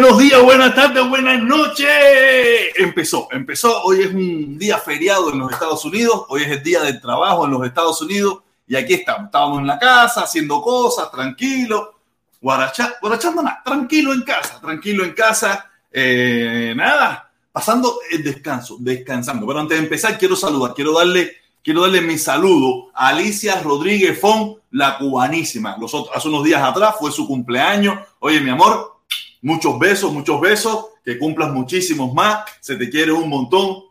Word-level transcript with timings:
Buenos 0.00 0.18
días, 0.18 0.40
buenas 0.44 0.76
tardes, 0.76 1.08
buenas 1.08 1.42
noches. 1.42 1.88
Empezó, 2.76 3.26
empezó. 3.32 3.82
Hoy 3.82 4.02
es 4.02 4.14
un 4.14 4.56
día 4.56 4.78
feriado 4.78 5.32
en 5.32 5.40
los 5.40 5.50
Estados 5.50 5.84
Unidos. 5.84 6.24
Hoy 6.28 6.42
es 6.42 6.50
el 6.52 6.62
día 6.62 6.82
del 6.82 7.00
trabajo 7.00 7.46
en 7.46 7.50
los 7.50 7.66
Estados 7.66 8.00
Unidos. 8.00 8.38
Y 8.68 8.76
aquí 8.76 8.94
estamos. 8.94 9.24
Estábamos 9.24 9.58
en 9.58 9.66
la 9.66 9.76
casa 9.76 10.20
haciendo 10.20 10.62
cosas, 10.62 11.10
tranquilo. 11.10 11.96
guarachando 12.40 13.42
nada, 13.42 13.60
tranquilo 13.64 14.12
en 14.12 14.22
casa, 14.22 14.60
tranquilo 14.60 15.02
en 15.02 15.14
casa. 15.14 15.68
Eh, 15.90 16.74
nada, 16.76 17.32
pasando 17.50 17.98
el 18.08 18.22
descanso, 18.22 18.76
descansando. 18.78 19.48
Pero 19.48 19.58
antes 19.58 19.76
de 19.76 19.82
empezar, 19.82 20.16
quiero 20.16 20.36
saludar, 20.36 20.74
quiero 20.74 20.96
darle, 20.96 21.38
quiero 21.60 21.82
darle 21.82 22.02
mi 22.02 22.18
saludo 22.18 22.92
a 22.94 23.08
Alicia 23.08 23.60
Rodríguez 23.62 24.20
Fon, 24.20 24.60
la 24.70 24.96
cubanísima. 24.96 25.76
Los 25.76 25.92
hace 26.14 26.28
unos 26.28 26.44
días 26.44 26.62
atrás 26.62 26.94
fue 27.00 27.10
su 27.10 27.26
cumpleaños. 27.26 27.98
Oye, 28.20 28.40
mi 28.40 28.50
amor, 28.50 28.97
Muchos 29.42 29.78
besos, 29.78 30.12
muchos 30.12 30.40
besos, 30.40 30.86
que 31.04 31.18
cumplas 31.18 31.50
muchísimos 31.50 32.12
más, 32.12 32.44
se 32.60 32.76
te 32.76 32.90
quiere 32.90 33.12
un 33.12 33.28
montón. 33.28 33.84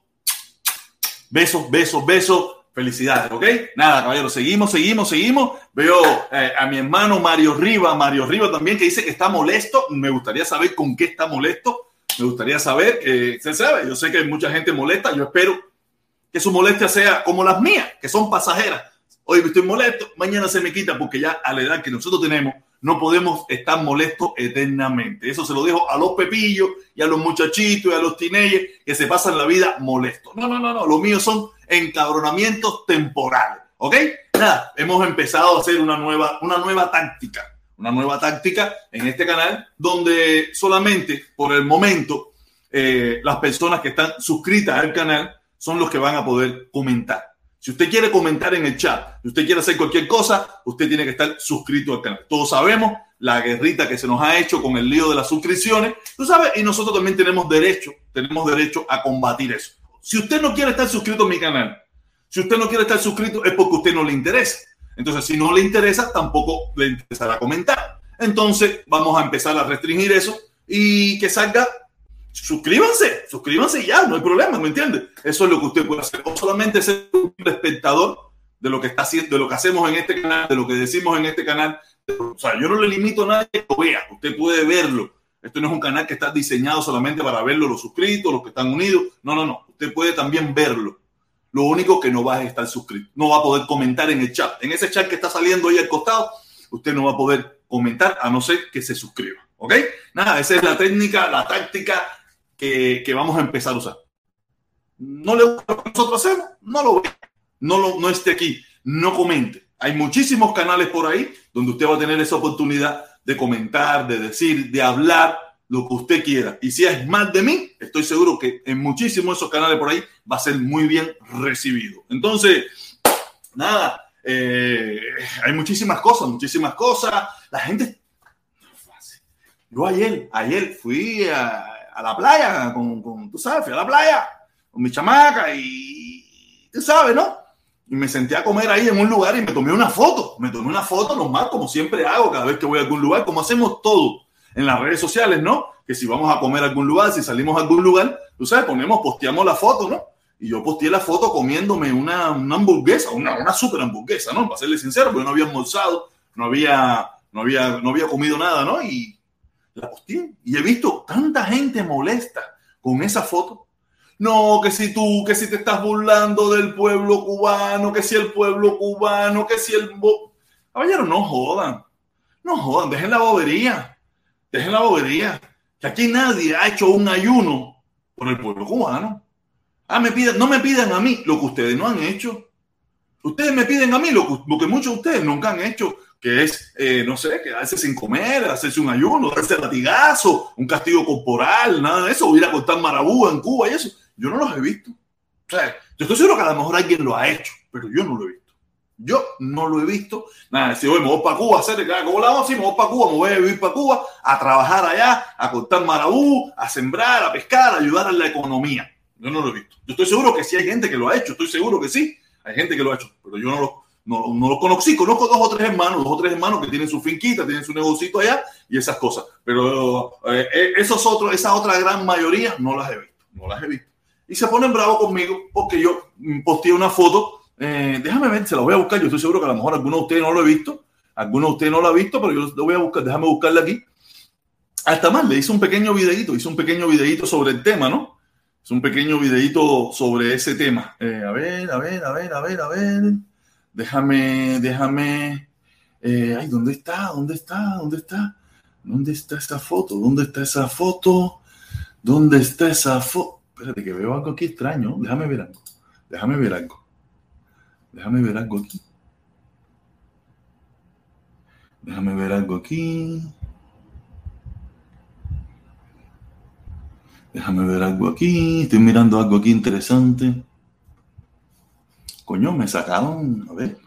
Besos, 1.29 1.69
besos, 1.69 2.05
besos. 2.05 2.53
Felicidades, 2.73 3.31
¿ok? 3.31 3.43
Nada, 3.75 4.03
caballero, 4.03 4.29
seguimos, 4.29 4.69
seguimos, 4.69 5.09
seguimos. 5.09 5.57
Veo 5.73 5.99
eh, 6.31 6.51
a 6.55 6.67
mi 6.67 6.77
hermano 6.77 7.19
Mario 7.19 7.55
Riva, 7.55 7.95
Mario 7.95 8.27
Riva 8.27 8.51
también, 8.51 8.77
que 8.77 8.83
dice 8.83 9.03
que 9.03 9.09
está 9.09 9.29
molesto. 9.29 9.85
Me 9.89 10.11
gustaría 10.11 10.45
saber 10.45 10.75
con 10.75 10.95
qué 10.95 11.05
está 11.05 11.25
molesto. 11.25 11.87
Me 12.19 12.25
gustaría 12.25 12.57
saber, 12.57 12.99
que 12.99 13.37
se 13.39 13.53
sabe, 13.53 13.87
yo 13.87 13.95
sé 13.95 14.11
que 14.11 14.17
hay 14.17 14.27
mucha 14.27 14.49
gente 14.49 14.71
molesta, 14.71 15.15
yo 15.15 15.25
espero 15.25 15.59
que 16.33 16.39
su 16.39 16.51
molestia 16.51 16.87
sea 16.87 17.23
como 17.23 17.43
las 17.43 17.61
mías, 17.61 17.87
que 18.01 18.09
son 18.09 18.29
pasajeras. 18.29 18.81
Hoy 19.23 19.41
estoy 19.45 19.61
molesto, 19.61 20.11
mañana 20.15 20.47
se 20.47 20.61
me 20.61 20.73
quita 20.73 20.97
porque 20.97 21.19
ya 21.19 21.39
a 21.43 21.53
la 21.53 21.61
edad 21.61 21.83
que 21.83 21.91
nosotros 21.91 22.21
tenemos, 22.21 22.55
no 22.81 22.99
podemos 22.99 23.45
estar 23.49 23.83
molestos 23.83 24.31
eternamente. 24.37 25.29
Eso 25.29 25.45
se 25.45 25.53
lo 25.53 25.63
dejo 25.63 25.89
a 25.89 25.97
los 25.97 26.11
pepillos 26.11 26.69
y 26.93 27.01
a 27.01 27.07
los 27.07 27.19
muchachitos 27.19 27.91
y 27.91 27.95
a 27.95 27.99
los 27.99 28.17
teenagers 28.17 28.65
que 28.85 28.95
se 28.95 29.07
pasan 29.07 29.37
la 29.37 29.45
vida 29.45 29.77
molestos. 29.79 30.35
No, 30.35 30.47
no, 30.47 30.59
no, 30.59 30.73
no. 30.73 30.85
Lo 30.85 30.99
mío 30.99 31.19
son 31.19 31.49
encabronamientos 31.67 32.85
temporales. 32.85 33.63
¿Ok? 33.77 33.95
Nada, 34.33 34.73
hemos 34.75 35.05
empezado 35.05 35.57
a 35.57 35.61
hacer 35.61 35.79
una 35.79 35.97
nueva, 35.97 36.39
una 36.41 36.57
nueva 36.57 36.91
táctica. 36.91 37.41
Una 37.77 37.91
nueva 37.91 38.19
táctica 38.19 38.73
en 38.91 39.05
este 39.05 39.25
canal 39.25 39.67
donde 39.77 40.49
solamente 40.53 41.25
por 41.35 41.53
el 41.53 41.63
momento 41.63 42.33
eh, 42.71 43.21
las 43.23 43.37
personas 43.37 43.81
que 43.81 43.89
están 43.89 44.13
suscritas 44.19 44.79
al 44.79 44.93
canal 44.93 45.35
son 45.57 45.79
los 45.79 45.89
que 45.89 45.97
van 45.97 46.15
a 46.15 46.25
poder 46.25 46.69
comentar. 46.71 47.23
Si 47.67 47.71
usted 47.71 47.89
quiere 47.89 48.09
comentar 48.09 48.55
en 48.55 48.65
el 48.65 48.77
chat, 48.77 49.21
si 49.21 49.27
usted 49.27 49.45
quiere 49.45 49.59
hacer 49.59 49.75
cualquier 49.75 50.07
cosa, 50.07 50.61
usted 50.63 50.87
tiene 50.87 51.03
que 51.03 51.09
estar 51.09 51.35
suscrito 51.37 51.95
al 51.95 52.01
canal. 52.01 52.25
Todos 52.29 52.51
sabemos 52.51 52.93
la 53.19 53.41
guerrita 53.41 53.89
que 53.89 53.97
se 53.97 54.07
nos 54.07 54.21
ha 54.21 54.39
hecho 54.39 54.61
con 54.61 54.77
el 54.77 54.89
lío 54.89 55.09
de 55.09 55.15
las 55.15 55.27
suscripciones, 55.27 55.95
tú 56.15 56.25
sabes, 56.25 56.53
y 56.55 56.63
nosotros 56.63 56.95
también 56.95 57.17
tenemos 57.17 57.49
derecho, 57.49 57.91
tenemos 58.13 58.49
derecho 58.49 58.85
a 58.87 59.03
combatir 59.03 59.51
eso. 59.51 59.73
Si 59.99 60.17
usted 60.17 60.41
no 60.41 60.53
quiere 60.53 60.71
estar 60.71 60.87
suscrito 60.87 61.25
a 61.25 61.27
mi 61.27 61.41
canal, 61.41 61.77
si 62.29 62.39
usted 62.39 62.57
no 62.57 62.69
quiere 62.69 62.83
estar 62.83 62.99
suscrito 62.99 63.43
es 63.43 63.51
porque 63.51 63.75
a 63.75 63.79
usted 63.79 63.93
no 63.93 64.05
le 64.05 64.13
interesa. 64.13 64.59
Entonces, 64.95 65.25
si 65.25 65.35
no 65.35 65.51
le 65.51 65.59
interesa, 65.59 66.13
tampoco 66.13 66.71
le 66.77 66.87
interesará 66.87 67.37
comentar. 67.37 67.99
Entonces, 68.17 68.79
vamos 68.87 69.19
a 69.19 69.25
empezar 69.25 69.57
a 69.57 69.65
restringir 69.65 70.13
eso 70.13 70.39
y 70.65 71.19
que 71.19 71.29
salga 71.29 71.67
suscríbanse, 72.43 73.25
suscríbanse 73.29 73.85
ya, 73.85 74.03
no 74.03 74.15
hay 74.15 74.21
problema, 74.21 74.59
¿me 74.59 74.69
entiende? 74.69 75.09
Eso 75.23 75.45
es 75.45 75.51
lo 75.51 75.59
que 75.59 75.65
usted 75.67 75.85
puede 75.85 76.01
hacer. 76.01 76.21
O 76.25 76.35
solamente 76.35 76.81
ser 76.81 77.09
un 77.13 77.33
espectador 77.45 78.31
de 78.59 78.69
lo 78.69 78.81
que 78.81 78.87
está 78.87 79.03
haciendo, 79.03 79.35
de 79.35 79.39
lo 79.39 79.47
que 79.47 79.55
hacemos 79.55 79.89
en 79.89 79.95
este 79.95 80.21
canal, 80.21 80.47
de 80.47 80.55
lo 80.55 80.67
que 80.67 80.73
decimos 80.73 81.17
en 81.17 81.25
este 81.25 81.45
canal. 81.45 81.79
O 82.19 82.37
sea, 82.37 82.53
yo 82.59 82.69
no 82.69 82.79
le 82.79 82.87
limito 82.87 83.23
a 83.23 83.27
nadie 83.27 83.49
que 83.51 83.65
lo 83.69 83.75
vea, 83.75 84.01
usted 84.11 84.37
puede 84.37 84.65
verlo. 84.65 85.13
Esto 85.41 85.61
no 85.61 85.67
es 85.67 85.73
un 85.73 85.79
canal 85.79 86.07
que 86.07 86.13
está 86.13 86.31
diseñado 86.31 86.81
solamente 86.81 87.23
para 87.23 87.43
verlo 87.43 87.67
los 87.67 87.81
suscritos, 87.81 88.31
los 88.33 88.41
que 88.41 88.49
están 88.49 88.67
unidos. 88.67 89.03
No, 89.23 89.35
no, 89.35 89.45
no. 89.45 89.65
Usted 89.69 89.93
puede 89.93 90.13
también 90.13 90.53
verlo. 90.53 90.99
Lo 91.51 91.63
único 91.63 91.99
que 91.99 92.11
no 92.11 92.23
va 92.23 92.37
a 92.37 92.43
estar 92.43 92.67
suscrito. 92.67 93.09
No 93.15 93.29
va 93.29 93.37
a 93.37 93.43
poder 93.43 93.67
comentar 93.67 94.09
en 94.09 94.19
el 94.19 94.33
chat. 94.33 94.61
En 94.63 94.71
ese 94.71 94.89
chat 94.89 95.07
que 95.07 95.15
está 95.15 95.29
saliendo 95.29 95.69
ahí 95.69 95.77
al 95.77 95.87
costado, 95.87 96.29
usted 96.71 96.93
no 96.93 97.05
va 97.05 97.11
a 97.11 97.17
poder 97.17 97.61
comentar 97.67 98.17
a 98.21 98.29
no 98.29 98.41
ser 98.41 98.71
que 98.71 98.81
se 98.81 98.95
suscriba. 98.95 99.47
¿Ok? 99.57 99.73
Nada, 100.13 100.39
esa 100.39 100.55
es 100.55 100.63
la 100.63 100.77
técnica, 100.77 101.29
la 101.29 101.47
táctica 101.47 102.16
que, 102.57 103.13
vamos 103.13 103.37
a 103.37 103.41
empezar 103.41 103.73
a 103.73 103.77
usar. 103.77 103.97
No 104.97 105.35
le 105.35 105.43
gusta 105.43 105.73
lo 105.73 105.83
que 105.83 105.89
nosotros 105.91 106.25
hacemos, 106.25 106.47
no 106.61 106.83
lo 106.83 107.01
ve, 107.01 107.09
no, 107.59 107.77
lo, 107.77 107.99
no 107.99 108.09
esté 108.09 108.31
aquí, 108.31 108.61
no 108.83 109.13
comente. 109.13 109.67
Hay 109.79 109.93
muchísimos 109.93 110.53
canales 110.53 110.87
por 110.87 111.05
ahí 111.05 111.31
donde 111.53 111.71
usted 111.71 111.87
va 111.87 111.95
a 111.95 111.99
tener 111.99 112.19
esa 112.19 112.35
oportunidad 112.35 113.05
de 113.23 113.37
comentar, 113.37 114.07
de 114.07 114.17
decir, 114.17 114.71
de 114.71 114.81
hablar 114.81 115.37
lo 115.69 115.87
que 115.87 115.93
usted 115.93 116.23
quiera. 116.23 116.57
Y 116.61 116.71
si 116.71 116.85
es 116.85 117.05
más 117.07 117.31
de 117.31 117.43
mí, 117.43 117.71
estoy 117.79 118.03
seguro 118.03 118.39
que 118.39 118.63
en 118.65 118.79
muchísimos 118.79 119.35
de 119.35 119.37
esos 119.37 119.49
canales 119.51 119.77
por 119.77 119.89
ahí 119.89 120.03
va 120.29 120.37
a 120.37 120.39
ser 120.39 120.57
muy 120.57 120.87
bien 120.87 121.15
recibido. 121.39 122.05
Entonces, 122.09 122.65
nada, 123.53 124.01
eh, 124.23 124.99
hay 125.43 125.53
muchísimas 125.53 126.01
cosas, 126.01 126.27
muchísimas 126.27 126.73
cosas. 126.73 127.27
La 127.51 127.59
gente... 127.59 128.01
Yo 129.69 129.85
ayer, 129.85 130.29
ayer 130.31 130.77
fui 130.81 131.27
a, 131.27 131.76
a 131.97 132.03
la 132.03 132.15
playa, 132.15 132.73
con, 132.75 133.01
con, 133.01 133.31
tú 133.31 133.39
sabes, 133.39 133.63
fui 133.63 133.73
a 133.73 133.77
la 133.77 133.87
playa 133.87 134.29
con 134.69 134.83
mi 134.83 134.91
chamaca 134.91 135.51
y, 135.55 136.69
tú 136.71 136.79
sabes, 136.79 137.15
¿no? 137.15 137.35
Y 137.87 137.95
me 137.95 138.07
senté 138.07 138.35
a 138.35 138.43
comer 138.43 138.69
ahí 138.69 138.87
en 138.87 138.99
un 138.99 139.09
lugar 139.09 139.35
y 139.35 139.41
me 139.41 139.51
tomé 139.51 139.73
una 139.73 139.89
foto. 139.89 140.35
Me 140.37 140.51
tomé 140.51 140.67
una 140.67 140.83
foto 140.83 141.15
normal, 141.15 141.49
como 141.49 141.67
siempre 141.67 142.05
hago 142.05 142.29
cada 142.29 142.45
vez 142.45 142.59
que 142.59 142.67
voy 142.67 142.77
a 142.77 142.83
algún 142.83 143.01
lugar, 143.01 143.25
como 143.25 143.41
hacemos 143.41 143.81
todo 143.81 144.21
en 144.53 144.67
las 144.67 144.79
redes 144.79 144.99
sociales, 144.99 145.41
¿no? 145.41 145.65
Que 145.87 145.95
si 145.95 146.05
vamos 146.05 146.31
a 146.35 146.39
comer 146.39 146.63
a 146.63 146.67
algún 146.67 146.87
lugar, 146.87 147.11
si 147.11 147.23
salimos 147.23 147.57
a 147.57 147.61
algún 147.61 147.81
lugar, 147.81 148.19
tú 148.37 148.45
sabes, 148.45 148.65
ponemos, 148.65 148.99
posteamos 149.01 149.43
la 149.43 149.55
foto, 149.55 149.89
¿no? 149.89 150.03
Y 150.39 150.49
yo 150.49 150.61
posteé 150.61 150.91
la 150.91 150.99
foto 150.99 151.31
comiéndome 151.31 151.91
una, 151.91 152.29
una 152.29 152.55
hamburguesa, 152.57 153.09
una, 153.09 153.39
una 153.39 153.53
super 153.53 153.81
hamburguesa, 153.81 154.33
¿no? 154.33 154.47
Para 154.47 154.59
serle 154.59 154.77
sincero, 154.77 155.09
porque 155.11 155.23
no 155.23 155.31
había 155.31 155.45
almorzado, 155.45 156.09
no 156.35 156.45
había, 156.45 157.09
no 157.31 157.41
había, 157.41 157.79
no 157.79 157.89
había 157.89 158.07
comido 158.07 158.37
nada, 158.37 158.63
¿no? 158.63 158.83
Y 158.83 159.16
la 159.79 159.89
posteé 159.89 160.33
y 160.43 160.57
he 160.57 160.61
visto 160.61 161.05
tanta 161.07 161.45
gente 161.45 161.83
molesta 161.83 162.41
con 162.81 163.01
esa 163.03 163.21
foto. 163.21 163.67
No, 164.19 164.59
que 164.63 164.71
si 164.71 164.93
tú, 164.93 165.23
que 165.25 165.35
si 165.35 165.49
te 165.49 165.57
estás 165.57 165.81
burlando 165.83 166.51
del 166.51 166.73
pueblo 166.73 167.23
cubano, 167.23 167.93
que 167.93 168.01
si 168.01 168.15
el 168.15 168.33
pueblo 168.33 168.77
cubano, 168.77 169.45
que 169.45 169.59
si 169.59 169.75
el... 169.75 169.91
Caballero, 170.73 171.05
no 171.05 171.23
jodan, 171.23 171.83
no 172.43 172.57
jodan, 172.57 172.89
dejen 172.89 173.11
la 173.11 173.19
bobería, 173.19 173.97
dejen 174.51 174.71
la 174.71 174.81
bobería. 174.81 175.41
Que 175.79 175.87
aquí 175.87 176.07
nadie 176.07 176.55
ha 176.55 176.67
hecho 176.67 176.89
un 176.89 177.07
ayuno 177.07 177.83
por 178.15 178.27
el 178.27 178.39
pueblo 178.39 178.65
cubano. 178.65 179.23
Ah, 179.87 179.99
me 179.99 180.11
piden, 180.11 180.37
no 180.37 180.47
me 180.47 180.59
pidan 180.59 180.91
a 180.91 180.99
mí 180.99 181.21
lo 181.25 181.39
que 181.39 181.45
ustedes 181.45 181.77
no 181.77 181.87
han 181.87 182.01
hecho. 182.01 182.46
Ustedes 183.23 183.53
me 183.53 183.65
piden 183.65 183.93
a 183.93 183.99
mí 183.99 184.11
lo 184.11 184.27
que, 184.59 184.67
muchos 184.67 184.93
de 184.93 184.99
ustedes 184.99 185.23
nunca 185.23 185.51
han 185.51 185.61
hecho 185.61 185.97
que 186.19 186.43
es, 186.43 186.73
eh, 186.77 187.03
no 187.05 187.15
sé, 187.15 187.41
quedarse 187.43 187.77
sin 187.77 187.93
comer, 187.93 188.45
hacerse 188.45 188.79
un 188.79 188.89
ayuno, 188.89 189.29
darse 189.29 189.57
latigazo, 189.57 190.53
un 190.57 190.65
castigo 190.65 191.05
corporal, 191.05 191.81
nada 191.81 192.05
de 192.05 192.11
eso, 192.11 192.27
o 192.27 192.35
ir 192.35 192.43
a 192.43 192.51
cortar 192.51 192.79
marabú 192.79 193.27
en 193.27 193.39
Cuba 193.39 193.69
y 193.69 193.73
eso. 193.73 193.89
Yo 194.15 194.29
no 194.29 194.37
los 194.37 194.57
he 194.57 194.59
visto. 194.59 194.91
Yo 195.49 195.57
estoy 195.99 196.17
seguro 196.17 196.35
que 196.35 196.41
a 196.41 196.51
lo 196.51 196.55
mejor 196.55 196.75
alguien 196.75 197.03
lo 197.05 197.15
ha 197.15 197.29
hecho, 197.29 197.53
pero 197.71 197.87
yo 197.89 198.03
no 198.03 198.17
lo 198.17 198.25
he 198.25 198.33
visto. 198.33 198.53
Yo 198.97 199.23
no 199.39 199.67
lo 199.67 199.79
he 199.79 199.85
visto. 199.85 200.25
Nada, 200.49 200.73
si 200.75 200.87
hoy 200.87 200.99
me 200.99 201.07
voy 201.07 201.21
para 201.23 201.37
Cuba 201.37 201.59
hacer, 201.59 201.87
¿cómo 202.03 202.19
la 202.19 202.31
vamos? 202.31 202.49
me 202.49 202.55
voy 202.57 202.75
para 202.75 202.89
Cuba, 202.89 203.11
me 203.11 203.17
voy 203.17 203.31
a 203.31 203.37
vivir 203.37 203.59
para 203.59 203.73
Cuba, 203.73 204.03
a 204.23 204.39
trabajar 204.39 204.85
allá, 204.85 205.25
a 205.37 205.51
cortar 205.51 205.85
marabú, 205.85 206.51
a 206.57 206.67
sembrar, 206.67 207.23
a 207.23 207.31
pescar, 207.31 207.75
a 207.75 207.77
ayudar 207.77 208.07
a 208.07 208.11
la 208.11 208.27
economía. 208.27 208.89
Yo 209.17 209.29
no 209.29 209.41
lo 209.41 209.49
he 209.49 209.53
visto. 209.53 209.75
Yo 209.85 209.91
estoy 209.91 210.05
seguro 210.07 210.33
que 210.33 210.43
sí 210.43 210.55
hay 210.55 210.65
gente 210.65 210.89
que 210.89 210.97
lo 210.97 211.09
ha 211.09 211.15
hecho, 211.15 211.33
estoy 211.33 211.47
seguro 211.47 211.79
que 211.79 211.89
sí, 211.89 212.17
hay 212.47 212.55
gente 212.55 212.75
que 212.75 212.83
lo 212.83 212.91
ha 212.91 212.95
hecho, 212.95 213.11
pero 213.23 213.37
yo 213.37 213.49
no 213.49 213.59
lo, 213.59 213.83
no, 214.07 214.57
conozco 214.59 215.05
dos 215.05 215.19
o 215.19 215.49
tres 215.49 215.69
hermanos, 215.69 216.03
dos 216.03 216.13
o 216.13 216.17
tres 216.17 216.31
hermanos 216.31 216.61
que 216.61 216.69
tienen 216.69 216.87
su 216.87 217.01
finquita, 217.01 217.45
tienen 217.45 217.65
su 217.65 217.73
negocito 217.73 218.19
allá 218.19 218.41
y 218.69 218.77
esas 218.77 218.95
cosas. 218.97 219.25
Pero 219.43 220.13
eh, 220.25 220.47
eh, 220.53 220.71
esos 220.77 221.05
otros, 221.05 221.33
esa 221.33 221.53
otra 221.53 221.77
gran 221.77 222.05
mayoría 222.05 222.55
no 222.57 222.77
las 222.77 222.89
he 222.91 222.99
visto, 222.99 223.25
no 223.33 223.47
las 223.47 223.61
he 223.61 223.67
visto. 223.67 223.87
Y 224.29 224.35
se 224.35 224.47
ponen 224.47 224.71
bravos 224.71 224.99
conmigo 224.99 225.37
porque 225.51 225.81
yo 225.81 226.09
posteé 226.45 226.71
una 226.71 226.89
foto. 226.89 227.41
Eh, 227.59 227.99
déjame 228.01 228.29
ver, 228.29 228.47
se 228.47 228.55
la 228.55 228.61
voy 228.61 228.73
a 228.73 228.77
buscar. 228.77 228.99
Yo 228.99 229.07
estoy 229.07 229.19
seguro 229.19 229.39
que 229.39 229.45
a 229.45 229.49
lo 229.49 229.55
mejor 229.55 229.73
alguno 229.73 229.97
de 229.97 230.01
ustedes 230.03 230.21
no 230.21 230.31
lo 230.31 230.39
ha 230.39 230.43
visto. 230.43 230.85
Alguno 231.15 231.47
de 231.47 231.53
ustedes 231.53 231.71
no 231.71 231.81
lo 231.81 231.87
ha 231.87 231.93
visto, 231.93 232.21
pero 232.21 232.33
yo 232.33 232.53
lo 232.55 232.63
voy 232.63 232.75
a 232.75 232.79
buscar. 232.79 233.03
Déjame 233.03 233.25
buscarla 233.25 233.61
aquí. 233.61 233.83
Hasta 234.85 235.09
más, 235.09 235.27
le 235.27 235.37
hice 235.37 235.51
un 235.51 235.59
pequeño 235.59 235.93
videito, 235.93 236.33
hice 236.33 236.47
un 236.47 236.55
pequeño 236.55 236.87
videito 236.87 237.25
sobre 237.25 237.51
el 237.51 237.61
tema, 237.61 237.89
¿no? 237.89 238.16
Es 238.67 238.71
un 238.71 238.81
pequeño 238.81 239.17
videito 239.17 239.93
sobre 239.93 240.33
ese 240.33 240.53
tema. 240.55 240.97
a 240.99 241.05
ver, 241.05 241.71
a 241.71 241.77
ver, 241.77 242.03
a 242.03 242.11
ver, 242.11 242.33
a 242.33 242.41
ver, 242.41 242.59
a 242.59 242.67
ver. 242.67 243.13
Déjame, 243.71 244.59
déjame. 244.59 245.47
Eh, 246.01 246.35
ay, 246.37 246.47
¿dónde 246.49 246.73
está? 246.73 247.11
¿Dónde 247.15 247.35
está? 247.35 247.75
¿Dónde 247.77 247.95
está? 247.95 248.35
¿Dónde 248.83 249.13
está 249.13 249.37
esa 249.37 249.57
foto? 249.57 249.95
¿Dónde 249.95 250.23
está 250.23 250.41
esa 250.41 250.67
foto? 250.67 251.39
¿Dónde 252.03 252.39
está 252.39 252.67
esa 252.67 252.99
foto? 252.99 253.39
Espérate, 253.55 253.85
que 253.85 253.93
veo 253.93 254.13
algo 254.13 254.31
aquí 254.31 254.43
extraño. 254.43 254.97
Déjame 254.99 255.27
ver 255.27 255.41
algo. 255.43 255.61
Déjame 256.09 256.35
ver 256.35 256.53
algo. 256.53 256.85
Déjame 257.93 258.21
ver 258.21 258.37
algo 258.37 258.59
aquí. 258.59 258.81
Déjame 261.83 262.15
ver 262.15 262.33
algo 262.33 262.55
aquí. 262.57 263.23
Déjame 267.37 267.67
ver 267.67 267.83
algo 267.83 268.07
aquí. 268.07 268.63
Estoy 268.63 268.79
mirando 268.79 269.19
algo 269.19 269.35
aquí 269.35 269.51
interesante. 269.51 270.43
Coño, 272.25 272.51
me 272.51 272.67
sacaron. 272.67 273.45
A 273.47 273.53
ver. 273.53 273.77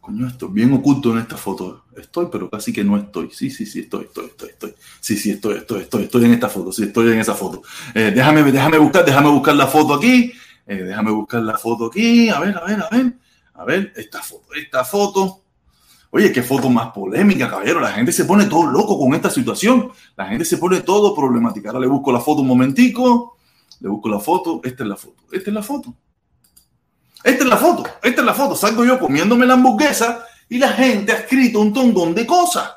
Coño, 0.00 0.28
estoy 0.28 0.50
bien 0.52 0.72
oculto 0.72 1.10
en 1.10 1.18
esta 1.18 1.36
foto. 1.36 1.86
Estoy, 1.96 2.28
pero 2.30 2.48
casi 2.48 2.72
que 2.72 2.84
no 2.84 2.96
estoy. 2.96 3.30
Sí, 3.32 3.50
sí, 3.50 3.66
sí, 3.66 3.80
estoy, 3.80 4.04
estoy, 4.04 4.26
estoy, 4.26 4.50
estoy. 4.50 4.74
Sí, 5.00 5.16
sí, 5.16 5.32
estoy, 5.32 5.56
estoy, 5.56 5.80
estoy, 5.80 6.04
estoy 6.04 6.24
en 6.24 6.34
esta 6.34 6.48
foto. 6.48 6.70
Sí, 6.70 6.84
estoy 6.84 7.12
en 7.12 7.18
esa 7.18 7.34
foto. 7.34 7.62
Eh, 7.94 8.12
déjame, 8.14 8.44
déjame 8.44 8.78
buscar, 8.78 9.04
déjame 9.04 9.28
buscar 9.30 9.56
la 9.56 9.66
foto 9.66 9.94
aquí. 9.94 10.32
Eh, 10.68 10.84
déjame 10.84 11.10
buscar 11.10 11.42
la 11.42 11.58
foto 11.58 11.86
aquí. 11.86 12.28
A 12.28 12.38
ver, 12.38 12.56
a 12.56 12.64
ver, 12.64 12.80
a 12.80 12.88
ver. 12.88 13.18
A 13.54 13.64
ver, 13.64 13.92
esta 13.96 14.22
foto, 14.22 14.54
esta 14.54 14.84
foto. 14.84 15.41
Oye, 16.14 16.30
qué 16.30 16.42
foto 16.42 16.70
más 16.70 16.92
polémica, 16.92 17.48
caballero. 17.48 17.80
La 17.80 17.92
gente 17.92 18.12
se 18.12 18.24
pone 18.24 18.44
todo 18.44 18.66
loco 18.66 18.98
con 18.98 19.14
esta 19.14 19.30
situación. 19.30 19.90
La 20.16 20.26
gente 20.26 20.44
se 20.44 20.58
pone 20.58 20.82
todo 20.82 21.14
problemática. 21.14 21.70
Ahora 21.70 21.80
le 21.80 21.86
busco 21.86 22.12
la 22.12 22.20
foto 22.20 22.42
un 22.42 22.48
momentico. 22.48 23.36
Le 23.80 23.88
busco 23.88 24.08
la 24.08 24.20
foto. 24.20 24.60
Esta 24.62 24.82
es 24.82 24.88
la 24.88 24.96
foto. 24.96 25.24
Esta 25.32 25.50
es 25.50 25.54
la 25.54 25.62
foto. 25.62 25.94
Esta 27.24 27.44
es 27.44 27.50
la 27.50 27.56
foto, 27.56 27.84
esta 28.02 28.20
es 28.20 28.26
la 28.26 28.34
foto. 28.34 28.56
Salgo 28.56 28.84
yo 28.84 28.98
comiéndome 28.98 29.46
la 29.46 29.54
hamburguesa 29.54 30.26
y 30.48 30.58
la 30.58 30.68
gente 30.72 31.12
ha 31.12 31.16
escrito 31.18 31.60
un 31.60 31.72
tongón 31.72 32.14
de 32.14 32.26
cosas. 32.26 32.72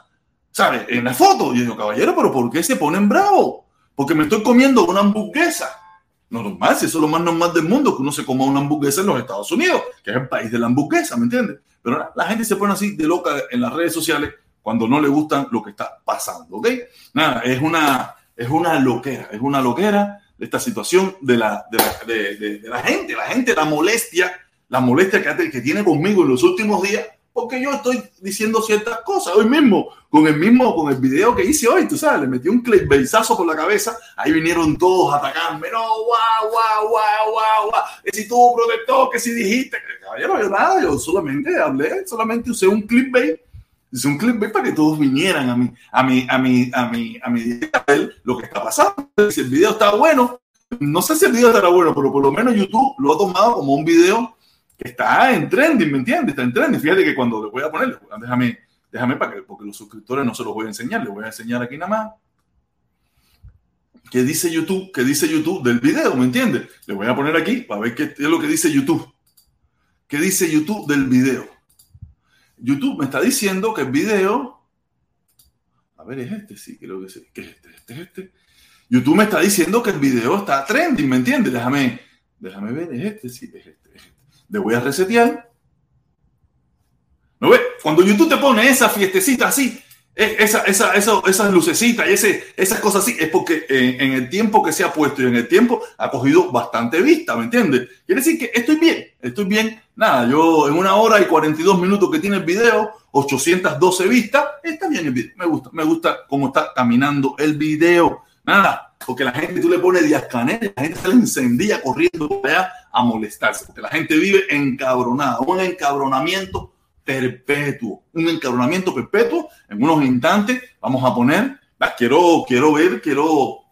¿Sabes? 0.52 0.86
En 0.88 1.04
la 1.04 1.14
foto. 1.14 1.54
Yo 1.54 1.62
digo, 1.62 1.76
caballero, 1.76 2.16
pero 2.16 2.32
¿por 2.32 2.50
qué 2.50 2.64
se 2.64 2.76
ponen 2.76 3.10
bravos? 3.10 3.66
Porque 3.96 4.14
me 4.14 4.24
estoy 4.24 4.44
comiendo 4.44 4.86
una 4.86 5.00
hamburguesa. 5.00 5.70
No 6.30 6.44
normal, 6.44 6.76
si 6.76 6.86
eso 6.86 6.98
es 6.98 7.02
lo 7.02 7.08
más 7.08 7.22
normal 7.22 7.54
del 7.54 7.64
mundo, 7.64 7.96
que 7.96 8.02
uno 8.02 8.12
se 8.12 8.26
coma 8.26 8.46
una 8.46 8.60
hamburguesa 8.60 9.02
en 9.02 9.08
los 9.08 9.20
Estados 9.20 9.52
Unidos, 9.52 9.82
que 10.04 10.12
es 10.12 10.18
el 10.18 10.28
país 10.28 10.52
de 10.52 10.60
la 10.60 10.66
hamburguesa, 10.68 11.18
¿me 11.18 11.24
entiendes? 11.24 11.60
Pero 11.86 12.12
la 12.16 12.26
gente 12.26 12.44
se 12.44 12.56
pone 12.56 12.74
así 12.74 12.96
de 12.96 13.04
loca 13.04 13.44
en 13.52 13.62
las 13.62 13.72
redes 13.72 13.94
sociales 13.94 14.34
cuando 14.64 14.88
no 14.88 15.00
le 15.00 15.08
gustan 15.08 15.48
lo 15.52 15.62
que 15.62 15.70
está 15.70 16.00
pasando, 16.04 16.58
¿ok? 16.58 16.68
Nada, 17.14 17.42
es 17.42 17.62
una, 17.62 18.16
es 18.36 18.50
una 18.50 18.80
loquera, 18.80 19.30
es 19.32 19.40
una 19.40 19.62
loquera 19.62 20.20
esta 20.40 20.60
situación 20.60 21.16
de 21.22 21.38
la, 21.38 21.64
de 21.70 21.78
la, 21.78 22.00
de, 22.08 22.62
la 22.64 22.80
gente, 22.80 23.16
la 23.16 23.26
gente, 23.26 23.54
la 23.54 23.66
molestia, 23.66 24.34
la 24.68 24.80
molestia 24.80 25.22
que, 25.22 25.52
que 25.52 25.62
tiene 25.62 25.84
conmigo 25.84 26.24
en 26.24 26.30
los 26.30 26.42
últimos 26.42 26.82
días, 26.82 27.06
porque 27.36 27.62
yo 27.62 27.70
estoy 27.72 28.02
diciendo 28.22 28.62
ciertas 28.62 29.02
cosas 29.02 29.36
hoy 29.36 29.44
mismo, 29.44 29.90
con 30.10 30.26
el 30.26 30.38
mismo, 30.38 30.74
con 30.74 30.90
el 30.90 30.96
video 30.96 31.36
que 31.36 31.44
hice 31.44 31.68
hoy, 31.68 31.86
tú 31.86 31.98
sabes, 31.98 32.22
le 32.22 32.28
metí 32.28 32.48
un 32.48 32.62
clickbaitazo 32.62 33.36
por 33.36 33.46
la 33.46 33.58
cabeza, 33.58 33.98
ahí 34.16 34.32
vinieron 34.32 34.78
todos 34.78 35.14
a 35.14 35.18
atacarme, 35.18 35.70
no, 35.70 35.82
guau, 35.82 36.50
guau, 36.50 36.90
guau, 36.90 37.32
guau, 37.32 37.70
guau, 37.72 37.84
que 38.06 38.12
si 38.14 38.26
tú 38.26 38.54
protector, 38.56 39.10
que 39.10 39.20
si 39.20 39.34
dijiste, 39.34 39.76
yo 40.18 40.50
nada, 40.50 40.82
yo 40.82 40.98
solamente 40.98 41.60
hablé, 41.60 42.08
solamente 42.08 42.52
usé 42.52 42.68
un 42.68 42.84
clickbait 42.84 43.38
Hice 43.92 44.08
un 44.08 44.18
clip 44.18 44.52
para 44.52 44.64
que 44.64 44.72
todos 44.72 44.98
vinieran 44.98 45.50
a 45.50 45.56
mi, 45.56 45.72
a 45.92 46.04
mi, 46.04 46.28
a 46.30 46.38
mi, 46.38 46.72
a 46.74 46.86
mi, 46.88 47.18
a 47.22 47.30
mi 47.30 47.60
a 47.72 47.84
ver 47.86 48.16
lo 48.24 48.38
que 48.38 48.46
está 48.46 48.62
pasando. 48.62 49.10
Si 49.30 49.40
el 49.40 49.48
video 49.48 49.72
está 49.72 49.96
bueno, 49.96 50.42
no 50.80 51.02
sé 51.02 51.16
si 51.16 51.26
el 51.26 51.32
video 51.32 51.48
estará 51.48 51.70
bueno, 51.70 51.94
pero 51.96 52.12
por 52.12 52.22
lo 52.22 52.32
menos 52.32 52.56
YouTube 52.56 52.96
lo 52.98 53.14
ha 53.14 53.18
tomado 53.18 53.54
como 53.54 53.74
un 53.74 53.86
video 53.86 54.36
está 54.78 55.34
en 55.34 55.50
trending, 55.50 55.92
¿me 55.92 56.00
entiendes? 56.00 56.30
Está 56.30 56.44
en 56.44 56.54
trending. 56.54 56.82
Fíjate 56.82 57.04
que 57.04 57.16
cuando 57.16 57.44
le 57.46 57.52
voy 57.52 57.64
a 57.64 57.72
poner, 57.72 58.00
déjame, 58.20 58.60
déjame 58.92 59.16
para 59.16 59.34
que, 59.34 59.42
porque 59.42 59.66
los 59.66 59.78
suscriptores 59.78 60.26
no 60.26 60.34
se 60.34 60.44
los 60.44 60.54
voy 60.54 60.66
a 60.66 60.70
enseñar, 60.70 61.02
les 61.04 61.14
voy 61.14 61.24
a 61.24 61.28
enseñar 61.28 61.62
aquí 61.62 61.78
nada 61.78 61.90
más. 61.90 62.12
¿Qué 64.12 64.24
dice 64.24 64.52
YouTube? 64.52 64.92
¿Qué 64.94 65.04
dice 65.04 65.28
YouTube 65.28 65.64
del 65.64 65.80
video? 65.80 66.16
¿Me 66.16 66.26
entiendes? 66.26 66.68
Le 66.86 66.94
voy 66.94 67.08
a 67.08 67.16
poner 67.16 67.36
aquí 67.36 67.62
para 67.62 67.82
ver 67.82 67.96
qué 67.96 68.04
es 68.04 68.20
lo 68.20 68.40
que 68.40 68.48
dice 68.48 68.72
YouTube. 68.72 69.12
¿Qué 70.08 70.20
dice 70.20 70.50
YouTube 70.50 70.88
del 70.88 71.06
video? 71.06 71.50
YouTube 72.58 73.00
me 73.00 73.06
está 73.06 73.20
diciendo 73.22 73.74
que 73.74 73.82
el 73.82 73.92
video. 73.92 74.62
A 75.98 76.04
ver, 76.04 76.20
es 76.20 76.32
este, 76.32 76.58
sí, 76.58 76.78
creo 76.78 77.02
que 77.02 77.10
sí. 77.10 77.28
¿Qué 77.34 77.42
es 77.42 77.48
este? 77.48 77.70
Este 77.70 77.94
es 77.94 78.00
este. 78.00 78.32
YouTube 78.90 79.16
me 79.16 79.24
está 79.24 79.40
diciendo 79.40 79.82
que 79.82 79.90
el 79.90 80.00
video 80.00 80.38
está 80.38 80.64
trending, 80.64 81.10
¿me 81.10 81.16
entiendes? 81.16 81.52
Déjame, 81.52 82.00
déjame 82.40 82.72
ver, 82.72 82.94
es 82.94 83.06
este, 83.06 83.30
sí, 83.30 83.52
es 83.54 83.66
este. 83.66 83.85
Le 84.50 84.60
voy 84.60 84.76
a 84.76 84.80
resetear. 84.80 85.52
¿No 87.40 87.50
ves? 87.50 87.62
Cuando 87.82 88.04
YouTube 88.04 88.30
te 88.30 88.38
pone 88.38 88.68
esa 88.70 88.90
fiestecita 88.90 89.48
así, 89.48 89.82
esa, 90.16 90.62
esa, 90.62 90.94
esa, 90.94 91.22
esas 91.28 91.52
lucecitas 91.52 92.08
y 92.08 92.14
ese, 92.14 92.44
esas 92.56 92.80
cosas 92.80 93.04
así, 93.04 93.18
es 93.20 93.28
porque 93.30 93.66
en, 93.68 94.14
el 94.14 94.30
tiempo 94.30 94.64
que 94.64 94.72
se 94.72 94.84
ha 94.84 94.94
puesto 94.94 95.22
y 95.22 95.26
en 95.26 95.36
el 95.36 95.48
tiempo 95.48 95.82
ha 95.98 96.10
cogido 96.10 96.52
bastante 96.52 97.02
vista, 97.02 97.36
¿me 97.36 97.46
entiendes? 97.46 97.90
Quiere 98.06 98.22
decir 98.22 98.40
que 98.40 98.52
estoy 98.54 98.78
bien, 98.78 99.06
estoy 99.22 99.46
bien. 99.46 99.82
Nada, 99.98 100.28
yo 100.30 100.68
en 100.68 100.76
una 100.76 100.96
hora 100.96 101.20
y 101.20 101.26
42 101.26 101.80
minutos 101.80 102.10
que 102.10 102.20
tiene 102.20 102.38
el 102.38 102.44
video, 102.44 102.92
812 103.12 104.08
vistas, 104.08 104.46
está 104.64 104.88
bien 104.88 105.06
el 105.06 105.14
video. 105.14 105.34
Me 105.36 105.46
gusta, 105.46 105.70
me 105.74 105.84
gusta 105.84 106.20
cómo 106.28 106.48
está 106.48 106.72
caminando 106.74 107.36
el 107.38 107.58
video. 107.58 108.24
Nada, 108.46 108.96
porque 109.06 109.24
la 109.24 109.32
gente, 109.32 109.60
tú 109.60 109.70
le 109.70 109.80
pones 109.80 110.06
Díaz 110.06 110.28
Canel, 110.30 110.74
la 110.76 110.84
gente 110.84 111.00
se 111.00 111.08
le 111.10 111.14
encendía 111.16 111.82
corriendo 111.82 112.42
allá 112.44 112.72
a 112.96 113.04
molestarse, 113.04 113.66
porque 113.66 113.82
la 113.82 113.90
gente 113.90 114.18
vive 114.18 114.46
encabronada, 114.50 115.42
un 115.42 115.60
encabronamiento 115.60 116.74
perpetuo, 117.04 118.06
un 118.14 118.30
encabronamiento 118.30 118.96
perpetuo. 118.96 119.50
En 119.70 119.84
unos 119.84 120.04
instantes 120.04 120.64
vamos 120.82 121.04
a 121.04 121.14
poner, 121.14 121.60
quiero, 121.98 122.46
quiero 122.48 122.72
ver, 122.72 123.02
quiero 123.02 123.66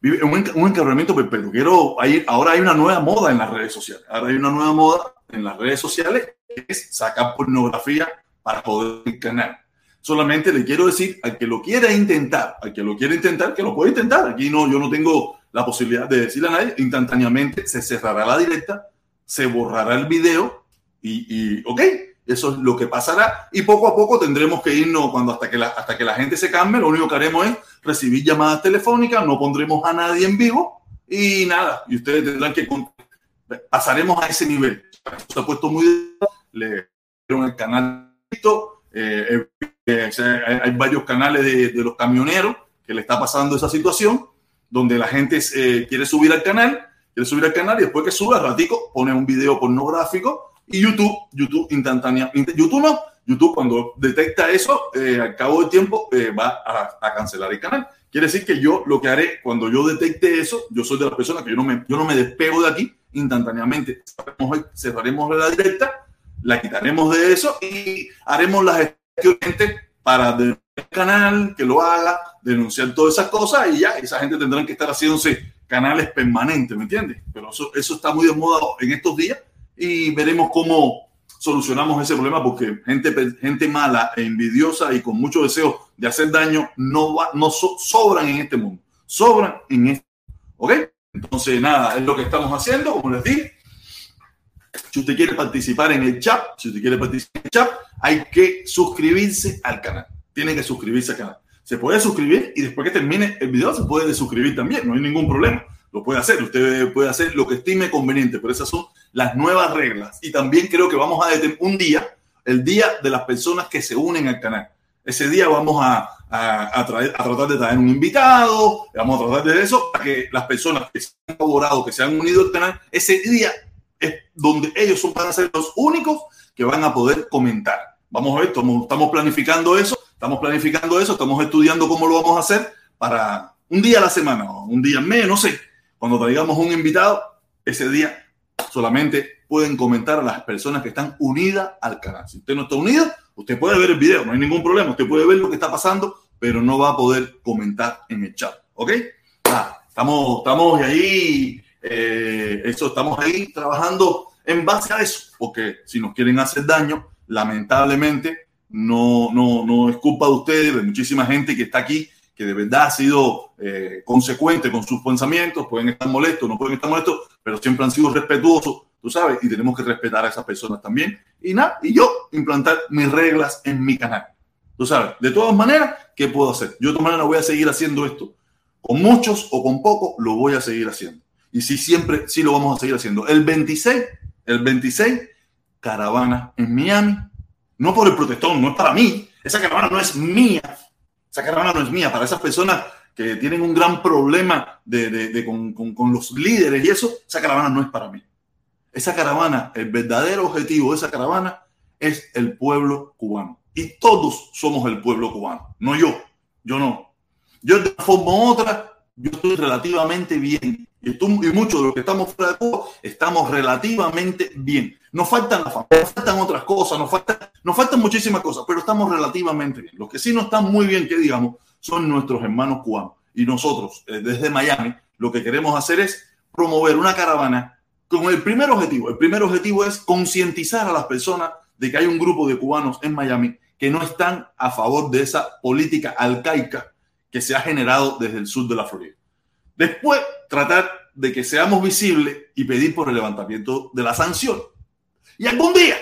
un, 0.00 0.68
encabronamiento 0.68 1.14
perpetuo. 1.14 1.50
Quiero, 1.50 2.00
hay, 2.00 2.24
ahora 2.28 2.52
hay 2.52 2.60
una 2.60 2.74
nueva 2.74 3.00
moda 3.00 3.32
en 3.32 3.38
las 3.38 3.50
redes 3.50 3.72
sociales. 3.72 4.04
Ahora 4.08 4.28
hay 4.28 4.36
una 4.36 4.50
nueva 4.50 4.72
moda 4.72 5.14
en 5.30 5.42
las 5.42 5.56
redes 5.58 5.80
sociales 5.80 6.28
es 6.68 6.96
sacar 6.96 7.34
pornografía 7.36 8.08
para 8.42 8.62
poder 8.62 9.18
canal. 9.18 9.58
Solamente 10.00 10.52
le 10.52 10.64
quiero 10.64 10.86
decir 10.86 11.18
al 11.22 11.36
que 11.36 11.46
lo 11.46 11.60
quiera 11.62 11.92
intentar, 11.92 12.56
al 12.62 12.72
que 12.72 12.82
lo 12.82 12.96
quiera 12.96 13.14
intentar, 13.14 13.54
que 13.54 13.62
lo 13.62 13.74
puede 13.74 13.90
intentar. 13.90 14.28
Aquí 14.28 14.50
no, 14.50 14.70
yo 14.70 14.78
no 14.78 14.88
tengo 14.88 15.38
la 15.54 15.64
posibilidad 15.64 16.08
de 16.08 16.22
decirle 16.22 16.48
a 16.48 16.50
nadie, 16.50 16.74
instantáneamente 16.78 17.68
se 17.68 17.80
cerrará 17.80 18.26
la 18.26 18.36
directa, 18.36 18.88
se 19.24 19.46
borrará 19.46 19.94
el 19.94 20.06
video 20.06 20.64
y, 21.00 21.26
y 21.28 21.62
ok, 21.64 21.80
eso 22.26 22.50
es 22.50 22.58
lo 22.58 22.76
que 22.76 22.88
pasará 22.88 23.48
y 23.52 23.62
poco 23.62 23.86
a 23.86 23.94
poco 23.94 24.18
tendremos 24.18 24.62
que 24.62 24.74
irnos 24.74 25.12
cuando 25.12 25.32
hasta 25.32 25.48
que 25.48 25.56
la, 25.56 25.68
hasta 25.68 25.96
que 25.96 26.02
la 26.02 26.14
gente 26.14 26.36
se 26.36 26.50
cambie, 26.50 26.80
lo 26.80 26.88
único 26.88 27.06
que 27.06 27.14
haremos 27.14 27.46
es 27.46 27.56
recibir 27.84 28.24
llamadas 28.24 28.62
telefónicas, 28.62 29.24
no 29.24 29.38
pondremos 29.38 29.84
a 29.84 29.92
nadie 29.92 30.26
en 30.26 30.36
vivo 30.36 30.82
y 31.08 31.46
nada, 31.46 31.84
y 31.86 31.96
ustedes 31.96 32.24
tendrán 32.24 32.52
que 32.52 32.66
pasaremos 33.70 34.20
a 34.24 34.26
ese 34.26 34.46
nivel. 34.46 34.84
Se 35.32 35.38
ha 35.38 35.46
puesto 35.46 35.70
muy 35.70 36.18
le 36.50 36.88
dieron 37.28 37.46
el 37.46 37.54
canal 37.54 38.10
eh, 38.92 39.46
eh, 39.86 40.10
hay 40.64 40.70
varios 40.72 41.04
canales 41.04 41.44
de, 41.44 41.68
de, 41.68 41.84
los 41.84 41.94
camioneros 41.94 42.56
que 42.84 42.92
le 42.94 43.02
está 43.02 43.20
pasando 43.20 43.54
esa 43.54 43.68
situación 43.68 44.33
donde 44.74 44.98
la 44.98 45.06
gente 45.06 45.38
eh, 45.54 45.86
quiere 45.88 46.04
subir 46.04 46.32
al 46.32 46.42
canal, 46.42 46.84
quiere 47.14 47.24
subir 47.24 47.44
al 47.44 47.52
canal 47.52 47.78
y 47.78 47.82
después 47.82 48.04
que 48.04 48.10
sube 48.10 48.36
al 48.36 48.42
ratico 48.42 48.90
pone 48.92 49.12
un 49.12 49.24
video 49.24 49.60
pornográfico 49.60 50.50
y 50.66 50.80
YouTube, 50.80 51.16
YouTube 51.30 51.68
instantánea, 51.70 52.32
YouTube 52.34 52.82
no, 52.82 52.98
YouTube 53.24 53.54
cuando 53.54 53.92
detecta 53.98 54.50
eso, 54.50 54.90
eh, 54.92 55.20
al 55.20 55.36
cabo 55.36 55.60
del 55.60 55.70
tiempo 55.70 56.08
eh, 56.10 56.32
va 56.32 56.64
a, 57.00 57.14
cancelar 57.14 57.52
el 57.52 57.60
canal. 57.60 57.86
Quiere 58.10 58.26
decir 58.26 58.44
que 58.44 58.58
yo 58.58 58.82
lo 58.86 59.00
que 59.00 59.06
haré 59.06 59.40
cuando 59.44 59.70
yo 59.70 59.86
detecte 59.86 60.40
eso, 60.40 60.64
yo 60.70 60.82
soy 60.82 60.98
de 60.98 61.04
las 61.04 61.14
personas 61.14 61.44
que 61.44 61.50
yo 61.50 61.56
no 61.56 61.62
me, 61.62 61.84
yo 61.88 61.96
no 61.96 62.04
me 62.04 62.16
despego 62.16 62.60
de 62.60 62.70
aquí 62.70 62.92
instantáneamente. 63.12 64.02
Cerraremos 64.74 65.36
la 65.36 65.50
directa, 65.50 66.04
la 66.42 66.60
quitaremos 66.60 67.16
de 67.16 67.32
eso 67.32 67.58
y 67.62 68.08
haremos 68.26 68.64
las 68.64 68.92
gestiones 69.14 69.82
para 70.02 70.36
canal 70.90 71.54
que 71.56 71.64
lo 71.64 71.80
haga, 71.80 72.20
denunciar 72.42 72.94
todas 72.94 73.14
esas 73.14 73.28
cosas 73.28 73.74
y 73.74 73.80
ya 73.80 73.90
esa 73.90 74.18
gente 74.18 74.36
tendrán 74.36 74.66
que 74.66 74.72
estar 74.72 74.88
haciéndose 74.88 75.54
canales 75.66 76.10
permanentes, 76.10 76.76
¿me 76.76 76.84
entiendes? 76.84 77.22
Pero 77.32 77.50
eso, 77.50 77.72
eso 77.74 77.94
está 77.94 78.12
muy 78.12 78.26
de 78.26 78.32
moda 78.32 78.60
en 78.80 78.92
estos 78.92 79.16
días 79.16 79.38
y 79.76 80.14
veremos 80.14 80.50
cómo 80.52 81.08
solucionamos 81.38 82.02
ese 82.02 82.14
problema 82.14 82.42
porque 82.42 82.80
gente, 82.84 83.14
gente 83.40 83.68
mala 83.68 84.12
envidiosa 84.16 84.92
y 84.92 85.00
con 85.00 85.20
mucho 85.20 85.42
deseo 85.42 85.88
de 85.96 86.08
hacer 86.08 86.30
daño 86.30 86.70
no, 86.76 87.14
va, 87.14 87.30
no 87.34 87.50
sobran 87.50 88.28
en 88.28 88.38
este 88.38 88.56
mundo. 88.56 88.82
Sobran 89.06 89.56
en 89.68 89.88
este 89.88 90.06
¿Ok? 90.56 90.72
Entonces, 91.12 91.60
nada, 91.60 91.96
es 91.96 92.02
lo 92.02 92.16
que 92.16 92.22
estamos 92.22 92.50
haciendo, 92.50 92.94
como 92.94 93.14
les 93.14 93.24
dije. 93.24 93.52
Si 94.90 95.00
usted 95.00 95.16
quiere 95.16 95.34
participar 95.34 95.92
en 95.92 96.02
el 96.02 96.18
chat, 96.18 96.42
si 96.56 96.68
usted 96.68 96.80
quiere 96.80 96.98
participar 96.98 97.42
en 97.42 97.44
el 97.44 97.50
chat, 97.50 97.70
hay 98.00 98.24
que 98.32 98.62
suscribirse 98.66 99.60
al 99.62 99.80
canal. 99.80 100.06
Tiene 100.34 100.54
que 100.54 100.62
suscribirse 100.62 101.12
al 101.12 101.18
canal. 101.18 101.38
Se 101.62 101.78
puede 101.78 101.98
suscribir 102.00 102.52
y 102.56 102.62
después 102.62 102.84
que 102.86 102.98
termine 102.98 103.38
el 103.40 103.50
video 103.50 103.74
se 103.74 103.84
puede 103.84 104.12
suscribir 104.12 104.54
también, 104.54 104.86
no 104.86 104.94
hay 104.94 105.00
ningún 105.00 105.28
problema. 105.28 105.64
Lo 105.92 106.02
puede 106.02 106.18
hacer, 106.18 106.42
usted 106.42 106.92
puede 106.92 107.08
hacer 107.08 107.34
lo 107.34 107.46
que 107.46 107.54
estime 107.54 107.88
conveniente, 107.88 108.38
pero 108.38 108.52
esas 108.52 108.68
son 108.68 108.86
las 109.12 109.34
nuevas 109.36 109.72
reglas. 109.72 110.18
Y 110.20 110.32
también 110.32 110.66
creo 110.66 110.88
que 110.88 110.96
vamos 110.96 111.24
a 111.24 111.30
detener 111.30 111.56
un 111.60 111.78
día, 111.78 112.06
el 112.44 112.64
día 112.64 112.86
de 113.02 113.10
las 113.10 113.22
personas 113.22 113.68
que 113.68 113.80
se 113.80 113.96
unen 113.96 114.28
al 114.28 114.40
canal. 114.40 114.68
Ese 115.04 115.28
día 115.28 115.48
vamos 115.48 115.80
a, 115.82 116.08
a, 116.28 116.84
traer, 116.86 117.14
a 117.16 117.22
tratar 117.22 117.48
de 117.48 117.56
traer 117.56 117.78
un 117.78 117.88
invitado, 117.88 118.86
vamos 118.94 119.20
a 119.20 119.26
tratar 119.26 119.54
de 119.54 119.62
eso, 119.62 119.90
para 119.92 120.04
que 120.04 120.28
las 120.32 120.44
personas 120.44 120.90
que 120.92 121.00
se 121.00 121.10
han 121.28 121.36
colaborado, 121.36 121.84
que 121.84 121.92
se 121.92 122.02
han 122.02 122.18
unido 122.18 122.42
al 122.42 122.50
canal, 122.50 122.80
ese 122.90 123.20
día 123.20 123.52
es 124.00 124.14
donde 124.34 124.72
ellos 124.76 125.00
son 125.00 125.12
para 125.12 125.32
ser 125.32 125.50
los 125.54 125.72
únicos 125.76 126.22
que 126.54 126.64
van 126.64 126.82
a 126.84 126.92
poder 126.92 127.28
comentar. 127.30 127.78
Vamos 128.10 128.36
a 128.36 128.40
ver, 128.40 128.48
estamos 128.48 129.10
planificando 129.10 129.78
eso, 129.78 129.98
estamos 130.24 130.40
planificando 130.40 130.98
eso, 130.98 131.12
estamos 131.12 131.44
estudiando 131.44 131.86
cómo 131.86 132.06
lo 132.06 132.14
vamos 132.22 132.38
a 132.38 132.40
hacer 132.40 132.72
para 132.96 133.52
un 133.68 133.82
día 133.82 133.98
a 133.98 134.00
la 134.00 134.08
semana 134.08 134.50
o 134.50 134.64
un 134.64 134.80
día 134.80 134.96
al 134.96 135.04
mes, 135.04 135.28
no 135.28 135.36
sé. 135.36 135.60
Cuando 135.98 136.18
traigamos 136.18 136.56
un 136.56 136.72
invitado, 136.72 137.22
ese 137.62 137.90
día 137.90 138.24
solamente 138.72 139.42
pueden 139.46 139.76
comentar 139.76 140.20
a 140.20 140.22
las 140.22 140.42
personas 140.44 140.82
que 140.82 140.88
están 140.88 141.14
unidas 141.18 141.72
al 141.78 142.00
canal. 142.00 142.26
Si 142.26 142.38
usted 142.38 142.54
no 142.54 142.62
está 142.62 142.74
unido, 142.74 143.04
usted 143.34 143.58
puede 143.58 143.78
ver 143.78 143.90
el 143.90 143.98
video, 143.98 144.24
no 144.24 144.32
hay 144.32 144.38
ningún 144.38 144.62
problema. 144.62 144.92
Usted 144.92 145.06
puede 145.06 145.26
ver 145.26 145.36
lo 145.36 145.50
que 145.50 145.56
está 145.56 145.70
pasando, 145.70 146.18
pero 146.38 146.62
no 146.62 146.78
va 146.78 146.92
a 146.92 146.96
poder 146.96 147.40
comentar 147.42 148.04
en 148.08 148.24
el 148.24 148.34
chat. 148.34 148.54
¿Ok? 148.72 148.92
estamos, 149.86 150.38
estamos 150.38 150.80
ahí, 150.80 151.62
eh, 151.82 152.62
eso, 152.64 152.86
estamos 152.86 153.18
ahí 153.18 153.52
trabajando 153.52 154.28
en 154.46 154.64
base 154.64 154.94
a 154.94 155.02
eso, 155.02 155.32
porque 155.38 155.80
si 155.84 156.00
nos 156.00 156.14
quieren 156.14 156.38
hacer 156.38 156.64
daño, 156.64 157.08
lamentablemente 157.26 158.44
no, 158.70 159.30
no, 159.32 159.64
no 159.64 159.88
es 159.88 159.96
culpa 159.98 160.26
de 160.26 160.32
ustedes, 160.32 160.74
de 160.74 160.82
muchísima 160.82 161.26
gente 161.26 161.56
que 161.56 161.64
está 161.64 161.78
aquí, 161.78 162.08
que 162.34 162.44
de 162.44 162.54
verdad 162.54 162.86
ha 162.86 162.90
sido 162.90 163.54
eh, 163.58 164.02
consecuente 164.04 164.70
con 164.70 164.82
sus 164.82 165.02
pensamientos, 165.02 165.66
pueden 165.68 165.90
estar 165.90 166.08
molestos, 166.08 166.48
no 166.48 166.58
pueden 166.58 166.74
estar 166.74 166.90
molestos, 166.90 167.20
pero 167.42 167.58
siempre 167.58 167.84
han 167.84 167.90
sido 167.90 168.12
respetuosos, 168.12 168.82
tú 169.00 169.08
sabes, 169.08 169.38
y 169.42 169.48
tenemos 169.48 169.76
que 169.76 169.84
respetar 169.84 170.24
a 170.24 170.28
esas 170.28 170.44
personas 170.44 170.82
también. 170.82 171.18
Y 171.40 171.54
nada, 171.54 171.78
y 171.82 171.94
yo 171.94 172.10
implantar 172.32 172.78
mis 172.90 173.10
reglas 173.10 173.60
en 173.64 173.84
mi 173.84 173.96
canal. 173.96 174.26
Tú 174.76 174.86
sabes, 174.86 175.12
de 175.20 175.30
todas 175.30 175.54
maneras, 175.54 175.94
¿qué 176.16 176.26
puedo 176.28 176.50
hacer? 176.50 176.76
Yo 176.80 176.88
de 176.88 176.94
todas 176.94 177.04
maneras 177.04 177.26
voy 177.26 177.38
a 177.38 177.42
seguir 177.42 177.68
haciendo 177.68 178.04
esto. 178.04 178.34
Con 178.80 179.00
muchos 179.00 179.48
o 179.52 179.62
con 179.62 179.80
pocos, 179.80 180.14
lo 180.18 180.34
voy 180.34 180.54
a 180.54 180.60
seguir 180.60 180.88
haciendo. 180.88 181.24
Y 181.52 181.62
sí, 181.62 181.78
siempre, 181.78 182.28
sí 182.28 182.42
lo 182.42 182.52
vamos 182.52 182.76
a 182.76 182.80
seguir 182.80 182.96
haciendo. 182.96 183.28
El 183.28 183.44
26, 183.44 184.04
el 184.46 184.58
26, 184.64 185.20
caravana 185.78 186.52
en 186.56 186.74
Miami. 186.74 187.16
No 187.78 187.94
por 187.94 188.06
el 188.06 188.14
protestón, 188.14 188.60
no 188.60 188.70
es 188.70 188.76
para 188.76 188.92
mí. 188.92 189.28
Esa 189.42 189.60
caravana 189.60 189.88
no 189.90 190.00
es 190.00 190.14
mía. 190.16 190.62
Esa 191.30 191.42
caravana 191.42 191.72
no 191.72 191.82
es 191.82 191.90
mía. 191.90 192.12
Para 192.12 192.24
esas 192.24 192.40
personas 192.40 192.84
que 193.14 193.36
tienen 193.36 193.62
un 193.62 193.74
gran 193.74 194.02
problema 194.02 194.80
de, 194.84 195.44
con, 195.44 195.72
con, 195.72 195.94
con 195.94 196.12
los 196.12 196.32
líderes 196.32 196.84
y 196.84 196.90
eso, 196.90 197.12
esa 197.26 197.40
caravana 197.40 197.68
no 197.68 197.80
es 197.80 197.88
para 197.88 198.10
mí. 198.10 198.22
Esa 198.92 199.14
caravana, 199.14 199.72
el 199.74 199.90
verdadero 199.90 200.46
objetivo 200.46 200.92
de 200.92 200.98
esa 200.98 201.10
caravana 201.10 201.62
es 201.98 202.30
el 202.34 202.56
pueblo 202.56 203.14
cubano. 203.16 203.60
Y 203.74 203.98
todos 203.98 204.50
somos 204.52 204.86
el 204.86 205.00
pueblo 205.00 205.32
cubano, 205.32 205.74
no 205.80 205.96
yo. 205.96 206.14
Yo 206.62 206.78
no. 206.78 207.12
Yo 207.60 207.78
de 207.78 207.90
una 207.90 208.04
forma 208.04 208.32
u 208.32 208.48
otra, 208.50 208.92
yo 209.16 209.30
estoy 209.30 209.56
relativamente 209.56 210.38
bien. 210.38 210.88
Y, 211.04 211.52
muchos 211.52 211.80
de 211.80 211.86
los 211.86 211.94
que 211.94 212.00
estamos 212.00 212.32
fuera 212.32 212.52
de 212.52 212.58
Cuba 212.58 212.86
estamos 213.02 213.50
relativamente 213.50 214.50
bien. 214.56 214.98
Nos 215.12 215.28
faltan 215.28 215.62
las 215.64 215.72
familias, 215.72 216.00
nos 216.00 216.12
faltan 216.12 216.38
otras 216.38 216.64
cosas, 216.64 216.98
nos 216.98 217.10
faltan, 217.10 217.36
nos 217.62 217.76
faltan 217.76 218.00
muchísimas 218.00 218.42
cosas, 218.42 218.64
pero 218.66 218.80
estamos 218.80 219.10
relativamente 219.10 219.80
bien. 219.82 219.94
Los 219.96 220.08
que 220.08 220.18
sí 220.18 220.32
no 220.32 220.42
están 220.42 220.70
muy 220.70 220.86
bien, 220.86 221.06
que 221.06 221.16
digamos, 221.16 221.56
son 221.80 222.08
nuestros 222.08 222.42
hermanos 222.42 222.82
cubanos. 222.82 223.12
Y 223.34 223.44
nosotros, 223.44 224.04
eh, 224.06 224.20
desde 224.20 224.50
Miami, 224.50 224.94
lo 225.18 225.30
que 225.30 225.42
queremos 225.42 225.76
hacer 225.76 226.00
es 226.00 226.24
promover 226.52 226.96
una 226.96 227.14
caravana 227.14 227.78
con 228.08 228.24
el 228.26 228.42
primer 228.42 228.70
objetivo. 228.70 229.08
El 229.08 229.18
primer 229.18 229.42
objetivo 229.42 229.84
es 229.84 229.98
concientizar 229.98 230.88
a 230.88 230.92
las 230.92 231.04
personas 231.04 231.50
de 231.78 231.90
que 231.90 231.98
hay 231.98 232.06
un 232.06 232.18
grupo 232.18 232.48
de 232.48 232.58
cubanos 232.58 232.98
en 233.02 233.14
Miami 233.14 233.56
que 233.78 233.90
no 233.90 234.02
están 234.02 234.48
a 234.56 234.70
favor 234.70 235.10
de 235.10 235.22
esa 235.22 235.60
política 235.60 236.14
alcaica 236.16 236.92
que 237.30 237.40
se 237.40 237.54
ha 237.54 237.60
generado 237.60 238.16
desde 238.20 238.38
el 238.38 238.46
sur 238.46 238.68
de 238.68 238.76
la 238.76 238.84
Florida. 238.84 239.14
Después, 239.76 240.20
tratar 240.48 240.90
de 241.14 241.32
que 241.32 241.44
seamos 241.44 241.82
visibles 241.82 242.36
y 242.54 242.64
pedir 242.64 242.94
por 242.94 243.08
el 243.08 243.14
levantamiento 243.14 243.90
de 243.94 244.02
la 244.02 244.14
sanción. 244.14 244.60
Y 245.38 245.46
algún 245.46 245.72
día, 245.72 245.96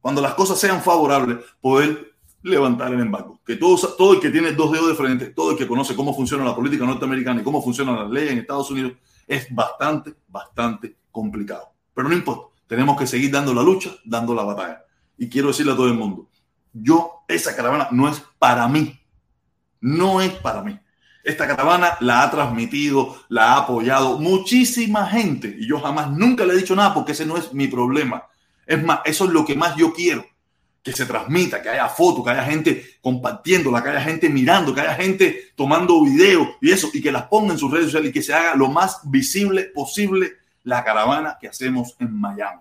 cuando 0.00 0.20
las 0.20 0.34
cosas 0.34 0.58
sean 0.58 0.82
favorables, 0.82 1.38
poder 1.60 2.14
levantar 2.42 2.92
el 2.92 3.00
embargo. 3.00 3.40
Que 3.44 3.56
todo, 3.56 3.76
todo 3.94 4.14
el 4.14 4.20
que 4.20 4.30
tiene 4.30 4.52
dos 4.52 4.72
dedos 4.72 4.88
de 4.88 4.94
frente, 4.94 5.26
todo 5.26 5.52
el 5.52 5.56
que 5.56 5.66
conoce 5.66 5.96
cómo 5.96 6.14
funciona 6.14 6.44
la 6.44 6.54
política 6.54 6.84
norteamericana 6.84 7.40
y 7.40 7.44
cómo 7.44 7.62
funcionan 7.62 7.96
las 7.96 8.10
leyes 8.10 8.32
en 8.32 8.38
Estados 8.38 8.70
Unidos, 8.70 8.92
es 9.26 9.52
bastante, 9.54 10.14
bastante 10.28 10.96
complicado. 11.10 11.72
Pero 11.92 12.08
no 12.08 12.14
importa, 12.14 12.54
tenemos 12.66 12.98
que 12.98 13.06
seguir 13.06 13.30
dando 13.30 13.52
la 13.52 13.62
lucha, 13.62 13.90
dando 14.04 14.34
la 14.34 14.44
batalla. 14.44 14.84
Y 15.18 15.28
quiero 15.28 15.48
decirle 15.48 15.72
a 15.72 15.76
todo 15.76 15.88
el 15.88 15.94
mundo, 15.94 16.28
yo, 16.72 17.24
esa 17.26 17.56
caravana 17.56 17.88
no 17.90 18.08
es 18.08 18.22
para 18.38 18.68
mí. 18.68 18.98
No 19.80 20.20
es 20.20 20.32
para 20.32 20.62
mí. 20.62 20.78
Esta 21.26 21.48
caravana 21.48 21.96
la 21.98 22.22
ha 22.22 22.30
transmitido, 22.30 23.16
la 23.30 23.54
ha 23.54 23.56
apoyado 23.56 24.20
muchísima 24.20 25.08
gente. 25.08 25.56
Y 25.58 25.66
yo 25.66 25.80
jamás, 25.80 26.08
nunca 26.12 26.44
le 26.44 26.54
he 26.54 26.56
dicho 26.56 26.76
nada 26.76 26.94
porque 26.94 27.12
ese 27.12 27.26
no 27.26 27.36
es 27.36 27.52
mi 27.52 27.66
problema. 27.66 28.22
Es 28.64 28.80
más, 28.84 29.00
eso 29.04 29.24
es 29.24 29.32
lo 29.32 29.44
que 29.44 29.56
más 29.56 29.74
yo 29.74 29.92
quiero. 29.92 30.24
Que 30.84 30.92
se 30.92 31.04
transmita, 31.04 31.60
que 31.60 31.68
haya 31.68 31.88
fotos, 31.88 32.22
que 32.24 32.30
haya 32.30 32.44
gente 32.44 32.98
compartiéndola, 33.00 33.82
que 33.82 33.88
haya 33.88 34.02
gente 34.02 34.28
mirando, 34.28 34.72
que 34.72 34.82
haya 34.82 34.94
gente 34.94 35.50
tomando 35.56 36.00
videos 36.04 36.46
y 36.60 36.70
eso, 36.70 36.90
y 36.92 37.02
que 37.02 37.10
las 37.10 37.24
ponga 37.24 37.54
en 37.54 37.58
sus 37.58 37.72
redes 37.72 37.86
sociales 37.86 38.10
y 38.10 38.12
que 38.12 38.22
se 38.22 38.32
haga 38.32 38.54
lo 38.54 38.68
más 38.68 39.00
visible 39.02 39.64
posible 39.74 40.34
la 40.62 40.84
caravana 40.84 41.38
que 41.40 41.48
hacemos 41.48 41.96
en 41.98 42.16
Miami. 42.16 42.60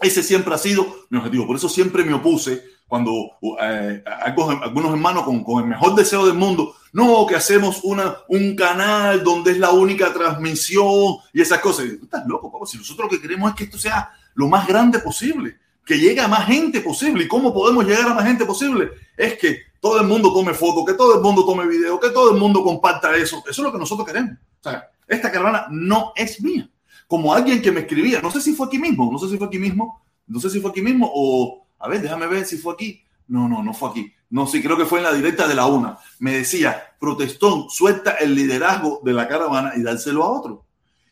Ese 0.00 0.24
siempre 0.24 0.52
ha 0.52 0.58
sido 0.58 1.06
mi 1.10 1.18
objetivo. 1.18 1.46
Por 1.46 1.54
eso 1.54 1.68
siempre 1.68 2.02
me 2.02 2.14
opuse 2.14 2.71
cuando 2.92 3.38
eh, 3.58 4.04
algunos 4.04 4.92
hermanos 4.92 5.22
con, 5.22 5.42
con, 5.42 5.62
el 5.62 5.70
mejor 5.70 5.94
deseo 5.94 6.26
del 6.26 6.34
mundo, 6.34 6.74
no, 6.92 7.24
que 7.26 7.34
hacemos 7.36 7.80
una, 7.84 8.18
un 8.28 8.54
canal 8.54 9.24
donde 9.24 9.52
es 9.52 9.58
la 9.58 9.70
única 9.70 10.12
transmisión 10.12 11.16
y 11.32 11.40
esas 11.40 11.60
cosas. 11.60 11.86
Estás 11.86 12.26
loco, 12.26 12.66
Si 12.66 12.76
nosotros 12.76 13.10
lo 13.10 13.16
que 13.16 13.22
queremos 13.22 13.48
es 13.48 13.56
que 13.56 13.64
esto 13.64 13.78
sea 13.78 14.12
lo 14.34 14.46
más 14.46 14.66
grande 14.66 14.98
posible, 14.98 15.56
que 15.86 15.98
llegue 15.98 16.20
a 16.20 16.28
más 16.28 16.44
gente 16.44 16.82
posible. 16.82 17.24
¿Y 17.24 17.28
cómo 17.28 17.54
podemos 17.54 17.86
llegar 17.86 18.10
a 18.10 18.12
más 18.12 18.26
gente 18.26 18.44
posible? 18.44 18.90
Es 19.16 19.38
que 19.38 19.56
todo 19.80 19.98
el 19.98 20.06
mundo 20.06 20.30
tome 20.30 20.52
fotos, 20.52 20.84
que 20.84 20.92
todo 20.92 21.14
el 21.14 21.22
mundo 21.22 21.46
tome 21.46 21.66
video, 21.66 21.98
que 21.98 22.10
todo 22.10 22.34
el 22.34 22.38
mundo 22.38 22.62
comparta 22.62 23.16
eso. 23.16 23.38
Eso 23.38 23.50
es 23.50 23.58
lo 23.58 23.72
que 23.72 23.78
nosotros 23.78 24.06
queremos. 24.06 24.32
O 24.60 24.68
sea, 24.68 24.86
esta 25.08 25.32
caravana 25.32 25.66
no 25.70 26.12
es 26.14 26.42
mía. 26.42 26.68
Como 27.06 27.32
alguien 27.32 27.62
que 27.62 27.72
me 27.72 27.80
escribía, 27.80 28.20
no 28.20 28.30
sé 28.30 28.42
si 28.42 28.52
fue 28.52 28.66
aquí 28.66 28.78
mismo, 28.78 29.10
no 29.10 29.18
sé 29.18 29.30
si 29.30 29.38
fue 29.38 29.46
aquí 29.46 29.58
mismo, 29.58 30.04
no 30.26 30.38
sé 30.38 30.50
si 30.50 30.60
fue 30.60 30.72
aquí 30.72 30.82
mismo 30.82 31.10
o 31.10 31.61
a 31.82 31.88
ver, 31.88 32.00
déjame 32.00 32.28
ver 32.28 32.46
si 32.46 32.56
fue 32.56 32.74
aquí. 32.74 33.02
No, 33.26 33.48
no, 33.48 33.62
no 33.62 33.74
fue 33.74 33.90
aquí. 33.90 34.12
No, 34.30 34.46
sí, 34.46 34.62
creo 34.62 34.78
que 34.78 34.86
fue 34.86 35.00
en 35.00 35.04
la 35.04 35.12
directa 35.12 35.48
de 35.48 35.54
la 35.56 35.66
UNA. 35.66 35.98
Me 36.20 36.32
decía, 36.32 36.94
protestón, 37.00 37.68
suelta 37.70 38.12
el 38.12 38.36
liderazgo 38.36 39.00
de 39.04 39.12
la 39.12 39.26
caravana 39.26 39.72
y 39.76 39.82
dárselo 39.82 40.22
a 40.22 40.28
otro. 40.28 40.64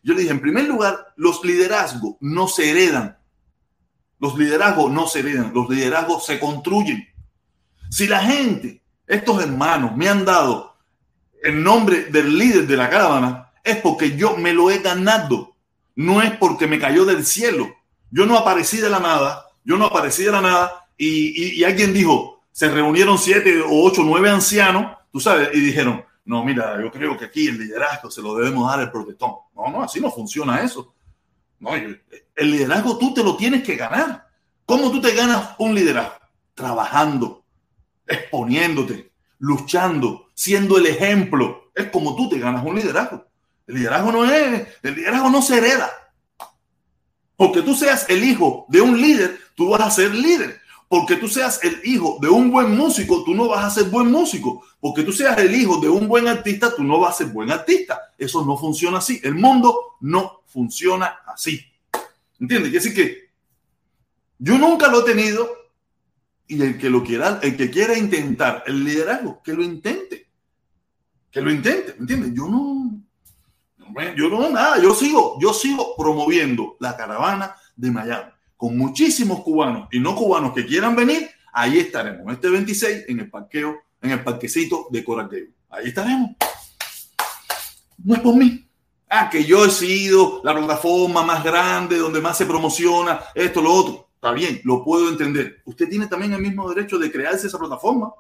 Yo 0.03 0.15
le 0.15 0.21
dije, 0.21 0.33
en 0.33 0.41
primer 0.41 0.67
lugar, 0.67 1.13
los 1.17 1.45
liderazgos 1.45 2.15
no 2.21 2.47
se 2.47 2.71
heredan. 2.71 3.19
Los 4.21 4.39
liderazgos 4.39 4.93
no 4.93 5.09
se 5.09 5.21
heredan, 5.21 5.53
los 5.53 5.69
liderazgos 5.69 6.25
se 6.25 6.39
construyen. 6.39 7.09
Si 7.91 8.07
la 8.07 8.21
gente, 8.21 8.83
estos 9.07 9.43
hermanos, 9.43 9.97
me 9.97 10.09
han 10.09 10.25
dado 10.25 10.77
el 11.43 11.63
nombre 11.63 12.05
del 12.05 12.39
líder 12.39 12.67
de 12.67 12.77
la 12.77 12.89
caravana, 12.89 13.51
es 13.65 13.77
porque 13.79 14.17
yo 14.17 14.37
me 14.37 14.53
lo 14.53 14.71
he 14.71 14.79
ganado. 14.79 15.57
No 15.97 16.23
es 16.23 16.31
porque 16.37 16.69
me 16.69 16.79
cayó 16.79 17.05
del 17.05 17.27
cielo. 17.27 17.75
Yo 18.11 18.25
no 18.25 18.39
aparecí 18.39 18.77
de 18.77 18.89
la 18.89 19.01
nada 19.01 19.50
yo 19.65 19.77
no 19.77 19.87
aparecí 19.87 20.25
nada 20.25 20.87
y, 20.97 21.63
alguien 21.65 21.93
dijo, 21.93 22.43
se 22.53 22.69
reunieron 22.71 23.19
siete 23.19 23.61
o 23.63 23.85
ocho, 23.85 24.03
nueve 24.05 24.29
ancianos, 24.29 24.97
tú 25.13 25.21
sabes, 25.21 25.51
y 25.55 25.61
dijeron, 25.61 26.05
no, 26.25 26.45
mira, 26.45 26.81
yo 26.81 26.91
creo 26.91 27.17
que 27.17 27.25
aquí 27.25 27.49
el 27.49 27.59
liderazgo 27.59 28.11
se 28.11 28.23
lo 28.23 28.35
debemos 28.35 28.69
dar 28.69 28.81
al 28.81 28.91
protestón. 28.91 29.33
No, 29.55 29.69
no, 29.71 29.83
así 29.83 30.01
no 30.01 30.11
funciona 30.11 30.63
eso. 30.63 30.95
No, 31.59 31.75
el 31.75 32.01
liderazgo 32.39 32.99
tú 32.99 33.15
te 33.15 33.23
lo 33.23 33.37
tienes 33.37 33.63
que 33.63 33.77
ganar. 33.77 34.29
¿Cómo 34.71 34.91
tú 34.91 35.01
te 35.01 35.13
ganas 35.13 35.57
un 35.59 35.75
liderazgo? 35.75 36.15
Trabajando, 36.55 37.45
exponiéndote, 38.07 39.11
luchando, 39.39 40.29
siendo 40.35 40.79
el 40.79 40.87
ejemplo. 40.87 41.73
Es 41.75 41.87
como 41.87 42.15
tú 42.15 42.29
te 42.29 42.39
ganas 42.39 42.65
un 42.65 42.77
liderazgo. 42.77 43.27
El 43.67 43.75
liderazgo 43.75 44.13
no 44.13 44.25
es, 44.25 44.69
el 44.83 44.95
liderazgo 44.95 45.31
no 45.31 45.43
se 45.43 45.59
hereda. 45.59 45.91
Porque 47.41 47.63
tú 47.63 47.75
seas 47.75 48.05
el 48.11 48.23
hijo 48.23 48.67
de 48.69 48.83
un 48.83 49.01
líder, 49.01 49.41
tú 49.55 49.71
vas 49.71 49.81
a 49.81 49.91
ser 49.91 50.15
líder. 50.15 50.61
Porque 50.87 51.17
tú 51.17 51.27
seas 51.27 51.59
el 51.63 51.81
hijo 51.85 52.19
de 52.21 52.29
un 52.29 52.51
buen 52.51 52.77
músico, 52.77 53.25
tú 53.25 53.35
no 53.35 53.49
vas 53.49 53.65
a 53.65 53.71
ser 53.71 53.91
buen 53.91 54.11
músico. 54.11 54.63
Porque 54.79 55.05
tú 55.05 55.11
seas 55.11 55.39
el 55.39 55.55
hijo 55.55 55.81
de 55.81 55.89
un 55.89 56.07
buen 56.07 56.29
artista, 56.29 56.77
tú 56.77 56.85
no 56.85 57.01
vas 57.01 57.15
a 57.15 57.19
ser 57.25 57.29
buen 57.29 57.51
artista. 57.51 57.99
Eso 58.19 58.45
no 58.45 58.59
funciona 58.59 58.99
así. 58.99 59.23
El 59.25 59.37
mundo 59.37 59.97
no 60.01 60.43
funciona 60.49 61.21
así. 61.27 61.65
¿Entiendes? 62.39 62.73
Decir 62.73 62.93
que 62.93 63.31
yo 64.39 64.59
nunca 64.59 64.89
lo 64.89 65.01
he 65.01 65.05
tenido 65.05 65.51
y 66.47 66.61
el 66.61 66.77
que 66.77 66.91
lo 66.91 67.03
quiera, 67.03 67.41
el 67.43 67.57
que 67.57 67.71
quiera 67.71 67.97
intentar 67.97 68.65
el 68.67 68.85
liderazgo, 68.85 69.41
que 69.43 69.55
lo 69.55 69.63
intente. 69.63 70.29
Que 71.31 71.41
lo 71.41 71.51
intente, 71.51 71.97
¿entiendes? 71.99 72.35
Yo 72.35 72.49
no, 72.49 73.01
yo 74.17 74.29
no, 74.29 74.49
nada, 74.51 74.81
yo 74.81 74.95
sigo, 74.95 75.39
yo 75.41 75.53
sigo 75.53 75.95
promoviendo 75.97 76.77
la 76.81 76.97
caravana 76.97 77.55
de 77.77 77.91
Miami 77.91 78.31
con 78.61 78.77
muchísimos 78.77 79.41
cubanos 79.41 79.89
y 79.91 79.99
no 79.99 80.15
cubanos 80.15 80.53
que 80.53 80.67
quieran 80.67 80.95
venir. 80.95 81.31
Ahí 81.51 81.79
estaremos, 81.79 82.31
este 82.31 82.51
26 82.51 83.07
en 83.09 83.21
el 83.21 83.31
parqueo, 83.31 83.75
en 84.03 84.11
el 84.11 84.23
parquecito 84.23 84.87
de 84.91 85.03
Coral 85.03 85.31
Ahí 85.71 85.87
estaremos. 85.89 86.33
No 88.05 88.15
es 88.15 88.21
por 88.21 88.37
mí. 88.37 88.69
Ah, 89.09 89.31
que 89.31 89.45
yo 89.45 89.65
he 89.65 89.71
sido 89.71 90.43
la 90.45 90.55
plataforma 90.55 91.23
más 91.25 91.43
grande 91.43 91.97
donde 91.97 92.21
más 92.21 92.37
se 92.37 92.45
promociona 92.45 93.21
esto, 93.35 93.63
lo 93.63 93.73
otro. 93.73 94.11
Está 94.15 94.33
bien, 94.33 94.61
lo 94.65 94.85
puedo 94.85 95.09
entender. 95.09 95.63
Usted 95.65 95.89
tiene 95.89 96.07
también 96.07 96.35
el 96.35 96.43
mismo 96.43 96.69
derecho 96.69 96.99
de 96.99 97.11
crearse 97.11 97.47
esa 97.47 97.59
plataforma. 97.59 98.13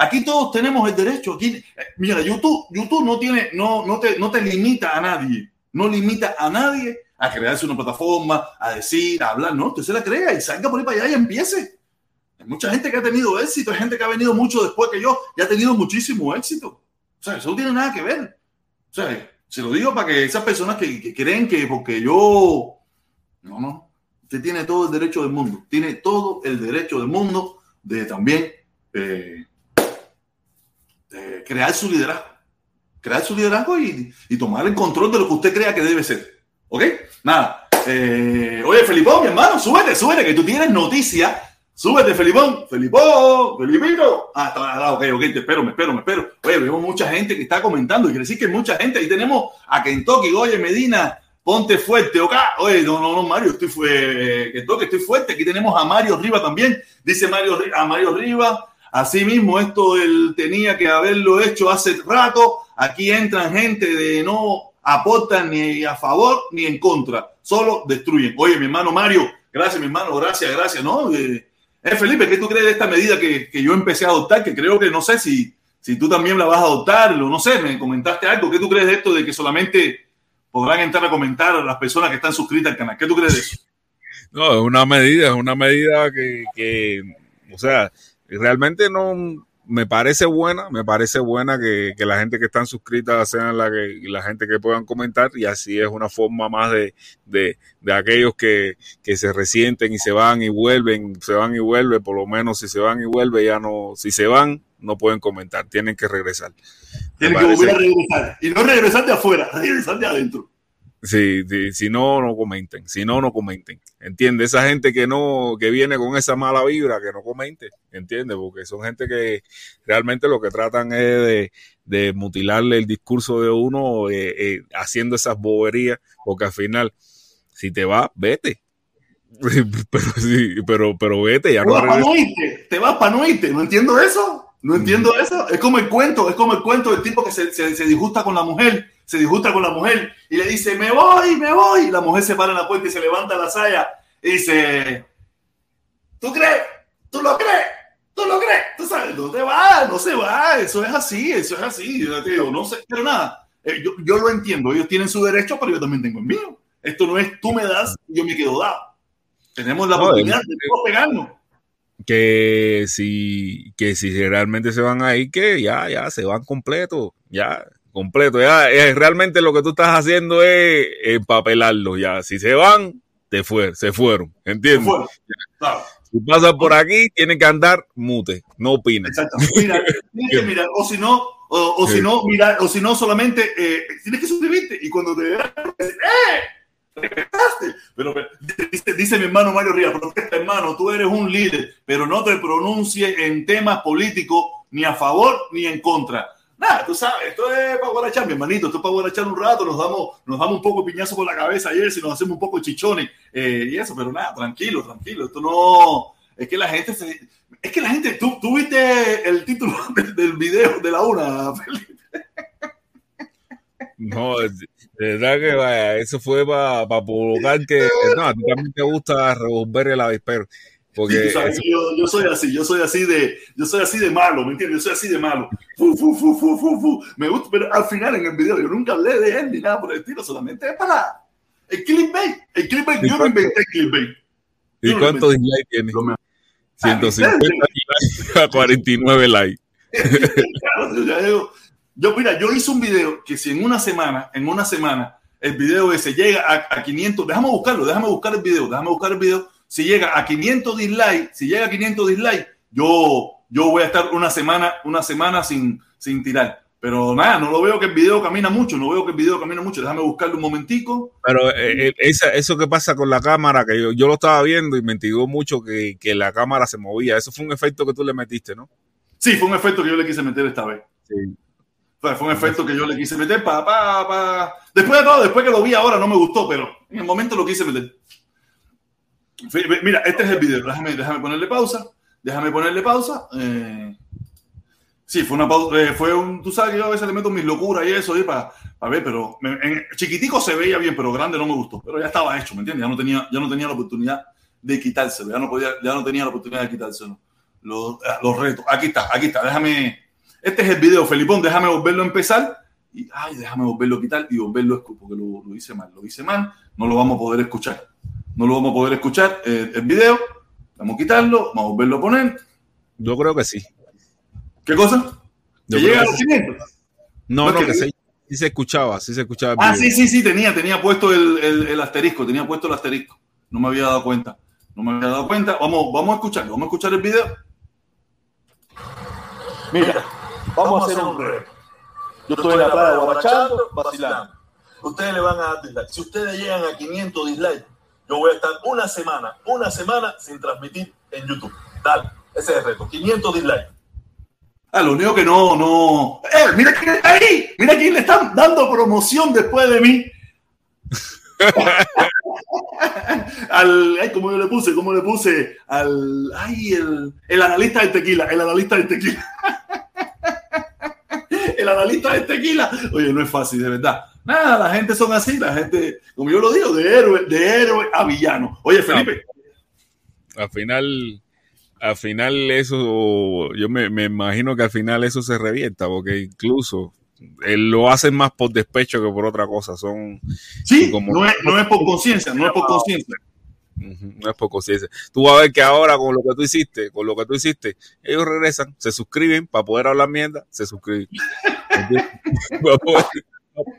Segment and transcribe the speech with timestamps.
[0.00, 1.34] Aquí todos tenemos el derecho.
[1.34, 1.64] Aquí, eh,
[1.96, 5.50] mira, YouTube, YouTube no tiene, no, no te, no te limita a nadie.
[5.72, 9.56] No limita a nadie a crearse una plataforma, a decir, a hablar.
[9.56, 11.80] No, usted se la crea y salga por ahí para allá y empiece.
[12.38, 15.02] Hay mucha gente que ha tenido éxito, hay gente que ha venido mucho después que
[15.02, 16.68] yo y ha tenido muchísimo éxito.
[16.68, 18.38] O sea, eso no tiene nada que ver.
[18.92, 22.76] O sea, se lo digo para que esas personas que, creen que porque yo.
[23.42, 23.90] No, no.
[24.22, 25.64] Usted tiene todo el derecho del mundo.
[25.68, 28.52] Tiene todo el derecho del mundo de también
[28.92, 29.47] eh,
[31.46, 32.24] crear su liderazgo.
[33.00, 36.40] Crear su liderazgo y, tomar el control de lo que usted crea que debe ser.
[36.68, 36.82] ¿Ok?
[37.22, 37.68] Nada.
[37.86, 41.42] Eh, oye, Felipón, mi hermano, súbete, súbete, que tú tienes noticia
[41.78, 44.32] Súbete, Felipón, Felipón, Felipito.
[44.34, 46.28] Ah, está, ok, ok, te espero, me espero, me espero.
[46.42, 48.98] Oye, vemos mucha gente que está comentando y quiere decir que mucha gente.
[48.98, 52.34] Ahí tenemos a Kentucky, oye, Medina, ponte fuerte, ok.
[52.58, 55.34] Oye, no, no, no, Mario, estoy fuerte, Kentucky, estoy fuerte.
[55.34, 58.74] Aquí tenemos a Mario Riva también, dice Mario, a Mario Riva.
[58.92, 62.60] Así mismo, esto él tenía que haberlo hecho hace rato.
[62.76, 68.34] Aquí entran gente de no aportan ni a favor ni en contra, solo destruyen.
[68.38, 71.12] Oye, mi hermano Mario, gracias, mi hermano, gracias, gracias, ¿no?
[71.14, 71.46] Eh,
[71.82, 74.42] eh, Felipe, ¿qué tú crees de esta medida que, que, yo empecé a adoptar?
[74.42, 77.38] Que creo que no sé si, si tú también la vas a adoptar, o no
[77.38, 78.50] sé, me comentaste algo.
[78.50, 80.06] ¿Qué tú crees de esto de que solamente
[80.50, 82.96] podrán entrar a comentar a las personas que están suscritas al canal?
[82.96, 83.56] ¿Qué tú crees de eso?
[84.30, 87.02] No, es una medida, es una medida que, que
[87.52, 87.92] o sea,
[88.28, 89.14] realmente no,
[89.68, 94.00] me parece buena, me parece buena que, la gente que están suscritas sean la, que,
[94.08, 96.94] la gente que puedan comentar y así es una forma más de,
[97.26, 102.16] de, aquellos que, se resienten y se van y vuelven, se van y vuelven, por
[102.16, 105.66] lo menos si se van y vuelven ya no, si se van no pueden comentar,
[105.66, 106.52] tienen que regresar.
[107.18, 110.50] Tienen que volver a regresar y no regresar de afuera, regresar de adentro.
[111.02, 112.88] Sí, si no, no comenten.
[112.88, 113.80] Si no, no comenten.
[114.00, 114.44] ¿Entiende?
[114.44, 117.70] Esa gente que no, que viene con esa mala vibra, que no comente.
[117.92, 118.34] ¿Entiende?
[118.34, 119.42] Porque son gente que
[119.86, 121.50] realmente lo que tratan es
[121.84, 126.92] de, mutilarle el discurso de uno eh, eh, haciendo esas boberías, porque al final,
[127.52, 128.60] si te va, vete.
[129.90, 131.74] pero sí, pero, pero vete, ya no.
[132.68, 134.44] Te vas para no irte, no entiendo eso.
[134.60, 135.48] No entiendo eso.
[135.48, 138.34] Es como el cuento, es como el cuento del tipo que se, se disgusta con
[138.34, 141.86] la mujer se disgusta con la mujer y le dice, me voy, me voy.
[141.86, 143.88] Y la mujer se para en la puerta y se levanta la saya
[144.20, 145.06] y dice,
[146.20, 146.62] ¿tú crees?
[147.08, 147.66] ¿Tú lo crees?
[148.12, 148.64] ¿Tú lo crees?
[148.76, 149.16] ¿Tú sabes?
[149.16, 150.58] No te va, no se va.
[150.58, 152.04] Eso es así, eso es así.
[152.04, 154.74] Yo no sé, pero nada, eh, yo, yo lo entiendo.
[154.74, 156.60] Ellos tienen su derecho, pero yo también tengo el mío.
[156.82, 158.78] Esto no es tú me das yo me quedo dado.
[159.54, 161.28] Tenemos la oportunidad de pegarnos
[162.06, 167.64] que si, que si realmente se van ahí, que ya, ya, se van completo, ya,
[167.92, 168.40] completo.
[168.40, 172.22] Ya, es, realmente lo que tú estás haciendo es empapelarlo ya.
[172.22, 174.92] Si se van, te fue, se fueron, ¿entiendes?
[176.10, 179.08] Si pasa por aquí, tienen que andar mute, no opina.
[179.08, 179.36] Exacto.
[179.56, 183.52] Mira, tienes que mirar, o si no, o, si no, mira, o si no, solamente
[183.56, 187.00] eh, tienes que suscribirte y cuando te vean, ¡eh!
[187.94, 188.14] Pero,
[188.72, 192.36] dice, dice, mi hermano Mario Rivas, protesta hermano, tú eres un líder, pero no te
[192.38, 197.78] pronuncies en temas políticos ni a favor ni en contra nada, tú sabes, esto es
[197.78, 200.62] para guarachar, mi hermanito, esto es para guarachar un rato, nos damos, nos damos un
[200.62, 203.78] poco de piñazo por la cabeza ayer, si nos hacemos un poco chichones eh, y
[203.78, 207.28] eso, pero nada, tranquilo, tranquilo, esto no, es que la gente se,
[207.62, 209.76] es que la gente, tú, tú viste el título
[210.16, 211.94] del, video de la una, Felipe.
[213.96, 214.48] No, de
[214.98, 219.88] verdad que vaya, eso fue para provocar que, no, a ti también te gusta revolver
[219.88, 220.46] el avispero.
[220.98, 221.30] Porque yo,
[222.08, 224.82] soy así, yo soy así de, yo soy así de malo, ¿me entiendes?
[224.82, 225.48] Yo soy así de malo.
[227.16, 229.80] me gusta, pero al final en el video yo nunca hablé de él ni nada
[229.80, 231.24] por el estilo, solamente es para
[231.68, 232.38] el clickbait.
[232.52, 234.08] El clickbait, yo no inventé el clickbait.
[234.82, 235.92] ¿Y cuántos dislikes tiene?
[236.74, 239.62] 150 likes a 49 likes.
[241.94, 245.56] yo, mira, yo hice un video que si en una semana, en una semana, el
[245.56, 249.18] video ese llega a, a 500, déjame buscarlo, déjame buscar el video, déjame buscar el
[249.18, 253.86] video si llega a 500 dislikes, si llega a 500 dislikes, yo, yo voy a
[253.86, 256.64] estar una semana, una semana sin, sin tirar.
[256.80, 259.40] Pero nada, no lo veo que el video camina mucho, no veo que el video
[259.40, 259.80] camina mucho.
[259.80, 261.12] Déjame buscarle un momentico.
[261.24, 264.82] Pero eh, eh, eso que pasa con la cámara, que yo, lo estaba viendo y
[264.82, 267.16] me intrigó mucho que, que, la cámara se movía.
[267.16, 268.68] Eso fue un efecto que tú le metiste, ¿no?
[269.18, 270.80] Sí, fue un efecto que yo le quise meter esta vez.
[271.02, 271.16] Sí.
[272.00, 275.50] Fue, un efecto que yo le quise meter para, para, Después de todo, después que
[275.50, 277.97] lo vi ahora no me gustó, pero en el momento lo quise meter.
[279.82, 280.64] Mira, este es el video.
[280.64, 281.86] Déjame, déjame ponerle pausa.
[282.22, 283.28] Déjame ponerle pausa.
[283.38, 283.96] Eh,
[285.06, 285.80] sí, fue una pausa.
[285.80, 286.42] Eh, fue un.
[286.42, 289.04] Tú sabes que yo a veces le meto mis locuras y eso, y para, ver,
[289.04, 291.80] pero en, chiquitico se veía bien, pero grande no me gustó.
[291.80, 292.84] Pero ya estaba hecho, ¿me entiendes?
[292.84, 294.24] Ya no tenía, ya no tenía la oportunidad
[294.60, 295.30] de quitárselo.
[295.30, 297.18] Ya no, podía, ya no tenía la oportunidad de quitárselo.
[297.62, 298.64] los, los retos.
[298.68, 299.44] Aquí está, aquí está.
[299.44, 299.98] Déjame.
[300.42, 301.42] Este es el video, Felipón.
[301.42, 302.58] Déjame volverlo a empezar.
[302.92, 305.92] Y, ay, déjame volverlo a quitar y volverlo a escuchar, porque lo, lo, hice mal.
[305.94, 306.52] Lo hice mal.
[306.76, 307.88] No lo vamos a poder escuchar.
[308.38, 310.16] No lo vamos a poder escuchar eh, el video.
[310.76, 311.50] Vamos a quitarlo.
[311.56, 312.40] Vamos a volverlo a poner.
[312.96, 313.60] Yo creo que sí.
[314.64, 315.20] ¿Qué cosa?
[315.68, 316.56] ¿Que llega a los 500?
[317.26, 317.90] No, no, que sí,
[318.28, 319.56] sí, se escuchaba, sí se escuchaba.
[319.58, 323.18] Ah, sí, sí, sí, tenía, tenía puesto el, el, el, asterisco, tenía puesto el asterisco.
[323.50, 324.38] No me había dado cuenta.
[324.76, 325.58] No me había dado cuenta.
[325.60, 327.36] Vamos, vamos a escucharlo, vamos a escuchar el video.
[329.72, 330.04] Mira,
[330.54, 331.50] vamos, a hacer un reto.
[332.28, 334.32] Yo estoy en la playa guarachando, vacilando.
[334.80, 335.88] Ustedes le van a dar dislike.
[335.88, 337.77] Si ustedes llegan a 500 dislikes,
[338.08, 341.52] yo voy a estar una semana, una semana sin transmitir en YouTube.
[341.84, 342.88] Dale, ese es el reto.
[342.88, 343.68] 500 dislikes.
[344.72, 346.20] Ah, lo único que no, no.
[346.24, 346.52] ¡Eh!
[346.56, 347.50] ¡Mira quién está ahí!
[347.58, 350.04] ¡Mira quién le están dando promoción después de mí!
[353.50, 354.74] al, ¿cómo yo le puse?
[354.74, 355.56] ¿Cómo le puse?
[355.66, 359.26] Al, ay, el, el analista del tequila, el analista del tequila.
[361.58, 362.70] el analista del tequila.
[362.92, 364.04] Oye, no es fácil, de verdad.
[364.28, 367.86] Nada, la gente son así, la gente, como yo lo digo, de héroe, de héroe
[367.94, 368.58] a villano.
[368.62, 369.22] Oye, Felipe.
[370.36, 371.22] No, al final,
[371.80, 376.92] al final eso, yo me, me, imagino que al final eso se revienta, porque incluso
[377.46, 379.78] él lo hacen más por despecho que por otra cosa.
[379.78, 380.20] Son
[380.62, 383.16] sí, como, no, es, no es por conciencia, no es por conciencia.
[383.76, 384.90] No es por conciencia.
[385.10, 387.32] Tú vas a ver que ahora con lo que tú hiciste, con lo que tú
[387.32, 391.08] hiciste, ellos regresan, se suscriben para poder hablar mierda, se suscriben.
[392.62, 393.06] para poder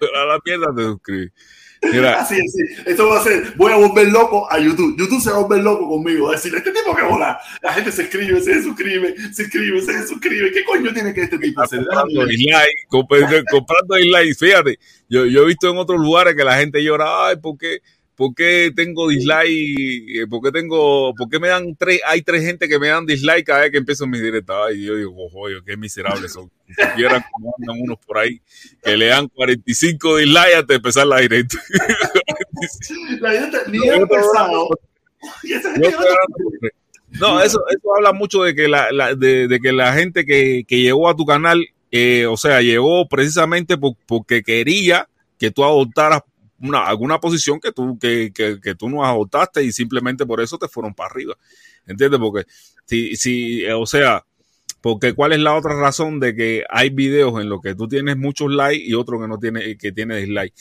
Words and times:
hablar 0.15 0.41
mierda, 0.45 0.67
se 0.75 0.83
suscriben. 0.83 1.33
Mira. 1.81 2.19
Así, 2.19 2.35
así. 2.35 2.59
Esto 2.85 3.07
va 3.07 3.19
a 3.19 3.23
ser, 3.23 3.53
voy 3.55 3.71
a 3.71 3.77
volver 3.77 4.09
loco 4.09 4.51
a 4.51 4.59
YouTube. 4.59 4.97
YouTube 4.97 5.21
se 5.21 5.31
va 5.31 5.37
a 5.37 5.41
volver 5.41 5.63
loco 5.63 5.87
conmigo. 5.87 6.29
A 6.29 6.33
decir, 6.33 6.53
este 6.53 6.71
tipo 6.71 6.95
que 6.95 7.03
vola. 7.03 7.39
La 7.61 7.73
gente 7.73 7.91
se 7.91 8.03
escribe, 8.03 8.41
se 8.41 8.61
suscribe, 8.61 9.15
se 9.31 9.43
escribe, 9.43 9.81
se 9.81 10.07
suscribe. 10.07 10.51
¿Qué 10.51 10.63
coño 10.65 10.93
tiene 10.93 11.13
que 11.13 11.21
este 11.21 11.37
tipo 11.37 11.61
hacer? 11.61 11.79
Comprando 11.79 12.25
dislike, 12.25 12.87
comprando 12.89 13.95
dislike. 13.95 14.37
Fíjate, 14.37 14.79
yo, 15.07 15.25
yo 15.25 15.43
he 15.43 15.45
visto 15.45 15.69
en 15.69 15.77
otros 15.77 15.99
lugares 15.99 16.35
que 16.35 16.43
la 16.43 16.57
gente 16.57 16.83
llora, 16.83 17.27
ay, 17.27 17.37
¿por 17.37 17.57
qué? 17.57 17.79
¿Por 18.19 18.35
qué 18.35 18.73
tengo 18.75 19.07
dislike? 19.07 20.27
¿Por 20.29 20.41
qué 20.43 20.51
tengo, 20.51 21.15
por 21.15 21.29
qué 21.29 21.39
me 21.39 21.47
dan 21.47 21.73
tres, 21.77 22.01
hay 22.05 22.21
tres 22.21 22.43
gente 22.43 22.67
que 22.67 22.77
me 22.77 22.89
dan 22.89 23.05
dislike 23.05 23.45
cada 23.45 23.61
vez 23.61 23.71
que 23.71 23.77
empiezo 23.77 24.05
mis 24.07 24.21
directas? 24.21 24.57
Ay, 24.67 24.83
yo 24.83 24.97
digo, 24.97 25.29
joder, 25.29 25.63
qué 25.65 25.77
miserables 25.77 26.33
son. 26.33 26.51
Si 26.67 26.73
supieran 26.73 27.23
cómo 27.31 27.55
andan 27.57 27.81
unos 27.81 27.97
por 28.05 28.17
ahí 28.17 28.41
que 28.83 28.97
le 28.97 29.05
dan 29.05 29.29
45 29.29 30.17
dislikes 30.17 30.53
antes 30.53 30.67
de 30.67 30.75
empezar 30.75 31.07
la 31.07 31.19
directa. 31.19 31.57
la 33.21 33.31
directa 33.31 33.57
ni 33.69 33.87
ha 33.87 33.95
empezado. 33.95 34.67
No, 37.11 37.41
eso, 37.41 37.63
eso 37.69 37.95
habla 37.95 38.11
mucho 38.11 38.43
de 38.43 38.53
que 38.53 38.67
la, 38.67 38.91
la 38.91 39.15
de, 39.15 39.47
de, 39.47 39.59
que 39.61 39.71
la 39.71 39.93
gente 39.93 40.25
que, 40.25 40.65
que 40.67 40.81
llegó 40.81 41.07
a 41.07 41.15
tu 41.15 41.25
canal, 41.25 41.65
eh, 41.89 42.25
o 42.25 42.35
sea, 42.35 42.61
llegó 42.61 43.07
precisamente 43.07 43.77
por, 43.77 43.93
porque 44.05 44.43
quería 44.43 45.07
que 45.37 45.51
tú 45.51 45.63
adoptaras 45.63 46.23
una, 46.61 46.85
alguna 46.85 47.19
posición 47.19 47.59
que 47.59 47.71
tú, 47.71 47.97
que, 47.99 48.31
que, 48.33 48.59
que, 48.59 48.75
tú 48.75 48.89
no 48.89 49.05
adoptaste 49.05 49.63
y 49.63 49.71
simplemente 49.71 50.25
por 50.25 50.41
eso 50.41 50.57
te 50.57 50.67
fueron 50.67 50.93
para 50.93 51.11
arriba. 51.11 51.35
¿Entiendes? 51.85 52.19
Porque 52.19 52.45
si, 52.85 53.15
si, 53.15 53.65
o 53.65 53.85
sea, 53.85 54.25
porque 54.81 55.13
cuál 55.13 55.33
es 55.33 55.39
la 55.39 55.55
otra 55.55 55.75
razón 55.75 56.19
de 56.19 56.35
que 56.35 56.63
hay 56.69 56.89
videos 56.89 57.41
en 57.41 57.49
los 57.49 57.61
que 57.61 57.75
tú 57.75 57.87
tienes 57.87 58.17
muchos 58.17 58.51
likes 58.51 58.83
y 58.85 58.93
otros 58.93 59.21
que 59.21 59.27
no 59.27 59.37
tiene, 59.37 59.77
que 59.77 59.91
tiene 59.91 60.17
dislike. 60.17 60.53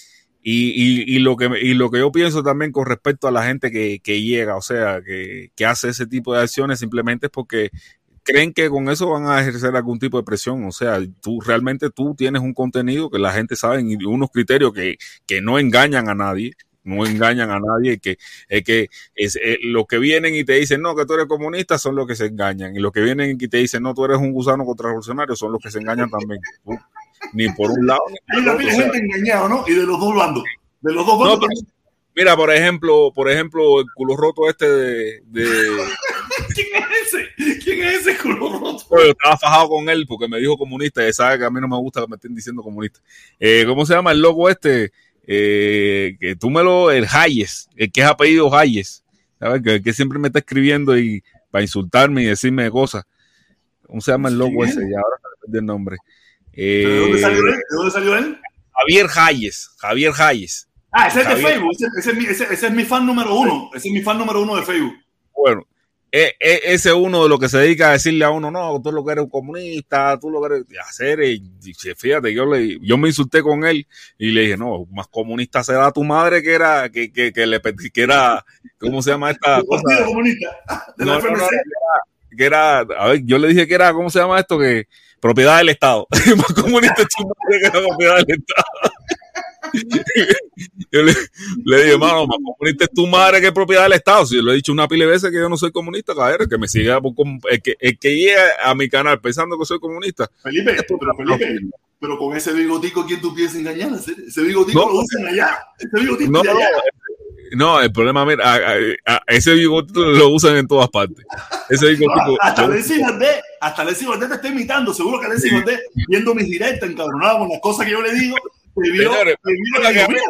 Y, 0.42 0.70
y, 0.70 1.16
y, 1.16 1.18
lo 1.18 1.36
que, 1.36 1.50
y 1.60 1.74
lo 1.74 1.90
que 1.90 1.98
yo 1.98 2.10
pienso 2.10 2.42
también 2.42 2.72
con 2.72 2.86
respecto 2.86 3.28
a 3.28 3.32
la 3.32 3.44
gente 3.44 3.70
que, 3.70 4.00
que 4.00 4.22
llega, 4.22 4.56
o 4.56 4.62
sea, 4.62 5.02
que, 5.04 5.50
que 5.54 5.66
hace 5.66 5.90
ese 5.90 6.06
tipo 6.06 6.32
de 6.32 6.42
acciones 6.42 6.78
simplemente 6.78 7.26
es 7.26 7.32
porque 7.32 7.70
creen 8.28 8.52
que 8.52 8.68
con 8.68 8.90
eso 8.90 9.08
van 9.08 9.26
a 9.26 9.40
ejercer 9.40 9.74
algún 9.74 9.98
tipo 9.98 10.18
de 10.18 10.22
presión. 10.22 10.64
O 10.66 10.72
sea, 10.72 11.00
tú 11.22 11.40
realmente 11.40 11.88
tú 11.90 12.14
tienes 12.14 12.42
un 12.42 12.52
contenido 12.52 13.10
que 13.10 13.18
la 13.18 13.32
gente 13.32 13.56
sabe 13.56 13.80
y 13.80 14.04
unos 14.04 14.30
criterios 14.30 14.72
que, 14.74 14.98
que 15.26 15.40
no 15.40 15.58
engañan 15.58 16.08
a 16.08 16.14
nadie 16.14 16.52
no 16.84 17.04
engañan 17.04 17.50
a 17.50 17.60
nadie, 17.60 17.98
que 17.98 18.16
es 18.48 18.64
que 18.64 18.88
es, 19.14 19.36
eh, 19.36 19.58
los 19.62 19.86
que 19.86 19.98
vienen 19.98 20.34
y 20.34 20.42
te 20.44 20.54
dicen 20.54 20.80
no, 20.80 20.96
que 20.96 21.04
tú 21.04 21.12
eres 21.12 21.26
comunista 21.26 21.76
son 21.76 21.94
los 21.94 22.06
que 22.06 22.16
se 22.16 22.26
engañan, 22.26 22.74
y 22.74 22.78
los 22.78 22.92
que 22.92 23.02
vienen 23.02 23.36
y 23.38 23.48
te 23.48 23.58
dicen 23.58 23.82
no, 23.82 23.92
tú 23.92 24.06
eres 24.06 24.16
un 24.16 24.32
gusano 24.32 24.64
contra 24.64 24.86
revolucionario 24.86 25.36
son 25.36 25.52
los 25.52 25.60
que 25.60 25.70
se 25.70 25.80
engañan 25.80 26.08
también. 26.08 26.40
ni 27.34 27.46
por 27.50 27.70
un 27.70 27.86
lado. 27.86 28.00
Ni 28.08 28.42
por 28.42 28.58
Hay 28.58 28.70
gente 28.70 28.98
engañada, 28.98 29.50
¿no? 29.50 29.64
Y 29.66 29.74
de 29.74 29.84
los 29.84 30.00
dos 30.00 30.14
bandos. 30.14 30.44
De 30.80 30.94
los 30.94 31.04
dos 31.04 31.18
bandos. 31.18 31.40
No, 31.40 31.68
Mira, 32.16 32.34
por 32.36 32.50
ejemplo, 32.50 33.12
por 33.14 33.30
ejemplo, 33.30 33.80
el 33.80 33.86
culo 33.94 34.16
roto 34.16 34.48
este 34.48 34.66
de, 34.66 35.22
de... 35.26 35.44
¿Quién 37.10 37.20
es 37.26 37.44
ese? 37.44 37.58
¿Quién 37.64 37.82
es 37.84 38.06
ese 38.06 38.18
culo 38.18 38.58
roto? 38.58 38.84
Yo 38.90 39.10
estaba 39.10 39.36
fajado 39.36 39.68
con 39.68 39.88
él 39.88 40.06
porque 40.06 40.28
me 40.28 40.38
dijo 40.38 40.56
comunista 40.56 41.06
y 41.06 41.12
sabe 41.12 41.38
que 41.38 41.44
a 41.44 41.50
mí 41.50 41.60
no 41.60 41.68
me 41.68 41.76
gusta 41.76 42.00
que 42.00 42.08
me 42.08 42.16
estén 42.16 42.34
diciendo 42.34 42.62
comunista. 42.62 43.00
Eh, 43.38 43.64
¿Cómo 43.66 43.84
se 43.86 43.94
llama 43.94 44.12
el 44.12 44.20
loco 44.20 44.48
este? 44.48 44.92
Eh, 45.26 46.16
que 46.18 46.36
tú 46.36 46.50
me 46.50 46.62
lo, 46.62 46.90
el 46.90 47.06
Hayes, 47.10 47.68
el 47.76 47.92
que 47.92 48.00
es 48.00 48.06
apellido 48.06 48.54
Hayes, 48.54 49.04
¿sabes? 49.38 49.62
Que, 49.62 49.82
que 49.82 49.92
siempre 49.92 50.18
me 50.18 50.28
está 50.28 50.38
escribiendo 50.38 50.98
y 50.98 51.22
para 51.50 51.62
insultarme 51.62 52.22
y 52.22 52.26
decirme 52.26 52.70
cosas. 52.70 53.04
¿Cómo 53.86 54.00
se 54.00 54.10
llama 54.10 54.28
el 54.28 54.38
loco 54.38 54.64
ese? 54.64 54.80
Y 54.80 54.94
ahora 54.94 55.16
me 55.22 55.46
perdí 55.46 55.58
el 55.58 55.66
nombre. 55.66 55.96
Eh, 56.52 56.84
¿De 56.86 56.98
dónde 57.00 57.18
salió 57.20 57.38
él? 57.38 57.54
¿De 57.54 57.76
dónde 57.76 57.90
salió 57.90 58.16
él? 58.16 58.38
Javier 58.72 59.06
Hayes, 59.16 59.70
Javier 59.78 60.12
Hayes. 60.18 60.68
Ah, 60.90 61.08
ese 61.08 61.20
es 61.20 61.28
de 61.28 61.36
Facebook, 61.36 61.72
ese, 61.72 62.10
ese, 62.10 62.30
ese, 62.30 62.54
ese, 62.54 62.66
es 62.66 62.72
mi, 62.72 62.84
fan 62.84 63.04
número 63.04 63.34
uno, 63.34 63.70
ese 63.74 63.88
es 63.88 63.94
mi 63.94 64.00
fan 64.00 64.18
número 64.18 64.40
uno 64.42 64.56
de 64.56 64.62
Facebook. 64.62 64.94
Bueno, 65.34 65.66
e, 66.10 66.36
e, 66.40 66.60
ese 66.64 66.88
es 66.88 66.94
uno 66.94 67.22
de 67.22 67.28
los 67.28 67.38
que 67.38 67.48
se 67.48 67.58
dedica 67.58 67.90
a 67.90 67.92
decirle 67.92 68.24
a 68.24 68.30
uno, 68.30 68.50
no, 68.50 68.80
tú 68.82 68.90
lo 68.90 69.04
que 69.04 69.12
eres 69.12 69.24
un 69.24 69.30
comunista, 69.30 70.18
tú 70.18 70.30
lo 70.30 70.40
que 70.40 70.46
eres 70.46 70.64
hacer, 70.86 71.22
y, 71.22 71.42
fíjate, 71.96 72.32
yo, 72.32 72.46
le, 72.46 72.78
yo 72.80 72.96
me 72.96 73.08
insulté 73.08 73.42
con 73.42 73.64
él 73.64 73.86
y 74.16 74.30
le 74.30 74.42
dije, 74.42 74.56
no, 74.56 74.86
más 74.90 75.06
comunista 75.08 75.62
será 75.62 75.92
tu 75.92 76.04
madre 76.04 76.42
que 76.42 76.54
era, 76.54 76.88
que, 76.88 77.12
que, 77.12 77.32
que 77.32 77.46
le 77.46 77.60
que 77.60 78.02
era, 78.02 78.44
¿cómo 78.78 79.02
se 79.02 79.10
llama 79.10 79.30
esta 79.30 79.62
cosa? 79.62 80.04
Comunista, 80.04 80.46
de 80.96 81.04
la 81.04 81.18
no, 81.18 81.20
no, 81.20 81.30
no, 81.30 81.48
que, 81.48 81.56
era, 81.56 82.36
que 82.36 82.44
era, 82.44 82.78
a 82.78 83.08
ver, 83.08 83.22
yo 83.24 83.38
le 83.38 83.48
dije 83.48 83.66
que 83.66 83.74
era, 83.74 83.92
¿cómo 83.92 84.08
se 84.08 84.18
llama 84.18 84.40
esto? 84.40 84.58
Que 84.58 84.86
propiedad 85.20 85.58
del 85.58 85.70
Estado, 85.70 86.06
más 86.36 86.52
comunista 86.54 87.02
es 87.02 87.08
tu 87.08 87.24
madre 87.24 87.60
que 87.60 87.66
era 87.66 87.86
propiedad 87.86 88.16
del 88.16 88.38
Estado. 88.38 88.94
yo 90.92 91.02
le, 91.02 91.12
le 91.64 91.84
dije, 91.84 91.98
mano, 91.98 92.26
más 92.26 92.38
comunista 92.44 92.84
es 92.84 92.90
tu 92.92 93.06
madre 93.06 93.40
que 93.40 93.48
es 93.48 93.52
propiedad 93.52 93.84
del 93.84 93.92
Estado. 93.92 94.26
Si 94.26 94.36
yo 94.36 94.42
le 94.42 94.52
he 94.52 94.56
dicho 94.56 94.72
una 94.72 94.88
pila 94.88 95.04
de 95.04 95.12
veces 95.12 95.30
que 95.30 95.38
yo 95.38 95.48
no 95.48 95.56
soy 95.56 95.70
comunista, 95.70 96.14
cabrón, 96.14 96.48
que 96.48 96.58
me 96.58 96.68
siga, 96.68 97.00
el 97.50 97.62
que, 97.62 97.74
el 97.78 97.98
que 97.98 98.16
llega 98.16 98.42
a 98.62 98.74
mi 98.74 98.88
canal 98.88 99.20
pensando 99.20 99.58
que 99.58 99.64
soy 99.64 99.78
comunista. 99.78 100.30
Felipe, 100.42 100.76
pero, 100.86 101.14
Felipe, 101.16 101.60
pero 102.00 102.18
con 102.18 102.36
ese 102.36 102.52
bigotico, 102.52 103.04
¿quién 103.06 103.20
tú 103.20 103.34
piensas 103.34 103.58
engañar? 103.58 103.90
Ese 103.94 104.42
bigotico 104.42 104.80
no, 104.80 104.92
lo 104.92 105.00
usan 105.00 105.26
allá. 105.26 105.58
Ese 105.78 106.00
bigotico 106.00 106.30
no, 106.30 106.42
de 106.42 106.50
allá. 106.50 106.68
No, 107.56 107.80
el 107.80 107.92
problema, 107.92 108.24
mira, 108.24 108.44
a, 108.44 108.56
a, 109.06 109.16
a 109.16 109.22
ese 109.26 109.54
bigotito 109.54 110.00
lo 110.00 110.28
usan 110.28 110.56
en 110.56 110.66
todas 110.66 110.88
partes. 110.88 111.24
Ese 111.68 111.90
bigotito. 111.90 112.26
No, 112.26 112.36
hasta 112.40 112.66
Leslie 112.66 113.02
Valdés, 113.02 113.40
hasta 113.60 113.84
Leslie 113.84 114.08
Valdés 114.08 114.28
te 114.28 114.34
está 114.36 114.48
imitando. 114.48 114.92
Seguro 114.92 115.20
que 115.20 115.28
Leslie 115.28 115.52
Valdés, 115.52 115.80
viendo 116.08 116.34
mis 116.34 116.46
directas, 116.46 116.88
encabronado 116.88 117.38
con 117.38 117.48
las 117.48 117.60
cosas 117.60 117.86
que 117.86 117.92
yo 117.92 118.02
le 118.02 118.12
digo, 118.12 118.36
vio, 118.82 119.12
Señores, 119.12 119.36
vio, 119.44 120.22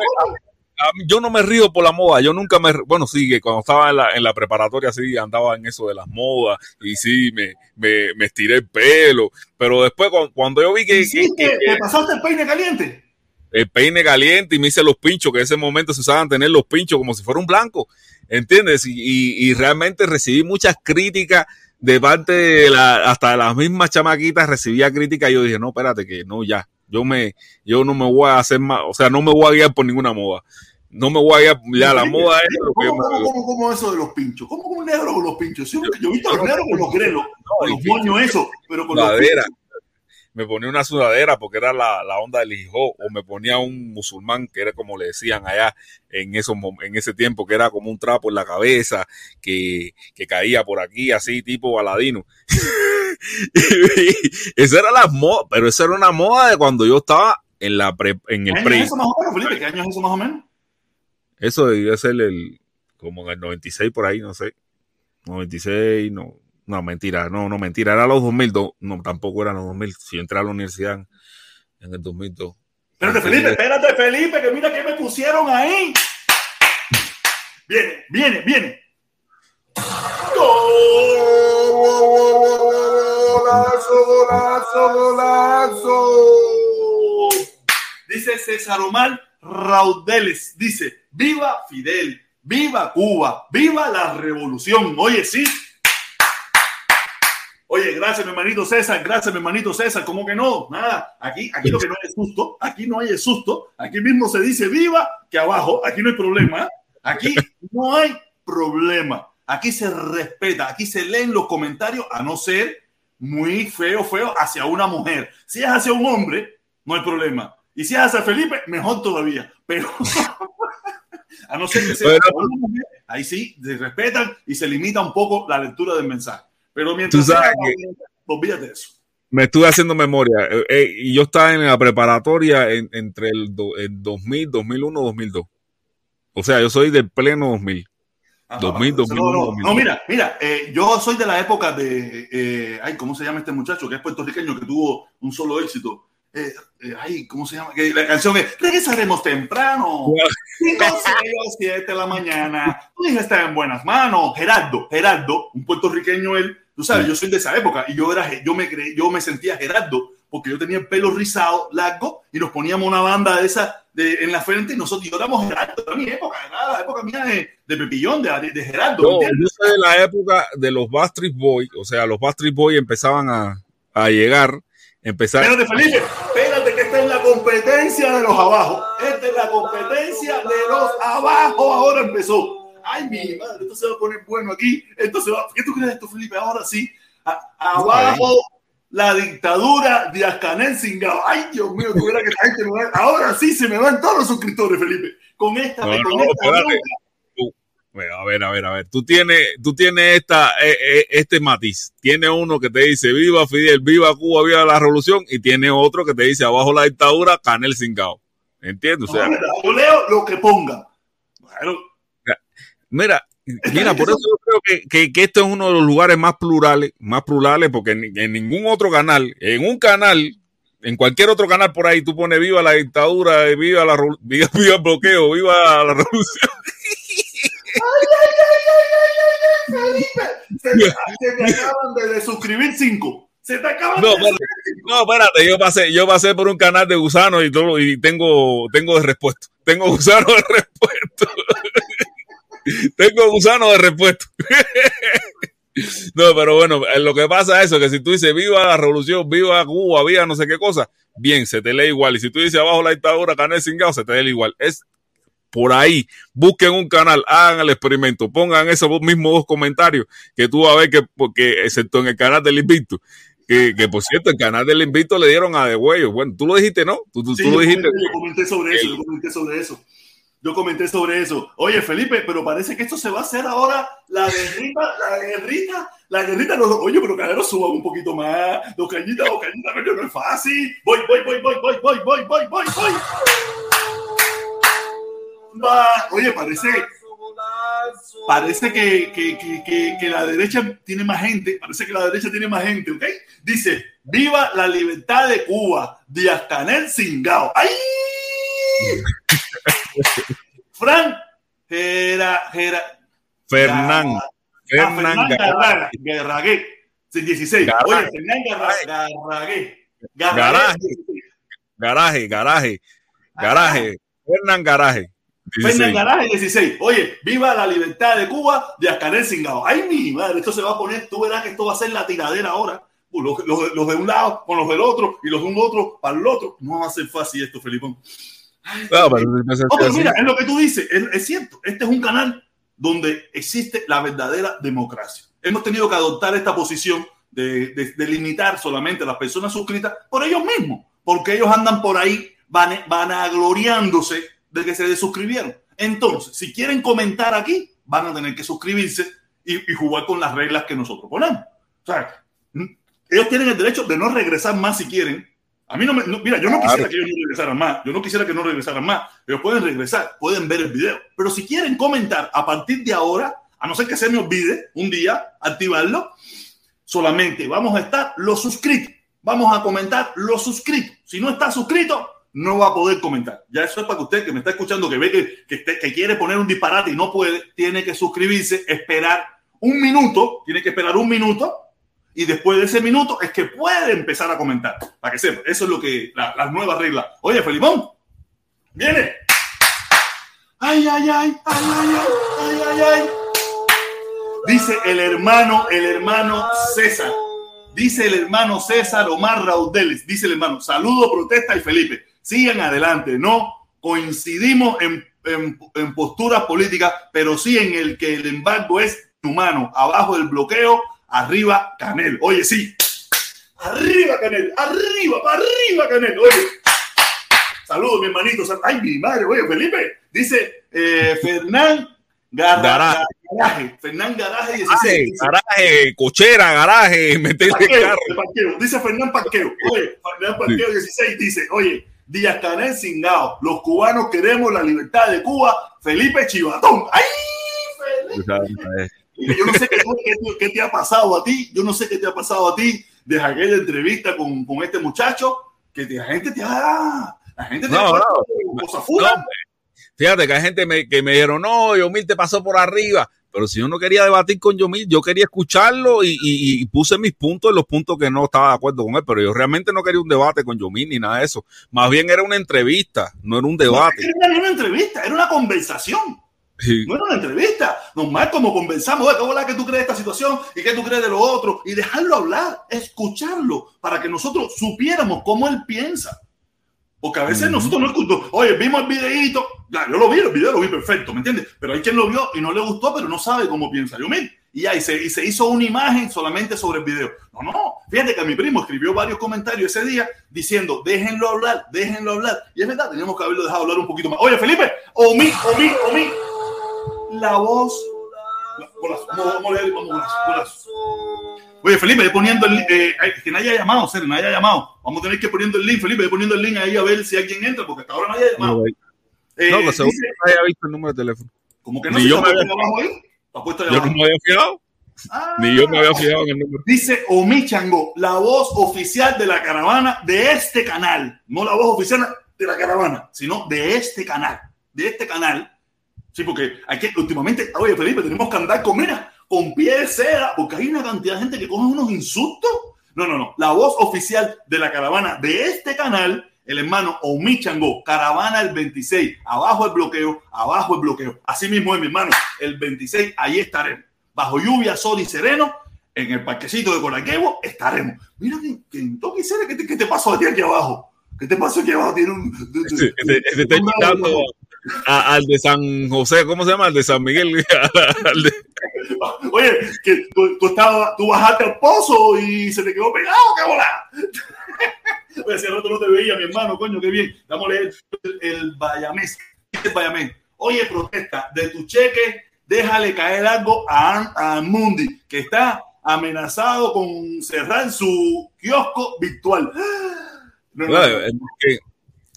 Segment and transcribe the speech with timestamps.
[1.06, 3.90] yo no me río por la moda, yo nunca me, bueno, sí, que cuando estaba
[3.90, 7.54] en la, en la preparatoria sí andaba en eso de las modas y sí, me,
[7.76, 11.72] me, me estiré el pelo, pero después cuando, cuando yo vi que, que- que- que
[11.74, 13.04] ¿Te pasaste el peine caliente?
[13.50, 16.50] el peine caliente y me hice los pinchos, que en ese momento se usaban tener
[16.50, 17.88] los pinchos como si fuera un blanco,
[18.28, 18.86] ¿entiendes?
[18.86, 21.46] Y, y- y realmente recibí muchas críticas
[21.80, 26.06] de parte de la, hasta las mismas chamaquitas recibía crítica y yo dije, no, espérate,
[26.06, 29.22] que no, ya, yo me, yo no me voy a hacer más, o sea, no
[29.22, 30.42] me voy a guiar por ninguna moda.
[30.90, 33.72] No me voy a guiar, ya la moda es lo que ¿Cómo, cómo, cómo, cómo
[33.72, 34.48] eso de los pinchos?
[34.48, 35.68] ¿Cómo un negro con los pinchos?
[35.70, 38.86] Sí, yo he visto a los negros con los grelos, con los moños eso, pero
[38.86, 39.42] con los sudadera.
[39.44, 39.67] pinchos.
[40.34, 43.92] Me ponía una sudadera porque era la, la onda del hijo, o me ponía un
[43.92, 45.74] musulmán que era como le decían allá
[46.10, 49.06] en, esos, en ese tiempo, que era como un trapo en la cabeza,
[49.40, 52.24] que, que caía por aquí, así tipo baladino.
[54.56, 57.96] esa era la moda, pero esa era una moda de cuando yo estaba en la
[57.96, 58.78] pre- en ¿Qué el año pre.
[58.78, 59.58] es eso más o menos, Felipe?
[59.58, 60.44] ¿Qué año es eso más o menos?
[61.38, 62.60] Eso debió ser el,
[62.96, 64.54] como en el 96 por ahí, no sé.
[65.26, 66.34] 96, no,
[66.68, 70.20] no, mentira, no, no, mentira, era los 2002, no, tampoco eran los 2000, si yo
[70.20, 71.00] entré a la universidad
[71.80, 72.54] en, el 2002.
[72.92, 75.94] Espérate, Felipe, espérate, Felipe, que mira que me pusieron ahí.
[77.66, 78.82] Viene, viene, viene.
[83.34, 86.18] Golazo, golazo, golazo.
[88.08, 94.94] Dice César Omar Raudeles, dice, viva Fidel, viva Cuba, viva la revolución.
[94.98, 95.46] Oye, sí.
[97.78, 100.04] Oye, gracias, mi hermanito César, gracias, mi hermanito César.
[100.04, 100.66] ¿Cómo que no?
[100.68, 104.00] Nada, aquí, aquí lo que no hay es susto, aquí no hay es susto, aquí
[104.00, 106.68] mismo se dice viva que abajo, aquí no hay problema,
[107.04, 107.36] aquí
[107.70, 112.88] no hay problema, aquí se respeta, aquí se leen los comentarios a no ser
[113.20, 115.30] muy feo, feo hacia una mujer.
[115.46, 117.54] Si es hacia un hombre, no hay problema.
[117.76, 119.52] Y si es hacia Felipe, mejor todavía.
[119.66, 119.88] Pero
[121.48, 122.20] a no ser que sea Bueno.
[122.24, 126.08] hacia una mujer, ahí sí se respetan y se limita un poco la lectura del
[126.08, 126.47] mensaje.
[126.78, 128.90] Pero mientras Tú sabes sea, olvídate de eso.
[129.30, 133.52] Me estuve haciendo memoria eh, eh, y yo estaba en la preparatoria en- entre el,
[133.52, 135.44] do- el 2000, 2001, 2002.
[136.34, 137.84] O sea, yo soy del pleno 2000.
[138.46, 139.66] Ajá, 2000, no, 2001, no, 2002.
[139.68, 143.40] no, mira, mira, eh, yo soy de la época de, eh, ay, ¿cómo se llama
[143.40, 146.07] este muchacho que es puertorriqueño que tuvo un solo éxito?
[146.34, 147.72] Eh, eh, ay, ¿cómo se llama?
[147.74, 150.12] Que la canción es Regresaremos temprano,
[150.58, 150.84] 5,
[151.22, 154.32] 6 o 7 de la mañana, tu hija está en buenas manos.
[154.36, 158.30] Gerardo, Gerardo, un puertorriqueño él, tú sabes, yo soy de esa época y yo era,
[158.44, 162.38] yo me cre- yo me sentía Gerardo porque yo tenía el pelo rizado, largo y
[162.38, 165.82] nos poníamos una banda de esa de, en la frente y nosotros yo éramos Gerardo,
[165.86, 169.12] era mi época, era la época mía de, de Pepillón, de, de, Gerardo.
[169.14, 169.38] ¿entiendes?
[169.40, 173.30] yo soy de la época de los Backstreet Boys, o sea, los Backstreet Boys empezaban
[173.30, 173.60] a,
[173.94, 174.60] a llegar,
[175.02, 175.42] empezar.
[175.44, 178.82] Espérate, Felipe, espérate que esta es la competencia de los abajo.
[179.00, 181.72] Esta es la competencia de los abajo.
[181.72, 182.72] Ahora empezó.
[182.84, 184.82] Ay, mi madre, esto se va a poner bueno aquí.
[184.96, 185.46] Esto se va.
[185.54, 186.36] ¿Qué tú crees de esto, Felipe?
[186.36, 186.90] Ahora sí.
[187.24, 188.34] A- abajo
[188.90, 191.20] la dictadura de Ascanel Singao.
[191.26, 194.18] Ay, Dios mío, tuviera que la gente me va- Ahora sí se me van todos
[194.20, 195.08] los suscriptores, Felipe.
[195.36, 196.46] Con esta, No, con no, esta.
[197.92, 198.86] Bueno, A ver, a ver, a ver.
[198.90, 201.92] Tú tienes, tú tienes esta, eh, eh, este matiz.
[202.00, 206.04] Tiene uno que te dice viva Fidel, viva Cuba, viva la revolución, y tiene otro
[206.04, 208.20] que te dice abajo la dictadura, Canel Singao.
[208.60, 209.08] ¿Entiendes?
[209.10, 210.86] O sea, No, yo leo lo que ponga.
[211.40, 211.76] Bueno,
[212.90, 213.22] Mira,
[213.72, 216.36] mira, por eso yo creo que, que, que este es uno de los lugares más
[216.38, 220.34] plurales, más plurales, porque en, en ningún otro canal, en un canal,
[220.80, 224.76] en cualquier otro canal por ahí, tú pones viva la dictadura, viva la viva, viva
[224.76, 226.50] el bloqueo, viva la revolución.
[230.60, 233.30] se, me acaban de, suscribir cinco.
[233.40, 234.40] Se te acaban No, de espérate,
[234.86, 238.66] no, espérate, yo pasé, yo pasé por un canal de gusanos y todo, y tengo,
[238.72, 239.48] tengo de repuesto.
[239.64, 241.30] Tengo gusano de repuesto.
[242.96, 244.26] tengo gusano de repuesto.
[246.14, 248.76] no, pero bueno, eh, lo que pasa es eso, que si tú dices viva la
[248.76, 252.16] revolución, viva Cuba, viva no sé qué cosa, bien, se te lee igual.
[252.16, 254.54] Y si tú dices abajo la dictadura, canal cingado, se te lee igual.
[254.58, 254.84] Es
[255.50, 260.62] por ahí, busquen un canal, hagan el experimento, pongan esos mismos dos comentarios que tú
[260.62, 263.00] vas a ver que, porque excepto en el canal del Invicto,
[263.46, 266.12] que, que por cierto, el canal del Invicto le dieron a De Huello.
[266.12, 267.00] Bueno, tú lo dijiste, ¿no?
[267.12, 267.88] Tú, tú, Sí, tú yo, lo dijiste.
[267.88, 269.80] comenté, yo comenté sobre eso, yo comenté sobre eso.
[270.40, 271.50] Yo comenté sobre eso.
[271.56, 274.80] Oye, Felipe, pero parece que esto se va a hacer ahora la guerrita,
[275.10, 276.56] la guerrita, la guerrita.
[276.56, 278.60] Los, oye, pero cadero suban un poquito más.
[278.76, 280.76] Los cañitas, los cañitas, pero no es fácil.
[280.84, 282.92] Voy, voy, voy, voy, voy, voy, voy, voy, voy, voy.
[286.10, 286.68] Oye, parece,
[288.26, 291.58] parece que, que, que, que, la derecha tiene más gente.
[291.60, 293.04] Parece que la derecha tiene más gente, ¿ok?
[293.42, 296.00] Dice, viva la libertad de Cuba.
[296.06, 297.52] Díaz Canel Singao.
[297.54, 297.68] ¡Ay!
[300.72, 301.16] Fran
[301.68, 302.98] Gera, Gera,
[303.48, 304.14] Fernán.
[304.16, 304.30] Ah,
[304.66, 306.66] Fernán Fernán Garragué,
[307.08, 307.66] sí, 16.
[307.66, 307.84] Garaje.
[307.86, 309.88] Oye, Fernán Garra- Garragué.
[310.14, 310.78] Garaje.
[311.76, 312.80] Garaje, garaje,
[313.34, 313.98] garaje.
[314.24, 315.10] Fernán Garaje.
[315.52, 316.76] Fernan Garaje 16.
[316.80, 319.66] Oye, viva la libertad de Cuba de Ascanel Singao.
[319.66, 321.90] Ay, mi madre, esto se va a poner, tú verás que esto va a ser
[321.92, 322.82] la tiradera ahora.
[323.10, 325.98] Los, los, los, de un lado con los del otro y los de un otro
[326.00, 326.56] para el otro.
[326.60, 327.96] No va a ser fácil esto, Felipón.
[328.90, 329.10] No, pero,
[329.78, 331.58] pero mira, es lo que tú dices, es, es, cierto.
[331.64, 332.44] Este es un canal
[332.76, 335.24] donde existe la verdadera democracia.
[335.40, 339.94] Hemos tenido que adoptar esta posición de, de, de limitar solamente a las personas suscritas
[340.10, 345.56] por ellos mismos, porque ellos andan por ahí van, van agloriándose de que se desuscribieron.
[345.76, 349.10] Entonces, si quieren comentar aquí, van a tener que suscribirse
[349.44, 351.40] y, y jugar con las reglas que nosotros ponemos.
[351.40, 352.24] O sea,
[353.10, 355.26] ellos tienen el derecho de no regresar más si quieren.
[355.68, 356.04] A mí no me.
[356.04, 357.80] No, mira, yo no quisiera que ellos no regresaran más.
[357.84, 359.10] Yo no quisiera que no regresaran más.
[359.26, 360.98] Ellos pueden regresar, pueden ver el video.
[361.16, 364.70] Pero si quieren comentar a partir de ahora, a no ser que se me olvide
[364.74, 366.12] un día activarlo,
[366.84, 368.94] solamente vamos a estar los suscritos.
[369.22, 370.96] Vamos a comentar los suscritos.
[371.04, 373.44] Si no está suscrito, no va a poder comentar.
[373.48, 376.16] Ya eso es para que usted que me está escuchando, que ve que, que, quiere
[376.16, 379.26] poner un disparate y no puede, tiene que suscribirse, esperar
[379.60, 381.54] un minuto, tiene que esperar un minuto
[382.14, 384.76] y después de ese minuto es que puede empezar a comentar.
[385.00, 387.06] Para que sepa, eso es lo que las la nuevas reglas.
[387.22, 387.90] Oye, Felipón,
[388.72, 389.12] viene.
[390.58, 391.96] Ay, ay, ay, ay, ay,
[392.40, 393.10] ay, ay, ay.
[394.46, 397.12] Dice el hermano, el hermano César.
[397.74, 400.04] Dice el hermano César Omar Raudeles.
[400.04, 402.04] Dice el hermano, saludo, protesta y Felipe.
[402.28, 403.18] Sigan adelante.
[403.18, 409.08] No coincidimos en, en, en posturas políticas, pero sí en el que el embargo es
[409.22, 409.72] humano.
[409.74, 412.18] Abajo del bloqueo arriba Canel.
[412.20, 412.76] Oye, sí.
[413.60, 416.18] Arriba Canel, arriba, para arriba Canel.
[416.18, 416.48] Oye.
[417.66, 418.42] Saludos, mi hermanito.
[418.62, 419.92] Ay, mi madre, oye, Felipe.
[420.12, 421.88] Dice eh, Fernán
[422.30, 423.78] Garra, Garaje.
[423.80, 425.18] Fernán Garaje 16.
[425.18, 427.98] garaje, cochera, garaje, meterle carro.
[428.14, 428.58] Parqueo.
[428.60, 429.50] Dice Fernán Parqueo.
[429.72, 433.38] Oye, Fernán Parqueo 16 dice, oye, Díaz Canel Singao.
[433.42, 435.54] Los cubanos queremos la libertad de Cuba.
[435.82, 436.84] Felipe Chivatón.
[436.90, 437.02] ¡Ay,
[438.08, 438.88] Felipe!
[439.14, 439.78] Yo no sé qué,
[440.38, 442.84] qué, te ha pasado a ti, yo no sé qué te ha pasado a ti
[443.04, 445.36] desde aquella entrevista con, con este muchacho,
[445.72, 447.16] que la gente te ha...
[447.36, 448.04] La gente te no, ha no,
[448.60, 449.24] cosas no,
[449.96, 453.10] Fíjate que hay gente me, que me dijeron, no, Yomil te pasó por arriba.
[453.32, 456.98] Pero si yo no quería debatir con Yomil, yo quería escucharlo y, y, y, puse
[456.98, 459.02] mis puntos en los puntos que no estaba de acuerdo con él.
[459.06, 461.44] Pero yo realmente no quería un debate con Yomil ni nada de eso.
[461.70, 464.10] Más bien era una entrevista, no era un debate.
[464.18, 466.00] No, era una entrevista, era una conversación.
[466.58, 466.84] Sí.
[466.88, 470.40] No era una entrevista, normal como conversamos, ¿cómo es que tú crees de esta situación
[470.56, 471.62] y qué tú crees de lo otro?
[471.64, 476.20] Y dejarlo hablar, escucharlo, para que nosotros supiéramos cómo él piensa.
[477.00, 477.52] Porque a veces uh -huh.
[477.52, 480.68] nosotros no escuchamos, oye, vimos el videíto, ya, yo lo vi, el video lo vi
[480.68, 481.46] perfecto, ¿me entiendes?
[481.60, 483.96] Pero hay quien lo vio y no le gustó, pero no sabe cómo piensa.
[483.98, 487.10] Yo, mira, y y se, y se hizo una imagen solamente sobre el video.
[487.32, 492.12] No, no, fíjate que mi primo escribió varios comentarios ese día diciendo, déjenlo hablar, déjenlo
[492.12, 492.42] hablar.
[492.54, 494.18] Y es verdad, teníamos que haberlo dejado hablar un poquito más.
[494.20, 496.10] Oye, Felipe, Omi, Omi, Omi
[497.12, 497.72] la voz.
[501.62, 504.78] Oye, Felipe, poniendo el eh, que nadie haya llamado, serio, nadie haya llamado.
[504.84, 507.16] Vamos a tener que poniendo el link, Felipe, poniendo el link ahí a ver si
[507.16, 508.64] alguien entra, porque hasta ahora nadie ha llamado.
[509.36, 511.30] Eh, no, pues seguro que no haya visto el número de teléfono.
[511.62, 512.46] Como que no Ni se yo me había, ahí.
[513.70, 514.60] yo no me había fijado.
[515.10, 516.62] Ah, Ni yo me había fijado en el número.
[516.66, 521.20] Dice Omi Chango, la voz oficial de la caravana de este canal.
[521.28, 522.06] No la voz oficial
[522.38, 524.40] de la caravana, sino de este canal.
[524.72, 525.57] De este canal
[526.18, 529.86] Sí, porque hay que, últimamente, oye, Felipe, tenemos que andar con, mira, con pie de
[529.86, 532.50] seda, porque hay una cantidad de gente que coge unos insultos.
[532.96, 533.34] No, no, no.
[533.38, 538.52] La voz oficial de la caravana de este canal, el hermano Omi Chango, caravana el
[538.52, 541.20] 26, abajo el bloqueo, abajo el bloqueo.
[541.24, 542.10] Así mismo es, mi hermano,
[542.40, 543.84] el 26, ahí estaremos.
[544.12, 545.54] Bajo lluvia, sol y sereno,
[545.94, 547.94] en el parquecito de Coraquebo, estaremos.
[548.18, 548.98] Mira, que, que,
[549.46, 550.90] ¿qué, te, ¿qué te pasó a ti aquí abajo?
[551.16, 551.94] ¿Qué te pasó aquí abajo?
[551.94, 552.32] Tiene un.
[552.66, 553.56] Este, está
[554.86, 556.66] a, al de San José, ¿cómo se llama?
[556.66, 557.44] Al de San Miguel.
[558.04, 558.32] Al de...
[559.32, 559.52] Oye,
[559.84, 560.54] que tú, tú,
[560.96, 563.90] tú bajaste al pozo y se te quedó pegado, qué bola.
[565.26, 567.16] Oye, si otro no te veía, mi hermano, coño, qué bien.
[567.48, 569.18] Leer el, el Bayamés.
[569.64, 570.12] El Bayamés.
[570.36, 577.22] Oye, protesta, de tu cheque, déjale caer algo a, a Mundi, que está amenazado con
[577.22, 579.52] cerrar su kiosco virtual.
[580.54, 581.08] No, no, no.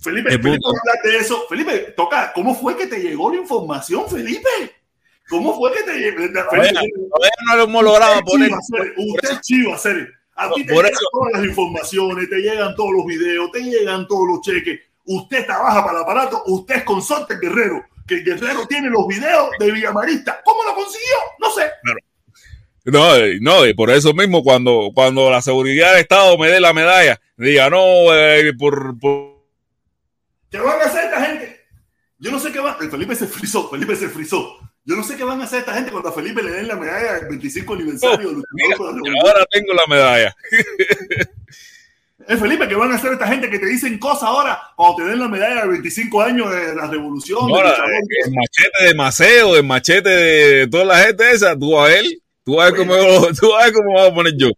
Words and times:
Felipe, 0.02 0.32
Felipe 0.32 0.60
de 1.04 1.18
eso. 1.18 1.46
Felipe, 1.48 1.94
toca, 1.96 2.34
¿cómo 2.34 2.56
fue 2.56 2.76
que 2.76 2.88
te 2.88 3.00
llegó 3.00 3.32
la 3.32 3.38
información, 3.38 4.10
Felipe? 4.10 4.50
¿Cómo 5.30 5.56
fue 5.56 5.72
que 5.74 5.84
te 5.84 5.98
llegó? 5.98 6.22
No 7.48 7.56
lo 7.56 7.64
hemos 7.64 7.84
logrado 7.84 8.22
poner. 8.22 8.52
Usted 8.52 9.32
es 9.32 9.42
chivo, 9.42 9.74
hacer. 9.76 10.12
A 10.36 10.52
ti 10.52 10.66
te 10.66 10.74
llegan 10.74 10.92
eso. 10.92 11.00
todas 11.12 11.34
las 11.34 11.46
informaciones, 11.46 12.30
te 12.30 12.38
llegan 12.38 12.76
todos 12.76 12.92
los 12.94 13.06
videos, 13.06 13.52
te 13.52 13.62
llegan 13.62 14.08
todos 14.08 14.28
los 14.28 14.42
cheques. 14.42 14.80
Usted 15.06 15.46
trabaja 15.46 15.86
para 15.86 15.98
el 15.98 16.04
aparato, 16.04 16.44
usted 16.48 16.78
es 16.78 16.84
consorte 16.84 17.38
guerrero, 17.40 17.86
que 18.08 18.16
el 18.16 18.24
guerrero 18.24 18.66
tiene 18.68 18.90
los 18.90 19.08
videos 19.08 19.50
de 19.60 19.72
Villamarista. 19.72 20.42
¿Cómo 20.44 20.64
lo 20.64 20.74
consiguió? 20.74 21.18
No 21.40 21.52
sé. 21.52 21.70
Claro. 21.84 22.00
No, 22.84 23.12
no, 23.42 23.68
y 23.68 23.76
por 23.76 23.92
eso 23.92 24.12
mismo 24.14 24.44
cuando, 24.44 24.90
cuando 24.96 25.30
la 25.30 25.44
seguridad 25.44 25.92
del 25.92 26.02
Estado 26.02 26.36
me 26.40 26.50
dé 26.50 26.60
la 26.60 26.74
medalla, 26.74 27.22
diga, 27.38 27.70
no, 27.70 28.12
eh, 28.12 28.54
por, 28.58 28.98
por 28.98 29.31
¿Qué 30.52 30.60
van 30.60 30.82
a 30.82 30.84
hacer 30.84 31.06
esta 31.06 31.26
gente? 31.26 31.62
Yo 32.20 32.30
no 32.30 32.40
sé 32.40 32.52
qué 32.52 32.60
va. 32.60 32.78
El 32.82 32.92
Felipe 32.92 33.16
se 33.16 33.26
frizó, 33.26 33.70
Felipe 33.70 33.96
se 33.96 34.10
frizó. 34.10 34.58
Yo 34.84 34.96
no 34.96 35.04
sé 35.04 35.16
qué 35.16 35.24
van 35.24 35.40
a 35.40 35.46
hacer 35.46 35.60
esta 35.60 35.74
gente 35.74 35.92
cuando 35.92 36.10
a 36.10 36.12
Felipe 36.12 36.44
le 36.44 36.52
den 36.52 36.68
la 36.68 36.76
medalla 36.76 37.14
del 37.14 37.30
25 37.30 37.74
aniversario. 37.74 38.30
Oh, 38.32 38.44
mira, 38.54 38.78
de 38.78 38.84
la 38.84 39.10
yo 39.10 39.28
ahora 39.28 39.46
tengo 39.50 39.74
la 39.74 39.88
medalla. 39.88 40.36
Eh, 42.28 42.38
Felipe, 42.38 42.68
¿qué 42.68 42.76
van 42.76 42.92
a 42.92 42.96
hacer 42.96 43.14
esta 43.14 43.28
gente 43.28 43.50
que 43.50 43.60
te 43.60 43.66
dicen 43.66 43.98
cosas 43.98 44.24
ahora 44.24 44.60
cuando 44.76 44.98
te 44.98 45.04
den 45.06 45.20
la 45.20 45.28
medalla 45.28 45.62
de 45.62 45.70
25 45.70 46.22
años 46.22 46.52
de 46.52 46.76
la 46.76 46.88
revolución? 46.88 47.48
de 47.48 47.54
Ahora, 47.54 47.70
Luchador? 47.70 47.92
el 48.26 48.34
machete 48.34 48.84
de 48.86 48.96
Maceo, 48.96 49.56
el 49.56 49.64
machete 49.64 50.10
de 50.10 50.68
toda 50.68 50.86
la 50.86 50.98
gente 51.00 51.32
esa, 51.32 51.58
tú 51.58 51.80
a 51.80 51.92
él, 51.94 52.22
tú 52.44 52.62
a 52.62 52.66
ver 52.66 52.76
cómo, 52.76 52.94
tú 53.40 53.56
a 53.56 53.64
ver 53.66 53.74
cómo 53.74 53.94
me 53.94 54.02
voy 54.02 54.10
a 54.10 54.14
poner 54.14 54.34
yo. 54.38 54.50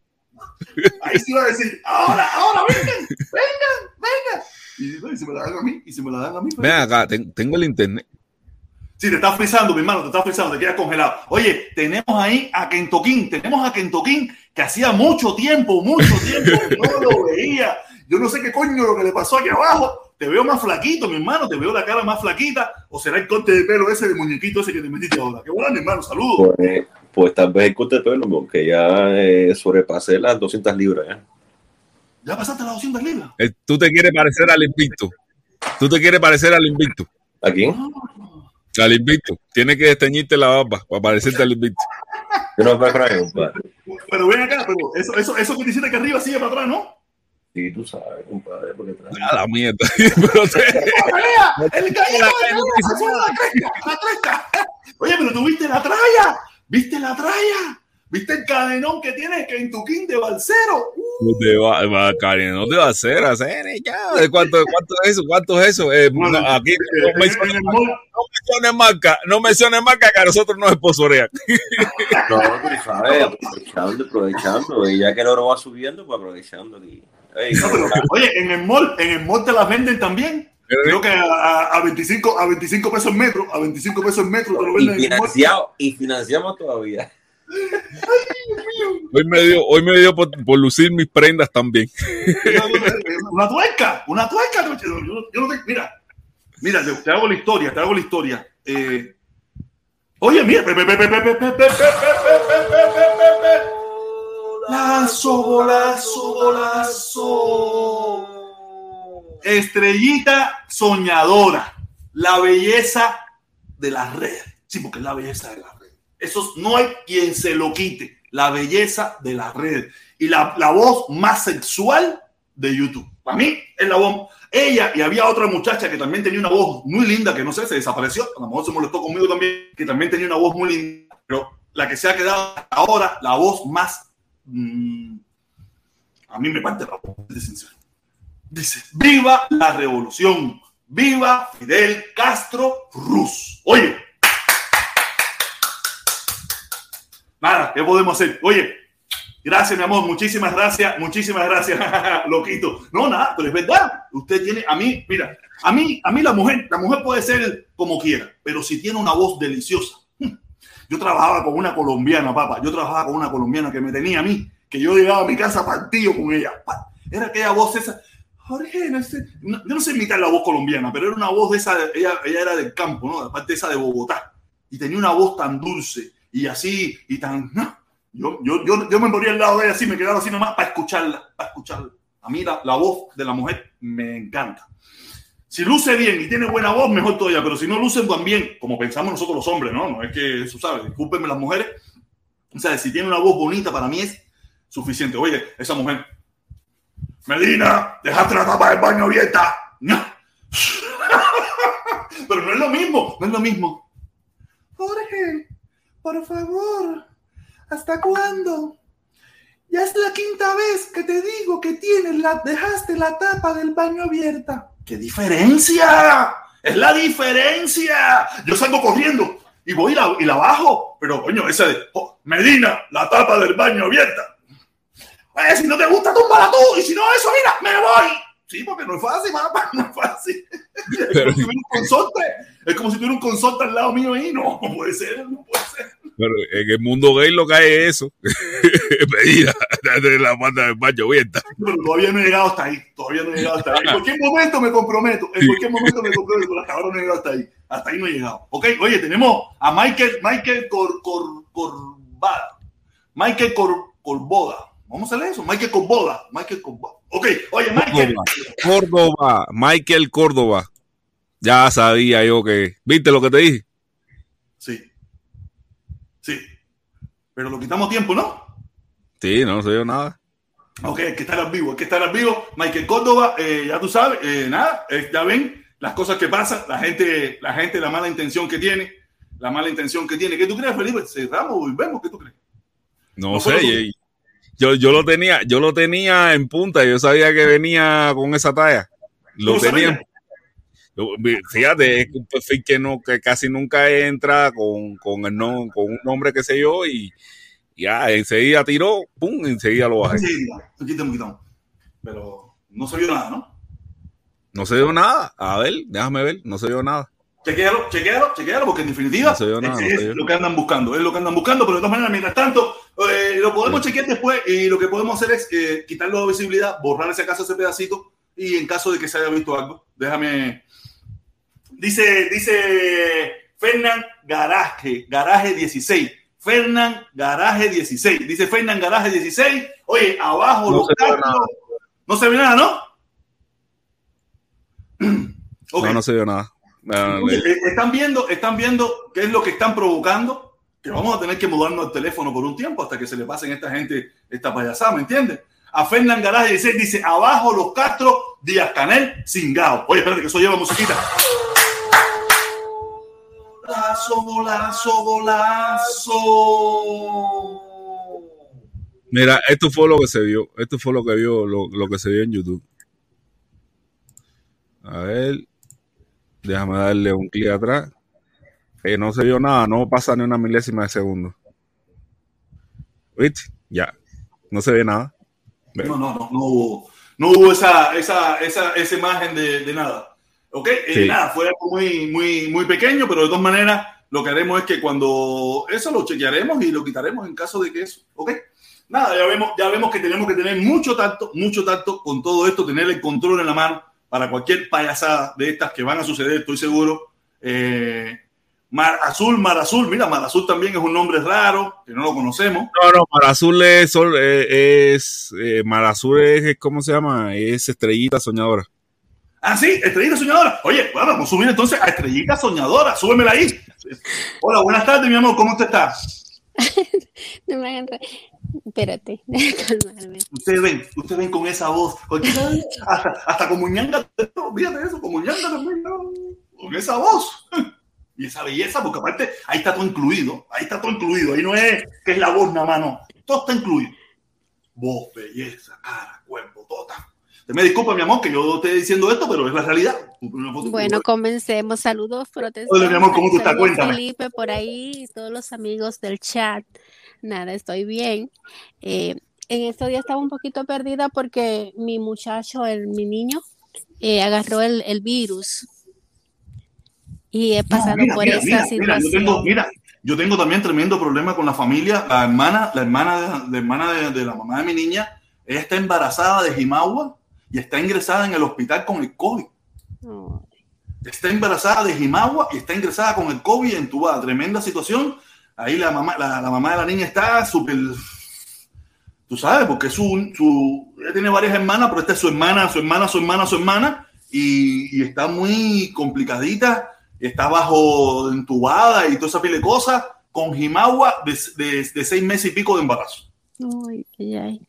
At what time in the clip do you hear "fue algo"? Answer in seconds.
381.30-381.72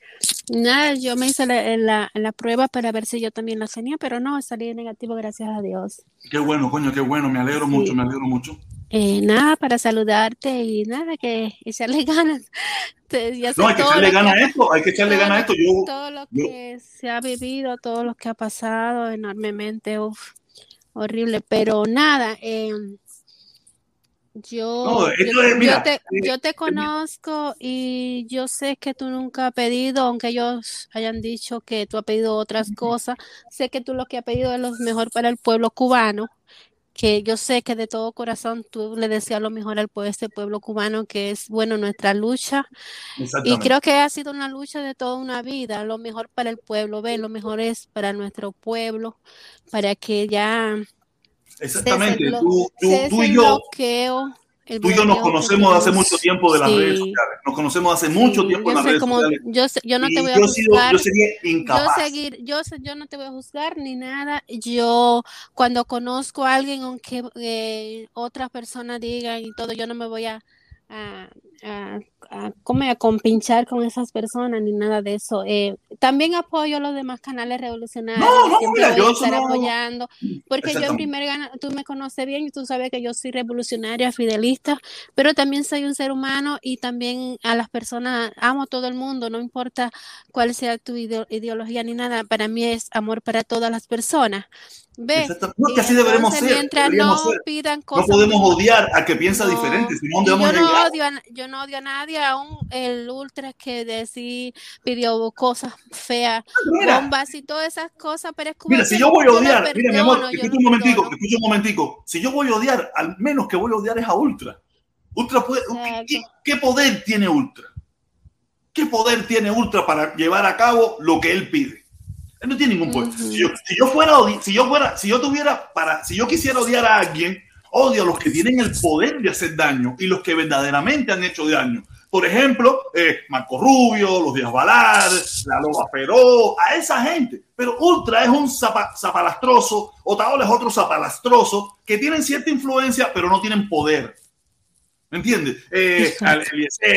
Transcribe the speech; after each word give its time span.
Nada, 0.53 0.95
yo 0.95 1.17
me 1.17 1.27
hice 1.27 1.47
la, 1.47 1.77
la, 1.77 2.11
la 2.15 2.33
prueba 2.33 2.69
para 2.69 2.93
ver 2.93 3.07
si 3.07 3.21
yo 3.21 3.31
también 3.31 3.59
la 3.59 3.67
tenía, 3.67 3.97
pero 3.99 4.21
no, 4.21 4.41
salí 4.43 4.73
negativo, 4.75 5.15
gracias 5.15 5.49
a 5.49 5.63
Dios. 5.63 6.03
Qué 6.31 6.39
bueno, 6.39 6.71
coño, 6.71 6.93
qué 6.93 7.01
bueno, 7.01 7.29
me 7.31 7.41
alegro 7.41 7.67
Sí. 7.67 7.71
mucho, 7.73 7.95
me 7.95 8.03
alegro 8.03 8.27
mucho. 8.27 8.59
Eh, 8.91 9.21
nada, 9.23 9.57
para 9.57 9.79
saludarte 9.79 10.51
y 10.63 10.85
nada, 10.85 11.17
que 11.17 11.55
echarle 11.65 12.05
ganas. 12.05 12.43
Te- 13.09 13.39
ya 13.39 13.53
No, 13.57 13.69
hay 13.69 13.75
que 13.75 13.83
echarle 13.83 14.11
ganas 14.11 14.35
a 14.35 14.41
esto, 14.41 14.73
hay 14.73 14.83
que 14.83 14.91
echarle 14.91 15.17
ganas 15.17 15.39
a 15.39 15.41
esto. 15.41 15.55
Yo, 15.55 15.85
todo 15.87 16.11
lo 16.11 16.21
yo- 16.31 16.47
que 16.47 16.79
se 16.81 17.11
ha 17.11 17.21
vivido, 17.21 17.77
todo 17.79 18.05
lo 18.05 18.15
que 18.15 18.29
ha 18.29 18.35
pasado 18.35 19.11
enormemente, 19.11 19.99
uf, 19.99 20.33
horrible, 20.93 21.41
pero 21.49 21.85
nada, 21.89 22.37
eh, 22.41 22.71
yo, 24.35 24.85
No, 24.85 25.09
yo, 25.61 25.83
te, 25.83 25.95
eh, 25.95 26.01
yo 26.23 26.39
te 26.39 26.55
conozco 26.55 27.55
y 27.61 28.27
yo 28.29 28.49
sé 28.49 28.77
que 28.77 28.93
tú 28.93 29.09
nunca 29.09 29.47
has 29.47 29.53
pedido, 29.53 30.03
aunque 30.03 30.29
ellos 30.29 30.89
hayan 30.93 31.21
dicho 31.21 31.61
que 31.61 31.87
tú 31.87 31.99
has 31.99 32.05
pedido 32.05 32.35
otras 32.37 32.73
cosas, 32.73 33.17
sé 33.51 33.71
que 33.71 33.81
tú 33.81 33.95
lo 33.95 34.07
que 34.07 34.19
has 34.19 34.25
pedido 34.25 34.53
es 34.53 34.59
lo 34.59 34.73
mejor 34.81 35.11
para 35.13 35.29
el 35.29 35.37
pueblo 35.37 35.71
cubano, 35.71 36.27
que 36.93 37.23
yo 37.23 37.37
sé 37.37 37.63
que 37.63 37.77
de 37.77 37.87
todo 37.87 38.13
corazón 38.13 38.65
tú 38.71 38.97
le 38.97 39.09
deseas 39.09 39.41
lo 39.41 39.51
mejor 39.51 39.79
al 39.79 39.89
pueblo, 39.89 40.11
este 40.11 40.29
pueblo 40.29 40.61
cubano, 40.61 41.07
que 41.07 41.31
es, 41.31 41.49
bueno, 41.49 41.77
nuestra 41.77 42.15
lucha. 42.15 42.67
Y 43.45 43.59
creo 43.59 43.81
que 43.81 43.93
ha 43.95 44.09
sido 44.09 44.33
una 44.33 44.49
lucha 44.49 44.81
de 44.81 44.95
toda 44.95 45.17
una 45.17 45.43
vida, 45.43 45.85
lo 45.85 45.99
mejor 45.99 46.29
para 46.29 46.51
el 46.51 46.59
pueblo, 46.59 47.03
ve, 47.03 47.19
lo 47.19 47.29
mejor 47.29 47.61
es 47.61 47.89
para 47.89 48.13
nuestro 48.13 48.53
pueblo, 48.53 49.19
para 49.71 49.95
que 49.97 50.29
ya 50.29 50.77
Exactamente, 51.61 52.31
tú, 52.41 52.71
tú, 52.81 52.89
tú 53.09 53.23
y 53.23 53.33
yo, 53.35 53.43
bloqueo, 53.43 54.35
el 54.67 54.81
tú 54.81 54.91
y 54.91 54.95
yo 54.97 55.05
nos 55.05 55.19
conocemos 55.19 55.73
de 55.73 55.79
hace 55.79 55.91
mucho 55.93 56.17
tiempo 56.19 56.53
de 56.53 56.59
las 56.61 56.71
redes 56.73 56.99
sociales. 56.99 57.39
Nos 57.47 57.55
conocemos 57.55 57.95
hace 57.95 58.09
mucho 58.09 58.43
sí, 58.43 58.49
tiempo 58.49 58.71
yo 58.71 58.75
las 58.75 58.85
redes 58.85 59.01
sociales. 59.01 59.41
yo 59.45 59.67
yo 59.85 59.99
no 59.99 60.09
te 60.09 60.21
voy 60.23 60.33
a 60.33 60.37
yo, 60.37 60.43
juzgar, 60.47 60.93
yo 60.93 60.99
sería 60.99 61.27
yo 61.43 61.51
incapaz. 61.51 61.95
seguir, 61.97 62.39
yo, 62.43 62.65
sé- 62.65 62.79
yo 62.81 62.95
no 62.95 63.07
te 63.07 63.17
voy 63.17 63.27
a 63.27 63.31
juzgar 63.31 63.77
ni 63.77 63.95
nada. 63.95 64.43
Yo 64.49 65.23
cuando 65.55 65.85
conozco 65.85 66.45
a 66.45 66.55
alguien, 66.55 66.83
aunque 66.83 67.23
eh, 67.37 68.09
otras 68.15 68.51
personas 68.51 69.01
digan 69.01 69.41
y 69.43 69.53
todo, 69.53 69.73
yo 69.73 69.87
no 69.87 69.95
me 69.95 70.07
voy 70.07 70.27
a 70.27 70.43
a, 70.89 71.29
a, 71.65 71.99
a, 72.31 72.53
a 72.91 72.95
compinchar 72.97 73.67
con 73.67 73.83
esas 73.85 74.13
personas 74.13 74.61
ni 74.63 74.73
nada 74.73 75.03
de 75.03 75.15
eso. 75.15 75.43
Eh, 75.47 75.77
también 75.99 76.35
apoyo 76.35 76.81
los 76.81 76.95
demás 76.95 77.21
canales 77.21 77.61
revolucionarios. 77.61 78.25
No, 78.25 78.49
no, 78.49 78.59
siempre 78.59 78.83
mira, 78.83 78.89
voy 78.91 78.99
yo 78.99 79.09
a 79.09 79.13
estar 79.13 79.31
no- 79.31 79.47
apoyando. 79.47 80.09
Porque 80.49 80.73
yo 80.75 80.81
en 80.83 80.97
primer 80.97 81.25
gana, 81.27 81.51
tú 81.61 81.71
me 81.71 81.85
conoces 81.85 82.27
bien 82.27 82.45
y 82.45 82.51
tú 82.51 82.67
sabes 82.67 82.91
que 82.91 83.03
yo 83.03 83.15
soy 83.15 83.31
revolucionaria, 83.31 84.13
fidelista, 84.13 84.79
pero 85.15 85.35
también 85.35 85.65
soy 85.65 85.85
un 85.85 85.95
ser 85.95 86.13
humano 86.13 86.59
y 86.63 86.77
también 86.79 87.39
a 87.43 87.55
las 87.55 87.69
personas 87.69 88.33
amo 88.37 88.63
a 88.63 88.67
todo 88.67 88.87
el 88.89 88.95
mundo, 88.95 89.31
no 89.31 89.41
importa 89.41 89.91
cuál 90.33 90.55
sea 90.55 90.79
tu 90.79 90.95
ideo- 90.97 91.27
ideología 91.31 91.83
ni 91.83 91.95
nada, 91.95 92.25
para 92.25 92.49
mí 92.49 92.65
es 92.65 92.89
amor 92.93 93.23
para 93.23 93.43
todas 93.45 93.71
las 93.71 93.87
personas. 93.87 94.47
¿Ves? 94.97 95.29
No, 95.57 95.75
que 95.75 95.81
así 95.81 95.93
deberemos 95.93 96.33
entonces, 96.35 96.49
ser. 96.51 96.57
mientras 96.59 96.91
no 96.93 97.19
ser. 97.19 97.41
pidan 97.45 97.81
No 97.81 97.85
cosas 97.85 98.07
podemos 98.07 98.41
muy- 98.41 98.55
odiar 98.55 98.89
a 98.95 99.05
que 99.05 99.17
piensa 99.17 99.45
no, 99.45 99.51
diferente, 99.51 99.97
si 99.97 100.07
no, 100.07 100.23
y 100.23 100.25
¿dónde 100.25 100.31
vamos 100.31 100.47
yo 100.47 100.51
a 100.51 100.53
no 100.63 100.69
llegar? 100.69 100.91
odio 100.91 101.05
a, 101.05 101.23
yo 101.33 101.49
no 101.49 101.54
odio 101.55 101.79
a 101.79 101.81
nadie, 101.81 102.19
aún 102.23 102.59
el 102.71 103.09
ultra 103.09 103.53
que 103.53 103.85
decir 103.85 104.55
pidió 104.83 105.31
cosas 105.33 105.75
feas, 105.93 106.45
Mira, 106.73 107.01
bombas 107.01 107.35
y 107.35 107.43
todas 107.43 107.69
esas 107.69 107.91
cosas, 107.93 108.33
pero 108.37 108.51
es 108.51 108.57
como 108.57 108.75
Mira, 108.75 108.85
si 108.85 108.99
yo 108.99 109.11
voy 109.11 109.27
a 109.27 109.33
odiar, 109.33 109.73
mira 109.75 109.93
mi 109.93 109.99
amor, 109.99 110.21
escucha 110.33 110.57
un 110.57 110.65
momentico, 110.65 111.03
perdono. 111.03 111.17
escucha 111.17 111.37
un 111.37 111.43
momentico. 111.43 112.05
Si 112.07 112.21
yo 112.21 112.31
voy 112.33 112.49
a 112.49 112.55
odiar, 112.55 112.93
al 112.95 113.17
menos 113.19 113.49
que 113.49 113.57
voy 113.57 113.73
a 113.73 113.77
odiar 113.77 113.99
es 113.99 114.07
a 114.07 114.15
Ultra. 114.15 114.61
Ultra 115.15 115.45
puede. 115.45 115.63
¿qué, 116.07 116.23
qué 116.45 116.57
poder 116.57 117.05
tiene 117.05 117.29
Ultra? 117.29 117.65
¿Qué 118.73 118.87
poder 118.87 119.27
tiene 119.27 119.51
Ultra 119.51 119.87
para 119.87 120.17
llevar 120.17 120.45
a 120.47 120.57
cabo 120.57 120.97
lo 120.99 121.21
que 121.21 121.31
él 121.33 121.49
pide? 121.51 121.85
Él 122.41 122.49
no 122.51 122.57
tiene 122.57 122.75
ningún 122.75 122.93
poder. 122.93 123.13
Si, 123.13 123.39
yo, 123.39 123.49
si 123.65 123.77
yo 123.79 123.87
fuera, 123.87 124.17
si 124.43 124.53
yo 124.53 124.67
fuera, 124.69 124.97
si 124.99 125.09
yo 125.09 125.21
tuviera 125.21 125.73
para, 125.73 126.05
si 126.05 126.17
yo 126.17 126.27
quisiera 126.27 126.59
odiar 126.59 126.85
a 126.85 126.99
alguien, 126.99 127.43
odio 127.77 128.03
a 128.03 128.07
los 128.07 128.19
que 128.19 128.31
tienen 128.31 128.61
el 128.61 128.73
poder 128.81 129.21
de 129.21 129.31
hacer 129.31 129.57
daño 129.57 129.97
y 129.99 130.07
los 130.07 130.21
que 130.23 130.35
verdaderamente 130.35 131.11
han 131.13 131.25
hecho 131.25 131.49
daño. 131.49 131.83
Por 132.09 132.25
ejemplo, 132.25 132.81
eh, 132.95 133.23
Marco 133.29 133.59
Rubio, 133.59 134.23
los 134.23 134.35
Díaz 134.35 134.53
Valar, 134.53 135.11
la 135.47 135.61
Loba 135.61 135.91
Peró, 135.91 136.55
a 136.61 136.77
esa 136.77 137.03
gente. 137.03 137.43
Pero 137.57 137.77
Ultra 137.81 138.23
es 138.23 138.29
un 138.29 138.49
zapa- 138.49 138.97
zapalastroso, 138.97 139.95
Otaola 140.05 140.45
es 140.45 140.51
otro 140.51 140.71
zapalastroso, 140.71 141.79
que 141.85 141.99
tienen 141.99 142.23
cierta 142.23 142.51
influencia, 142.51 143.13
pero 143.13 143.29
no 143.29 143.41
tienen 143.41 143.69
poder. 143.69 144.15
¿Me 145.11 145.19
entiendes? 145.19 145.65
Eh, 145.73 146.15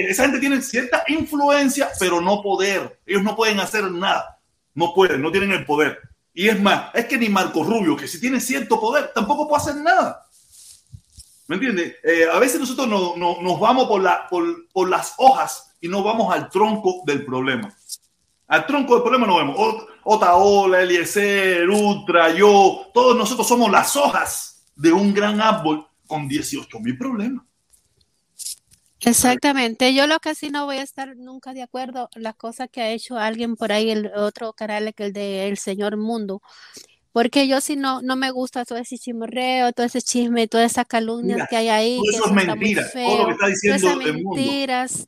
esa 0.09 0.23
gente 0.25 0.39
tiene 0.39 0.61
cierta 0.61 1.03
influencia, 1.07 1.89
pero 1.99 2.21
no 2.21 2.43
poder. 2.43 2.99
Ellos 3.05 3.23
no 3.23 3.35
pueden 3.35 3.59
hacer 3.59 3.89
nada. 3.91 4.39
No 4.75 4.93
pueden, 4.93 5.23
no 5.23 5.31
tienen 5.31 5.51
el 5.53 5.65
poder. 5.65 5.99
Y 6.33 6.47
es 6.49 6.61
más, 6.61 6.91
es 6.93 7.05
que 7.05 7.17
ni 7.17 7.29
Marco 7.29 7.63
Rubio, 7.63 7.97
que 7.97 8.07
si 8.07 8.19
tiene 8.19 8.39
cierto 8.39 8.79
poder, 8.79 9.11
tampoco 9.15 9.47
puede 9.47 9.63
hacer 9.63 9.75
nada. 9.77 10.26
¿Me 11.47 11.55
entiendes? 11.55 11.95
Eh, 12.03 12.25
a 12.31 12.39
veces 12.39 12.59
nosotros 12.59 12.87
no- 12.87 13.15
no- 13.15 13.41
nos 13.41 13.59
vamos 13.59 13.87
por, 13.87 14.01
la, 14.01 14.27
por, 14.29 14.67
por 14.69 14.89
las 14.89 15.13
hojas 15.17 15.75
y 15.79 15.87
no 15.87 16.03
vamos 16.03 16.33
al 16.33 16.49
tronco 16.49 17.01
del 17.05 17.25
problema. 17.25 17.73
Al 18.47 18.65
tronco 18.65 18.93
del 18.95 19.03
problema 19.03 19.27
no 19.27 19.37
vemos. 19.37 19.57
Ot- 19.57 19.87
Otaola, 20.03 20.81
Eliezer, 20.81 21.69
Ultra, 21.69 22.33
yo, 22.33 22.87
todos 22.93 23.15
nosotros 23.17 23.47
somos 23.47 23.69
las 23.71 23.95
hojas 23.95 24.65
de 24.75 24.91
un 24.91 25.13
gran 25.13 25.41
árbol 25.41 25.85
con 26.05 26.27
18 26.27 26.79
mil 26.79 26.97
problemas. 26.97 27.43
Exactamente, 29.01 29.93
yo 29.93 30.07
lo 30.07 30.19
que 30.19 30.33
sí 30.33 30.49
no 30.49 30.65
voy 30.65 30.77
a 30.77 30.81
estar 30.81 31.15
nunca 31.17 31.53
de 31.53 31.61
acuerdo 31.61 32.09
las 32.15 32.35
cosas 32.35 32.67
que 32.71 32.81
ha 32.81 32.89
hecho 32.89 33.17
alguien 33.17 33.55
por 33.55 33.71
ahí, 33.71 33.91
el 33.91 34.11
otro 34.15 34.53
canal 34.53 34.91
que 34.95 35.05
el 35.05 35.13
de 35.13 35.47
El 35.47 35.57
Señor 35.59 35.97
Mundo, 35.97 36.41
porque 37.11 37.47
yo 37.47 37.61
sí 37.61 37.75
no, 37.75 38.01
no 38.01 38.15
me 38.15 38.31
gusta 38.31 38.65
todo 38.65 38.77
ese 38.77 38.97
chismorreo, 38.97 39.71
todo 39.73 39.85
ese 39.85 40.01
chisme, 40.01 40.47
todas 40.47 40.71
esas 40.71 40.85
calumnias 40.85 41.35
Mira, 41.37 41.47
que 41.47 41.57
hay 41.57 41.69
ahí, 41.69 41.95
todo 41.97 42.03
que 42.03 42.15
eso 42.17 42.25
es 42.25 42.31
mentira, 42.33 42.91
todo 42.91 43.17
lo 43.17 43.25
que 43.25 43.31
está 43.31 43.37
todas 43.37 43.51
diciendo 43.51 43.87
esas 43.87 44.05
el 44.05 44.23
mundo. 44.23 44.41
mentiras. 44.41 45.05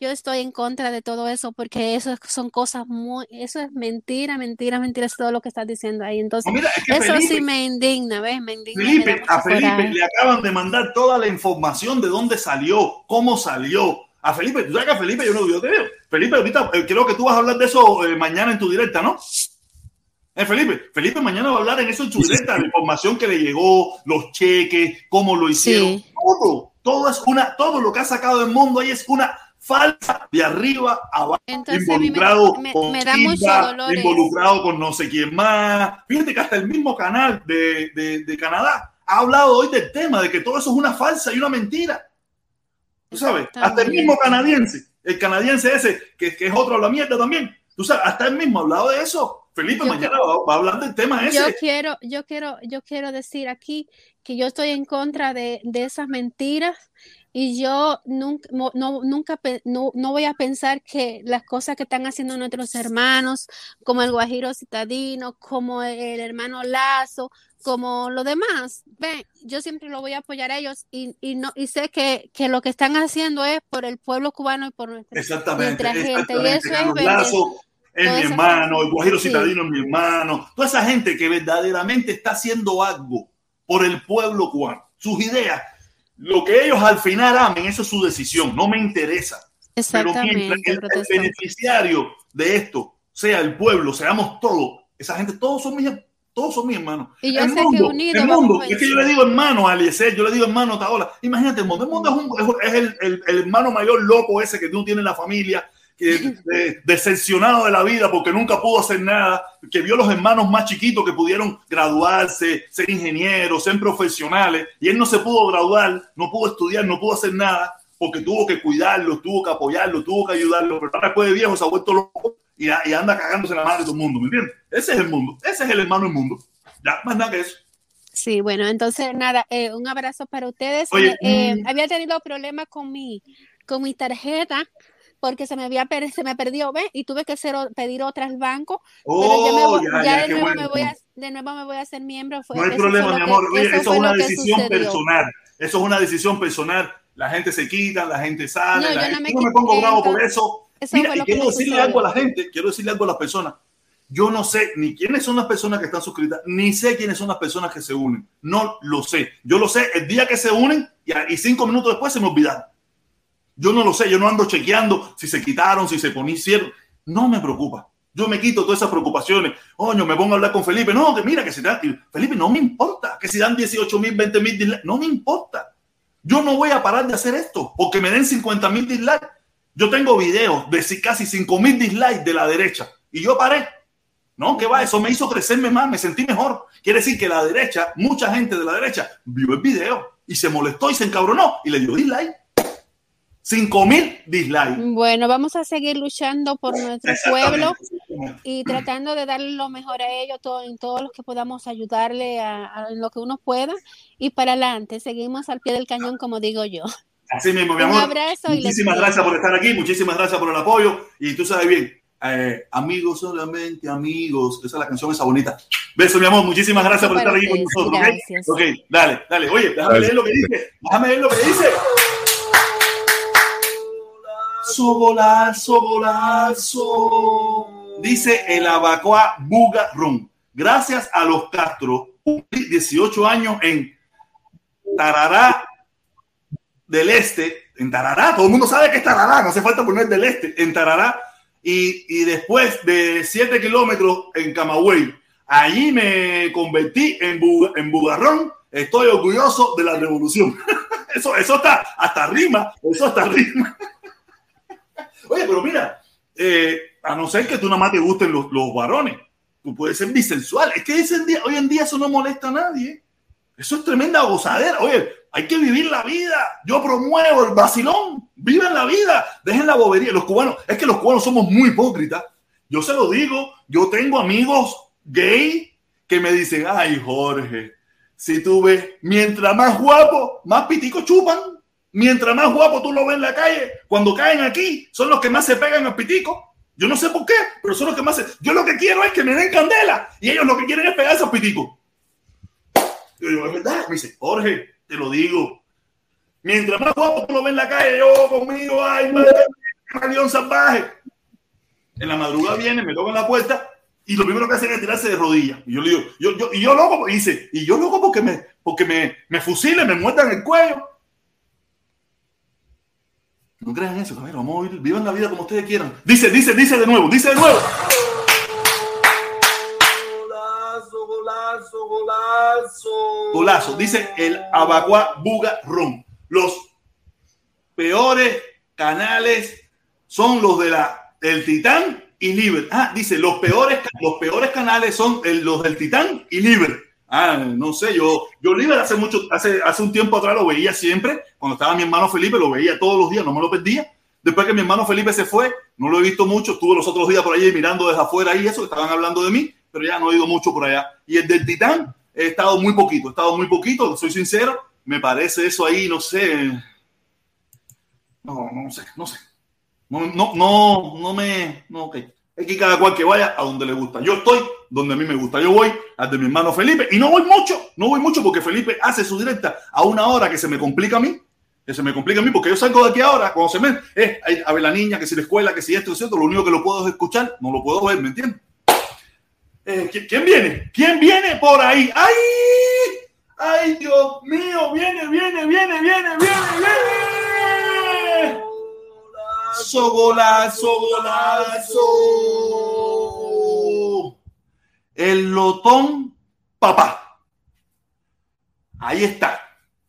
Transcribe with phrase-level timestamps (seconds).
[0.00, 4.36] Yo estoy en contra de todo eso porque eso son cosas muy, eso es mentira,
[4.36, 6.18] mentira, mentira, es todo lo que estás diciendo ahí.
[6.18, 8.40] Entonces, mira, es que eso Felipe, sí me indigna, ¿ves?
[8.40, 9.88] Me indigna, Felipe, a Felipe coraje.
[9.90, 14.00] le acaban de mandar toda la información de dónde salió, cómo salió.
[14.22, 15.84] A Felipe, tú sabes que a Felipe yo no yo te veo.
[16.10, 18.68] Felipe, ahorita eh, creo que tú vas a hablar de eso eh, mañana en tu
[18.68, 19.18] directa, ¿no?
[20.34, 23.38] Eh, Felipe, Felipe mañana va a hablar en eso en directa, la información que le
[23.38, 26.06] llegó, los cheques, cómo lo hicieron, Sí.
[26.14, 30.26] todo, todo es una, todo lo que ha sacado del mundo ahí es una falsa
[30.32, 33.94] de arriba a abajo, Entonces, mí me- involucrado me- con me da mucho Silva, dolor
[33.94, 35.98] involucrado con no sé quién más.
[36.08, 40.22] Fíjate que hasta el mismo canal de, de, de Canadá ha hablado hoy del tema
[40.22, 42.08] de que todo eso es una falsa y una mentira.
[43.10, 46.88] Tú sabes, hasta el mismo canadiense, el canadiense ese, que, que es otro a la
[46.88, 47.54] mierda también.
[47.76, 49.41] Tú sabes, hasta él mismo ha hablado de eso.
[49.54, 51.36] Felipe Yo mañana va, va a hablar del tema ese.
[51.36, 53.88] Yo quiero, yo quiero, yo quiero decir aquí
[54.22, 56.76] que yo estoy en contra de, de esas mentiras
[57.34, 62.06] y yo nunca, no, nunca no, no voy a pensar que las cosas que están
[62.06, 63.46] haciendo nuestros hermanos,
[63.84, 67.30] como el Guajiro Citadino, como el hermano Lazo,
[67.62, 71.52] como lo demás, ven, yo siempre lo voy a apoyar a ellos y, y no,
[71.54, 74.90] y sé que, que lo que están haciendo es por el pueblo cubano y por
[74.90, 76.34] nuestra, Exactamente, nuestra gente.
[76.34, 77.04] Y eso es.
[77.04, 77.60] Lazo
[77.94, 79.28] es mi hermano, el Guajiro Sí.
[79.28, 80.48] Citadino es mi hermano.
[80.56, 83.30] Toda esa gente que verdaderamente está haciendo algo
[83.66, 84.82] por el pueblo cubano.
[84.98, 85.60] Sus ideas,
[86.16, 89.36] lo que ellos al final amen, eso es su decisión, no me interesa.
[89.90, 95.32] Pero mientras Exactamente, el, el beneficiario de esto sea el pueblo, seamos todos, esa gente,
[95.34, 95.90] todos son mis,
[96.32, 97.08] todos son mis hermanos.
[97.22, 99.66] Y yo el sé que mundo, unidos el mundo, es que yo le digo hermano
[99.68, 101.10] a Eliezer, yo le digo hermano a Taola.
[101.22, 104.58] Imagínate, el mundo, el mundo es, un- es el, el- el hermano mayor loco ese
[104.60, 105.70] que no tiene en la familia, que
[106.84, 111.04] decepcionado de la vida porque nunca pudo hacer nada, que vio los hermanos más chiquitos
[111.04, 116.52] que pudieron graduarse, ser ingenieros, ser profesionales, y él no se pudo graduar, no pudo
[116.52, 120.80] estudiar, no pudo hacer nada porque tuvo que cuidarlo, tuvo que apoyarlo, tuvo que ayudarlo,
[120.80, 123.78] pero ahora después de viejo se ha vuelto loco y, y anda cagándose la madre
[123.78, 124.54] de todo el mundo, ¿me entiendes?
[124.70, 126.38] Ese es el mundo, ese es el hermano del mundo.
[126.84, 127.56] Ya, más nada que eso.
[128.12, 130.88] Sí, bueno, entonces nada, eh, un abrazo para ustedes.
[130.92, 131.66] Oye, Eh, mm.
[131.66, 133.22] había tenido problemas con mi,
[133.66, 134.68] con mi tarjeta
[135.22, 136.86] porque se me había se me perdió, ¿ves?
[136.92, 140.04] Y tuve que hacer, pedir otra al banco, pero ya, me Oh, voy- ya, ya
[140.04, 140.62] ya, de nuevo bueno.
[140.62, 142.42] me voy a, de nuevo me voy a hacer miembro.
[142.42, 143.44] Fue- No hay problema, mi que- amor.
[143.54, 145.24] Oye, eso es una decisión personal.
[145.60, 146.92] Eso es una decisión personal.
[147.14, 148.88] La gente se quita, la gente sale.
[148.88, 150.68] No, la yo gente- no me no me pongo bravo por eso.
[150.80, 153.54] Eso Mira, y quiero decirle algo a la gente, quiero decirle algo a las personas.
[154.08, 157.28] Yo no sé ni quiénes son las personas que están suscritas, ni sé quiénes son
[157.28, 158.28] las personas que se unen.
[158.40, 159.28] No lo sé.
[159.44, 162.26] Yo lo sé el día que se unen y, y cinco minutos después se me
[162.26, 162.64] olvidaron.
[163.56, 166.72] Yo no lo sé, yo no ando chequeando si se quitaron, si se ponían.
[167.06, 167.88] No me preocupa.
[168.14, 169.52] Yo me quito todas esas preocupaciones.
[169.76, 170.92] Oño, me pongo a hablar con Felipe.
[170.92, 171.80] No, que mira, que si dan.
[172.12, 174.82] Felipe, no me importa que si dan 18 mil, 20 mil dislikes.
[174.84, 175.74] No me importa.
[176.22, 179.26] Yo no voy a parar de hacer esto porque me den 50 mil dislikes.
[179.74, 183.66] Yo tengo videos de si- casi 5 mil dislikes de la derecha y yo paré.
[184.36, 186.66] No, que va, eso me hizo crecerme más, me sentí mejor.
[186.82, 190.48] Quiere decir que la derecha, mucha gente de la derecha vio el video y se
[190.48, 192.34] molestó y se encabronó y le dio dislike.
[193.44, 194.76] 5 mil dislikes.
[194.78, 197.74] Bueno, vamos a seguir luchando por nuestro pueblo
[198.44, 202.40] y tratando de darle lo mejor a ellos todo, en todo lo que podamos ayudarle
[202.40, 203.72] a, a lo que uno pueda
[204.16, 205.00] y para adelante.
[205.00, 206.84] Seguimos al pie del cañón, como digo yo.
[207.30, 208.02] Así mismo, mi Un amor.
[208.02, 211.06] abrazo y Muchísimas gracias por estar aquí, muchísimas gracias por el apoyo.
[211.18, 214.60] Y tú sabes bien, eh, amigos solamente, amigos.
[214.64, 215.56] Esa es la canción esa bonita.
[215.96, 216.44] Beso, mi amor.
[216.44, 217.98] Muchísimas gracias por estar aquí con nosotros.
[217.98, 218.06] ¿ok?
[218.06, 218.48] gracias.
[218.48, 219.50] Ok, dale, dale.
[219.50, 220.70] Oye, déjame leer lo que dice.
[220.80, 221.64] Déjame leer lo que dice.
[224.78, 227.68] Golazo, golazo.
[228.00, 230.28] Dice el Abacoa Buga Rum.
[230.54, 233.96] Gracias a los Castro, cumplí 18 años en
[234.96, 235.64] Tarará
[236.86, 237.70] del Este.
[237.76, 240.54] En Tarará, todo el mundo sabe que es Tarará, no hace falta poner del Este.
[240.62, 241.20] En Tarará.
[241.62, 245.14] Y, y después de 7 kilómetros en Camagüey,
[245.46, 248.52] allí me convertí en, bu- en bugarrón.
[248.70, 250.58] Estoy orgulloso de la revolución.
[251.14, 253.76] Eso, eso está hasta rima, eso hasta rima.
[255.32, 256.00] Oye, pero mira,
[256.36, 259.16] eh, a no ser que tú nada más te gusten los, los varones,
[259.62, 260.72] tú puedes ser bisensual.
[260.76, 261.04] Es que
[261.44, 263.02] hoy en día eso no molesta a nadie.
[263.56, 264.78] Eso es tremenda gozadera.
[264.80, 266.60] Oye, hay que vivir la vida.
[266.66, 268.28] Yo promuevo el vacilón.
[268.34, 269.24] Vivan la vida.
[269.44, 270.12] Dejen la bobería.
[270.12, 272.24] Los cubanos, es que los cubanos somos muy hipócritas.
[272.68, 273.52] Yo se lo digo.
[273.68, 275.72] Yo tengo amigos gay
[276.06, 277.72] que me dicen, ay, Jorge,
[278.16, 281.38] si tú ves, mientras más guapo, más pitico chupan.
[281.92, 285.30] Mientras más guapo tú lo ves en la calle, cuando caen aquí, son los que
[285.30, 286.54] más se pegan al pitico.
[286.74, 288.24] Yo no sé por qué, pero son los que más se...
[288.40, 290.94] Yo lo que quiero es que me den candela y ellos lo que quieren es
[290.94, 291.78] pegarse al pitico.
[293.20, 293.84] Yo digo, es verdad.
[293.88, 295.62] Me dice, Jorge, te lo digo.
[296.42, 300.84] Mientras más guapo tú lo ves en la calle, yo conmigo, ay, madre, salvaje.
[302.00, 303.68] En la madrugada viene, me tocan la puerta
[304.04, 305.60] y lo primero que hacen es tirarse de rodillas.
[305.66, 308.46] Y yo le digo, yo, yo, y yo loco, dice, y yo loco porque me,
[308.62, 310.88] porque me, me fusilen, me muerdan el cuello.
[313.64, 315.94] No crean eso, cabrón, vamos a vivir, vivan la vida como ustedes quieran.
[316.04, 317.60] Dice, dice, dice de nuevo, dice de nuevo.
[320.18, 322.90] Golazo, golazo, golazo.
[323.32, 326.04] Golazo, dice el Abacuá Buga Ron.
[326.28, 326.56] Los
[327.76, 328.42] peores
[328.74, 329.60] canales
[330.08, 332.66] son los de la el Titán y Libre.
[332.72, 336.80] Ah, dice, los peores, los peores canales son los del Titán y Libre.
[337.14, 340.72] Ah, no sé, yo, yo Libre hace mucho, hace, hace un tiempo atrás lo veía
[340.72, 343.92] siempre, cuando estaba mi hermano Felipe, lo veía todos los días, no me lo perdía.
[344.22, 347.06] Después que mi hermano Felipe se fue, no lo he visto mucho, estuve los otros
[347.08, 349.98] días por allí mirando desde afuera y eso, que estaban hablando de mí, pero ya
[349.98, 350.86] no he ido mucho por allá.
[351.06, 354.98] Y el del Titán, he estado muy poquito, he estado muy poquito, soy sincero, me
[354.98, 356.50] parece eso ahí, no sé.
[358.22, 359.18] No, no sé, no sé.
[359.90, 361.66] No, no, no, no me.
[361.68, 361.96] No, ok.
[362.34, 364.00] Es que cada cual que vaya a donde le gusta.
[364.00, 365.40] Yo estoy donde a mí me gusta.
[365.40, 368.40] Yo voy al de mi hermano Felipe y no voy mucho, no voy mucho porque
[368.40, 371.20] Felipe hace su directa a una hora que se me complica a mí.
[371.64, 373.78] Que se me complica a mí porque yo salgo de aquí ahora, cuando se me.
[373.94, 376.24] Eh, hay- a ver la niña, que si la escuela, que si esto, cierto, lo
[376.24, 378.40] único que lo puedo es escuchar, no lo puedo ver, ¿me entiendes?
[379.64, 380.70] Eh, ¿qui- ¿Quién viene?
[380.74, 381.88] ¿Quién viene por ahí?
[381.94, 382.14] ¡Ay!
[383.38, 384.72] ¡Ay, Dios mío!
[384.72, 387.11] ¡Viene, viene, viene, viene, viene, viene!
[389.52, 391.80] Golazo, golazo, golazo.
[394.94, 396.16] El lotón
[396.58, 397.18] papá.
[398.78, 399.40] Ahí está.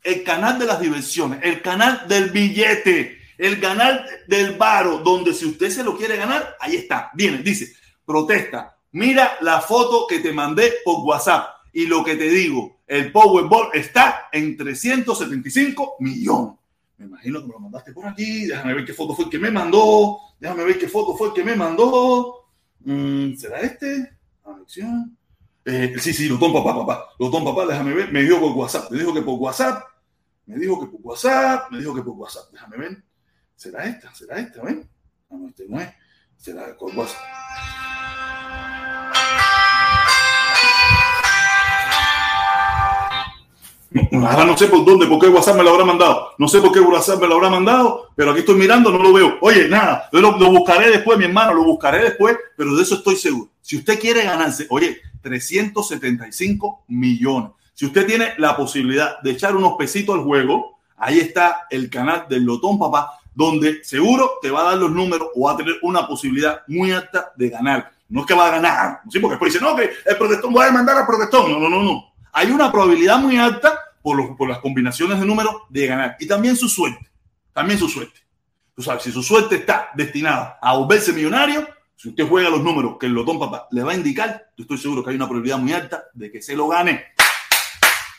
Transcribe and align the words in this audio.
El 0.04 0.24
canal 0.24 0.60
de 0.60 0.66
las 0.66 0.82
diversiones, 0.82 1.40
el 1.44 1.62
canal 1.62 2.06
del 2.10 2.32
billete, 2.32 3.18
el 3.38 3.62
canal 3.62 4.06
del 4.28 4.58
varo, 4.58 4.98
donde 4.98 5.34
si 5.34 5.46
usted 5.46 5.70
se 5.70 5.82
lo 5.84 5.96
quiere 5.96 6.18
ganar, 6.18 6.58
ahí 6.60 6.76
está. 6.76 7.10
Viene, 7.14 7.38
dice, 7.38 7.74
protesta. 8.06 8.78
Mira 8.92 9.38
la 9.40 9.62
foto 9.62 10.08
que 10.08 10.20
te 10.20 10.34
mandé 10.34 10.74
por 10.84 11.06
WhatsApp. 11.06 11.48
Y 11.72 11.86
lo 11.86 12.04
que 12.04 12.18
te 12.18 12.28
digo, 12.28 12.82
el 12.86 13.14
Powerball 13.14 13.70
está 13.74 14.28
en 14.34 14.58
375 14.58 15.96
millones. 16.00 16.63
Me 17.04 17.10
imagino 17.10 17.42
que 17.42 17.48
me 17.48 17.54
lo 17.54 17.60
mandaste 17.60 17.92
por 17.92 18.06
aquí. 18.08 18.48
Déjame 18.48 18.74
ver 18.74 18.86
qué 18.86 18.94
foto 18.94 19.14
fue 19.14 19.26
el 19.26 19.32
que 19.32 19.40
me 19.40 19.52
mandó. 19.52 20.20
Déjame 20.40 20.64
ver 20.64 20.80
qué 20.80 20.88
foto 20.88 21.18
fue 21.18 21.28
el 21.28 21.34
que 21.34 21.44
me 21.44 21.56
mandó. 21.56 22.46
Mm, 22.80 23.34
¿Será 23.36 23.60
este? 23.60 24.18
Anexión. 24.46 25.18
Eh, 25.66 25.94
sí, 26.00 26.14
sí, 26.14 26.30
Lotón 26.30 26.54
papá, 26.54 26.76
papá. 26.76 27.06
Lotón 27.20 27.44
papá, 27.44 27.66
déjame 27.66 27.94
ver. 27.94 28.12
Me 28.12 28.24
dijo 28.24 28.40
por 28.40 28.54
WhatsApp. 28.54 28.90
Me 28.92 29.00
dijo 29.00 29.14
que 29.14 29.22
por 29.22 29.36
WhatsApp. 29.36 29.84
Me 30.46 30.58
dijo 30.58 30.80
que 30.80 30.88
por 30.88 31.02
WhatsApp. 31.02 31.72
Me 31.72 31.80
dijo 31.80 31.94
que 31.94 32.02
por 32.02 32.14
WhatsApp. 32.14 32.52
Déjame 32.52 32.78
ver. 32.78 33.04
¿Será 33.56 33.86
esta? 33.86 34.14
¿Será 34.16 34.40
esta? 34.40 34.64
¿Ven? 34.64 34.90
No, 35.30 35.38
no, 35.40 35.50
este 35.50 35.68
no 35.68 35.80
es. 35.82 35.90
Será 36.38 36.76
por 36.78 36.96
WhatsApp. 36.96 37.93
Ahora 44.14 44.46
no 44.46 44.58
sé 44.58 44.68
por 44.68 44.86
dónde, 44.86 45.06
por 45.08 45.20
qué 45.20 45.28
WhatsApp 45.28 45.58
me 45.58 45.64
lo 45.64 45.72
habrá 45.72 45.86
mandado. 45.86 46.30
No 46.38 46.48
sé 46.48 46.62
por 46.62 46.72
qué 46.72 46.80
WhatsApp 46.80 47.22
me 47.22 47.28
lo 47.28 47.36
habrá 47.36 47.50
mandado, 47.50 48.10
pero 48.16 48.32
aquí 48.32 48.40
estoy 48.40 48.56
mirando, 48.56 48.92
no 48.92 49.02
lo 49.02 49.14
veo. 49.14 49.38
Oye, 49.42 49.68
nada, 49.68 50.10
lo, 50.12 50.34
buscaré 50.52 50.90
después, 50.90 51.18
mi 51.18 51.26
hermano, 51.26 51.54
lo 51.54 51.64
buscaré 51.64 52.04
después, 52.04 52.38
pero 52.58 52.76
de 52.76 52.84
eso 52.84 52.96
estoy 52.96 53.16
seguro. 53.16 53.50
Si 53.62 53.78
usted 53.78 54.00
quiere 54.00 54.24
ganarse, 54.24 54.66
oye, 54.70 55.00
375 55.22 56.84
millones. 56.88 57.52
Si 57.74 57.86
usted 57.86 58.06
tiene 58.06 58.34
la 58.38 58.56
posibilidad 58.56 59.20
de 59.22 59.32
echar 59.32 59.56
unos 59.56 59.74
pesitos 59.78 60.16
al 60.16 60.24
juego, 60.24 60.78
ahí 60.98 61.20
está 61.20 61.68
el 61.70 61.90
canal 61.90 62.26
del 62.30 62.44
Lotón 62.44 62.78
Papá, 62.78 63.20
donde 63.34 63.84
seguro 63.84 64.34
te 64.42 64.52
va 64.52 64.62
a 64.62 64.72
dar 64.72 64.78
los 64.78 64.92
números 64.92 65.30
o 65.36 65.48
va 65.48 65.54
a 65.54 65.58
tener 65.58 65.76
una 65.82 66.08
posibilidad 66.08 66.62
muy 66.68 66.92
alta 66.92 67.32
de 67.36 67.50
ganar. 67.50 67.92
No 68.10 68.22
es 68.22 68.28
que 68.28 68.36
va 68.36 68.48
a 68.48 68.52
ganar, 68.52 69.02
¿sí? 69.10 69.20
porque 69.20 69.34
después 69.34 69.54
dice, 69.54 69.66
no, 69.66 69.76
que 69.76 69.90
el 70.06 70.18
protestón 70.18 70.54
voy 70.54 70.64
a 70.64 70.68
demandar 70.68 70.98
al 70.98 71.08
protestón. 71.08 71.52
No, 71.52 71.60
no, 71.60 71.70
no, 71.70 71.82
no. 71.82 72.13
Hay 72.36 72.50
una 72.50 72.72
probabilidad 72.72 73.20
muy 73.20 73.38
alta 73.38 73.80
por, 74.02 74.18
los, 74.18 74.36
por 74.36 74.50
las 74.50 74.58
combinaciones 74.58 75.20
de 75.20 75.26
números 75.26 75.56
de 75.70 75.86
ganar. 75.86 76.18
Y 76.20 76.28
también 76.28 76.56
su 76.56 76.68
suerte. 76.68 77.10
También 77.54 77.78
su 77.78 77.88
suerte. 77.88 78.22
Tú 78.76 78.82
sabes, 78.82 79.04
si 79.04 79.12
su 79.12 79.22
suerte 79.22 79.56
está 79.56 79.92
destinada 79.94 80.58
a 80.60 80.76
volverse 80.76 81.14
millonario, 81.14 81.68
Si 81.96 82.10
usted 82.10 82.28
juega 82.28 82.50
los 82.50 82.64
números 82.64 82.98
que 83.00 83.06
el 83.06 83.14
Lotón 83.14 83.40
Papá 83.40 83.68
le 83.72 83.84
va 83.84 83.92
a 83.92 83.96
indicar, 83.96 84.50
yo 84.58 84.64
estoy 84.64 84.78
seguro 84.80 85.04
que 85.04 85.12
hay 85.12 85.16
una 85.16 85.28
probabilidad 85.28 85.60
muy 85.60 85.72
alta 85.74 86.06
de 86.14 86.32
que 86.32 86.42
se 86.42 86.56
lo 86.56 86.68
gane. 86.68 87.06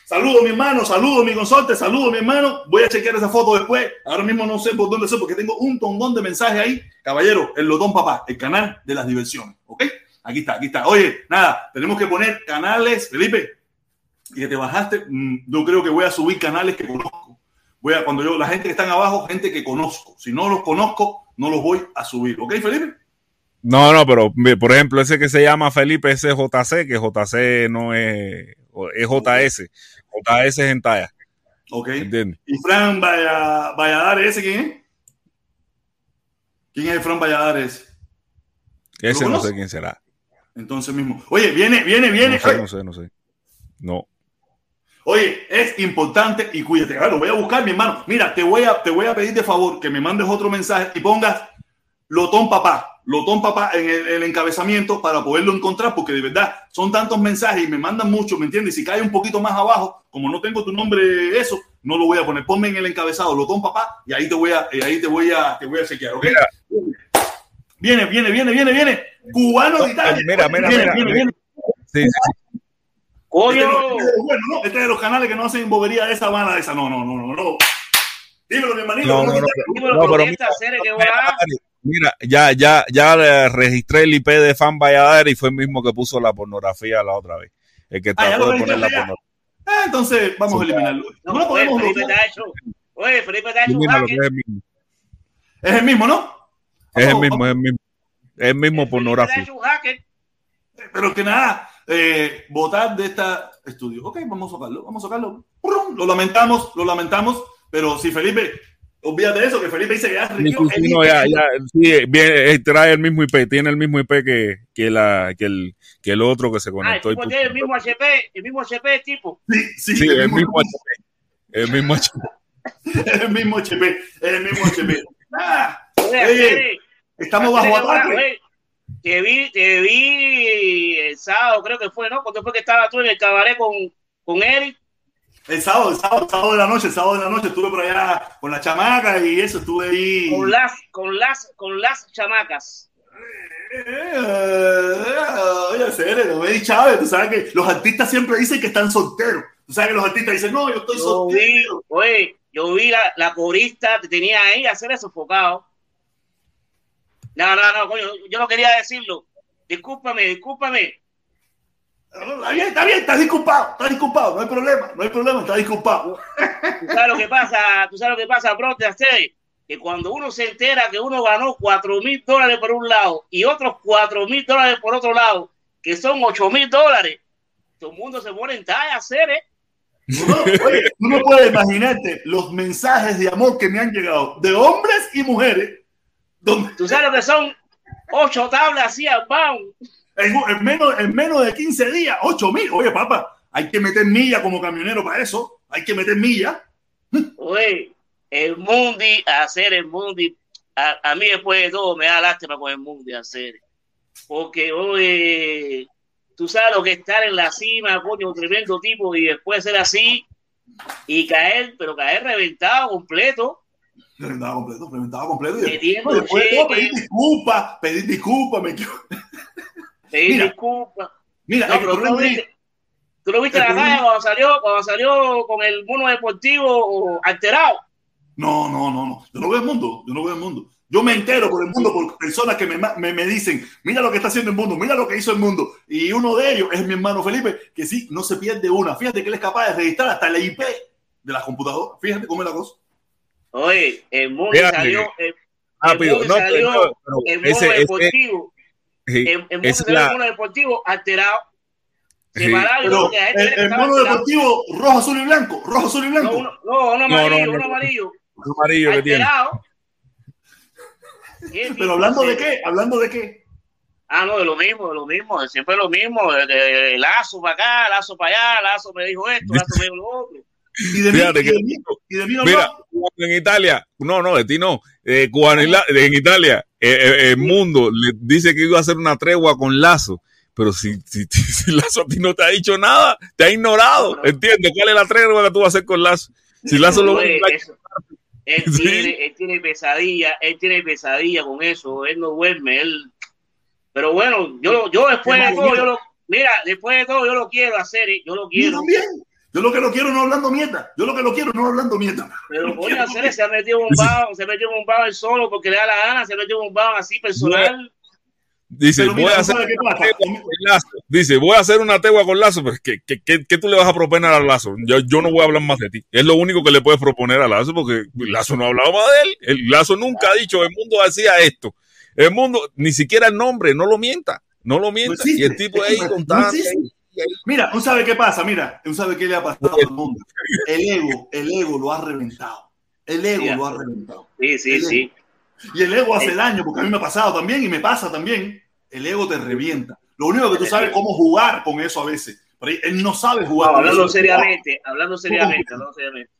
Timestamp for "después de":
201.27-201.71, 295.09-295.55, 296.65-297.05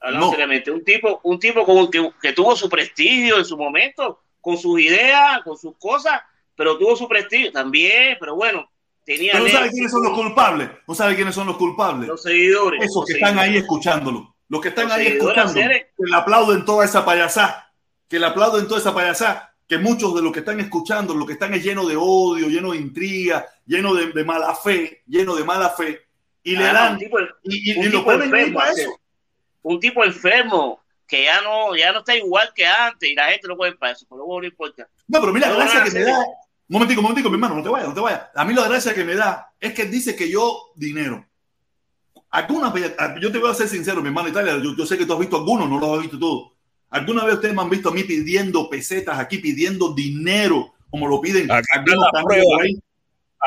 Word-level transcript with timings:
Hablando 0.00 0.26
No. 0.26 0.32
seriamente. 0.32 0.70
Un 0.70 0.84
tipo, 0.84 1.20
un 1.24 1.38
tipo 1.38 1.64
con, 1.64 1.90
que, 1.90 2.10
que 2.20 2.32
tuvo 2.32 2.56
su 2.56 2.68
prestigio 2.68 3.38
en 3.38 3.44
su 3.44 3.56
momento, 3.56 4.20
con 4.40 4.56
sus 4.56 4.80
ideas, 4.80 5.42
con 5.42 5.56
sus 5.56 5.76
cosas, 5.78 6.20
pero 6.56 6.76
tuvo 6.78 6.96
su 6.96 7.08
prestigio 7.08 7.52
también, 7.52 8.16
pero 8.18 8.34
bueno, 8.34 8.69
tenía 9.16 9.32
Pero 9.32 9.44
¿no 9.44 9.48
éxito, 9.50 9.70
quiénes 9.70 9.90
son 9.92 10.02
los 10.04 10.12
culpables? 10.12 10.70
¿No 10.86 10.94
sabes 10.94 11.16
quiénes 11.16 11.34
son 11.34 11.46
los 11.46 11.56
culpables? 11.56 12.08
los 12.08 12.22
seguidores. 12.22 12.80
Esos 12.82 12.96
los 12.96 13.04
que 13.06 13.12
están 13.14 13.38
ahí 13.38 13.56
escuchándolo. 13.56 14.34
Los 14.48 14.60
que 14.60 14.68
están 14.68 14.88
Los 14.88 14.96
ahí 14.96 15.06
escuchando. 15.08 15.52
seres. 15.52 15.86
Que 15.96 16.04
le 16.10 16.16
aplauden 16.16 16.64
toda 16.64 16.84
esa 16.84 17.04
payasá. 17.04 17.70
Que 18.08 18.18
le 18.18 18.26
aplauden 18.26 18.66
toda 18.66 18.80
esa 18.80 18.94
payasá. 18.94 19.54
Que 19.68 19.78
muchos 19.78 20.14
de 20.14 20.22
los 20.22 20.32
que 20.32 20.40
están 20.40 20.58
escuchando, 20.60 21.14
lo 21.14 21.24
que 21.26 21.34
están 21.34 21.54
es 21.54 21.62
lleno 21.62 21.86
de 21.86 21.94
odio, 21.96 22.48
lleno 22.48 22.72
de 22.72 22.78
intriga, 22.78 23.46
lleno 23.66 23.94
de, 23.94 24.12
de 24.12 24.24
mala 24.24 24.54
fe, 24.56 25.02
lleno 25.06 25.36
de 25.36 25.44
mala 25.44 25.70
fe. 25.70 26.00
Y 26.42 26.56
le 26.56 26.64
dan. 26.64 26.94
un 26.94 26.98
tipo, 26.98 27.18
Y, 27.44 27.72
y- 27.72 27.78
un 27.78 27.84
y 27.84 27.88
lo 27.88 27.98
tipo 28.00 28.04
ponen 28.04 28.34
ahí 28.34 28.40
enfermo, 28.42 28.60
sí. 28.74 28.80
eso. 28.82 29.00
un 29.62 29.78
tipo 29.80 30.04
enfermo 30.04 30.82
que 31.06 31.24
ya 31.24 31.40
no, 31.42 31.76
ya 31.76 31.92
no 31.92 31.98
está 32.00 32.16
igual 32.16 32.50
que 32.54 32.66
antes 32.66 33.08
y 33.10 33.14
la 33.14 33.28
gente 33.30 33.46
lo 33.48 33.56
puede 33.56 33.72
para 33.72 33.92
eso, 33.92 34.06
pero 34.08 34.24
bueno, 34.24 34.42
no 34.42 34.46
importa. 34.48 34.88
No, 35.08 35.20
pero 35.20 35.32
mira, 35.32 35.48
la 35.48 35.52
No, 35.54 35.58
gracia 35.60 35.78
no, 35.80 35.84
que 35.86 35.90
me 35.98 36.04
da. 36.04 36.24
Un 36.70 36.74
momentico, 36.74 37.00
un 37.00 37.02
momentico, 37.02 37.28
mi 37.28 37.34
hermano, 37.34 37.56
no 37.56 37.64
te 37.64 37.68
vayas, 37.68 37.88
no 37.88 37.94
te 37.94 38.00
vayas. 38.00 38.22
A 38.32 38.44
mí 38.44 38.54
la 38.54 38.68
gracia 38.68 38.94
que 38.94 39.02
me 39.02 39.16
da 39.16 39.52
es 39.58 39.74
que 39.74 39.82
él 39.82 39.90
dice 39.90 40.14
que 40.14 40.30
yo 40.30 40.70
dinero. 40.76 41.26
Algunas 42.30 42.72
veces, 42.72 42.94
yo 43.20 43.32
te 43.32 43.38
voy 43.38 43.50
a 43.50 43.54
ser 43.54 43.66
sincero, 43.66 44.00
mi 44.00 44.06
hermano 44.06 44.28
Italia, 44.28 44.56
yo, 44.62 44.76
yo 44.76 44.86
sé 44.86 44.96
que 44.96 45.04
tú 45.04 45.14
has 45.14 45.18
visto 45.18 45.36
algunos, 45.36 45.68
no 45.68 45.80
los 45.80 45.96
has 45.96 46.02
visto 46.02 46.16
todos. 46.16 46.52
¿Alguna 46.90 47.24
vez 47.24 47.34
ustedes 47.34 47.56
me 47.56 47.62
han 47.62 47.70
visto 47.70 47.88
a 47.88 47.92
mí 47.92 48.04
pidiendo 48.04 48.70
pesetas 48.70 49.18
aquí, 49.18 49.38
pidiendo 49.38 49.92
dinero, 49.92 50.72
como 50.90 51.08
lo 51.08 51.20
piden 51.20 51.50
Aquí 51.50 51.66
algunos 51.72 52.06
está 52.06 52.06
la 52.06 52.12
canales 52.12 52.24
prueba. 52.24 52.44
por 52.56 52.64
ahí? 52.64 52.78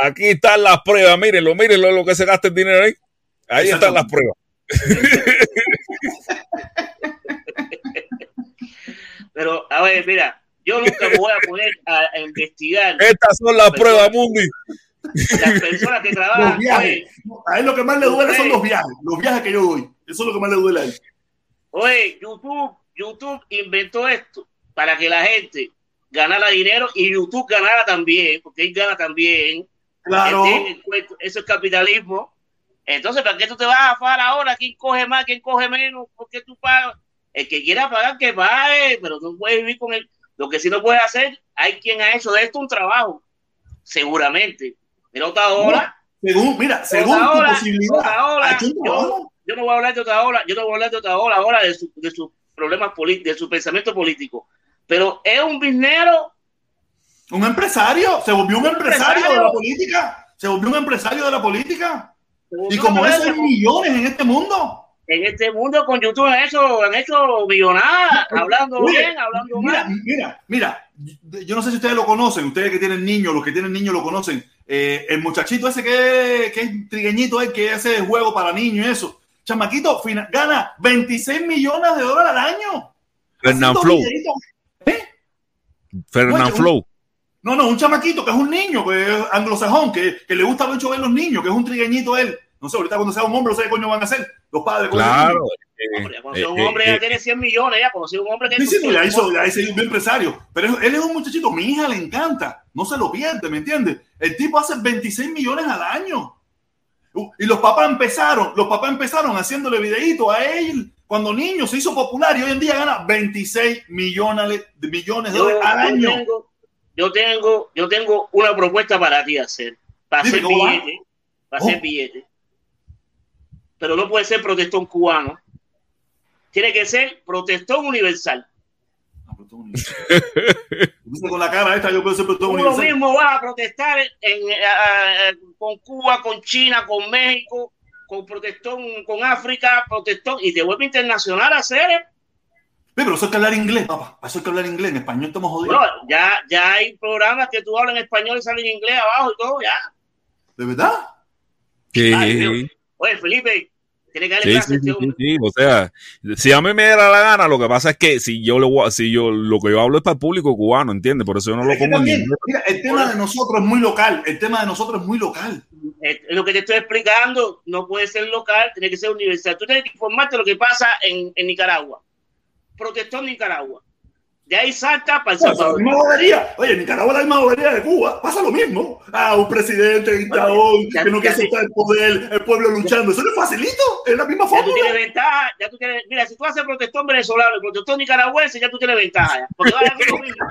Aquí 0.02 0.26
están 0.26 0.64
las 0.64 0.82
pruebas, 0.84 1.18
mírenlo, 1.18 1.56
mírenlo 1.56 1.92
lo 1.94 2.04
que 2.04 2.16
se 2.16 2.26
gasta 2.26 2.50
el 2.50 2.56
dinero 2.56 2.84
ahí. 2.84 2.94
Ahí 3.48 3.70
están 3.70 3.94
las 3.94 4.04
pruebas. 4.04 4.36
Pero, 9.34 9.66
a 9.72 9.82
ver, 9.82 10.06
mira, 10.06 10.43
yo 10.66 10.80
nunca 10.80 11.10
me 11.10 11.18
voy 11.18 11.32
a 11.32 11.48
poner 11.48 11.70
a, 11.86 12.00
a 12.14 12.20
investigar 12.20 12.96
Estas 13.02 13.38
son 13.38 13.56
las 13.58 13.72
pruebas, 13.72 14.10
Mundi. 14.12 14.42
las 15.04 15.60
personas 15.62 16.02
que 16.02 16.10
Los 16.10 16.16
trabajan. 16.16 16.60
viajes. 16.60 17.04
Oye, 17.30 17.44
A 17.48 17.60
él 17.60 17.66
lo 17.66 17.76
que 17.76 17.84
más 17.84 17.98
le 18.00 18.06
duele 18.06 18.36
son 18.36 18.50
los 18.50 18.62
viajes, 18.62 18.92
los 19.04 19.20
viajes 19.20 19.42
que 19.42 19.52
yo 19.52 19.62
doy. 19.62 19.90
Eso 20.08 20.24
es 20.24 20.28
lo 20.28 20.34
que 20.34 20.40
más 20.40 20.50
le 20.50 20.56
duele 20.58 20.80
a 20.80 20.84
él. 20.84 20.94
oye, 21.72 22.20
YouTube, 22.22 22.72
YouTube 22.96 23.42
inventó 23.50 24.08
esto 24.08 24.48
para 24.74 24.98
que 24.98 25.10
la 25.10 25.24
gente 25.26 25.72
ganara 26.12 26.50
dinero 26.50 26.88
y 26.94 27.12
YouTube 27.12 27.48
ganara 27.50 27.86
también, 27.86 28.40
porque 28.42 28.64
él 28.64 28.74
gana 28.74 28.96
también. 28.96 29.68
Claro. 30.04 30.46
El 30.46 30.82
Eso 31.20 31.40
es 31.40 31.46
capitalismo. 31.46 32.34
Entonces, 32.86 33.24
¿para 33.24 33.38
qué 33.38 33.48
tú 33.48 33.56
te 33.56 33.66
vas 33.66 33.80
a 33.80 33.92
afar 33.92 34.20
ahora? 34.20 34.56
¿Quién 34.58 34.76
coge 34.76 35.08
más? 35.08 35.24
¿Quién 35.26 35.40
coge 35.40 35.70
menos? 35.70 36.08
¿Por 36.16 36.28
qué 36.30 36.42
tú 36.42 36.56
pagas? 36.58 36.96
El 37.32 37.48
que 37.48 37.64
quiera 37.64 37.90
pagar, 37.90 38.18
que 38.18 38.34
pague, 38.34 39.00
pero 39.02 39.20
no 39.22 39.38
puedes 39.38 39.58
vivir 39.60 39.78
con 39.80 39.94
él. 39.94 40.08
Lo 40.38 40.50
que 40.50 40.60
sí 40.60 40.70
no 40.70 40.82
puedes 40.82 41.02
hacer, 41.04 41.42
hay 41.56 41.80
quien 41.80 42.02
ha 42.02 42.14
hecho 42.16 42.32
de 42.32 42.44
esto 42.44 42.60
un 42.60 42.68
trabajo, 42.68 43.22
seguramente. 43.84 44.76
Mira, 45.12 45.28
otra 45.28 45.50
hora, 45.50 45.96
Según, 46.22 46.58
mira, 46.58 46.84
según 46.86 47.18
tu 47.18 47.24
Otaola, 47.24 47.50
posibilidad. 47.50 48.00
Otaola, 48.00 48.58
yo, 49.46 49.56
no 49.56 49.62
voy 49.64 49.70
a 49.70 49.76
hablar 49.76 49.94
de 49.94 50.02
otra 50.02 50.22
hora, 50.24 50.42
yo 50.48 50.56
no 50.56 50.62
voy 50.64 50.72
a 50.72 50.76
hablar 50.76 50.92
de 50.92 50.98
otra 50.98 51.18
hora 51.18 51.36
ahora 51.36 51.64
de, 51.64 51.74
su- 51.74 51.92
de 51.96 52.10
sus 52.12 52.30
problemas 52.56 52.94
políticos, 52.94 53.34
de 53.34 53.38
su 53.40 53.50
pensamiento 53.50 53.94
político. 53.94 54.48
Pero 54.88 55.22
es 55.24 55.42
un 55.44 55.60
biznero 55.60 56.32
Un 57.32 57.44
empresario, 57.44 58.22
se 58.26 58.32
volvió 58.32 58.58
un 58.60 58.66
empresario, 58.68 59.18
empresario. 59.18 59.40
de 59.40 59.46
la 59.46 59.52
política. 59.52 60.28
Se 60.38 60.48
volvió 60.48 60.70
un 60.70 60.76
empresario 60.76 61.26
de 61.26 61.32
la 61.32 61.42
política. 61.42 62.16
Y 62.70 62.78
como 62.78 63.06
eso 63.06 63.24
hay 63.24 63.40
millones 63.40 63.92
en 63.92 64.08
este 64.08 64.24
mundo. 64.24 64.83
En 65.08 65.26
este 65.26 65.52
mundo 65.52 65.86
con 65.86 66.00
YouTube 66.00 66.26
han 66.28 66.44
hecho, 66.44 66.82
han 66.84 66.96
hecho 66.96 67.46
millonadas, 67.48 68.28
hablando 68.32 68.80
Oye, 68.80 69.00
bien, 69.00 69.18
hablando 69.18 69.62
Mira, 69.62 69.84
mal. 69.84 70.02
mira, 70.04 70.44
mira. 70.48 70.90
Yo 71.46 71.56
no 71.56 71.62
sé 71.62 71.72
si 71.72 71.78
ustedes 71.78 71.96
lo 71.96 72.06
conocen, 72.06 72.46
ustedes 72.46 72.72
que 72.72 72.80
tienen 72.80 73.04
niños, 73.04 73.34
los 73.34 73.44
que 73.44 73.52
tienen 73.52 73.74
niños 73.74 73.94
lo 73.94 74.04
conocen. 74.04 74.44
Eh, 74.66 75.06
el 75.10 75.22
muchachito 75.22 75.68
ese 75.68 75.84
que, 75.84 76.52
que 76.54 76.62
es 76.62 76.90
trigueñito, 76.90 77.42
el 77.42 77.52
que 77.52 77.72
hace 77.72 78.00
juego 78.02 78.34
para 78.34 78.54
niños 78.54 78.86
y 78.86 78.90
eso. 78.90 79.20
Chamaquito 79.44 80.02
gana 80.32 80.74
26 80.80 81.46
millones 81.46 81.98
de 81.98 82.04
dólares 82.04 82.32
al 82.32 82.38
año. 82.38 82.94
Fernand 83.42 83.78
Haciendo 83.78 83.82
Flow. 83.82 84.00
Fernand 86.10 86.44
Oye, 86.44 86.52
Flow. 86.54 86.88
No, 87.42 87.56
no, 87.56 87.68
un 87.68 87.78
chamaquito 87.78 88.24
que 88.24 88.32
es 88.32 88.38
un 88.38 88.50
niño, 88.50 88.86
que 88.88 89.04
es 89.04 89.26
anglosajón, 89.34 89.92
que, 89.92 90.16
que 90.26 90.36
le 90.36 90.44
gusta 90.44 90.66
mucho 90.66 90.90
ver 90.90 91.00
los 91.00 91.12
niños, 91.12 91.44
que 91.44 91.50
es 91.50 91.56
un 91.56 91.66
trigueñito 91.66 92.16
él. 92.16 92.40
No 92.64 92.70
sé, 92.70 92.78
ahorita 92.78 92.96
cuando 92.96 93.14
sea 93.14 93.24
un 93.24 93.36
hombre, 93.36 93.52
no 93.54 93.58
sé 93.58 93.64
qué 93.64 93.70
coño 93.70 93.90
van 93.90 94.00
a 94.02 94.06
hacer 94.06 94.26
los 94.52 94.64
padres. 94.64 94.90
Claro. 94.90 95.34
niños. 95.34 95.50
eh, 95.78 95.98
Hombre, 95.98 96.16
ya 96.16 96.22
conocí 96.22 96.44
a 96.44 96.50
un 96.50 96.60
hombre, 96.62 96.84
eh, 96.86 96.94
ya 96.94 97.00
tiene 97.00 97.20
100 97.20 97.40
millones, 97.40 97.80
ya 97.82 97.92
conocí 97.92 98.16
a 98.16 98.22
un 98.22 98.28
hombre 98.32 98.50
que 98.50 98.56
Sí, 98.66 98.68
sí, 98.80 98.92
ya 98.92 99.04
hizo, 99.04 99.34
ya 99.34 99.46
hizo 99.46 99.60
un 99.74 99.80
empresario. 99.82 100.40
Pero 100.54 100.80
él- 100.80 100.96
es 100.96 101.02
un 101.04 101.12
muchachito, 101.14 101.52
mi 101.52 101.66
hija 101.66 101.90
le 101.90 101.98
encanta, 101.98 102.64
no 102.74 102.86
se 102.86 102.98
lo 102.98 103.12
pierde, 103.12 103.50
¿me 103.50 103.58
entiendes? 103.58 103.98
El 104.18 104.38
tipo 104.38 104.58
hace 104.58 104.76
26 104.80 105.30
millones 105.32 105.66
al 105.68 105.82
año. 105.84 106.36
Uh, 107.16 107.30
Y 107.38 107.46
los 107.46 107.60
papás 107.60 107.90
empezaron, 107.90 108.54
los 108.56 108.68
papás 108.68 108.92
empezaron 108.92 109.36
haciéndole 109.36 109.80
videitos 109.80 110.34
a 110.34 110.44
él 110.46 110.92
cuando 111.06 111.34
niño 111.34 111.68
se 111.68 111.78
hizo 111.78 111.94
popular 111.94 112.36
y 112.38 112.44
hoy 112.44 112.52
en 112.52 112.60
día 112.60 112.76
gana 112.76 113.04
26 113.06 113.84
millones 113.90 114.64
de 114.78 114.88
millones 114.88 115.32
de 115.34 115.38
dólares 115.38 115.62
al 115.64 116.00
yo 116.00 116.10
año. 116.10 116.18
tengo, 116.18 116.50
yo 116.96 117.12
tengo, 117.12 117.72
yo 117.76 117.88
tengo 117.90 118.30
una 118.32 118.56
propuesta 118.56 118.98
para 118.98 119.24
ti 119.26 119.38
hacer, 119.38 119.78
para 120.10 120.24
Dime, 120.24 120.38
hacer 120.38 120.48
billete, 120.48 121.00
para 121.50 121.64
hacer 121.64 121.78
Oh. 121.78 121.82
billete. 121.82 122.26
Pero 123.84 123.98
no 123.98 124.08
puede 124.08 124.24
ser 124.24 124.42
protestón 124.42 124.86
cubano. 124.86 125.38
Tiene 126.52 126.72
que 126.72 126.86
ser 126.86 127.22
protestón 127.26 127.86
universal. 127.86 128.48
Dice 131.04 131.30
con 131.30 131.38
la 131.38 131.52
cara 131.52 131.76
esta, 131.76 131.92
yo 131.92 132.02
puedo 132.02 132.16
ser 132.16 132.26
Tú 132.26 132.38
lo 132.40 132.50
universal. 132.52 132.86
mismo 132.86 133.14
vas 133.14 133.36
a 133.36 133.42
protestar 133.42 134.00
en, 134.00 134.50
eh, 134.50 134.56
eh, 134.56 135.36
con 135.58 135.78
Cuba, 135.80 136.22
con 136.22 136.40
China, 136.40 136.86
con 136.86 137.10
México, 137.10 137.74
con 138.08 138.26
protestón, 138.26 139.04
con 139.04 139.22
África, 139.22 139.84
protestón, 139.90 140.38
y 140.40 140.54
te 140.54 140.62
vuelve 140.62 140.86
internacional 140.86 141.52
a 141.52 141.58
hacer. 141.58 141.92
¿eh? 141.92 142.06
Pero 142.96 143.16
eso 143.16 143.26
hay 143.26 143.32
que 143.32 143.36
hablar 143.38 143.54
inglés, 143.54 143.86
papá. 143.86 144.18
Eso 144.26 144.40
hay 144.40 144.44
que 144.46 144.50
hablar 144.50 144.66
inglés. 144.66 144.92
En 144.92 144.98
español 144.98 145.26
estamos 145.26 145.52
jodidos. 145.52 145.78
Bueno, 145.78 145.94
ya, 146.08 146.42
ya 146.50 146.72
hay 146.76 146.96
programas 146.96 147.50
que 147.52 147.62
tú 147.64 147.78
hablas 147.78 147.98
en 147.98 148.04
español 148.04 148.38
y 148.38 148.42
salen 148.42 148.66
en 148.66 148.78
inglés 148.78 148.98
abajo 148.98 149.34
y 149.34 149.44
todo, 149.44 149.58
ya. 149.62 149.94
¿De 150.56 150.66
verdad? 150.68 151.08
Sí, 151.94 152.14
Ay. 152.14 152.70
Oye, 152.96 153.18
Felipe, 153.18 153.73
tiene 154.14 154.30
que 154.30 154.36
darle 154.36 154.46
sí, 154.46 154.52
clase 154.54 154.68
sí, 154.70 154.76
este 154.76 154.86
sí, 154.86 154.92
hombre. 154.92 155.16
sí, 155.18 155.38
O 155.42 155.52
sea, 155.52 155.94
si 156.38 156.52
a 156.54 156.62
mí 156.62 156.74
me 156.74 156.84
diera 156.86 157.10
la 157.10 157.20
gana, 157.20 157.48
lo 157.50 157.60
que 157.60 157.68
pasa 157.68 157.90
es 157.90 157.98
que 157.98 158.20
si 158.22 158.42
yo, 158.44 158.58
le 158.60 158.66
voy 158.66 158.88
a- 158.88 158.92
si 158.92 159.12
yo 159.12 159.30
lo 159.32 159.60
que 159.60 159.72
yo 159.72 159.82
hablo 159.82 159.98
es 159.98 160.04
para 160.04 160.14
el 160.14 160.20
público 160.20 160.56
cubano, 160.56 160.92
¿entiendes? 160.94 161.26
Por 161.26 161.38
eso 161.38 161.50
yo 161.50 161.58
no 161.58 161.64
lo 161.66 161.74
en 161.74 161.92
también, 161.92 162.24
mira, 162.48 162.60
el 162.68 162.82
tema 162.82 163.10
de 163.12 163.18
nosotros 163.18 163.62
es 163.62 163.68
muy 163.68 163.80
local. 163.82 164.24
El 164.26 164.40
tema 164.40 164.62
de 164.62 164.68
nosotros 164.68 165.02
es 165.02 165.08
muy 165.08 165.20
local. 165.20 165.64
Eh, 166.02 166.22
lo 166.30 166.46
que 166.46 166.54
te 166.54 166.60
estoy 166.60 166.78
explicando 166.78 167.62
no 167.66 167.88
puede 167.88 168.08
ser 168.08 168.28
local, 168.30 168.72
tiene 168.74 168.90
que 168.90 168.98
ser 168.98 169.10
universal. 169.10 169.58
Tú 169.60 169.66
tienes 169.66 169.84
que 169.84 169.90
informarte 169.94 170.36
de 170.36 170.40
lo 170.40 170.46
que 170.46 170.56
pasa 170.56 170.88
en, 171.02 171.32
en 171.36 171.48
Nicaragua. 171.48 172.02
Protestón 172.78 173.26
Nicaragua. 173.26 173.82
De 174.46 174.58
ahí 174.58 174.74
salta 174.74 175.24
para 175.24 175.34
El 175.36 175.40
Salvador. 175.40 175.82
Oye, 176.58 176.78
Nicaragua 176.78 177.14
la 177.14 177.20
misma 177.20 177.56
de 177.56 177.82
Cuba. 177.82 178.22
Pasa 178.22 178.42
lo 178.42 178.52
mismo. 178.52 179.00
Ah, 179.12 179.36
un 179.36 179.48
presidente 179.48 180.12
dictador 180.12 180.76
que 180.92 181.10
no 181.10 181.22
quiere 181.22 181.36
soltar 181.36 181.64
el 181.64 181.70
poder, 181.70 182.30
el 182.32 182.44
pueblo 182.44 182.70
luchando. 182.70 183.12
Eso 183.12 183.24
no 183.24 183.30
es 183.30 183.36
facilito. 183.36 183.84
Es 184.06 184.16
la 184.18 184.26
misma 184.26 184.46
Ya 184.52 184.64
tú 184.64 184.74
tienes 184.74 184.94
ventaja, 184.94 185.52
ya 185.60 185.70
tú 185.70 185.78
tienes, 185.78 186.04
mira, 186.10 186.26
si 186.26 186.36
tú 186.36 186.46
haces 186.46 186.64
protestón 186.64 187.08
venezolano 187.08 187.58
y 187.58 187.62
protestón 187.62 187.98
nicaragüense, 187.98 188.60
ya 188.60 188.70
tú 188.70 188.78
tienes 188.78 188.98
ventaja. 188.98 189.48
porque 189.56 189.74
va 189.74 189.80
a 189.80 189.84
dar 189.84 189.96
lo 190.10 190.18
mismo. 190.20 190.46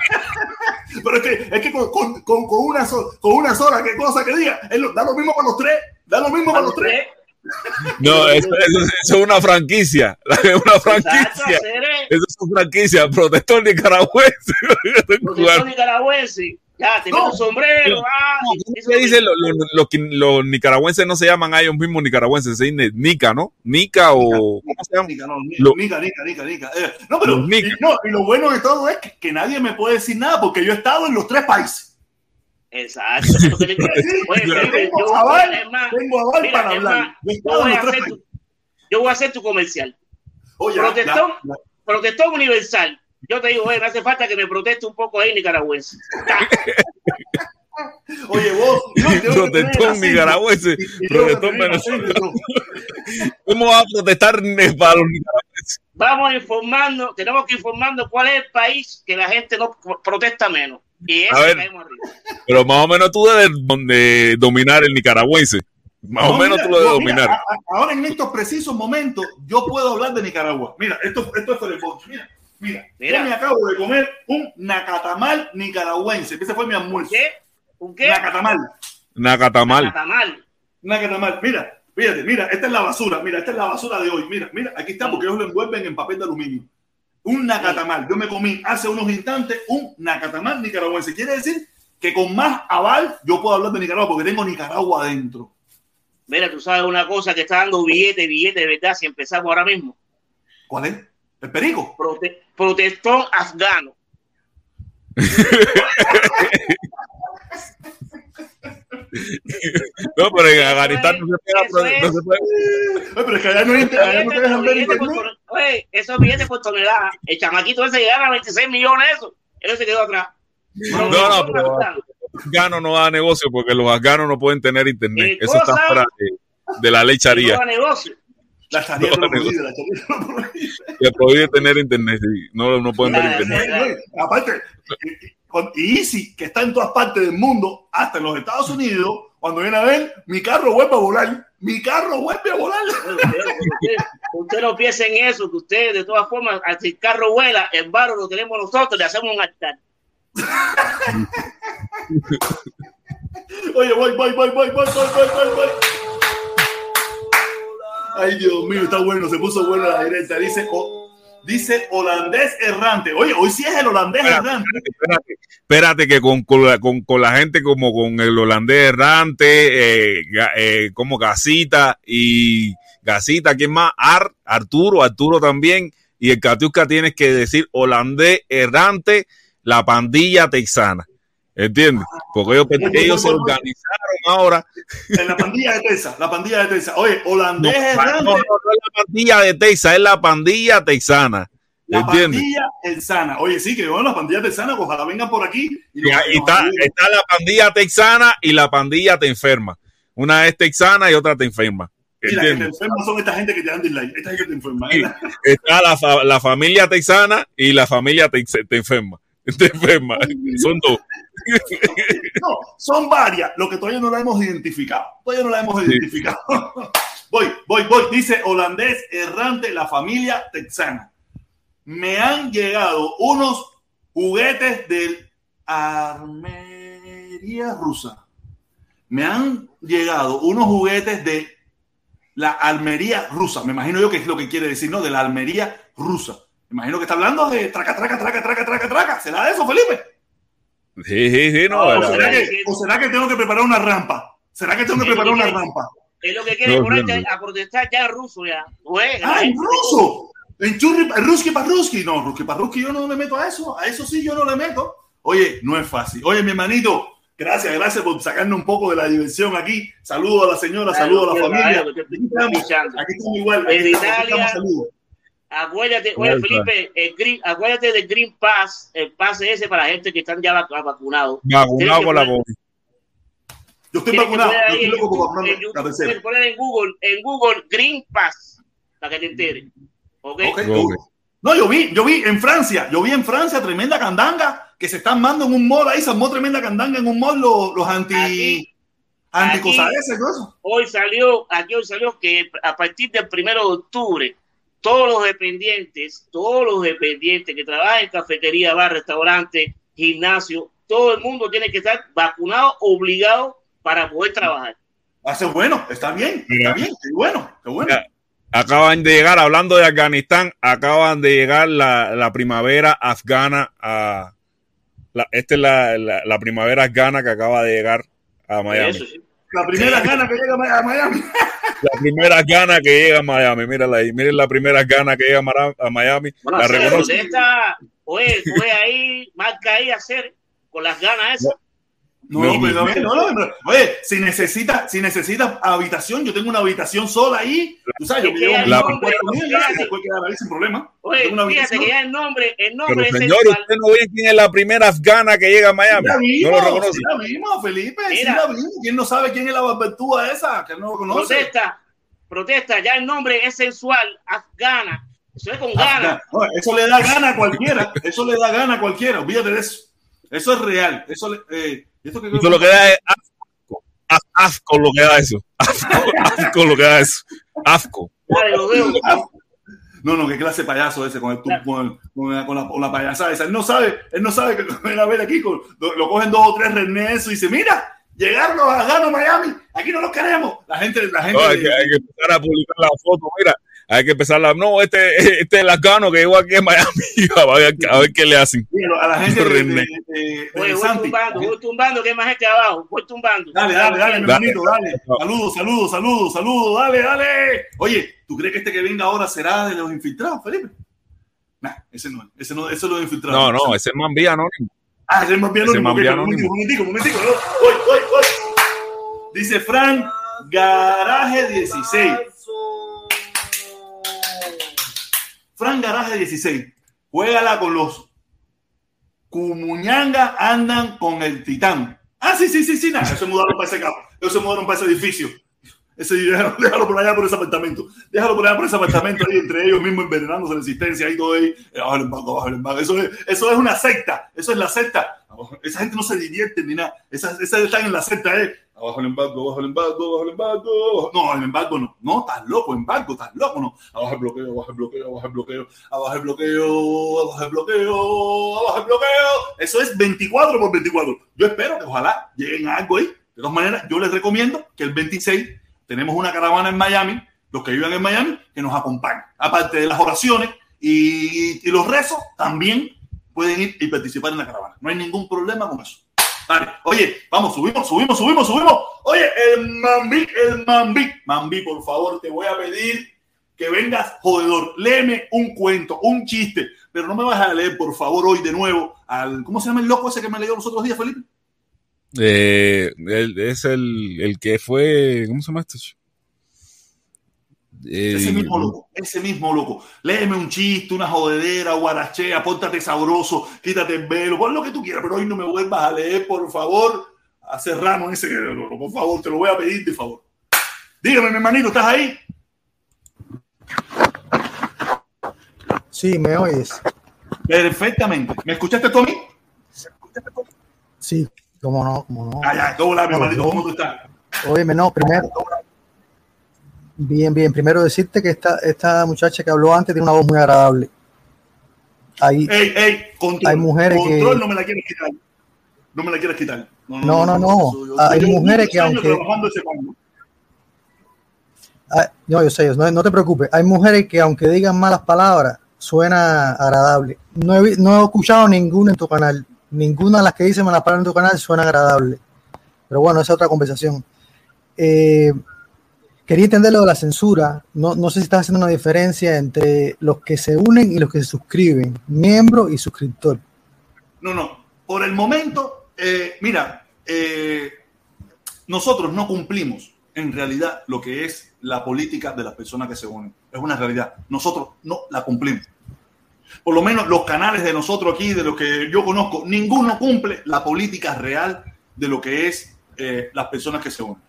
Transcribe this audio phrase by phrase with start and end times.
[1.04, 4.24] Pero es que, es que con, con, con, una sola, con una sola que cosa
[4.24, 5.78] que diga, es lo- da lo mismo para los tres.
[6.06, 7.06] Da lo mismo para los tres.
[8.00, 10.18] No, eso, eso- eso es una franquicia.
[10.44, 11.58] Una franquicia.
[12.10, 13.08] Eso es una franquicia.
[13.10, 14.52] Protector nicaragüense.
[15.22, 16.58] protestón nicaragüense.
[16.78, 17.26] Ya, No.
[17.26, 18.38] metes un sombrero, ah,
[18.88, 19.88] ¿Qué es dicen los, los- los
[20.18, 21.06] los nicaragüenses?
[21.06, 23.52] No se llaman a ellos mismos nicaragüenses, se dice Nica, ¿no?
[23.62, 24.60] Nica o.
[24.62, 25.06] ¿Cómo se llama?
[25.08, 26.70] Nica, no, Nica, Nica, Nica, Nica, Nica.
[26.76, 27.68] Eh, no, pero Nica.
[27.68, 30.40] y, no, y lo bueno de todo es que, que nadie me puede decir nada
[30.40, 31.91] porque yo he estado en los tres países.
[32.74, 33.28] Exacto.
[33.60, 37.16] Oye, tengo yo, aval, es más, tengo aval mira, para hablar.
[37.22, 38.18] más, Yo voy a hacer tu, países.
[38.90, 39.96] yo voy a hacer tu comercial.
[40.58, 41.30] Oye, la- protestón.
[41.30, 42.98] la- la- Protestón universal.
[43.28, 45.96] Yo te digo, oye, me hace falta que me proteste un poco ahí nicaragüense.
[48.28, 48.82] oye, vos.
[49.34, 50.76] Protestón nicaragüense.
[51.08, 52.14] Protestón venezolano.
[53.44, 55.80] ¿Cómo va a protestar para los nicaragüenses?
[55.94, 60.80] Vamos informando, tenemos que informando cuál es el país que la gente no protesta menos.
[61.06, 61.70] Y A ver.
[62.46, 63.50] Pero más o menos tú debes
[63.86, 65.60] de dominar el nicaragüense.
[66.08, 67.30] Más o No, menos mira, tú lo debes no, dominar.
[67.30, 70.74] a- a- ahora en estos precisos momentos, yo puedo hablar de Nicaragua.
[70.78, 72.06] Mira, esto, esto es por el boche.
[72.08, 73.18] Mira, mira, Mira.
[73.18, 76.38] yo me acabo de comer un nacatamal nicaragüense.
[76.40, 77.10] Ese fue mi almuerzo.
[77.12, 77.30] ¿Qué?
[77.78, 78.08] ¿Un qué?
[78.08, 78.58] Nacatamal.
[79.14, 79.84] Nacatamal.
[79.92, 80.44] Catamal.
[80.82, 81.38] Nacatamal.
[81.42, 83.20] Mira, fíjate, mira, esta es la basura.
[83.20, 84.24] Mira, esta es la basura de hoy.
[84.28, 86.62] Mira, mira, aquí está porque ellos lo envuelven en papel de aluminio.
[87.24, 88.06] Un nacatamal.
[88.08, 91.14] Yo me comí hace unos instantes un nacatamal nicaragüense.
[91.14, 91.68] Quiere decir
[92.00, 95.52] que con más aval yo puedo hablar de Nicaragua porque tengo Nicaragua adentro.
[96.26, 99.64] Mira, tú sabes una cosa que está dando billete, billete de verdad, si empezamos ahora
[99.64, 99.96] mismo.
[100.66, 100.96] ¿Cuál es?
[101.40, 101.94] El perico.
[101.96, 103.94] Prote- protestón afgano.
[110.16, 112.00] No, pero en Afganistán no se puede.
[112.00, 112.20] No se
[113.14, 115.38] pero es que allá no, hay- allá no te dejan ver Billetes por internet.
[115.48, 117.10] Oye, esos billetes por tonelada.
[117.26, 119.34] El chamaquito ese gana 26 millones de eso.
[119.60, 120.28] Él se quedó atrás.
[120.74, 121.62] No, no, pero
[122.32, 125.36] los afganos no da negocio porque los afganos no pueden tener internet.
[125.38, 126.26] ¿Qué Eso está fuera de,
[126.80, 127.58] de la ley charía.
[127.58, 128.14] No negocio.
[128.70, 131.12] La charía No, prohíbe, la charía prohíbe.
[131.12, 132.18] Prohíbe tener internet.
[132.22, 132.48] sí.
[132.54, 133.98] No, no pueden ver internet.
[134.18, 134.52] Aparte,
[135.74, 139.60] y- Easy, que está en todas partes del mundo, hasta en los Estados Unidos, cuando
[139.60, 141.46] viene a ver, mi carro vuelve a volar.
[141.60, 142.82] Mi carro vuelve a volar.
[142.86, 144.04] Usted, usted-
[144.34, 147.90] usted no piense en eso, que usted, de todas formas, si el carro vuela, el
[147.90, 149.74] barro lo tenemos nosotros, le hacemos un altar.
[153.74, 155.68] Oye, voy, voy, voy, voy, voy, voy, voy, voy, voy.
[158.16, 160.38] Ay, Dios mío, está bueno, se puso bueno la directa.
[160.38, 161.01] Dice, o-
[161.44, 163.12] dice holandés errante.
[163.12, 164.68] Oye, hoy sí es el holandés Espérate, errante.
[164.84, 170.18] espérate, espérate que con, con, la, con, con la gente como con el holandés errante,
[170.18, 170.22] eh,
[170.56, 173.92] eh, como Gasita y Gasita, ¿quién más?
[173.96, 175.90] Ar, Arturo, Arturo también.
[176.18, 179.26] Y el Catiusca tienes que decir holandés errante,
[179.64, 181.04] la pandilla texana.
[181.54, 182.04] ¿Entiendes?
[182.32, 184.66] Porque ellos, ellos se organizaron ahora.
[185.10, 186.94] En la pandilla de Tesa, la pandilla de Tesa.
[186.96, 188.24] Oye, No, holandés no, no, errante.
[188.24, 191.46] no es la pandilla de Texas, es la pandilla texana.
[191.88, 192.40] La ¿Entiendes?
[192.40, 193.38] pandilla Texana.
[193.38, 195.68] Oye, sí, que bueno, la pandilla Texana, pues ojalá vengan por aquí.
[195.92, 199.78] Y Y ahí está, está la pandilla texana y la pandilla te enferma.
[200.14, 201.90] Una es texana y otra te enferma.
[202.22, 204.16] Mira, que te enferman son esta gente que te dan dislike.
[204.16, 204.88] Esta gente te enferma.
[204.90, 205.02] Sí.
[205.44, 209.18] Está la, fa- la familia texana y la familia te, te enferma.
[209.58, 210.16] Te enferma.
[210.62, 210.98] Son dos.
[212.40, 213.52] No, son varias.
[213.56, 215.04] Lo que todavía no la hemos identificado.
[215.24, 215.86] Todavía no la hemos Sí.
[215.90, 216.38] identificado.
[217.30, 218.04] voy, voy, voy.
[218.10, 221.10] Dice holandés errante, la familia texana.
[221.84, 223.72] Me han llegado unos
[224.14, 225.28] juguetes del
[225.66, 228.24] Armería rusa.
[229.08, 231.48] Me han llegado unos juguetes de
[232.34, 233.62] la Almería rusa.
[233.64, 235.00] Me imagino yo que es lo que quiere decir, ¿no?
[235.02, 236.38] De la Almería rusa.
[236.70, 239.20] Me imagino que está hablando de traca, traca, traca, traca, traca, traca.
[239.20, 240.00] ¿Será eso, Felipe?
[241.04, 241.94] Sí, sí, sí, no.
[241.94, 244.36] No, ¿O será, que, que- o será que tengo que preparar una rampa?
[244.52, 245.58] ¿Será que tengo que preparar que una quiere.
[245.58, 245.88] rampa?
[246.20, 247.34] Es lo que quiere No, ponerte no, no.
[247.34, 248.64] a protestar ya ruso ya.
[248.84, 250.28] La ¡Ah, en gente- ruso!
[250.60, 252.04] En churri, en ruski parruski.
[252.04, 253.76] No, ruski parruski yo no le meto a eso.
[253.78, 254.94] A eso sí yo no le meto.
[255.22, 256.20] Oye, no es fácil.
[256.24, 259.90] Oye, mi hermanito, gracias, gracias por sacarnos un poco de la diversión aquí.
[260.02, 261.82] Saludo a la señora, saludo a la Claro, familia.
[261.82, 263.00] claro, Aquí estamos, pichando.
[263.00, 263.66] aquí estamos igual.
[263.66, 264.88] Aquí estamos, saludos.
[265.54, 270.12] Acuérdate, oye Felipe, el green, acuérdate del Green Pass, el pase ese para la gente
[270.12, 271.40] que están ya vac- vacunados.
[271.42, 272.54] Vacunado con la COVID.
[273.92, 274.52] Yo estoy vacunado.
[274.52, 275.96] Yo estoy en loco por YouTube, vacunarme en la YouTube, tercera.
[275.96, 278.62] tienes que poner en Google, en Google Green Pass,
[278.98, 279.64] para que te enteres.
[280.22, 280.40] ¿Ok?
[280.52, 280.92] Ok, Ok.
[281.42, 284.98] No, yo vi, yo vi en Francia, yo vi en Francia tremenda candanga que se
[284.98, 287.86] están mandando en un mall ahí, se armó tremenda candanga en un mall los, los
[287.88, 288.74] anti, Aquí-
[289.32, 290.58] anti aquí- cosas esas y todo eso.
[290.62, 294.36] Hoy salió, aquí hoy salió que a partir del primero de octubre,
[294.82, 301.20] todos los dependientes, todos los dependientes que trabajan en cafetería, bar, restaurante, gimnasio, todo el
[301.20, 304.76] mundo tiene que estar vacunado, obligado para poder trabajar.
[305.24, 307.88] Hace bueno, está bien, está bien, qué bueno, qué bueno.
[307.88, 308.06] Mira.
[308.54, 314.34] Acaban de llegar, hablando de Afganistán, acaban de llegar la, la primavera afgana a...
[315.14, 318.04] La, esta es la, la, la primavera afgana que acaba de llegar
[318.48, 318.90] a Miami.
[318.90, 319.22] Eso sí.
[319.52, 321.22] La primera gana que llega a Miami.
[321.82, 325.42] La primera gana que llega a Miami, mírala ahí, miren la primera gana que llega
[325.78, 326.30] a Miami.
[326.42, 327.28] Bueno, la reconoce.
[328.04, 328.42] oye,
[328.82, 330.34] ahí, marca ahí, hacer
[330.70, 331.54] con las ganas esas.
[332.32, 336.48] No, No, pues, no, no, no, no, Oye, si necesitas, si necesitas habitación, yo tengo
[336.48, 337.78] una habitación sola ahí.
[337.98, 339.74] Tú sabes, yo me llevo mi fíjate.
[339.76, 340.90] se puede quedar ahí sin problema.
[341.02, 343.60] Oye, Tengo una fíjate que ya el nombre, el Pero nombre es señor, sensual.
[343.60, 346.08] usted no ve quién es la primera afgana que llega a Miami.
[346.08, 346.92] La No lo reconoce.
[346.92, 348.78] sí la vimos, Felipe, sí la vimos.
[348.82, 350.64] ¿Quién no sabe quién es la barbertúa esa?
[350.66, 351.34] Que no lo conoce.
[351.34, 351.80] Protesta,
[352.28, 355.06] protesta, ya el nombre es sensual, afgana.
[355.36, 356.22] Eso es con ganas.
[356.32, 357.92] no, eso le da gana a cualquiera.
[358.02, 359.20] Eso le da gana a cualquiera.
[359.20, 359.80] Olvídate de eso.
[360.30, 361.04] Eso es real.
[361.08, 363.84] Eso, le, eh, esto que Eso lo que da es asco.
[364.34, 365.38] Asco lo que da eso.
[365.58, 365.86] Asco,
[366.22, 367.20] asco lo que da eso.
[367.64, 368.10] Asco.
[370.04, 372.56] No, no, qué clase de payaso ese con, el, tu- con, el- con la, con
[372.56, 373.44] la- con la payasada esa.
[373.44, 376.32] Él no sabe, él no sabe que ven a ver aquí, con- lo, lo cogen
[376.32, 380.58] dos o tres renes y dice, mira, llegaron los a Miami, aquí no los queremos.
[380.66, 381.40] La gente, la gente.
[381.40, 383.28] No, hay, que, hay que empezar a publicar la foto.
[383.38, 383.54] Mira,
[383.88, 384.54] hay que empezar la.
[384.54, 386.86] No, este, este es el afgano que llegó aquí a Miami.
[387.36, 388.66] A ver, a ver qué le hacen.
[388.70, 389.74] Mira, a la gente de, de, René.
[390.06, 391.02] de- de Oye, voy Santi.
[391.02, 392.86] tumbando, voy tumbando, que hay más gente abajo.
[392.90, 393.52] Voy tumbando.
[393.52, 394.46] Dale, dale, dale, mi Dale.
[394.48, 395.02] hermanito, dale.
[395.18, 397.26] Saludos, saludos, saludos, saludos, dale, dale.
[397.78, 400.68] Oye, ¿tú crees que este que venga ahora será de los infiltrados, Felipe?
[401.60, 403.38] Nah, ese no, ese no, ese es los infiltrados.
[403.40, 404.68] No, no, ese es Mambía anónimo.
[405.06, 405.94] Ah, ese es más bien Ese anónimo.
[406.04, 406.48] más anónimo.
[406.48, 408.16] Momentico, momentico, momentico.
[409.34, 410.04] Dice Frank
[410.50, 412.12] Garaje 16.
[415.62, 416.74] Frank Garaje 16.
[417.12, 418.10] Juégala con los
[419.28, 421.98] Cumuñanga andan con el Titán.
[422.18, 423.14] Ah, sí, sí, sí, sí, nada.
[423.14, 424.00] Eso mudaron para ese campo.
[424.20, 425.28] Eso mudaron para ese edificio.
[425.96, 427.86] Ese, déjalo, déjalo por allá por ese apartamento.
[428.10, 431.34] Déjalo por allá por ese apartamento ahí, entre ellos mismos envenenándose la existencia ahí todo
[431.34, 431.54] ahí.
[431.72, 432.80] Eh.
[432.80, 434.32] Eso es, eso es una secta.
[434.34, 435.24] Eso es la secta.
[435.62, 436.92] Esa gente no se divierte ni nada.
[437.08, 438.52] Esas, esas están en la secta, eh.
[438.82, 441.10] Abajo el embargo, abajo el embargo, abajo el embargo.
[441.14, 441.96] No, el embargo no.
[442.00, 443.74] No, estás loco, embargo, estás loco, no.
[443.92, 448.58] Abajo el bloqueo, abajo el bloqueo, abajo el bloqueo, abajo el bloqueo, abajo el bloqueo,
[448.58, 449.56] abajo el bloqueo.
[449.60, 451.16] Eso es 24 por 24.
[451.36, 453.04] Yo espero que ojalá lleguen a algo ahí.
[453.04, 455.48] De todas maneras, yo les recomiendo que el 26
[455.86, 457.22] tenemos una caravana en Miami,
[457.52, 459.22] los que vivan en Miami, que nos acompañen.
[459.38, 460.50] Aparte de las oraciones
[460.80, 462.90] y, y los rezos, también
[463.32, 464.74] pueden ir y participar en la caravana.
[464.80, 465.98] No hay ningún problema con eso.
[466.48, 466.68] Vale.
[466.84, 468.78] Oye, vamos, subimos, subimos, subimos, subimos.
[469.04, 469.24] Oye,
[469.54, 471.10] el Mambi, el Mambi.
[471.26, 473.08] Mambi, por favor, te voy a pedir
[473.56, 474.74] que vengas, jodedor.
[474.78, 478.52] Léeme un cuento, un chiste, pero no me vas a leer, por favor, hoy de
[478.52, 479.44] nuevo al.
[479.44, 481.20] ¿Cómo se llama el loco ese que me leyó los otros días, Felipe?
[482.18, 482.92] Eh,
[483.36, 485.24] es el, el que fue.
[485.28, 485.78] ¿Cómo se llama este?
[487.84, 489.84] Eh, Ese mismo loco, ese mismo loco.
[490.02, 494.82] Léeme un chiste, una jodedera, guarachea, póntate sabroso, quítate el velo, pon lo que tú
[494.82, 497.06] quieras, pero hoy no me vuelvas a leer, por favor.
[497.40, 498.28] A Cerramos ese,
[498.78, 500.22] por favor, te lo voy a pedir, de favor.
[501.02, 502.18] Dígame, mi hermanito, ¿estás ahí?
[505.90, 506.80] Sí, me oyes.
[507.46, 508.34] Perfectamente.
[508.44, 509.14] ¿Me escuchaste tú a mí?
[510.98, 511.28] Sí,
[511.60, 512.40] cómo no, cómo no.
[512.44, 513.42] Ah, ya, ¿cómo la, mi hermanito?
[513.42, 514.00] ¿Cómo tú estás?
[514.48, 515.28] Óyeme, no, primero.
[517.08, 517.52] Bien, bien.
[517.52, 520.88] Primero decirte que esta, esta muchacha que habló antes tiene una voz muy agradable.
[522.20, 523.50] Ey, ey, control.
[523.50, 525.10] Hay mujeres control que- no me la quieres quitar.
[525.94, 526.68] No me la quieres quitar.
[526.86, 527.38] No, no,
[527.86, 529.18] yo Hay mujeres que aunque-
[531.90, 533.48] ah, no, yo sé, no, no te preocupes.
[533.52, 537.18] Hay mujeres que aunque digan malas palabras, suena agradable.
[537.34, 539.44] No he, no he escuchado ninguna en tu canal.
[539.70, 542.18] Ninguna de las que dicen malas palabras en tu canal suena agradable.
[542.88, 544.04] Pero bueno, esa es otra conversación.
[544.76, 545.32] Eh,
[546.26, 547.64] quería entender lo de la censura.
[547.74, 551.10] No, no sé si estás haciendo una diferencia entre los que se unen y los
[551.10, 553.38] que se suscriben, miembro y suscriptor.
[554.20, 554.64] No, no.
[554.86, 557.70] Por el momento, eh, mira, eh,
[558.66, 563.06] nosotros no cumplimos en realidad lo que es la política de las personas que se
[563.06, 563.34] unen.
[563.50, 564.14] Es una realidad.
[564.28, 565.66] Nosotros no la cumplimos.
[566.62, 570.42] Por lo menos los canales de nosotros aquí, de los que yo conozco, ninguno cumple
[570.44, 571.64] la política real
[571.96, 574.22] de lo que es eh, las personas que se unen.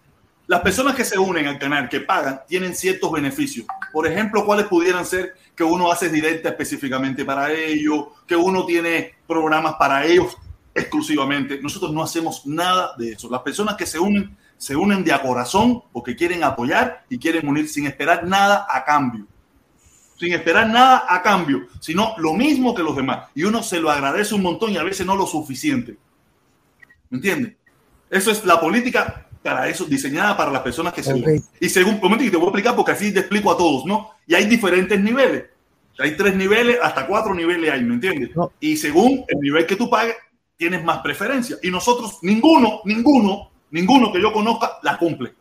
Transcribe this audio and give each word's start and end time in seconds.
Las 0.45 0.59
personas 0.59 0.95
que 0.95 1.05
se 1.05 1.17
unen 1.17 1.47
al 1.47 1.57
canal, 1.57 1.87
que 1.87 2.01
pagan, 2.01 2.41
tienen 2.47 2.75
ciertos 2.75 3.09
beneficios. 3.11 3.65
Por 3.93 4.05
ejemplo, 4.05 4.45
¿cuáles 4.45 4.67
pudieran 4.67 5.05
ser 5.05 5.35
que 5.55 5.63
uno 5.63 5.89
hace 5.89 6.09
directa 6.09 6.49
específicamente 6.49 7.23
para 7.23 7.51
ellos, 7.51 8.07
que 8.27 8.35
uno 8.35 8.65
tiene 8.65 9.15
programas 9.25 9.75
para 9.75 10.05
ellos 10.05 10.35
exclusivamente? 10.75 11.61
Nosotros 11.61 11.93
no 11.93 12.03
hacemos 12.03 12.45
nada 12.45 12.93
de 12.97 13.13
eso. 13.13 13.29
Las 13.29 13.41
personas 13.41 13.75
que 13.75 13.85
se 13.85 13.99
unen, 13.99 14.35
se 14.57 14.75
unen 14.75 15.05
de 15.05 15.17
corazón 15.21 15.81
porque 15.93 16.15
quieren 16.15 16.43
apoyar 16.43 17.05
y 17.09 17.17
quieren 17.17 17.47
unir 17.47 17.69
sin 17.69 17.87
esperar 17.87 18.27
nada 18.27 18.67
a 18.69 18.83
cambio. 18.83 19.25
Sin 20.19 20.33
esperar 20.33 20.67
nada 20.67 21.05
a 21.07 21.21
cambio, 21.21 21.67
sino 21.79 22.15
lo 22.17 22.33
mismo 22.33 22.75
que 22.75 22.83
los 22.83 22.97
demás. 22.97 23.29
Y 23.33 23.43
uno 23.43 23.63
se 23.63 23.79
lo 23.79 23.89
agradece 23.89 24.35
un 24.35 24.43
montón 24.43 24.71
y 24.71 24.77
a 24.77 24.83
veces 24.83 25.05
no 25.05 25.15
lo 25.15 25.25
suficiente. 25.25 25.97
¿Me 27.09 27.17
entiendes? 27.17 27.53
Eso 28.09 28.29
es 28.29 28.43
la 28.43 28.59
política 28.59 29.27
para 29.43 29.67
eso, 29.67 29.85
diseñada 29.85 30.35
para 30.37 30.51
las 30.51 30.61
personas 30.61 30.93
que 30.93 31.03
se. 31.03 31.43
Y 31.59 31.69
según, 31.69 31.95
un 31.95 32.01
momentito, 32.01 32.31
te 32.31 32.37
voy 32.37 32.45
a 32.45 32.49
explicar 32.49 32.75
porque 32.75 32.93
así 32.93 33.13
te 33.13 33.19
explico 33.19 33.51
a 33.51 33.57
todos, 33.57 33.85
¿no? 33.85 34.11
Y 34.25 34.33
hay 34.33 34.45
diferentes 34.45 34.99
niveles. 34.99 35.45
Hay 35.99 36.17
tres 36.17 36.35
niveles, 36.35 36.77
hasta 36.81 37.05
cuatro 37.05 37.35
niveles 37.35 37.71
hay, 37.71 37.83
¿me 37.83 37.95
entiendes? 37.95 38.35
No. 38.35 38.51
Y 38.59 38.77
según 38.77 39.25
el 39.27 39.39
nivel 39.39 39.67
que 39.67 39.75
tú 39.75 39.89
pagues, 39.89 40.15
tienes 40.57 40.83
más 40.83 40.99
preferencia. 40.99 41.57
Y 41.61 41.69
nosotros, 41.69 42.19
ninguno, 42.23 42.81
ninguno, 42.85 43.51
ninguno 43.71 44.11
que 44.11 44.21
yo 44.21 44.31
conozca 44.31 44.79
la 44.81 44.97
cumple. 44.97 45.33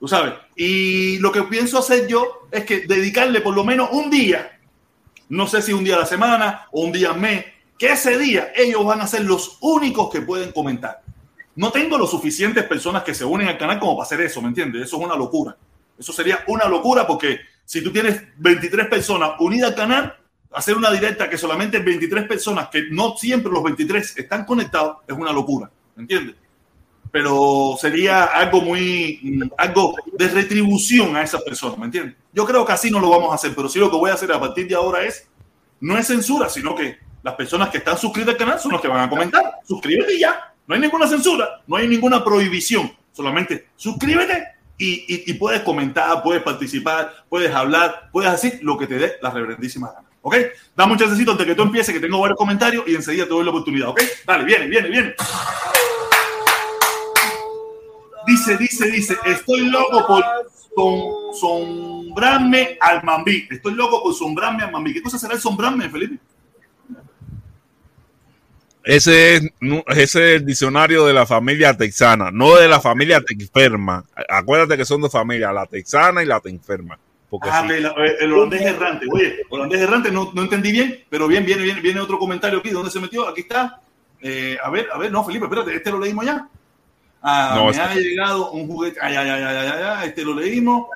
Tú 0.00 0.08
sabes. 0.08 0.34
Y 0.56 1.18
lo 1.18 1.30
que 1.30 1.42
pienso 1.44 1.78
hacer 1.78 2.08
yo 2.08 2.48
es 2.50 2.64
que 2.64 2.80
dedicarle 2.80 3.42
por 3.42 3.54
lo 3.54 3.64
menos 3.64 3.90
un 3.92 4.10
día, 4.10 4.58
no 5.28 5.46
sé 5.46 5.62
si 5.62 5.72
un 5.72 5.84
día 5.84 5.96
a 5.96 6.00
la 6.00 6.06
semana 6.06 6.66
o 6.72 6.82
un 6.82 6.92
día 6.92 7.10
al 7.10 7.20
mes, 7.20 7.44
que 7.78 7.92
ese 7.92 8.18
día 8.18 8.52
ellos 8.56 8.84
van 8.84 9.02
a 9.02 9.06
ser 9.06 9.24
los 9.24 9.58
únicos 9.60 10.10
que 10.10 10.22
pueden 10.22 10.52
comentar. 10.52 11.03
No 11.56 11.70
tengo 11.70 11.96
lo 11.96 12.06
suficientes 12.06 12.64
personas 12.64 13.02
que 13.02 13.14
se 13.14 13.24
unen 13.24 13.48
al 13.48 13.58
canal 13.58 13.78
como 13.78 13.96
para 13.96 14.06
hacer 14.06 14.20
eso, 14.20 14.42
¿me 14.42 14.48
entiendes? 14.48 14.82
Eso 14.82 14.96
es 14.96 15.04
una 15.04 15.16
locura. 15.16 15.56
Eso 15.98 16.12
sería 16.12 16.44
una 16.48 16.66
locura 16.66 17.06
porque 17.06 17.40
si 17.64 17.82
tú 17.82 17.92
tienes 17.92 18.22
23 18.38 18.88
personas 18.88 19.32
unidas 19.38 19.70
al 19.70 19.76
canal, 19.76 20.16
hacer 20.52 20.76
una 20.76 20.90
directa 20.90 21.28
que 21.28 21.38
solamente 21.38 21.78
23 21.78 22.26
personas, 22.26 22.68
que 22.68 22.84
no 22.90 23.16
siempre 23.16 23.52
los 23.52 23.62
23 23.62 24.18
están 24.18 24.44
conectados, 24.44 24.98
es 25.06 25.16
una 25.16 25.32
locura, 25.32 25.70
¿me 25.96 26.02
entiendes? 26.02 26.36
Pero 27.10 27.76
sería 27.80 28.24
algo 28.24 28.60
muy, 28.60 29.20
mm, 29.22 29.42
algo 29.56 29.94
de 30.12 30.28
retribución 30.28 31.16
a 31.16 31.22
esas 31.22 31.42
personas, 31.42 31.78
¿me 31.78 31.86
entiendes? 31.86 32.16
Yo 32.32 32.44
creo 32.44 32.64
que 32.64 32.72
así 32.72 32.90
no 32.90 33.00
lo 33.00 33.10
vamos 33.10 33.30
a 33.30 33.34
hacer, 33.34 33.54
pero 33.54 33.68
sí 33.68 33.78
lo 33.78 33.90
que 33.90 33.96
voy 33.96 34.10
a 34.10 34.14
hacer 34.14 34.32
a 34.32 34.40
partir 34.40 34.66
de 34.68 34.74
ahora 34.74 35.04
es, 35.04 35.28
no 35.80 35.98
es 35.98 36.06
censura, 36.06 36.48
sino 36.48 36.74
que 36.74 36.98
las 37.22 37.34
personas 37.34 37.70
que 37.70 37.78
están 37.78 37.98
suscritas 37.98 38.34
al 38.34 38.38
canal 38.38 38.60
son 38.60 38.72
los 38.72 38.80
que 38.80 38.88
van 38.88 39.00
a 39.00 39.10
comentar. 39.10 39.60
Suscríbete 39.66 40.14
y 40.14 40.20
ya. 40.20 40.53
No 40.66 40.74
hay 40.74 40.80
ninguna 40.80 41.06
censura, 41.06 41.62
no 41.66 41.76
hay 41.76 41.86
ninguna 41.86 42.24
prohibición. 42.24 42.90
Solamente 43.12 43.68
suscríbete 43.76 44.44
y, 44.78 45.32
puedes 45.34 45.62
comentar, 45.62 46.22
puedes 46.22 46.42
participar, 46.42 47.24
puedes 47.28 47.54
hablar, 47.54 48.08
puedes 48.10 48.32
decir 48.32 48.60
lo 48.62 48.76
que 48.78 48.86
te 48.86 48.98
dé 48.98 49.12
la 49.22 49.30
reverendísima 49.30 49.92
gana. 49.92 50.08
¿Ok? 50.22 50.36
Dame 50.74 50.92
un 50.92 50.98
chancecito 50.98 51.32
antes 51.32 51.46
que 51.46 51.54
tú 51.54 51.62
empieces, 51.62 51.94
que 51.94 52.00
tengo 52.00 52.18
varios 52.18 52.38
comentarios 52.38 52.84
y 52.86 52.94
enseguida 52.94 53.24
te 53.24 53.30
doy 53.30 53.44
la 53.44 53.50
oportunidad. 53.50 53.88
¿Ok? 53.88 54.00
Dale, 54.26 54.44
viene, 54.44 54.66
viene, 54.66 54.88
viene. 54.88 55.14
Dice, 58.26 58.56
dice, 58.56 58.90
dice, 58.90 59.16
estoy 59.26 59.68
loco 59.68 60.06
por 60.74 61.34
sombrarme 61.34 62.78
al 62.80 63.04
mambí. 63.04 63.46
Estoy 63.50 63.74
loco 63.74 64.02
por 64.02 64.14
sombrarme 64.14 64.64
al 64.64 64.72
mambí. 64.72 64.94
¿Qué 64.94 65.02
cosa 65.02 65.18
será 65.18 65.34
el 65.34 65.40
sombrarme, 65.40 65.90
Felipe? 65.90 66.18
Ese 68.84 69.36
es, 69.36 69.42
ese 69.88 70.02
es 70.34 70.40
el 70.40 70.46
diccionario 70.46 71.06
de 71.06 71.14
la 71.14 71.24
familia 71.26 71.74
texana, 71.76 72.30
no 72.30 72.54
de 72.56 72.68
la 72.68 72.80
familia 72.80 73.20
texferma. 73.22 74.04
Acuérdate 74.28 74.76
que 74.76 74.84
son 74.84 75.00
dos 75.00 75.10
familias, 75.10 75.54
la 75.54 75.64
texana 75.66 76.22
y 76.22 76.26
la 76.26 76.38
texferma. 76.40 76.98
Ah, 77.42 77.66
sí. 77.68 77.80
la- 77.80 77.94
el 78.20 78.32
holandés 78.32 78.60
errante. 78.62 79.06
Oye, 79.10 79.38
holandés 79.48 79.80
errante 79.80 80.10
no, 80.12 80.30
no 80.34 80.42
entendí 80.42 80.70
bien, 80.70 81.02
pero 81.10 81.26
bien, 81.26 81.44
viene, 81.44 81.62
viene, 81.64 81.80
viene 81.80 81.98
otro 82.00 82.18
comentario 82.18 82.58
aquí. 82.60 82.70
¿Dónde 82.70 82.90
se 82.90 83.00
metió? 83.00 83.26
Aquí 83.26 83.40
está. 83.40 83.80
Eh, 84.20 84.56
a 84.62 84.70
ver, 84.70 84.86
a 84.92 84.98
ver, 84.98 85.10
no, 85.10 85.24
Felipe, 85.24 85.46
espérate, 85.46 85.74
este 85.74 85.90
lo 85.90 85.98
leímos 85.98 86.24
ya. 86.24 86.46
Ah, 87.22 87.54
No, 87.56 87.64
me 87.64 87.70
este- 87.70 87.82
ha 87.82 87.94
llegado 87.94 88.50
un 88.52 88.66
juguete. 88.68 88.98
Ay, 89.02 89.16
ay, 89.16 89.28
ay, 89.30 89.42
ay, 89.42 89.56
ay, 89.56 89.66
ay, 89.74 89.82
ay, 89.96 90.08
este 90.10 90.22
lo 90.24 90.34
leímos. 90.34 90.86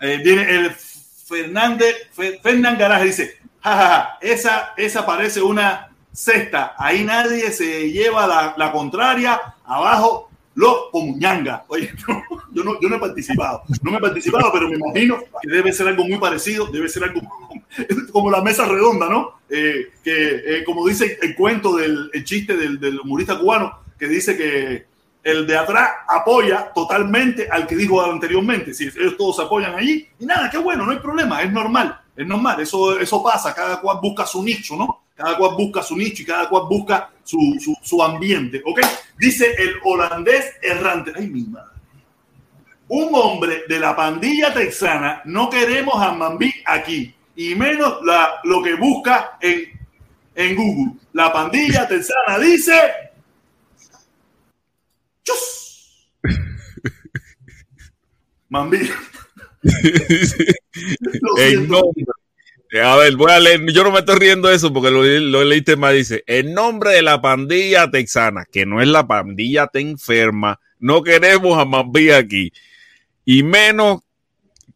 Eh, 0.00 0.20
viene 0.22 0.42
el 0.50 0.70
Fernández, 0.72 1.94
Fer- 2.14 2.40
Fernán 2.42 2.76
Garaje 2.76 3.04
dice, 3.04 3.38
jajaja, 3.62 4.18
esa, 4.20 4.74
esa 4.76 5.06
parece 5.06 5.40
una 5.40 5.88
cesta. 6.16 6.74
Ahí 6.78 7.04
nadie 7.04 7.52
se 7.52 7.90
lleva 7.92 8.26
la, 8.26 8.54
la 8.56 8.72
contraria. 8.72 9.40
Abajo 9.64 10.30
los 10.54 10.74
Pomuñanga. 10.90 11.64
Oye, 11.68 11.92
yo, 12.52 12.64
no, 12.64 12.80
yo 12.80 12.88
no 12.88 12.96
he 12.96 12.98
participado. 12.98 13.62
No 13.82 13.90
me 13.90 13.98
he 13.98 14.00
participado, 14.00 14.50
pero 14.52 14.68
me 14.68 14.76
imagino 14.76 15.18
que 15.42 15.50
debe 15.50 15.72
ser 15.72 15.88
algo 15.88 16.04
muy 16.04 16.18
parecido. 16.18 16.66
Debe 16.66 16.88
ser 16.88 17.04
algo 17.04 17.20
como 18.12 18.30
la 18.30 18.40
mesa 18.40 18.66
redonda, 18.66 19.08
¿no? 19.08 19.40
Eh, 19.50 19.92
que, 20.02 20.42
eh, 20.44 20.64
como 20.64 20.86
dice 20.88 21.18
el 21.20 21.36
cuento 21.36 21.76
del 21.76 22.10
el 22.12 22.24
chiste 22.24 22.56
del, 22.56 22.80
del 22.80 22.98
humorista 23.00 23.38
cubano, 23.38 23.80
que 23.98 24.08
dice 24.08 24.36
que 24.36 24.86
el 25.22 25.46
de 25.46 25.56
atrás 25.56 25.90
apoya 26.08 26.72
totalmente 26.72 27.48
al 27.50 27.66
que 27.66 27.76
dijo 27.76 28.00
anteriormente. 28.00 28.72
Si 28.72 28.84
ellos 28.84 29.16
todos 29.18 29.36
se 29.36 29.42
apoyan 29.42 29.74
allí, 29.74 30.08
y 30.18 30.24
nada, 30.24 30.48
qué 30.48 30.56
bueno, 30.56 30.86
no 30.86 30.92
hay 30.92 30.98
problema, 31.00 31.42
es 31.42 31.52
normal, 31.52 32.00
es 32.16 32.26
normal, 32.26 32.60
eso, 32.60 32.98
eso 32.98 33.22
pasa, 33.22 33.52
cada 33.52 33.80
cual 33.80 33.98
busca 34.00 34.24
su 34.24 34.42
nicho, 34.42 34.76
¿no? 34.76 35.05
Cada 35.16 35.36
cual 35.38 35.56
busca 35.56 35.82
su 35.82 35.96
nicho 35.96 36.22
y 36.22 36.26
cada 36.26 36.48
cual 36.48 36.64
busca 36.68 37.10
su, 37.24 37.38
su, 37.58 37.74
su 37.82 38.02
ambiente, 38.02 38.62
¿ok? 38.64 38.80
Dice 39.18 39.54
el 39.58 39.76
holandés 39.82 40.52
errante, 40.62 41.12
ay 41.16 41.26
mi 41.26 41.42
madre. 41.44 41.76
Un 42.88 43.08
hombre 43.14 43.64
de 43.66 43.80
la 43.80 43.96
pandilla 43.96 44.52
texana, 44.52 45.22
no 45.24 45.50
queremos 45.50 46.00
a 46.00 46.12
Mambí 46.12 46.52
aquí, 46.64 47.12
y 47.34 47.54
menos 47.54 47.98
la, 48.04 48.40
lo 48.44 48.62
que 48.62 48.74
busca 48.74 49.38
en, 49.40 49.64
en 50.34 50.54
Google. 50.54 50.92
La 51.12 51.32
pandilla 51.32 51.88
texana 51.88 52.38
dice 52.38 52.72
¡Chus! 55.24 56.08
Mambí. 58.48 58.88
El 61.38 61.68
nombre. 61.68 62.04
Eh, 62.76 62.82
A 62.82 62.96
ver, 62.96 63.16
voy 63.16 63.32
a 63.32 63.40
leer. 63.40 63.64
Yo 63.72 63.84
no 63.84 63.90
me 63.90 64.00
estoy 64.00 64.18
riendo 64.18 64.48
de 64.48 64.56
eso 64.56 64.72
porque 64.72 64.90
lo, 64.90 65.02
lo 65.02 65.44
leíste 65.44 65.76
mal. 65.76 65.94
Dice: 65.94 66.22
El 66.26 66.52
nombre 66.52 66.90
de 66.90 67.02
la 67.02 67.20
pandilla 67.22 67.90
texana, 67.90 68.44
que 68.50 68.66
no 68.66 68.82
es 68.82 68.88
la 68.88 69.06
pandilla 69.06 69.66
te 69.68 69.80
enferma. 69.80 70.60
No 70.78 71.02
queremos 71.02 71.58
a 71.58 71.64
Mambí 71.64 72.10
aquí. 72.10 72.52
Y 73.24 73.42
menos 73.42 74.00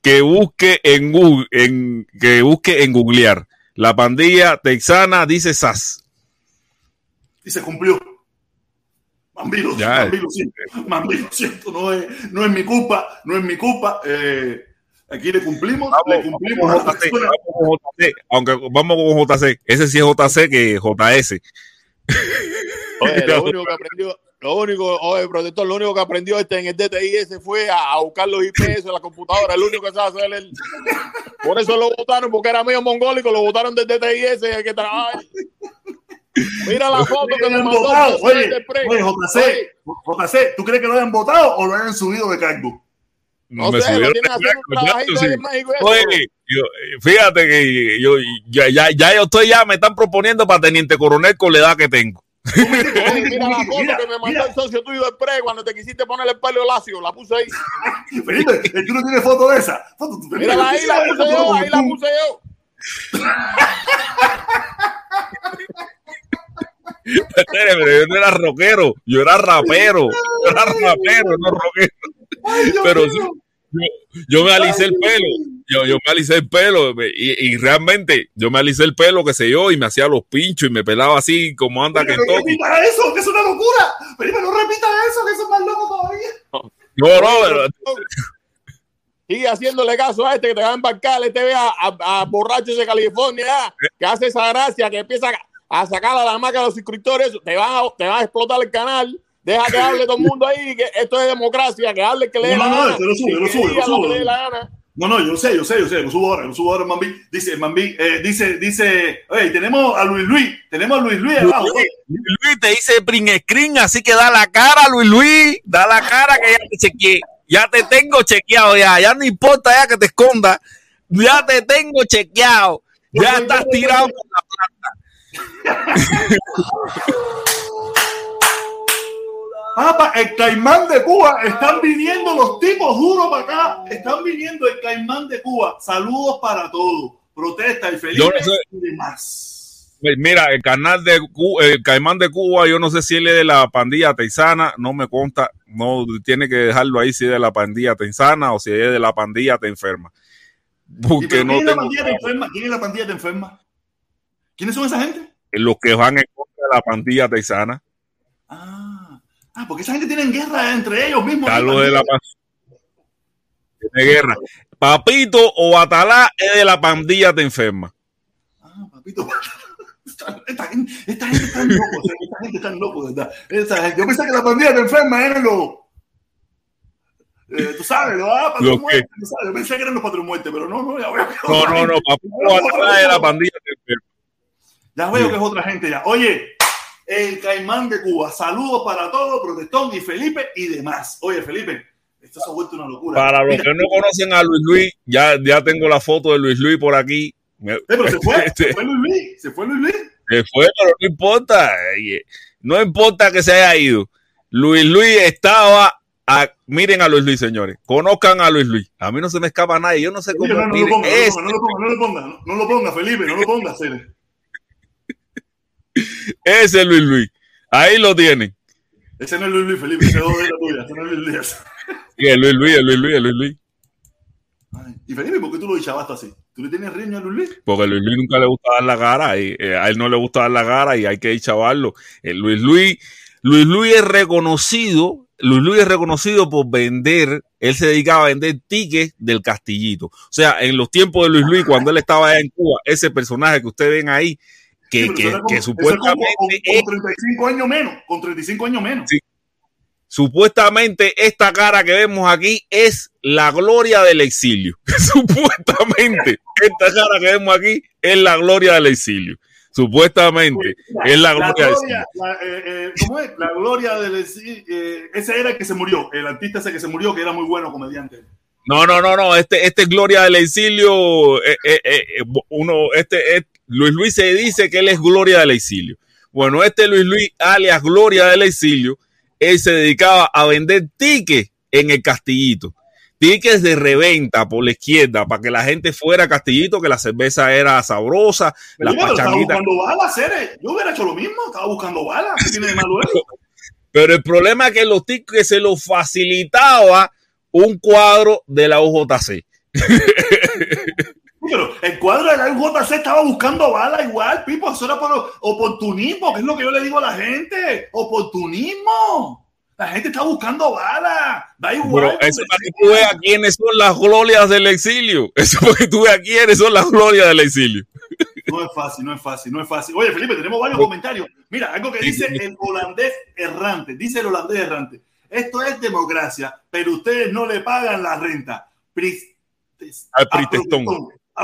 que 0.03 0.23
busque 0.23 0.81
en 0.83 1.13
Google, 1.13 1.47
en, 1.51 2.07
que 2.19 2.41
busque 2.43 2.83
en 2.83 2.93
googlear. 2.93 3.47
La 3.75 3.95
pandilla 3.95 4.57
texana 4.57 5.27
dice 5.27 5.53
SAS. 5.53 6.03
Y 7.45 7.51
se 7.51 7.61
cumplió. 7.61 7.99
Mambí 9.35 9.59
lo, 9.59 9.71
lo 9.73 10.31
siento. 10.31 11.71
No 11.71 11.93
es, 11.93 12.33
no 12.33 12.45
es 12.47 12.51
mi 12.51 12.65
culpa. 12.65 13.21
No 13.25 13.37
es 13.37 13.45
mi 13.45 13.57
culpa. 13.57 14.01
Eh, 14.07 14.65
aquí 15.11 15.33
le 15.33 15.43
cumplimos. 15.43 15.93
le 16.07 16.23
cumplimos 16.23 16.69
Vamos, 16.69 16.95
JC, 16.95 17.11
vamos 17.13 17.41
con 17.53 17.79
JC, 17.79 18.15
aunque 18.31 18.59
vamos 18.71 18.97
con 18.97 19.27
JC. 19.27 19.61
Ese 19.67 19.89
sí 19.89 19.99
es 19.99 20.05
JC 20.05 20.49
que 20.49 20.79
JS. 20.79 21.41
Oye, 23.01 23.27
lo 23.27 23.43
único 23.43 23.65
que 23.65 23.73
aprendió, 23.73 24.21
lo 24.41 24.57
único, 24.57 24.97
oye, 24.97 25.29
protector, 25.29 25.67
lo 25.67 25.77
único 25.77 25.95
que 25.95 26.01
aprendió 26.01 26.39
este 26.39 26.59
en 26.59 26.67
el 26.67 26.77
DTI 26.77 27.17
ese 27.17 27.41
fue 27.41 27.69
a, 27.69 27.93
a 27.93 28.01
buscar 28.03 28.29
los 28.29 28.45
IPS 28.45 28.87
en 28.87 28.93
la 28.93 29.01
computadora, 29.01 29.55
el 29.55 29.63
único 29.63 29.83
que 29.83 29.93
sabe 29.93 30.19
hacer 30.19 30.33
el. 30.33 30.51
Por 31.43 31.59
eso 31.59 31.77
lo 31.77 31.91
votaron, 31.97 32.31
porque 32.31 32.49
era 32.49 32.65
medio 32.65 32.83
mongólico, 32.83 33.31
lo 33.31 33.41
votaron 33.41 33.75
del 33.75 33.87
DTI 33.87 34.25
ese 34.25 34.51
el 34.55 34.65
que 34.65 34.75
trabaja. 34.75 35.21
Mira 36.67 36.91
la 36.91 37.05
foto 37.05 37.27
que 37.39 37.51
me 37.51 37.63
mandó 37.63 37.81
Oye, 38.23 38.65
oye, 38.89 39.03
JC, 39.03 39.77
JC, 39.85 40.57
¿tú 40.57 40.65
crees 40.65 40.81
que 40.81 40.87
lo 40.87 40.95
hayan 40.95 41.13
votado 41.13 41.57
o 41.57 41.67
lo 41.67 41.75
hayan 41.75 41.93
subido 41.93 42.31
de 42.31 42.39
cargo? 42.39 42.83
No 43.51 43.73
me 43.73 43.81
sé, 43.81 43.93
subieron 43.93 44.13
de 44.13 44.21
blanco, 44.21 45.17
sí. 45.17 45.27
ahí. 45.51 45.65
Oye, 45.81 46.27
yo, 46.47 46.63
fíjate 47.03 47.49
que 47.49 48.01
yo 48.01 48.13
ya, 48.49 48.69
ya, 48.69 48.91
ya 48.97 49.15
yo 49.15 49.23
estoy 49.25 49.49
ya, 49.49 49.65
me 49.65 49.75
están 49.75 49.95
proponiendo 49.97 50.47
para 50.47 50.61
teniente 50.61 50.97
coronel 50.97 51.37
con 51.37 51.53
la 51.53 51.59
edad 51.59 51.77
que 51.77 51.89
tengo. 51.89 52.23
Oye, 52.57 53.23
mira 53.29 53.49
la 53.49 53.57
foto 53.65 53.81
Mira, 53.81 53.97
que 53.99 54.07
me 54.07 54.13
mandó 54.13 54.27
mira. 54.29 54.45
el 54.47 54.55
socio 54.55 54.83
tuyo 54.83 55.03
de 55.05 55.13
Pre 55.19 55.41
cuando 55.43 55.65
te 55.65 55.75
quisiste 55.75 56.07
poner 56.07 56.29
el 56.29 56.39
pelo 56.39 56.65
lacio, 56.65 57.01
la 57.01 57.13
puse 57.13 57.35
ahí. 57.35 57.47
Felipe, 58.25 58.61
¿es 58.65 58.71
que 58.73 58.93
no 58.93 59.03
tiene 59.03 59.21
foto 59.21 59.49
de 59.51 59.59
esa? 59.59 59.85
Foto, 59.99 60.17
tú- 60.21 60.29
Felipe, 60.31 60.39
Mírala 60.53 60.71
ahí, 60.71 60.87
la 60.87 61.05
puse 61.05 61.31
yo, 61.31 61.55
ahí 61.55 61.69
la 61.71 61.83
puse 61.83 62.07
yo. 62.07 62.41
Espérate, 67.05 67.79
pero 67.85 68.01
yo 68.01 68.07
no 68.07 68.17
era 68.17 68.31
rockero, 68.31 68.95
yo 69.07 69.23
era 69.23 69.39
rapero. 69.39 70.09
Yo 70.45 70.51
era 70.51 70.65
rapero, 70.65 71.31
no 71.39 71.51
rockero. 71.51 71.93
Ay, 72.45 72.73
Pero 72.83 73.09
sí, 73.11 73.19
yo, 73.19 73.29
yo 74.29 74.45
me 74.45 74.53
alicé 74.53 74.85
el 74.87 74.95
pelo. 74.95 75.27
Yo, 75.69 75.85
yo 75.87 75.97
me 76.05 76.13
alicé 76.13 76.35
el 76.35 76.49
pelo 76.49 76.91
y, 77.15 77.47
y 77.53 77.57
realmente 77.57 78.31
yo 78.35 78.51
me 78.51 78.59
alicé 78.59 78.83
el 78.83 78.97
pelo, 78.97 79.25
que 79.25 79.33
sé 79.35 79.49
yo, 79.49 79.71
y 79.71 79.77
me 79.77 79.87
hacía 79.87 80.09
los 80.09 80.23
pinchos 80.25 80.69
y 80.69 80.73
me 80.73 80.83
pelaba 80.83 81.17
así 81.19 81.55
como 81.55 81.85
anda 81.85 82.03
no 82.03 82.09
Kentucky. 82.09 82.35
repitas 82.53 82.89
eso, 82.89 83.15
que 83.15 83.21
es 83.21 83.27
una 83.29 83.43
locura. 83.43 83.93
Felipe, 84.19 84.43
no 84.43 84.51
repitas 84.53 84.91
eso, 85.11 85.25
que 85.27 85.33
eso 85.33 85.43
es 85.45 85.49
más 85.49 85.61
loco 85.61 85.87
todavía. 85.87 86.29
No, 86.97 87.21
no, 87.21 87.29
pero- 87.47 87.69
sigue 89.29 89.47
haciéndole 89.49 89.97
caso 89.97 90.27
a 90.27 90.35
este 90.35 90.49
que 90.49 90.55
te 90.57 90.61
va 90.63 90.71
a 90.71 90.75
embarcar, 90.75 91.23
este 91.23 91.45
ve 91.45 91.55
a, 91.55 91.69
a, 91.69 92.21
a 92.21 92.25
borrachos 92.25 92.77
de 92.77 92.85
California, 92.85 93.47
ah, 93.49 93.75
que 93.97 94.05
hace 94.07 94.27
esa 94.27 94.49
gracia, 94.49 94.91
que 94.91 94.99
empieza 94.99 95.31
a 95.69 95.87
sacar 95.87 96.17
a 96.17 96.25
la 96.25 96.37
marca 96.39 96.59
a 96.61 96.65
los 96.65 96.75
suscriptores, 96.75 97.31
te 97.45 97.55
van, 97.57 97.71
a, 97.73 97.83
te 97.97 98.09
van 98.09 98.19
a 98.19 98.23
explotar 98.25 98.61
el 98.61 98.71
canal. 98.73 99.21
Deja 99.43 99.65
que 99.71 99.79
hable 99.79 100.05
todo 100.07 100.17
el 100.17 100.23
mundo 100.23 100.47
ahí, 100.47 100.77
que 100.77 100.85
esto 100.95 101.21
es 101.21 101.27
democracia, 101.27 101.93
que 101.95 102.03
hable 102.03 102.31
que 102.31 102.39
le 102.39 102.49
dé 102.49 102.57
No, 102.57 102.69
no, 102.69 102.91
no, 102.91 102.99
yo 102.99 103.05
lo 103.07 103.15
subo, 103.15 103.29
yo 103.31 103.41
lo 103.41 103.49
subo, 103.49 103.69
yo 104.15 104.25
lo. 104.25 104.31
No, 104.97 105.07
no, 105.09 105.21
yo 105.25 105.37
sé, 105.37 105.55
yo 105.57 105.65
sé, 105.65 105.79
yo 105.79 105.89
sé, 105.89 106.03
lo 106.03 106.11
subo 106.11 106.35
ahora, 106.35 106.47
lo 106.47 106.55
subo 106.55 106.73
ahora, 106.73 106.85
Mambi. 106.85 107.23
Dice, 107.33 107.57
Mambi, 107.57 107.97
eh, 107.99 108.21
dice, 108.23 108.59
dice, 108.59 109.21
oye, 109.29 109.49
tenemos 109.51 109.97
a 109.97 110.05
Luis 110.05 110.27
Luis, 110.27 110.51
tenemos 110.69 110.99
a 110.99 111.03
Luis 111.03 111.19
Luis 111.19 111.39
abajo. 111.39 111.65
oye. 111.75 111.87
Luis 112.07 112.37
Luis 112.43 112.61
te 112.61 112.69
dice 112.69 113.01
print 113.01 113.31
screen, 113.43 113.79
así 113.79 114.03
que 114.03 114.13
da 114.13 114.31
la 114.31 114.47
cara, 114.49 114.89
Luis 114.91 115.09
Luis, 115.09 115.59
da 115.65 115.87
la 115.87 116.03
cara 116.03 116.37
que 116.37 116.53
ya 116.53 116.59
te 116.59 116.77
chequeé. 116.77 117.21
Ya 117.49 117.67
te 117.69 117.83
tengo 117.85 118.23
chequeado 118.23 118.77
ya, 118.77 119.01
ya 119.01 119.15
no 119.15 119.25
importa 119.25 119.71
ya 119.73 119.87
que 119.87 119.97
te 119.97 120.07
esconda, 120.07 120.61
ya 121.09 121.47
te 121.47 121.63
tengo 121.63 122.05
chequeado. 122.05 122.83
Ya 123.13 123.39
estás 123.39 123.65
tirado 123.71 124.09
por 124.09 124.27
la 124.35 124.41
Papá, 129.77 130.13
el 130.17 130.35
caimán 130.37 130.89
de 130.89 131.03
Cuba, 131.05 131.43
están 131.45 131.81
viniendo 131.81 132.35
los 132.35 132.61
tipos 132.61 132.99
duros 132.99 133.29
para 133.31 133.43
acá, 133.43 133.85
están 133.91 134.25
viniendo 134.25 134.67
el 134.67 134.81
caimán 134.81 135.29
de 135.29 135.41
Cuba. 135.43 135.77
Saludos 135.81 136.39
para 136.43 136.71
todos. 136.71 137.13
Protesta 137.35 137.91
y 137.91 137.97
feliz 137.97 138.19
Yo 138.19 138.29
no 138.31 138.79
y 138.79 138.81
demás. 138.81 139.97
Mira, 140.17 140.47
el 140.47 140.63
canal 140.63 141.05
de 141.05 141.21
Cu- 141.33 141.61
el 141.61 141.83
Caimán 141.83 142.19
de 142.19 142.31
Cuba, 142.31 142.67
yo 142.67 142.79
no 142.79 142.89
sé 142.89 143.03
si 143.03 143.17
él 143.17 143.27
es 143.27 143.35
de 143.35 143.45
la 143.45 143.69
pandilla 143.69 144.15
teizana, 144.15 144.73
no 144.79 144.95
me 144.95 145.09
consta, 145.09 145.51
no 145.67 146.07
tiene 146.25 146.49
que 146.49 146.55
dejarlo 146.55 147.01
ahí 147.01 147.13
si 147.13 147.27
es 147.27 147.31
de 147.31 147.39
la 147.39 147.53
pandilla 147.53 147.95
teizana 147.95 148.55
o 148.55 148.59
si 148.59 148.71
es 148.73 148.91
de 148.93 148.99
la 148.99 149.13
pandilla 149.13 149.59
te 149.59 149.69
enferma. 149.69 150.11
¿Y 150.89 151.07
Porque 151.07 151.29
pero 151.29 151.45
no 151.45 151.53
¿Quién 151.53 151.61
es 151.61 151.67
la 151.67 151.77
pandilla 151.77 152.05
de 152.05 152.11
enferma? 152.13 152.49
¿Quién 152.51 152.65
es 152.65 152.71
la 152.71 152.81
pandilla 152.81 153.05
de 153.07 153.13
enferma? 153.13 153.61
¿Quiénes 154.57 154.75
son 154.75 154.87
esa 154.87 155.01
gente? 155.01 155.33
los 155.53 155.77
que 155.83 155.95
van 155.95 156.17
en 156.17 156.25
contra 156.35 156.55
de 156.71 156.77
la 156.77 156.81
pandilla 156.81 157.29
teizana. 157.29 157.83
Ah, 158.49 158.90
ah, 159.55 159.65
porque 159.69 159.83
esa 159.83 159.93
gente 159.93 160.07
tiene 160.07 160.31
guerra 160.33 160.73
entre 160.73 161.09
ellos 161.09 161.25
mismos. 161.25 161.49
Carlos 161.51 161.83
de 161.83 161.91
la 161.91 162.03
pan- 162.03 162.21
de 163.93 164.05
guerra. 164.05 164.37
Papito 164.79 165.39
o 165.57 165.79
Atalá 165.79 166.31
es 166.37 166.55
de 166.57 166.65
la 166.65 166.81
pandilla 166.81 167.33
te 167.35 167.43
enferma. 167.43 167.93
Ah, 168.63 168.87
papito. 168.93 169.27
Esta, 170.07 170.43
esta 170.47 170.65
gente, 170.65 170.93
esta 171.07 171.27
gente 171.29 171.45
está 171.45 171.65
loco, 171.65 171.99
o 171.99 172.03
sea, 172.03 172.15
esta 172.21 172.37
gente 172.43 172.57
está 172.59 172.71
loco, 172.71 173.05
¿verdad? 173.07 173.33
Esta 173.49 173.97
yo 173.97 174.07
pensé 174.07 174.25
que 174.27 174.33
la 174.33 174.43
pandilla 174.43 174.73
de 174.73 174.81
enferma 174.81 175.25
eran 175.25 175.43
los. 175.45 175.71
eh, 177.51 177.75
tú 177.77 177.85
sabes, 177.85 178.19
los 178.19 178.29
ah, 178.29 178.51
patrón 178.53 178.67
¿Los 178.69 178.77
qué? 178.77 178.81
muerte, 178.83 179.09
tú 179.21 179.27
sabes, 179.27 179.47
Yo 179.49 179.55
pensé 179.55 179.77
que 179.77 179.83
eran 179.83 179.95
los 179.95 180.03
patrón 180.03 180.27
muerte, 180.27 180.51
pero 180.53 180.69
no, 180.69 180.83
no, 180.83 180.99
ya 180.99 181.11
veo 181.11 181.27
que 181.29 181.35
No, 181.49 181.65
no, 181.67 181.87
no, 181.87 181.95
Papito 182.07 182.35
o 182.37 182.55
Atalá 182.55 182.97
es 182.97 183.03
de 183.03 183.09
la 183.09 183.21
pandilla 183.21 183.51
te 183.65 183.71
enferma. 183.73 184.07
Ya 184.97 185.11
veo 185.11 185.29
que 185.31 185.37
es 185.37 185.43
otra 185.43 185.63
gente 185.63 185.89
ya. 185.91 186.03
Oye, 186.05 186.49
el 187.11 187.41
caimán 187.41 187.89
de 187.89 188.01
Cuba, 188.03 188.31
saludos 188.31 188.83
para 188.85 189.11
todos, 189.11 189.41
Protestón 189.43 189.91
y 189.95 190.01
Felipe 190.01 190.47
y 190.55 190.69
demás. 190.69 191.19
Oye, 191.23 191.43
Felipe, 191.43 191.83
esto 192.23 192.39
se 192.41 192.49
ha 192.51 192.55
vuelto 192.55 192.77
una 192.77 192.87
locura. 192.87 193.21
Para 193.21 193.43
los 193.45 193.57
que 193.57 193.75
no 193.75 193.85
conocen 193.91 194.33
a 194.33 194.43
Luis 194.45 194.61
Luis, 194.65 194.93
ya, 195.05 195.35
ya 195.45 195.63
tengo 195.65 195.89
la 195.89 195.99
foto 196.01 196.33
de 196.33 196.39
Luis 196.39 196.59
Luis 196.61 196.79
por 196.79 196.95
aquí. 196.95 197.35
Eh, 197.67 197.79
pero 197.89 198.07
se 198.09 198.19
fue, 198.21 198.37
Este- 198.47 198.69
se 198.69 198.73
fue 198.75 198.85
Luis 198.85 198.99
Luis, 199.01 199.43
se 199.43 199.51
fue 199.51 199.67
Luis 199.67 199.81
Luis. 199.81 199.95
Se 200.29 200.45
fue, 200.53 200.69
pero 200.79 200.93
no 201.01 201.07
importa. 201.09 201.73
No 202.61 202.81
importa 202.81 203.33
que 203.33 203.43
se 203.43 203.53
haya 203.53 203.75
ido. 203.77 204.09
Luis 204.51 204.85
Luis 204.85 205.17
estaba. 205.23 206.01
a- 206.27 206.51
miren 206.67 207.03
a 207.03 207.09
Luis 207.09 207.25
Luis, 207.25 207.41
señores. 207.41 207.79
Conozcan 207.85 208.41
a 208.41 208.51
Luis 208.51 208.67
Luis. 208.67 208.93
A 209.01 209.11
mí 209.11 209.21
no 209.21 209.29
se 209.29 209.41
me 209.41 209.49
escapa 209.49 209.81
nadie. 209.81 210.03
Yo 210.03 210.13
no 210.13 210.23
sé 210.23 210.35
cómo. 210.37 210.53
No, 210.55 210.61
no 210.61 210.67
lo 210.69 210.73
miren, 210.75 210.89
ponga, 210.89 211.09
no 211.09 211.89
lo 211.89 211.99
ponga, 211.99 212.39
no 212.47 212.55
lo 212.55 212.69
ponga, 212.69 212.93
Felipe, 212.93 213.27
no 213.27 213.37
lo 213.37 213.43
ponga, 213.43 213.75
Cele. 213.75 214.07
Ese 216.45 216.81
es 216.81 216.87
Luis 216.87 217.03
Luis. 217.03 217.29
Ahí 217.71 217.99
lo 217.99 218.15
tienen. 218.15 218.55
Ese 219.19 219.39
no 219.39 219.47
es 219.47 219.53
Luis 219.53 219.67
Luis, 219.67 219.81
Felipe, 219.81 220.05
ese 220.07 220.19
es 220.19 220.25
la 220.25 220.59
tuya, 220.59 220.85
ese 220.85 220.95
no 220.95 221.07
es 221.07 221.13
Luis 221.13 221.29
Luis. 221.29 221.57
Y 222.17 222.27
el 222.29 222.41
Luis 222.41 222.55
Luis, 222.55 222.77
el 222.77 222.85
Luis 222.87 222.99
Luis, 222.99 223.15
el 223.15 223.23
Luis 223.23 223.35
Luis. 223.35 223.57
Ay, 224.73 224.95
Y 225.07 225.15
Felipe, 225.15 225.41
¿por 225.41 225.53
qué 225.53 225.59
tú 225.59 225.69
lo 225.69 225.77
dichabaste 225.77 226.13
así? 226.13 226.35
¿Tú 226.55 226.63
le 226.63 226.69
tienes 226.69 226.93
riña 226.93 227.19
a 227.19 227.21
Luis 227.21 227.37
Luis? 227.37 227.61
Porque 227.65 227.83
a 227.85 227.87
Luis 227.87 228.03
Luis 228.03 228.17
nunca 228.17 228.39
le 228.39 228.47
gusta 228.47 228.71
dar 228.73 228.85
la 228.85 228.99
cara. 228.99 229.39
Y, 229.39 229.57
eh, 229.59 229.77
a 229.77 229.89
él 229.89 229.99
no 229.99 230.09
le 230.09 230.17
gusta 230.17 230.41
dar 230.41 230.51
la 230.51 230.65
cara 230.65 230.97
y 230.97 231.07
hay 231.07 231.19
que 231.19 231.39
chavarlo. 231.41 231.95
El 232.23 232.39
Luis 232.39 232.61
Luis, 232.61 232.99
Luis 233.43 233.67
Luis 233.67 233.95
es 233.97 234.05
reconocido. 234.05 235.27
Luis 235.39 235.63
Luis 235.63 235.81
es 235.81 235.89
reconocido 235.89 236.51
por 236.51 236.69
vender, 236.69 237.43
él 237.61 237.75
se 237.75 237.87
dedicaba 237.87 238.25
a 238.25 238.29
vender 238.29 238.61
tickets 238.67 239.15
del 239.17 239.41
castillito. 239.41 240.07
O 240.07 240.29
sea, 240.29 240.61
en 240.61 240.77
los 240.77 240.91
tiempos 240.91 241.25
de 241.25 241.31
Luis 241.31 241.47
Luis, 241.47 241.65
cuando 241.65 241.91
él 241.91 241.97
estaba 241.97 242.29
allá 242.29 242.41
en 242.41 242.51
Cuba, 242.51 242.79
ese 242.85 243.11
personaje 243.11 243.63
que 243.63 243.69
ustedes 243.69 243.91
ven 243.91 244.11
ahí, 244.11 244.39
que, 244.91 245.05
Sí, 245.05 245.15
que- 245.15 245.29
eso 245.29 245.63
supuestamente 245.63 246.27
con, 246.37 246.49
es 246.51 246.83
con 246.83 246.85
35 247.01 247.47
años 247.47 247.69
menos, 247.69 247.95
con 248.07 248.21
35 248.21 248.67
años 248.67 248.83
menos. 248.83 249.05
Sí. 249.09 249.19
Supuestamente 250.09 251.15
esta 251.25 251.53
cara 251.53 251.85
que 251.85 251.93
vemos 251.93 252.29
aquí 252.29 252.67
es 252.69 253.11
la 253.23 253.53
gloria 253.53 254.03
del 254.03 254.21
exilio. 254.21 254.77
Supuestamente 254.99 256.41
esta 256.61 256.87
cara 256.93 257.21
que 257.21 257.27
vemos 257.27 257.57
aquí 257.57 257.83
es 258.03 258.17
la 258.19 258.37
gloria 258.37 258.73
del 258.75 258.87
exilio. 258.87 259.37
Supuestamente 259.73 260.75
es 261.05 261.19
la 261.21 261.33
gloria 261.35 261.67
del 261.67 261.75
gloria, 261.75 262.01
exilio. 262.03 262.07
la, 262.15 262.33
eh, 262.43 262.63
eh, 262.67 262.93
¿cómo 263.07 263.19
es? 263.21 263.31
La 263.39 263.53
gloria 263.53 263.95
del 264.01 264.17
eh, 264.17 265.11
ese 265.15 265.39
era 265.39 265.51
el 265.51 265.57
que 265.57 265.65
se 265.65 265.75
murió, 265.75 266.13
el 266.13 266.27
artista 266.27 266.59
ese 266.59 266.73
que 266.73 266.81
se 266.81 266.89
murió, 266.89 267.15
que 267.15 267.23
era 267.23 267.33
muy 267.33 267.45
bueno 267.47 267.71
comediante. 267.71 268.21
No, 268.67 268.87
no, 268.87 269.01
no, 269.01 269.17
no. 269.17 269.37
Este, 269.37 269.65
este 269.65 269.83
es 269.83 269.89
gloria 269.89 270.23
del 270.23 270.35
exilio. 270.37 271.41
eh, 271.45 271.57
eh, 271.65 271.81
eh, 271.85 272.23
uno, 272.49 272.93
este, 272.95 273.37
es- 273.37 273.45
Luis 273.71 273.93
Luis 273.93 274.15
se 274.15 274.35
dice 274.35 274.69
que 274.69 274.81
él 274.81 274.89
es 274.89 275.01
gloria 275.01 275.39
del 275.39 275.53
exilio. 275.53 275.97
Bueno, 276.33 276.65
este 276.65 276.89
Luis 276.89 277.05
Luis, 277.05 277.31
alias 277.39 277.83
gloria 277.83 278.27
del 278.27 278.43
exilio, 278.43 278.99
él 279.39 279.61
se 279.61 279.71
dedicaba 279.71 280.29
a 280.33 280.45
vender 280.47 280.89
tickets 280.97 281.53
en 281.71 281.91
el 281.91 282.03
castillito. 282.03 282.75
Tickets 283.19 283.63
de 283.63 283.77
reventa 283.77 284.49
por 284.49 284.65
la 284.65 284.73
izquierda 284.73 285.25
para 285.27 285.41
que 285.41 285.51
la 285.51 285.63
gente 285.63 285.93
fuera 285.93 286.25
a 286.25 286.29
Castillito, 286.29 286.81
que 286.81 286.89
la 286.89 286.97
cerveza 286.97 287.55
era 287.55 287.83
sabrosa, 287.83 288.55
las 288.79 288.95
pachanguitas. 288.95 289.59
buscando 289.59 289.77
balas, 289.77 290.15
Cere. 290.15 290.59
Yo 290.63 290.73
hubiera 290.73 290.91
hecho 290.93 291.05
lo 291.05 291.15
mismo, 291.15 291.35
estaba 291.47 291.67
buscando 291.67 292.07
balas. 292.07 292.33
¿Qué 292.43 292.51
tiene 292.51 292.69
de 292.69 292.75
malo 292.75 292.99
eso? 293.03 293.23
Pero 293.93 294.15
el 294.15 294.23
problema 294.23 294.69
es 294.69 294.73
que 294.73 294.87
los 294.87 295.05
tickets 295.05 295.49
se 295.49 295.61
los 295.61 295.85
facilitaba 295.85 297.13
un 297.51 297.79
cuadro 297.79 298.43
de 298.47 298.69
la 298.69 298.81
UJC. 298.81 299.45
Pero 301.51 301.75
el 301.83 301.99
cuadro 301.99 302.31
de 302.31 302.37
la 302.37 302.51
UJC 302.53 302.93
estaba 302.93 303.23
buscando 303.23 303.73
balas 303.73 304.05
igual, 304.05 304.45
Pipo. 304.45 304.71
Eso 304.73 304.85
era 304.85 304.99
por 304.99 305.33
oportunismo, 305.41 306.33
que 306.33 306.41
es 306.41 306.47
lo 306.47 306.57
que 306.57 306.65
yo 306.65 306.71
le 306.71 306.81
digo 306.83 306.99
a 306.99 307.03
la 307.03 307.13
gente. 307.13 307.89
Oportunismo. 307.93 309.47
La 309.77 309.89
gente 309.89 310.09
está 310.09 310.23
buscando 310.23 310.73
balas. 310.73 311.45
Da 311.59 311.73
igual. 311.75 312.05
Pero 312.19 312.21
eso 312.21 312.43
para 312.49 312.59
que 312.59 312.71
tú 312.83 312.89
veas 312.91 313.17
quiénes 313.21 313.55
son 313.55 313.79
las 313.79 313.99
glorias 313.99 314.49
del 314.51 314.67
exilio. 314.67 315.33
Eso 315.37 315.59
para 315.61 315.75
que 315.75 315.89
tú 315.89 316.03
veas 316.03 316.19
quiénes 316.21 316.59
son 316.59 316.75
las 316.75 316.91
glorias 316.91 317.29
del 317.29 317.41
exilio. 317.41 317.85
No 318.47 318.63
es 318.63 318.71
fácil, 318.75 319.05
no 319.07 319.15
es 319.15 319.23
fácil, 319.23 319.53
no 319.53 319.63
es 319.63 319.69
fácil. 319.69 319.95
Oye, 319.97 320.13
Felipe, 320.13 320.35
tenemos 320.35 320.61
varios 320.61 320.79
comentarios. 320.79 321.27
Mira, 321.49 321.73
algo 321.73 321.91
que 321.93 322.01
dice 322.01 322.27
el 322.27 322.57
holandés 322.59 323.13
errante. 323.37 323.95
Dice 323.95 324.21
el 324.21 324.27
holandés 324.27 324.59
errante. 324.61 325.01
Esto 325.31 325.63
es 325.63 325.81
democracia, 325.81 326.55
pero 326.69 326.93
ustedes 326.93 327.33
no 327.33 327.47
le 327.47 327.61
pagan 327.61 328.03
la 328.03 328.17
renta. 328.17 328.69
Pris- 328.93 329.35
Al 330.13 330.29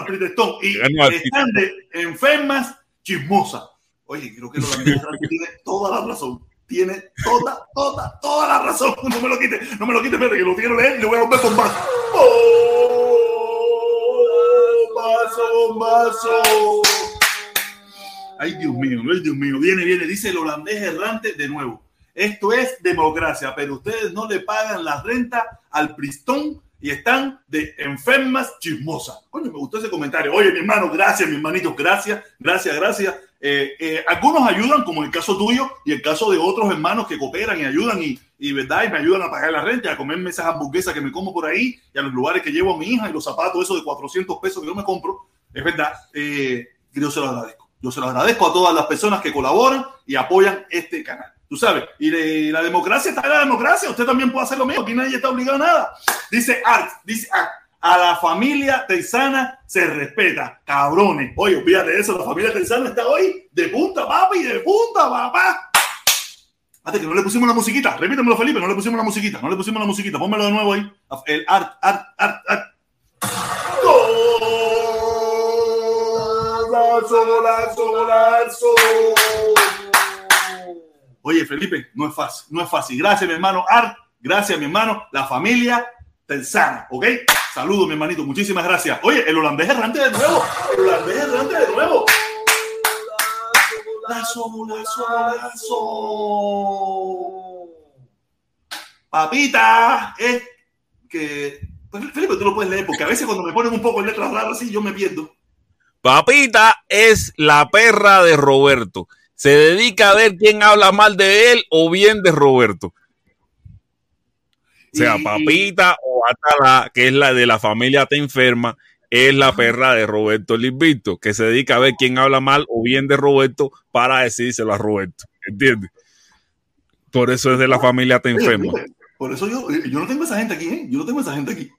Pritestón. 0.05 0.55
Y 0.63 0.79
Ah, 0.81 0.89
no, 0.91 1.05
al 1.05 1.15
están 1.15 1.53
de 1.53 1.73
enfermas 1.95 2.77
chismosas. 3.03 3.63
Oye, 4.07 4.35
creo 4.35 4.51
que 4.51 4.59
errante 4.59 5.27
tiene 5.29 5.47
toda 5.65 6.01
la 6.01 6.07
razón. 6.07 6.45
Tiene 6.67 7.01
toda, 7.25 7.65
toda, 7.75 8.19
toda 8.21 8.49
la 8.49 8.59
razón. 8.67 8.95
No 9.09 9.21
me 9.21 9.29
lo 9.29 9.39
quite, 9.39 9.61
no 9.79 9.87
me 9.87 9.95
lo 9.95 10.03
quite, 10.03 10.17
espérate, 10.17 10.37
que 10.39 10.45
lo 10.45 10.57
quiero 10.57 10.77
leer 10.77 10.99
y 10.99 11.03
le 11.03 11.07
voy 11.07 11.17
a 11.17 11.21
romper 11.21 11.41
con 11.41 11.57
vaso. 11.57 11.75
¡Oh! 12.15 12.57
Vaso. 15.79 16.83
Ay, 18.39 18.55
Dios 18.55 18.73
mío, 18.75 19.01
ay, 19.13 19.21
Dios 19.21 19.37
mío. 19.37 19.59
Viene, 19.59 19.85
viene, 19.85 20.07
dice 20.07 20.31
el 20.31 20.39
holandés 20.39 20.81
errante 20.81 21.33
de 21.33 21.49
nuevo. 21.49 21.83
Esto 22.15 22.53
es 22.53 22.83
democracia, 22.83 23.55
pero 23.55 23.75
ustedes 23.75 24.13
no 24.13 24.29
le 24.29 24.41
pagan 24.41 24.85
la 24.85 25.03
renta 25.03 25.61
al 25.71 25.95
Pristón 25.95 26.63
y 26.81 26.91
están 26.91 27.41
de 27.49 27.75
enfermas 27.79 28.59
chismosas. 28.61 29.21
Coño, 29.31 29.51
me 29.51 29.59
gustó 29.59 29.79
ese 29.79 29.91
comentario. 29.91 30.33
Oye, 30.33 30.53
mi 30.53 30.59
hermano, 30.59 30.91
gracias, 30.91 31.29
mi 31.29 31.37
hermanito, 31.37 31.75
gracias, 31.75 32.23
gracias, 32.39 32.77
gracias. 32.77 33.15
Eh, 33.41 33.77
eh, 33.79 34.05
algunos 34.07 34.49
ayudan, 34.49 34.83
como 34.85 35.05
el 35.05 35.11
caso 35.11 35.37
tuyo 35.37 35.71
y 35.85 35.93
el 35.93 36.03
caso 36.03 36.31
de 36.31 36.39
otros 36.39 36.71
hermanos 36.71 37.07
que 37.07 37.19
cooperan 37.19 37.61
y 37.61 37.65
ayudan 37.65 38.03
y, 38.03 38.19
y, 38.39 38.53
¿verdad? 38.53 38.85
y 38.85 38.91
me 38.91 38.99
ayudan 38.99 39.23
a 39.23 39.31
pagar 39.31 39.53
la 39.53 39.63
renta, 39.63 39.93
a 39.93 39.97
comerme 39.97 40.31
esas 40.31 40.47
hamburguesas 40.47 40.95
que 40.95 41.01
me 41.01 41.13
como 41.13 41.33
por 41.33 41.47
ahí 41.47 41.79
y 41.95 41.99
a 41.99 42.03
los 42.03 42.13
lugares 42.13 42.43
que 42.43 42.51
llevo 42.51 42.75
a 42.75 42.79
mi 42.79 42.87
hija 42.87 43.09
y 43.09 43.13
los 43.13 43.25
zapatos 43.25 43.63
esos 43.63 43.79
de 43.79 43.85
400 43.85 44.39
pesos 44.41 44.63
que 44.63 44.69
yo 44.69 44.75
me 44.75 44.85
compro. 44.85 45.27
Es 45.53 45.65
verdad, 45.65 45.93
eh, 46.13 46.67
yo 46.93 47.11
se 47.11 47.21
lo 47.21 47.29
agradezco. 47.29 47.69
Yo 47.81 47.91
se 47.91 48.01
lo 48.01 48.07
agradezco 48.07 48.49
a 48.49 48.53
todas 48.53 48.75
las 48.75 48.87
personas 48.87 49.21
que 49.21 49.33
colaboran 49.33 49.85
y 50.07 50.17
apoyan 50.17 50.65
este 50.71 51.03
canal. 51.05 51.33
Tú 51.49 51.57
sabes, 51.57 51.85
y 51.99 52.11
de, 52.11 52.51
la 52.51 52.63
democracia 52.63 53.11
está 53.11 53.23
en 53.23 53.31
la 53.31 53.39
democracia. 53.41 53.89
Usted 53.89 54.05
también 54.05 54.33
puede 54.33 54.45
hacer 54.45 54.59
lo 54.59 54.67
mismo. 54.67 54.83
Aquí 54.83 54.95
nadie 54.95 55.17
está 55.17 55.29
obligado 55.29 55.57
a 55.57 55.67
nada. 55.67 55.95
Dice 56.31 56.63
Art, 56.65 56.91
dice 57.05 57.29
Art. 57.33 57.51
A 57.81 57.99
la 57.99 58.17
familia 58.17 58.85
Terzana 58.87 59.61
se 59.67 59.87
respeta, 59.87 60.61
cabrones. 60.65 61.33
Oye, 61.37 61.57
olvídate 61.57 61.91
de 61.91 62.01
eso, 62.01 62.19
la 62.19 62.25
familia 62.25 62.53
Terzana 62.53 62.89
está 62.89 63.07
hoy 63.07 63.49
de 63.53 63.69
punta, 63.69 64.09
papi, 64.09 64.43
de 64.43 64.61
punta, 64.61 65.09
papá. 65.09 65.71
Hasta 66.87 67.01
que 67.01 67.07
no 67.07 67.15
le 67.15 67.23
pusimos 67.23 67.49
la 67.49 67.55
musiquita. 67.55 67.97
Repítemelo, 67.97 68.37
Felipe, 68.37 68.61
no 68.61 68.69
le 68.69 68.75
pusimos 68.77 68.97
la 68.97 69.03
musiquita. 69.03 69.41
No 69.43 69.51
le 69.51 69.57
pusimos 69.57 69.81
la 69.81 69.87
musiquita. 69.87 70.21
Pónmelo 70.21 70.45
de 70.45 70.53
nuevo 70.53 70.73
ahí. 70.73 70.89
El 71.27 71.45
art, 71.49 71.75
art, 71.83 72.07
art, 72.17 72.45
art. 72.47 72.63
Golazo, 76.69 77.27
golazo, 77.27 77.91
golazo. 77.91 78.67
Oye, 81.23 81.45
Felipe, 81.45 81.89
no 81.95 82.07
es 82.09 82.15
fácil, 82.15 82.47
no 82.51 82.63
es 82.63 82.71
fácil. 82.71 82.99
Gracias, 82.99 83.27
mi 83.27 83.35
hermano 83.35 83.65
Art. 83.69 83.99
Gracias, 84.21 84.57
mi 84.57 84.67
hermano. 84.67 85.09
La 85.11 85.27
familia 85.27 85.85
Terzana, 86.27 86.89
¿ok? 86.91 87.07
Saludos, 87.55 87.87
mi 87.87 87.93
hermanito. 87.93 88.25
Muchísimas 88.25 88.65
gracias. 88.65 88.99
Oye, 89.03 89.25
el 89.29 89.39
holandés 89.39 89.69
errante 89.69 90.01
de 90.01 90.11
nuevo. 90.11 90.45
El 90.75 90.81
holandés 90.81 91.17
errante 91.17 91.55
de 91.55 91.69
nuevo. 91.69 92.05
Golazo, 94.03 94.51
golazo, 94.51 95.07
golazo. 95.69 96.07
Papita, 99.09 100.15
es 100.19 100.43
que. 101.09 101.61
Pues, 101.91 102.05
Felipe, 102.13 102.37
tú 102.37 102.45
lo 102.45 102.55
puedes 102.55 102.71
leer, 102.71 102.85
porque 102.85 103.05
a 103.05 103.07
veces 103.07 103.25
cuando 103.25 103.45
me 103.45 103.53
ponen 103.53 103.73
un 103.73 103.81
poco 103.81 104.01
en 104.01 104.07
letras 104.07 104.33
raras 104.33 104.57
así, 104.57 104.71
yo 104.71 104.83
me 104.83 104.93
pierdo. 104.93 105.33
Papita 106.01 106.85
es 106.89 107.33
la 107.37 107.69
perra 107.71 108.25
de 108.25 108.37
Roberto. 108.37 109.09
Se 109.35 109.51
dedica 109.51 110.11
a 110.11 110.15
ver 110.15 110.37
quién 110.37 110.63
habla 110.63 110.91
mal 110.91 111.17
de 111.17 111.53
él 111.53 111.65
o 111.71 111.89
bien 111.89 112.23
de 112.23 112.33
Roberto. 112.33 112.93
O 114.93 114.99
sea, 114.99 115.17
Papita 115.23 115.97
o 116.17 116.23
Atala, 116.29 116.91
que 116.95 117.09
es 117.09 117.13
la 117.13 117.35
de 117.35 117.47
la 117.47 117.59
familia 117.59 118.07
Te 118.07 118.17
Enferma, 118.17 118.77
es 119.11 119.35
la 119.35 119.55
perra 119.55 119.95
de 119.95 120.07
Roberto 120.07 120.57
Lisbito, 120.57 121.19
que 121.19 121.35
se 121.35 121.45
dedica 121.45 121.77
a 121.77 121.79
ver 121.81 121.95
quién 121.99 122.19
habla 122.19 122.41
mal 122.41 122.65
o 122.69 122.83
bien 122.83 123.07
de 123.07 123.17
Roberto 123.17 123.71
para 123.93 124.21
decírselo 124.21 124.73
a 124.73 124.79
Roberto. 124.79 125.25
¿Entiendes? 125.47 125.91
Por 127.13 127.31
eso 127.31 127.53
es 127.53 127.59
de 127.59 127.69
la 127.69 127.79
familia 127.79 128.19
Te 128.21 128.31
Enferma. 128.31 128.73
Por 129.19 129.33
eso 129.33 129.49
yo, 129.49 129.71
yo 129.71 129.99
no 130.01 130.07
tengo 130.07 130.25
esa 130.25 130.37
gente 130.37 130.53
aquí, 130.55 130.69
¿eh? 130.69 130.87
Yo 130.91 130.99
no 130.99 131.07
tengo 131.07 131.21
esa 131.23 131.35
gente 131.35 131.53
aquí. 131.53 131.71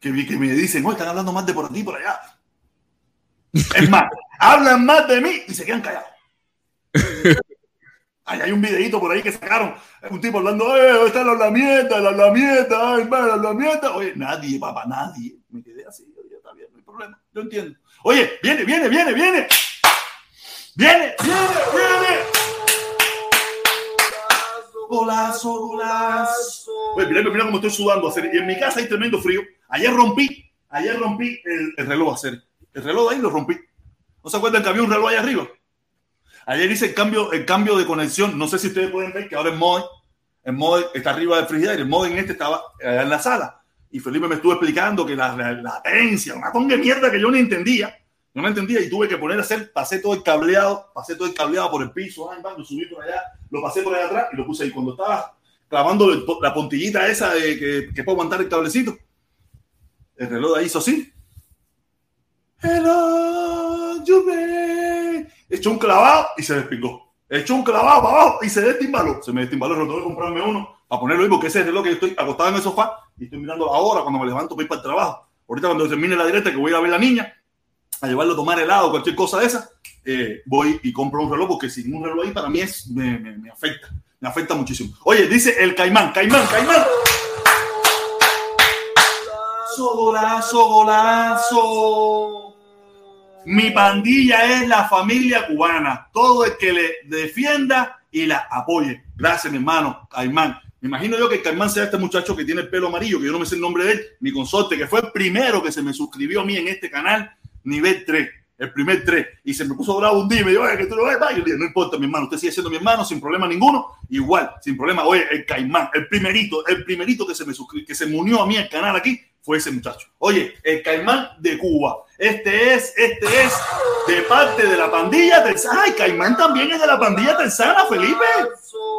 Que, 0.00 0.10
me- 0.10 0.26
que 0.26 0.36
me 0.36 0.50
dicen, 0.52 0.84
oye, 0.84 0.94
están 0.94 1.08
hablando 1.10 1.32
más 1.32 1.46
de 1.46 1.54
por 1.54 1.66
aquí 1.66 1.78
y 1.78 1.82
por 1.84 1.94
allá. 1.96 2.18
Es 3.52 3.88
más, 3.88 4.04
hablan 4.40 4.84
más 4.84 5.06
de 5.06 5.20
mí 5.20 5.30
y 5.46 5.54
se 5.54 5.64
quedan 5.64 5.80
callados. 5.80 6.08
Hay 8.40 8.52
un 8.52 8.60
videito 8.60 8.98
por 9.00 9.12
ahí 9.12 9.22
que 9.22 9.32
sacaron. 9.32 9.74
Un 10.10 10.20
tipo 10.20 10.38
hablando, 10.38 10.76
¡eh! 10.76 10.92
¿dónde 10.92 11.06
está 11.08 11.24
la 11.24 11.34
lamieta? 11.34 12.00
La 12.00 12.10
lamieta, 12.12 12.94
ay, 12.94 13.02
hermano, 13.02 13.36
la. 13.36 13.90
Oye, 13.94 14.12
nadie, 14.16 14.58
papá, 14.58 14.84
nadie. 14.86 15.36
Me 15.50 15.62
quedé 15.62 15.84
así, 15.86 16.04
oye, 16.18 16.36
está 16.36 16.52
bien, 16.52 16.68
no 16.72 16.78
hay 16.78 16.84
problema. 16.84 17.20
Yo 17.32 17.42
entiendo. 17.42 17.78
Oye, 18.04 18.32
viene, 18.42 18.64
viene, 18.64 18.88
viene, 18.88 19.12
viene. 19.12 19.46
Viene, 20.74 21.14
viene, 21.22 21.46
viene. 21.72 22.18
Golazo, 24.88 25.52
golazo. 25.68 26.70
Oye, 26.96 27.06
mira, 27.06 27.22
mira 27.22 27.44
cómo 27.44 27.56
estoy 27.56 27.70
sudando. 27.70 28.08
hacer- 28.08 28.30
Y 28.32 28.38
en 28.38 28.46
mi 28.46 28.58
casa 28.58 28.80
hay 28.80 28.88
tremendo 28.88 29.20
frío. 29.20 29.40
Ayer 29.68 29.92
rompí, 29.92 30.50
ayer 30.68 30.98
rompí 30.98 31.40
el, 31.44 31.72
el 31.76 31.86
reloj 31.86 32.14
hacer. 32.14 32.42
El 32.74 32.82
reloj 32.84 33.08
de 33.10 33.16
ahí 33.16 33.22
lo 33.22 33.30
rompí. 33.30 33.56
¿No 34.22 34.30
se 34.30 34.36
acuerdan 34.36 34.62
que 34.62 34.68
había 34.68 34.82
un 34.82 34.90
reloj 34.90 35.08
ahí 35.08 35.16
arriba? 35.16 35.48
Ayer 36.46 36.70
hice 36.70 36.86
el 36.86 36.94
cambio, 36.94 37.32
el 37.32 37.44
cambio 37.44 37.76
de 37.76 37.86
conexión. 37.86 38.38
No 38.38 38.48
sé 38.48 38.58
si 38.58 38.68
ustedes 38.68 38.90
pueden 38.90 39.12
ver 39.12 39.28
que 39.28 39.36
ahora 39.36 39.50
el 39.50 39.56
modem, 39.56 39.84
el 40.44 40.52
modem 40.54 40.86
está 40.94 41.10
arriba 41.10 41.36
del 41.36 41.46
frigidaire. 41.46 41.82
El 41.82 41.88
modem 41.88 42.16
este 42.18 42.32
estaba 42.32 42.62
allá 42.80 43.02
en 43.02 43.10
la 43.10 43.18
sala. 43.18 43.62
Y 43.90 44.00
Felipe 44.00 44.26
me 44.26 44.36
estuvo 44.36 44.52
explicando 44.52 45.04
que 45.04 45.14
la, 45.14 45.36
la, 45.36 45.52
la 45.52 45.62
latencia, 45.62 46.34
una 46.34 46.50
tonga 46.50 46.76
de 46.76 46.82
mierda 46.82 47.10
que 47.10 47.20
yo 47.20 47.30
no 47.30 47.36
entendía. 47.36 47.96
No 48.34 48.42
me 48.42 48.48
entendía 48.48 48.80
y 48.80 48.88
tuve 48.88 49.08
que 49.08 49.18
poner 49.18 49.38
a 49.38 49.42
hacer, 49.42 49.70
pasé 49.72 49.98
todo 49.98 50.14
el 50.14 50.22
cableado, 50.22 50.90
pasé 50.94 51.16
todo 51.16 51.28
el 51.28 51.34
cableado 51.34 51.70
por 51.70 51.82
el 51.82 51.90
piso, 51.90 52.24
va, 52.24 52.56
lo 52.56 52.64
subí 52.64 52.86
por 52.86 53.04
allá, 53.04 53.22
lo 53.50 53.60
pasé 53.60 53.82
por 53.82 53.94
allá 53.94 54.06
atrás 54.06 54.28
y 54.32 54.36
lo 54.36 54.46
puse 54.46 54.64
ahí. 54.64 54.70
Cuando 54.70 54.92
estaba 54.92 55.36
clavando 55.68 56.08
la 56.40 56.54
puntillita 56.54 57.06
esa 57.08 57.34
de 57.34 57.58
que, 57.58 57.90
que 57.94 58.04
puedo 58.04 58.16
aguantar 58.16 58.40
el 58.40 58.48
cablecito, 58.48 58.96
el 60.16 60.30
reloj 60.30 60.56
ahí 60.56 60.64
hizo 60.64 60.78
así. 60.78 61.12
Hello, 62.62 64.02
you. 64.04 64.22
Echó 65.54 65.70
un 65.70 65.78
clavado 65.78 66.28
y 66.38 66.42
se 66.42 66.54
despingó. 66.54 67.12
Echó 67.28 67.54
un 67.54 67.62
clavado 67.62 68.02
para 68.02 68.14
abajo 68.22 68.38
y 68.42 68.48
se 68.48 68.60
destimbaló. 68.62 69.22
Se 69.22 69.32
me 69.32 69.42
destimbaló, 69.42 69.74
lo 69.74 69.86
tuve 69.86 69.98
que 69.98 70.04
comprarme 70.04 70.40
uno 70.42 70.68
para 70.88 71.00
ponerlo 71.00 71.22
ahí 71.24 71.28
porque 71.30 71.46
ese 71.48 71.60
es 71.60 71.66
el 71.66 71.72
reloj 71.72 71.84
que 71.84 71.90
yo 71.90 71.94
estoy 71.94 72.14
acostado 72.18 72.48
en 72.50 72.54
el 72.56 72.62
sofá 72.62 72.96
y 73.18 73.24
estoy 73.24 73.38
mirando 73.38 73.72
ahora 73.72 74.00
cuando 74.02 74.18
me 74.18 74.26
levanto 74.26 74.54
para 74.56 74.62
ir 74.64 74.68
para 74.68 74.80
el 74.80 74.84
trabajo. 74.84 75.26
Ahorita 75.48 75.68
cuando 75.68 75.88
termine 75.88 76.16
la 76.16 76.24
directa 76.26 76.50
que 76.50 76.56
voy 76.56 76.72
a 76.72 76.78
a 76.78 76.80
ver 76.80 76.88
a 76.90 76.92
la 76.92 76.98
niña, 76.98 77.34
a 78.00 78.06
llevarlo 78.06 78.32
a 78.32 78.36
tomar 78.36 78.58
helado, 78.58 78.90
cualquier 78.90 79.14
cosa 79.14 79.38
de 79.40 79.46
esa, 79.46 79.68
eh, 80.04 80.42
voy 80.46 80.80
y 80.82 80.92
compro 80.92 81.22
un 81.22 81.30
reloj 81.30 81.48
porque 81.48 81.68
sin 81.70 81.94
un 81.94 82.02
reloj 82.04 82.24
ahí 82.26 82.32
para 82.32 82.48
mí 82.48 82.60
es, 82.60 82.88
me, 82.88 83.18
me- 83.18 83.36
me 83.38 83.50
afecta, 83.50 83.88
me 84.20 84.28
afecta 84.28 84.54
muchísimo. 84.54 84.94
Oye, 85.04 85.26
dice 85.28 85.54
el 85.62 85.74
caimán, 85.74 86.12
caimán, 86.12 86.46
caimán. 86.46 86.82
Golazo, 89.78 90.68
golazo. 90.68 92.51
Mi 93.44 93.70
pandilla 93.70 94.60
es 94.60 94.68
la 94.68 94.88
familia 94.88 95.46
cubana. 95.46 96.08
Todo 96.12 96.44
el 96.44 96.56
que 96.58 96.72
le 96.72 96.92
defienda 97.04 98.00
y 98.10 98.26
la 98.26 98.46
apoye. 98.50 99.02
Gracias, 99.16 99.52
mi 99.52 99.58
hermano, 99.58 100.08
Caimán. 100.10 100.58
Me 100.80 100.88
imagino 100.88 101.18
yo 101.18 101.28
que 101.28 101.42
Caimán 101.42 101.70
sea 101.70 101.84
este 101.84 101.96
muchacho 101.96 102.36
que 102.36 102.44
tiene 102.44 102.62
el 102.62 102.68
pelo 102.68 102.88
amarillo, 102.88 103.18
que 103.20 103.26
yo 103.26 103.32
no 103.32 103.38
me 103.38 103.46
sé 103.46 103.54
el 103.54 103.60
nombre 103.60 103.84
de 103.84 103.92
él, 103.92 104.02
mi 104.20 104.32
consorte, 104.32 104.76
que 104.76 104.88
fue 104.88 105.00
el 105.00 105.12
primero 105.12 105.62
que 105.62 105.70
se 105.70 105.80
me 105.82 105.92
suscribió 105.92 106.40
a 106.40 106.44
mí 106.44 106.56
en 106.56 106.66
este 106.66 106.90
canal, 106.90 107.30
nivel 107.62 108.04
3, 108.04 108.28
el 108.58 108.72
primer 108.72 109.04
3. 109.04 109.26
Y 109.44 109.54
se 109.54 109.64
me 109.64 109.74
puso 109.74 109.96
bravo 109.96 110.20
un 110.20 110.28
día 110.28 110.40
y 110.40 110.44
me 110.44 110.50
dijo, 110.50 110.64
oye, 110.64 110.76
que 110.76 110.86
tú 110.86 110.96
lo 110.96 111.06
ves. 111.06 111.16
Y 111.32 111.38
yo 111.38 111.44
dije, 111.44 111.56
no 111.56 111.66
importa, 111.66 111.98
mi 111.98 112.06
hermano, 112.06 112.24
usted 112.24 112.38
sigue 112.38 112.52
siendo 112.52 112.68
mi 112.68 112.76
hermano 112.76 113.04
sin 113.04 113.20
problema 113.20 113.46
ninguno. 113.46 113.92
Igual, 114.08 114.50
sin 114.60 114.76
problema. 114.76 115.04
Oye, 115.04 115.24
el 115.30 115.46
Caimán, 115.46 115.88
el 115.94 116.08
primerito, 116.08 116.66
el 116.66 116.84
primerito 116.84 117.26
que 117.26 117.34
se 117.34 117.46
me 117.46 117.54
suscribió, 117.54 117.86
que 117.86 117.94
se 117.94 118.06
me 118.06 118.16
unió 118.16 118.42
a 118.42 118.46
mí 118.46 118.56
al 118.56 118.68
canal 118.68 118.96
aquí, 118.96 119.20
fue 119.42 119.58
ese 119.58 119.72
muchacho. 119.72 120.08
Oye, 120.18 120.54
el 120.62 120.82
Caimán 120.82 121.30
de 121.38 121.58
Cuba. 121.58 122.04
Este 122.16 122.74
es, 122.74 122.94
este 122.96 123.26
es 123.26 123.52
de 124.06 124.22
parte 124.22 124.64
de 124.66 124.76
la 124.76 124.90
pandilla 124.90 125.42
Terzana. 125.42 125.82
Ay, 125.84 125.92
Caimán 125.92 126.36
también 126.36 126.70
es 126.70 126.80
de 126.80 126.86
la 126.86 126.98
pandilla 126.98 127.36
Terzana, 127.36 127.84
Felipe. 127.86 128.24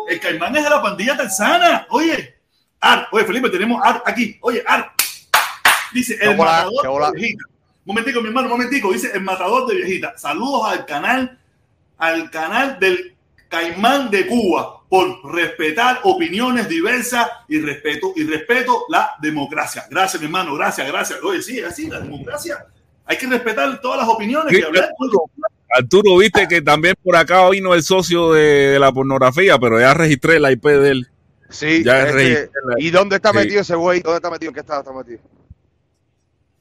El 0.10 0.20
Caimán 0.20 0.56
es 0.57 0.64
de 0.64 0.70
la 0.70 0.82
pandilla 0.82 1.15
Terzana. 1.15 1.88
Oye, 1.90 2.36
Art, 2.82 3.07
oye, 3.14 3.24
Felipe, 3.24 3.49
tenemos 3.49 3.82
Art 3.84 4.03
aquí. 4.06 4.38
Oye, 4.41 4.61
Art. 4.68 4.91
Dice 5.94 6.18
el 6.20 6.36
matador 6.38 7.14
de 7.14 7.20
viejita. 7.20 7.45
Momentico, 7.86 8.22
mi 8.22 8.28
hermano, 8.28 8.49
momentico. 8.49 8.91
Dice 8.91 9.11
el 9.14 9.22
matador 9.22 9.68
de 9.68 9.76
viejita. 9.76 10.18
Saludos 10.18 10.65
al 10.65 10.86
canal, 10.86 11.40
al 11.98 12.30
canal 12.30 12.78
del 12.80 13.15
Caimán 13.48 14.10
de 14.10 14.28
Cuba 14.28 14.83
por 14.94 15.34
respetar 15.34 16.02
opiniones 16.03 16.70
diversas 16.70 17.28
y 17.48 17.60
respeto 17.60 18.14
y 18.15 18.26
respeto 18.26 18.86
la 18.90 19.10
democracia. 19.20 19.86
Gracias, 19.90 20.22
mi 20.22 20.28
hermano, 20.28 20.53
gracias, 20.53 20.88
gracias. 20.88 21.20
Oye, 21.24 21.41
sí, 21.41 21.57
es 21.57 21.65
así, 21.65 21.88
la 21.90 21.99
democracia. 21.99 22.64
Hay 23.06 23.18
que 23.18 23.26
respetar 23.26 23.82
todas 23.82 24.02
las 24.02 24.07
opiniones 24.07 24.53
Sí, 24.53 24.60
y 24.60 24.64
hablar. 24.64 24.84
Arturo, 24.91 25.24
Arturo, 25.76 26.18
viste 26.20 26.48
que 26.48 26.61
también 26.61 26.94
por 27.03 27.15
acá 27.15 27.49
vino 27.49 27.74
el 27.74 27.82
socio 27.82 28.34
de, 28.34 28.41
de 28.44 28.80
la 28.80 28.91
pornografía, 28.91 29.57
pero 29.57 29.80
ya 29.80 29.95
registré 29.95 30.40
la 30.40 30.52
IP 30.52 30.64
de 30.68 30.90
él. 30.91 31.07
Sí, 31.49 31.84
Ya 31.84 32.02
este, 32.02 32.11
registré 32.14 32.49
la- 32.68 32.76
¿y 32.78 32.91
dónde 32.91 33.15
está 33.15 33.32
Sí. 33.32 33.38
metido 33.38 33.61
ese 33.61 33.74
güey? 33.76 33.99
¿Dónde 34.02 34.18
está 34.18 34.30
metido? 34.30 34.49
¿En 34.52 34.53
qué 34.53 34.60
estado 34.60 34.82
está 34.82 34.94
metido? 34.94 35.20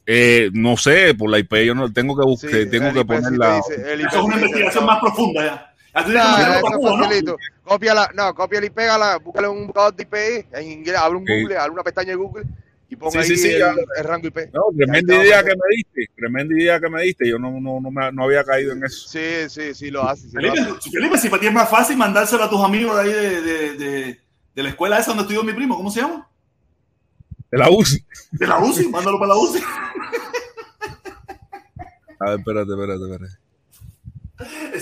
Eh, 0.07 0.49
no 0.55 0.79
sé, 0.79 1.15
por 1.15 1.29
la 1.31 1.39
IP 1.39 1.67
yo 1.67 1.75
no 1.75 1.93
tengo 1.93 2.17
que 2.19 2.25
buscar, 2.25 2.51
Sí, 2.51 2.71
tengo 2.71 2.93
que 2.95 3.01
IP 3.01 3.11
sí 3.15 3.23
poner 3.23 3.33
te 3.33 3.37
la. 3.39 3.57
dice- 3.57 3.75
Eso 4.07 4.09
es 4.19 4.25
una 4.25 4.35
investigación 4.37 4.87
más 4.87 5.01
profunda 5.01 5.45
ya. 5.45 5.69
Que 5.95 6.13
conocer 6.15 6.17
eso 6.17 6.23
a 6.23 6.57
es 6.57 6.63
Cuba, 6.77 6.91
¿no? 6.97 7.05
facilito. 7.05 7.37
Cópiala, 7.65 8.11
no, 8.15 8.35
cópiala 8.35 8.67
y 8.67 8.71
pégala, 8.71 9.19
búscale 9.19 9.49
un 9.49 9.67
buscador 9.67 9.95
de 9.95 10.03
IP 10.03 10.15
en 10.53 10.71
inglés, 10.71 10.97
abre 10.97 11.19
un 11.19 11.27
Sí. 11.27 11.41
Google, 11.43 11.57
abre 11.59 11.71
una 11.73 11.83
pestaña 11.85 12.09
de 12.11 12.17
Google 12.17 12.45
y 12.89 12.97
pon 12.97 13.13
Sí, 13.13 13.19
ahí 13.19 13.25
sí, 13.25 13.37
sí, 13.37 13.49
el, 13.53 13.59
ya. 13.61 13.75
el 13.99 14.05
rango 14.05 14.27
IP. 14.27 14.37
No, 14.53 14.63
tremenda 14.77 15.15
idea 15.25 15.43
que 15.45 15.51
me 15.51 15.77
diste, 15.77 16.07
tremenda 16.17 16.55
idea 16.61 16.81
que 16.81 16.91
me 16.91 17.03
diste. 17.03 17.29
Yo 17.29 17.39
no, 17.39 17.53
no, 17.61 17.81
no, 17.81 17.91
me- 17.91 18.11
no 18.13 18.25
había 18.25 18.43
caído 18.45 18.73
en 18.73 18.85
eso. 18.85 19.09
Sí, 19.09 19.49
sí, 19.49 19.75
sí 19.75 19.91
lo 19.91 20.03
hace. 20.09 20.29
Sí 20.29 20.35
lo 20.37 20.41
Felipe, 20.43 20.61
hace. 20.79 20.91
Felipe, 20.91 21.19
si 21.19 21.29
para 21.29 21.41
ti 21.41 21.47
es 21.47 21.53
más 21.53 21.71
fácil 21.71 21.97
mandárselo 21.97 22.43
a 22.45 22.51
tus 22.51 22.63
amigos 22.63 22.97
de 22.97 23.03
ahí 23.03 23.13
de, 23.13 23.41
de, 23.43 23.75
de, 23.77 24.21
de 24.57 24.63
la 24.63 24.69
escuela 24.69 24.99
esa 24.99 25.11
donde 25.13 25.23
estudió 25.23 25.45
mi 25.45 25.53
primo, 25.53 25.77
¿cómo 25.77 25.91
se 25.91 26.01
llama? 26.01 26.29
De 27.51 27.59
la 27.59 27.71
UCI. 27.71 28.05
De 28.33 28.47
la 28.47 28.59
UCI, 28.59 28.89
mándalo 28.89 29.19
para 29.21 29.35
la 29.35 29.37
UCI. 29.41 29.63
A 32.19 32.31
ver, 32.31 32.39
espérate, 32.39 32.71
espérate, 32.73 33.03
espérate. 33.05 33.42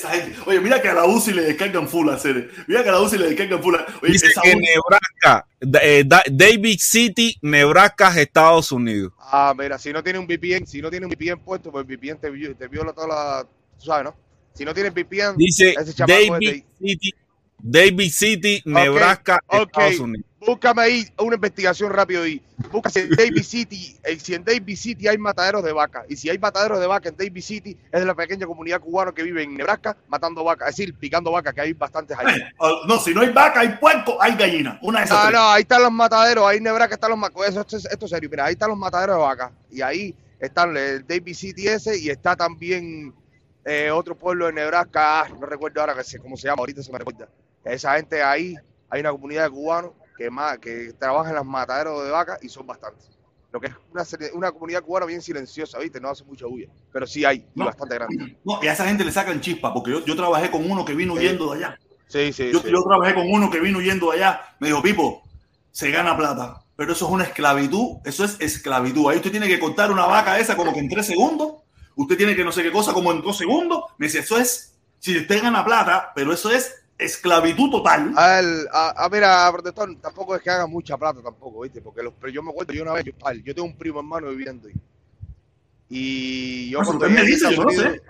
Esa 0.01 0.11
gente. 0.11 0.39
Oye, 0.47 0.61
mira 0.61 0.81
que 0.81 0.89
a 0.89 0.95
la 0.95 1.05
UCI 1.05 1.33
le 1.35 1.43
descargan 1.43 1.89
full 1.89 2.09
a 2.09 2.15
hacer. 2.15 2.51
Mira 2.67 2.83
que 2.83 2.89
a 2.89 2.93
la 2.93 3.01
UCI 3.01 3.19
le 3.19 3.29
descargan 3.29 3.63
full. 3.63 3.75
Oye, 4.03 4.13
Dice 4.13 4.27
esa 4.29 4.41
que 4.41 4.51
UCI 4.51 4.61
Nebraska, 4.61 5.47
eh, 5.83 6.05
da- 6.07 6.23
David 6.31 6.79
City, 6.81 7.37
Nebraska, 7.43 8.19
Estados 8.21 8.73
Unidos. 8.73 9.13
Ah, 9.19 9.55
mira, 9.57 9.79
si 9.79 9.93
no 9.93 10.03
tiene 10.03 10.19
un 10.19 10.27
VPN, 10.27 10.67
si 10.67 10.81
no 10.81 10.91
tiene 10.91 11.07
un 11.07 11.13
VPN 11.13 11.37
puesto, 11.45 11.71
pues 11.71 11.87
el 11.87 11.97
VPN 11.97 12.19
te, 12.19 12.31
vi- 12.31 12.55
te 12.55 12.67
viola 12.69 12.93
toda 12.93 13.09
la, 13.09 13.47
tú 13.79 13.85
sabes, 13.87 14.05
¿no? 14.05 14.17
Si 14.55 14.65
no 14.65 14.73
tienes 14.75 14.93
VPN, 14.93 15.35
Dice 15.37 15.75
ese 15.79 15.95
chamaco 15.95 16.19
es 16.21 16.29
David 16.31 16.51
de- 16.51 16.65
City, 16.79 17.15
David 17.63 18.11
City, 18.11 18.63
Nebraska, 18.65 19.41
ok. 19.47 19.63
Estados 19.67 19.99
Unidos. 20.01 20.27
Búscame 20.47 20.81
ahí 20.83 21.07
una 21.19 21.35
investigación 21.35 21.93
rápido 21.93 22.27
y 22.27 22.43
busca 22.73 22.89
si 22.89 23.01
en 23.01 23.11
David 23.11 23.43
City, 23.43 23.95
eh, 24.03 24.19
si 24.19 24.35
en 24.35 24.43
David 24.43 24.75
City 24.75 25.07
hay 25.07 25.19
mataderos 25.19 25.63
de 25.63 25.71
vaca. 25.73 26.05
Y 26.09 26.17
si 26.17 26.31
hay 26.31 26.39
mataderos 26.39 26.81
de 26.81 26.87
vaca 26.87 27.11
en 27.11 27.17
David 27.17 27.43
City, 27.43 27.77
es 27.93 28.01
de 28.01 28.07
la 28.07 28.15
pequeña 28.15 28.47
comunidad 28.47 28.81
cubana 28.81 29.13
que 29.13 29.23
vive 29.23 29.43
en 29.43 29.55
Nebraska 29.55 29.99
matando 30.09 30.43
vacas, 30.43 30.71
es 30.71 30.77
decir, 30.77 30.95
picando 30.95 31.31
vacas, 31.31 31.53
que 31.53 31.61
hay 31.61 31.73
bastantes. 31.75 32.17
Eh, 32.19 32.43
oh, 32.59 32.87
No, 32.89 32.99
si 32.99 33.13
no 33.13 33.21
hay 33.21 33.31
vaca, 33.31 33.61
hay 33.61 33.77
puerco, 33.77 34.17
hay 34.21 34.35
gallina. 34.35 34.79
Una 34.81 35.01
de 35.01 35.05
esas 35.05 35.19
No, 35.19 35.29
tres. 35.29 35.41
no, 35.41 35.49
ahí 35.51 35.61
están 35.63 35.83
los 35.83 35.93
mataderos, 35.93 36.47
ahí 36.47 36.57
en 36.57 36.65
Nebraska 36.65 36.95
están 36.95 37.11
los 37.11 37.19
mataderos. 37.19 37.57
Esto, 37.59 37.77
es- 37.77 37.85
esto 37.85 38.05
es 38.07 38.11
serio, 38.11 38.31
mira, 38.31 38.47
ahí 38.47 38.53
están 38.55 38.71
los 38.71 38.79
mataderos 38.79 39.17
de 39.17 39.23
vacas. 39.23 39.51
Y 39.71 39.83
ahí 39.83 40.15
están 40.39 40.75
el 40.75 41.07
David 41.07 41.35
City 41.35 41.69
ese 41.69 41.99
y 41.99 42.09
está 42.09 42.35
también 42.35 43.13
eh, 43.63 43.91
otro 43.91 44.15
pueblo 44.17 44.47
de 44.47 44.55
Nebraska, 44.55 45.21
ah, 45.21 45.29
no 45.39 45.45
recuerdo 45.45 45.83
ahora 45.83 45.95
cómo 46.23 46.37
se 46.39 46.49
llama, 46.49 46.61
ahorita 46.61 46.83
se 46.83 46.91
me 46.91 46.97
recuerda. 46.99 47.29
Esa 47.65 47.97
gente 47.97 48.23
ahí, 48.23 48.55
hay 48.89 49.01
una 49.01 49.13
comunidad 49.13 49.45
de 49.45 49.51
cubanos 49.51 49.93
que, 50.17 50.31
más, 50.31 50.59
que 50.59 50.93
trabajan 50.99 51.31
en 51.31 51.37
los 51.37 51.47
mataderos 51.47 52.05
de 52.05 52.11
vacas 52.11 52.39
y 52.43 52.49
son 52.49 52.67
bastantes. 52.67 53.09
Lo 53.53 53.61
que 53.61 53.67
es 53.67 53.75
una, 53.93 54.05
una 54.35 54.53
comunidad 54.53 54.83
cubana 54.83 55.07
bien 55.07 55.21
silenciosa, 55.21 55.79
¿viste? 55.79 56.01
No 56.01 56.09
hace 56.11 56.25
mucha 56.25 56.47
bulla, 56.47 56.69
pero 56.93 57.07
sí 57.07 57.25
hay, 57.25 57.45
y 57.55 57.61
bastante 57.63 57.95
grande. 57.97 58.39
No, 58.45 58.61
y 58.63 58.69
a 58.69 58.73
esa 58.73 58.87
gente 58.87 59.05
le 59.05 59.11
sacan 59.13 59.41
chispa, 59.41 59.75
porque 59.75 59.91
yo, 59.91 60.05
yo 60.05 60.15
trabajé 60.17 60.51
con 60.51 60.71
uno 60.71 60.85
que 60.85 60.95
vino 60.95 61.15
Sí. 61.15 61.19
huyendo 61.21 61.53
de 61.53 61.59
allá. 61.65 61.79
Sí, 62.07 62.33
sí, 62.33 62.51
Yo, 62.53 62.61
sí. 62.61 62.71
yo 62.71 62.83
trabajé 62.83 63.15
con 63.15 63.31
uno 63.31 63.51
que 63.51 63.61
vino 63.61 63.79
huyendo 63.79 64.11
de 64.11 64.17
allá. 64.19 64.41
Me 64.61 64.69
dijo, 64.69 64.83
Pipo, 64.83 65.23
se 65.71 65.91
gana 65.91 66.17
plata, 66.17 66.65
pero 66.77 66.93
eso 66.93 67.07
es 67.07 67.11
una 67.13 67.25
esclavitud. 67.25 67.99
Eso 68.05 68.25
es 68.25 68.37
esclavitud. 68.41 69.09
Ahí 69.11 69.17
usted 69.17 69.31
tiene 69.31 69.47
que 69.49 69.61
cortar 69.61 69.91
una 69.93 70.07
vaca 70.07 70.39
esa 70.39 70.57
como 70.57 70.73
que 70.73 70.81
en 70.81 70.89
tres 70.89 71.07
segundos. 71.07 71.63
Usted 71.97 72.17
tiene 72.17 72.35
que 72.35 72.45
no 72.45 72.51
sé 72.53 72.63
qué 72.63 72.73
cosa 72.73 72.93
como 72.93 73.13
en 73.13 73.21
dos 73.23 73.37
segundos. 73.39 73.85
Me 73.99 74.07
dice, 74.07 74.21
eso 74.21 74.39
es, 74.39 74.79
si 74.99 75.17
usted 75.19 75.43
gana 75.43 75.65
plata, 75.65 76.13
pero 76.15 76.33
eso 76.33 76.51
es 76.51 76.80
esclavitud 77.01 77.71
total. 77.71 78.13
A, 78.17 78.39
él, 78.41 78.67
a, 78.73 79.05
a 79.05 79.09
mira, 79.09 79.51
protector, 79.53 79.95
tampoco 80.01 80.37
es 80.37 80.43
que 80.43 80.51
haga 80.51 80.67
mucha 80.67 80.97
plata 80.97 81.21
tampoco, 81.23 81.61
¿viste? 81.63 81.81
Porque 81.81 82.03
los, 82.03 82.13
pero 82.21 82.33
yo 82.33 82.43
me 82.43 82.51
acuerdo, 82.51 82.73
yo 82.73 82.83
una 82.83 82.93
vez, 82.93 83.05
yo, 83.05 83.13
yo 83.45 83.55
tengo 83.55 83.67
un 83.69 83.77
primo 83.77 83.99
hermano 84.01 84.29
viviendo 84.31 84.69
ahí. 84.69 84.75
Y 85.89 86.71
yo 86.71 86.81
Eso 86.83 86.91
cuando 86.93 87.07
usted 87.07 87.19
me 87.21 87.27
dice, 87.27 87.55
yo 87.55 87.65
no 87.65 87.71
sé. 87.71 88.03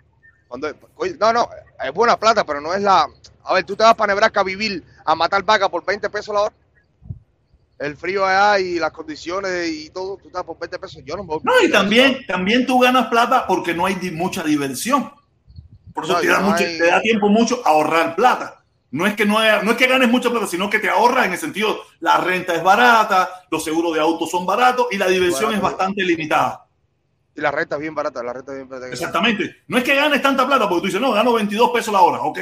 Cuando- 0.49 0.69
no, 1.19 1.33
no, 1.33 1.49
es 1.83 1.93
buena 1.93 2.19
plata, 2.19 2.45
pero 2.45 2.61
no 2.61 2.75
es 2.75 2.83
la... 2.83 3.07
A 3.45 3.55
ver, 3.55 3.65
tú 3.65 3.75
te 3.77 3.83
vas 3.85 3.95
para 3.95 4.13
Nebraska 4.13 4.41
a 4.41 4.45
vivir, 4.45 4.85
a 5.05 5.15
matar 5.15 5.43
vaca 5.45 5.69
por 5.69 5.85
20 5.85 6.11
pesos 6.11 6.35
la 6.35 6.43
hora. 6.43 6.55
El 7.79 7.97
frío 7.97 8.27
allá 8.27 8.59
y 8.61 8.79
las 8.79 8.91
condiciones 8.93 9.67
y 9.71 9.89
todo, 9.89 10.19
tú 10.19 10.27
estás 10.27 10.45
por 10.45 10.59
20 10.59 10.79
pesos. 10.79 11.03
Yo 11.07 11.17
no 11.17 11.23
me 11.23 11.29
voy 11.29 11.41
No, 11.43 11.53
y 11.63 11.71
también, 11.71 12.19
también 12.27 12.67
tú 12.67 12.79
ganas 12.81 13.07
plata 13.09 13.47
porque 13.47 13.73
no 13.73 13.87
hay 13.87 13.97
mucha 14.13 14.43
diversión. 14.43 15.11
Por 15.95 16.05
eso 16.05 16.13
No, 16.15 16.21
te, 16.21 16.27
da 16.27 16.41
no 16.41 16.51
mucho- 16.51 16.65
hay- 16.65 16.79
te 16.79 16.87
da 16.87 17.01
tiempo 17.01 17.29
mucho 17.31 17.63
a 17.67 17.71
ahorrar 17.71 18.15
plata. 18.15 18.60
No 18.93 19.07
es, 19.07 19.15
que 19.15 19.25
no, 19.25 19.39
haya- 19.39 19.63
no 19.63 19.71
es 19.73 19.77
que 19.77 19.87
ganes 19.87 20.09
mucha 20.09 20.31
plata, 20.31 20.47
sino 20.47 20.69
que 20.69 20.81
te 20.81 20.89
ahorras 20.89 21.27
en 21.27 21.33
el 21.33 21.39
sentido, 21.39 21.81
la 22.01 22.17
renta 22.19 22.55
es 22.55 22.63
barata, 22.63 23.45
los 23.51 23.63
seguros 23.63 23.95
de 23.95 24.01
autos 24.01 24.31
son 24.31 24.45
baratos 24.45 24.87
y 24.91 24.97
la 24.99 25.07
diversión 25.07 25.53
es 25.55 25.61
bastante 25.61 26.03
limitada. 26.03 26.67
Y 27.37 27.41
la 27.41 27.51
renta 27.53 27.77
es 27.77 27.81
bien 27.81 27.95
barata, 27.95 28.23
la 28.23 28.33
renta 28.33 28.51
es 28.53 28.59
bien 28.59 28.69
barata. 28.69 28.89
Exactamente. 28.93 29.57
No 29.69 29.79
es 29.79 29.85
que 29.85 29.95
ganes 29.95 30.21
tanta 30.21 30.45
plata, 30.47 30.69
porque 30.69 30.81
tú 30.81 30.87
dices, 30.87 31.01
no, 31.01 31.13
gano 31.13 31.33
22 31.33 31.71
pesos 31.71 31.93
la 31.95 32.01
hora. 32.01 32.21
Ok. 32.23 32.39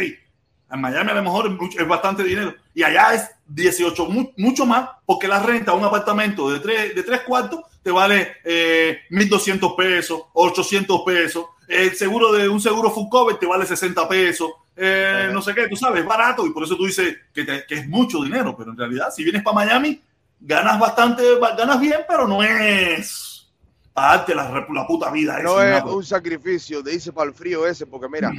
En 0.70 0.80
Miami 0.80 1.10
a 1.10 1.14
lo 1.14 1.22
mejor 1.22 1.58
es, 1.78 1.86
bastante 1.88 2.22
dinero. 2.24 2.54
Y 2.74 2.82
allá 2.82 3.14
es 3.14 3.30
18, 3.46 4.06
mu- 4.06 4.32
mucho 4.38 4.64
más, 4.66 4.88
porque 5.06 5.28
la 5.28 5.40
renta, 5.40 5.72
un 5.74 5.84
apartamento 5.84 6.50
de 6.50 6.60
tres, 6.60 6.94
de 6.94 7.02
tres 7.02 7.20
cuartos, 7.22 7.60
te 7.82 7.90
vale 7.90 8.36
eh, 8.44 9.00
1.200 9.10 9.76
pesos, 9.76 10.22
800 10.32 11.02
pesos. 11.06 11.44
El 11.68 11.94
seguro 11.94 12.32
de 12.32 12.48
un 12.48 12.60
seguro 12.60 12.90
full 12.90 13.08
cover 13.10 13.36
te 13.36 13.46
vale 13.46 13.66
60 13.66 14.08
pesos. 14.08 14.50
Eh, 14.78 15.22
Ajá. 15.24 15.32
no 15.32 15.42
sé 15.42 15.54
qué, 15.54 15.68
tú 15.68 15.76
sabes, 15.76 16.00
es 16.02 16.06
barato. 16.06 16.46
Y 16.46 16.50
por 16.50 16.64
eso 16.64 16.76
tú 16.76 16.86
dices 16.86 17.16
que, 17.34 17.44
te- 17.44 17.64
que 17.66 17.74
es 17.76 17.88
mucho 17.88 18.22
dinero. 18.22 18.54
Pero 18.56 18.70
en 18.72 18.76
realidad, 18.78 19.08
si 19.14 19.24
vienes 19.24 19.42
para 19.42 19.54
Miami, 19.56 20.00
ganas 20.40 20.78
bastante, 20.78 21.22
ganas 21.56 21.80
bien, 21.80 22.00
pero 22.08 22.26
no 22.28 22.42
es 22.42 23.46
pagarte 23.92 24.34
la, 24.34 24.66
la 24.72 24.86
puta 24.86 25.10
vida. 25.10 25.40
No 25.42 25.60
es 25.62 25.70
nada 25.70 25.84
un 25.86 26.04
sacrificio, 26.04 26.82
te 26.82 26.90
dice 26.90 27.12
para 27.12 27.28
el 27.28 27.34
frío 27.34 27.66
ese, 27.66 27.84
porque 27.86 28.06
mira, 28.08 28.32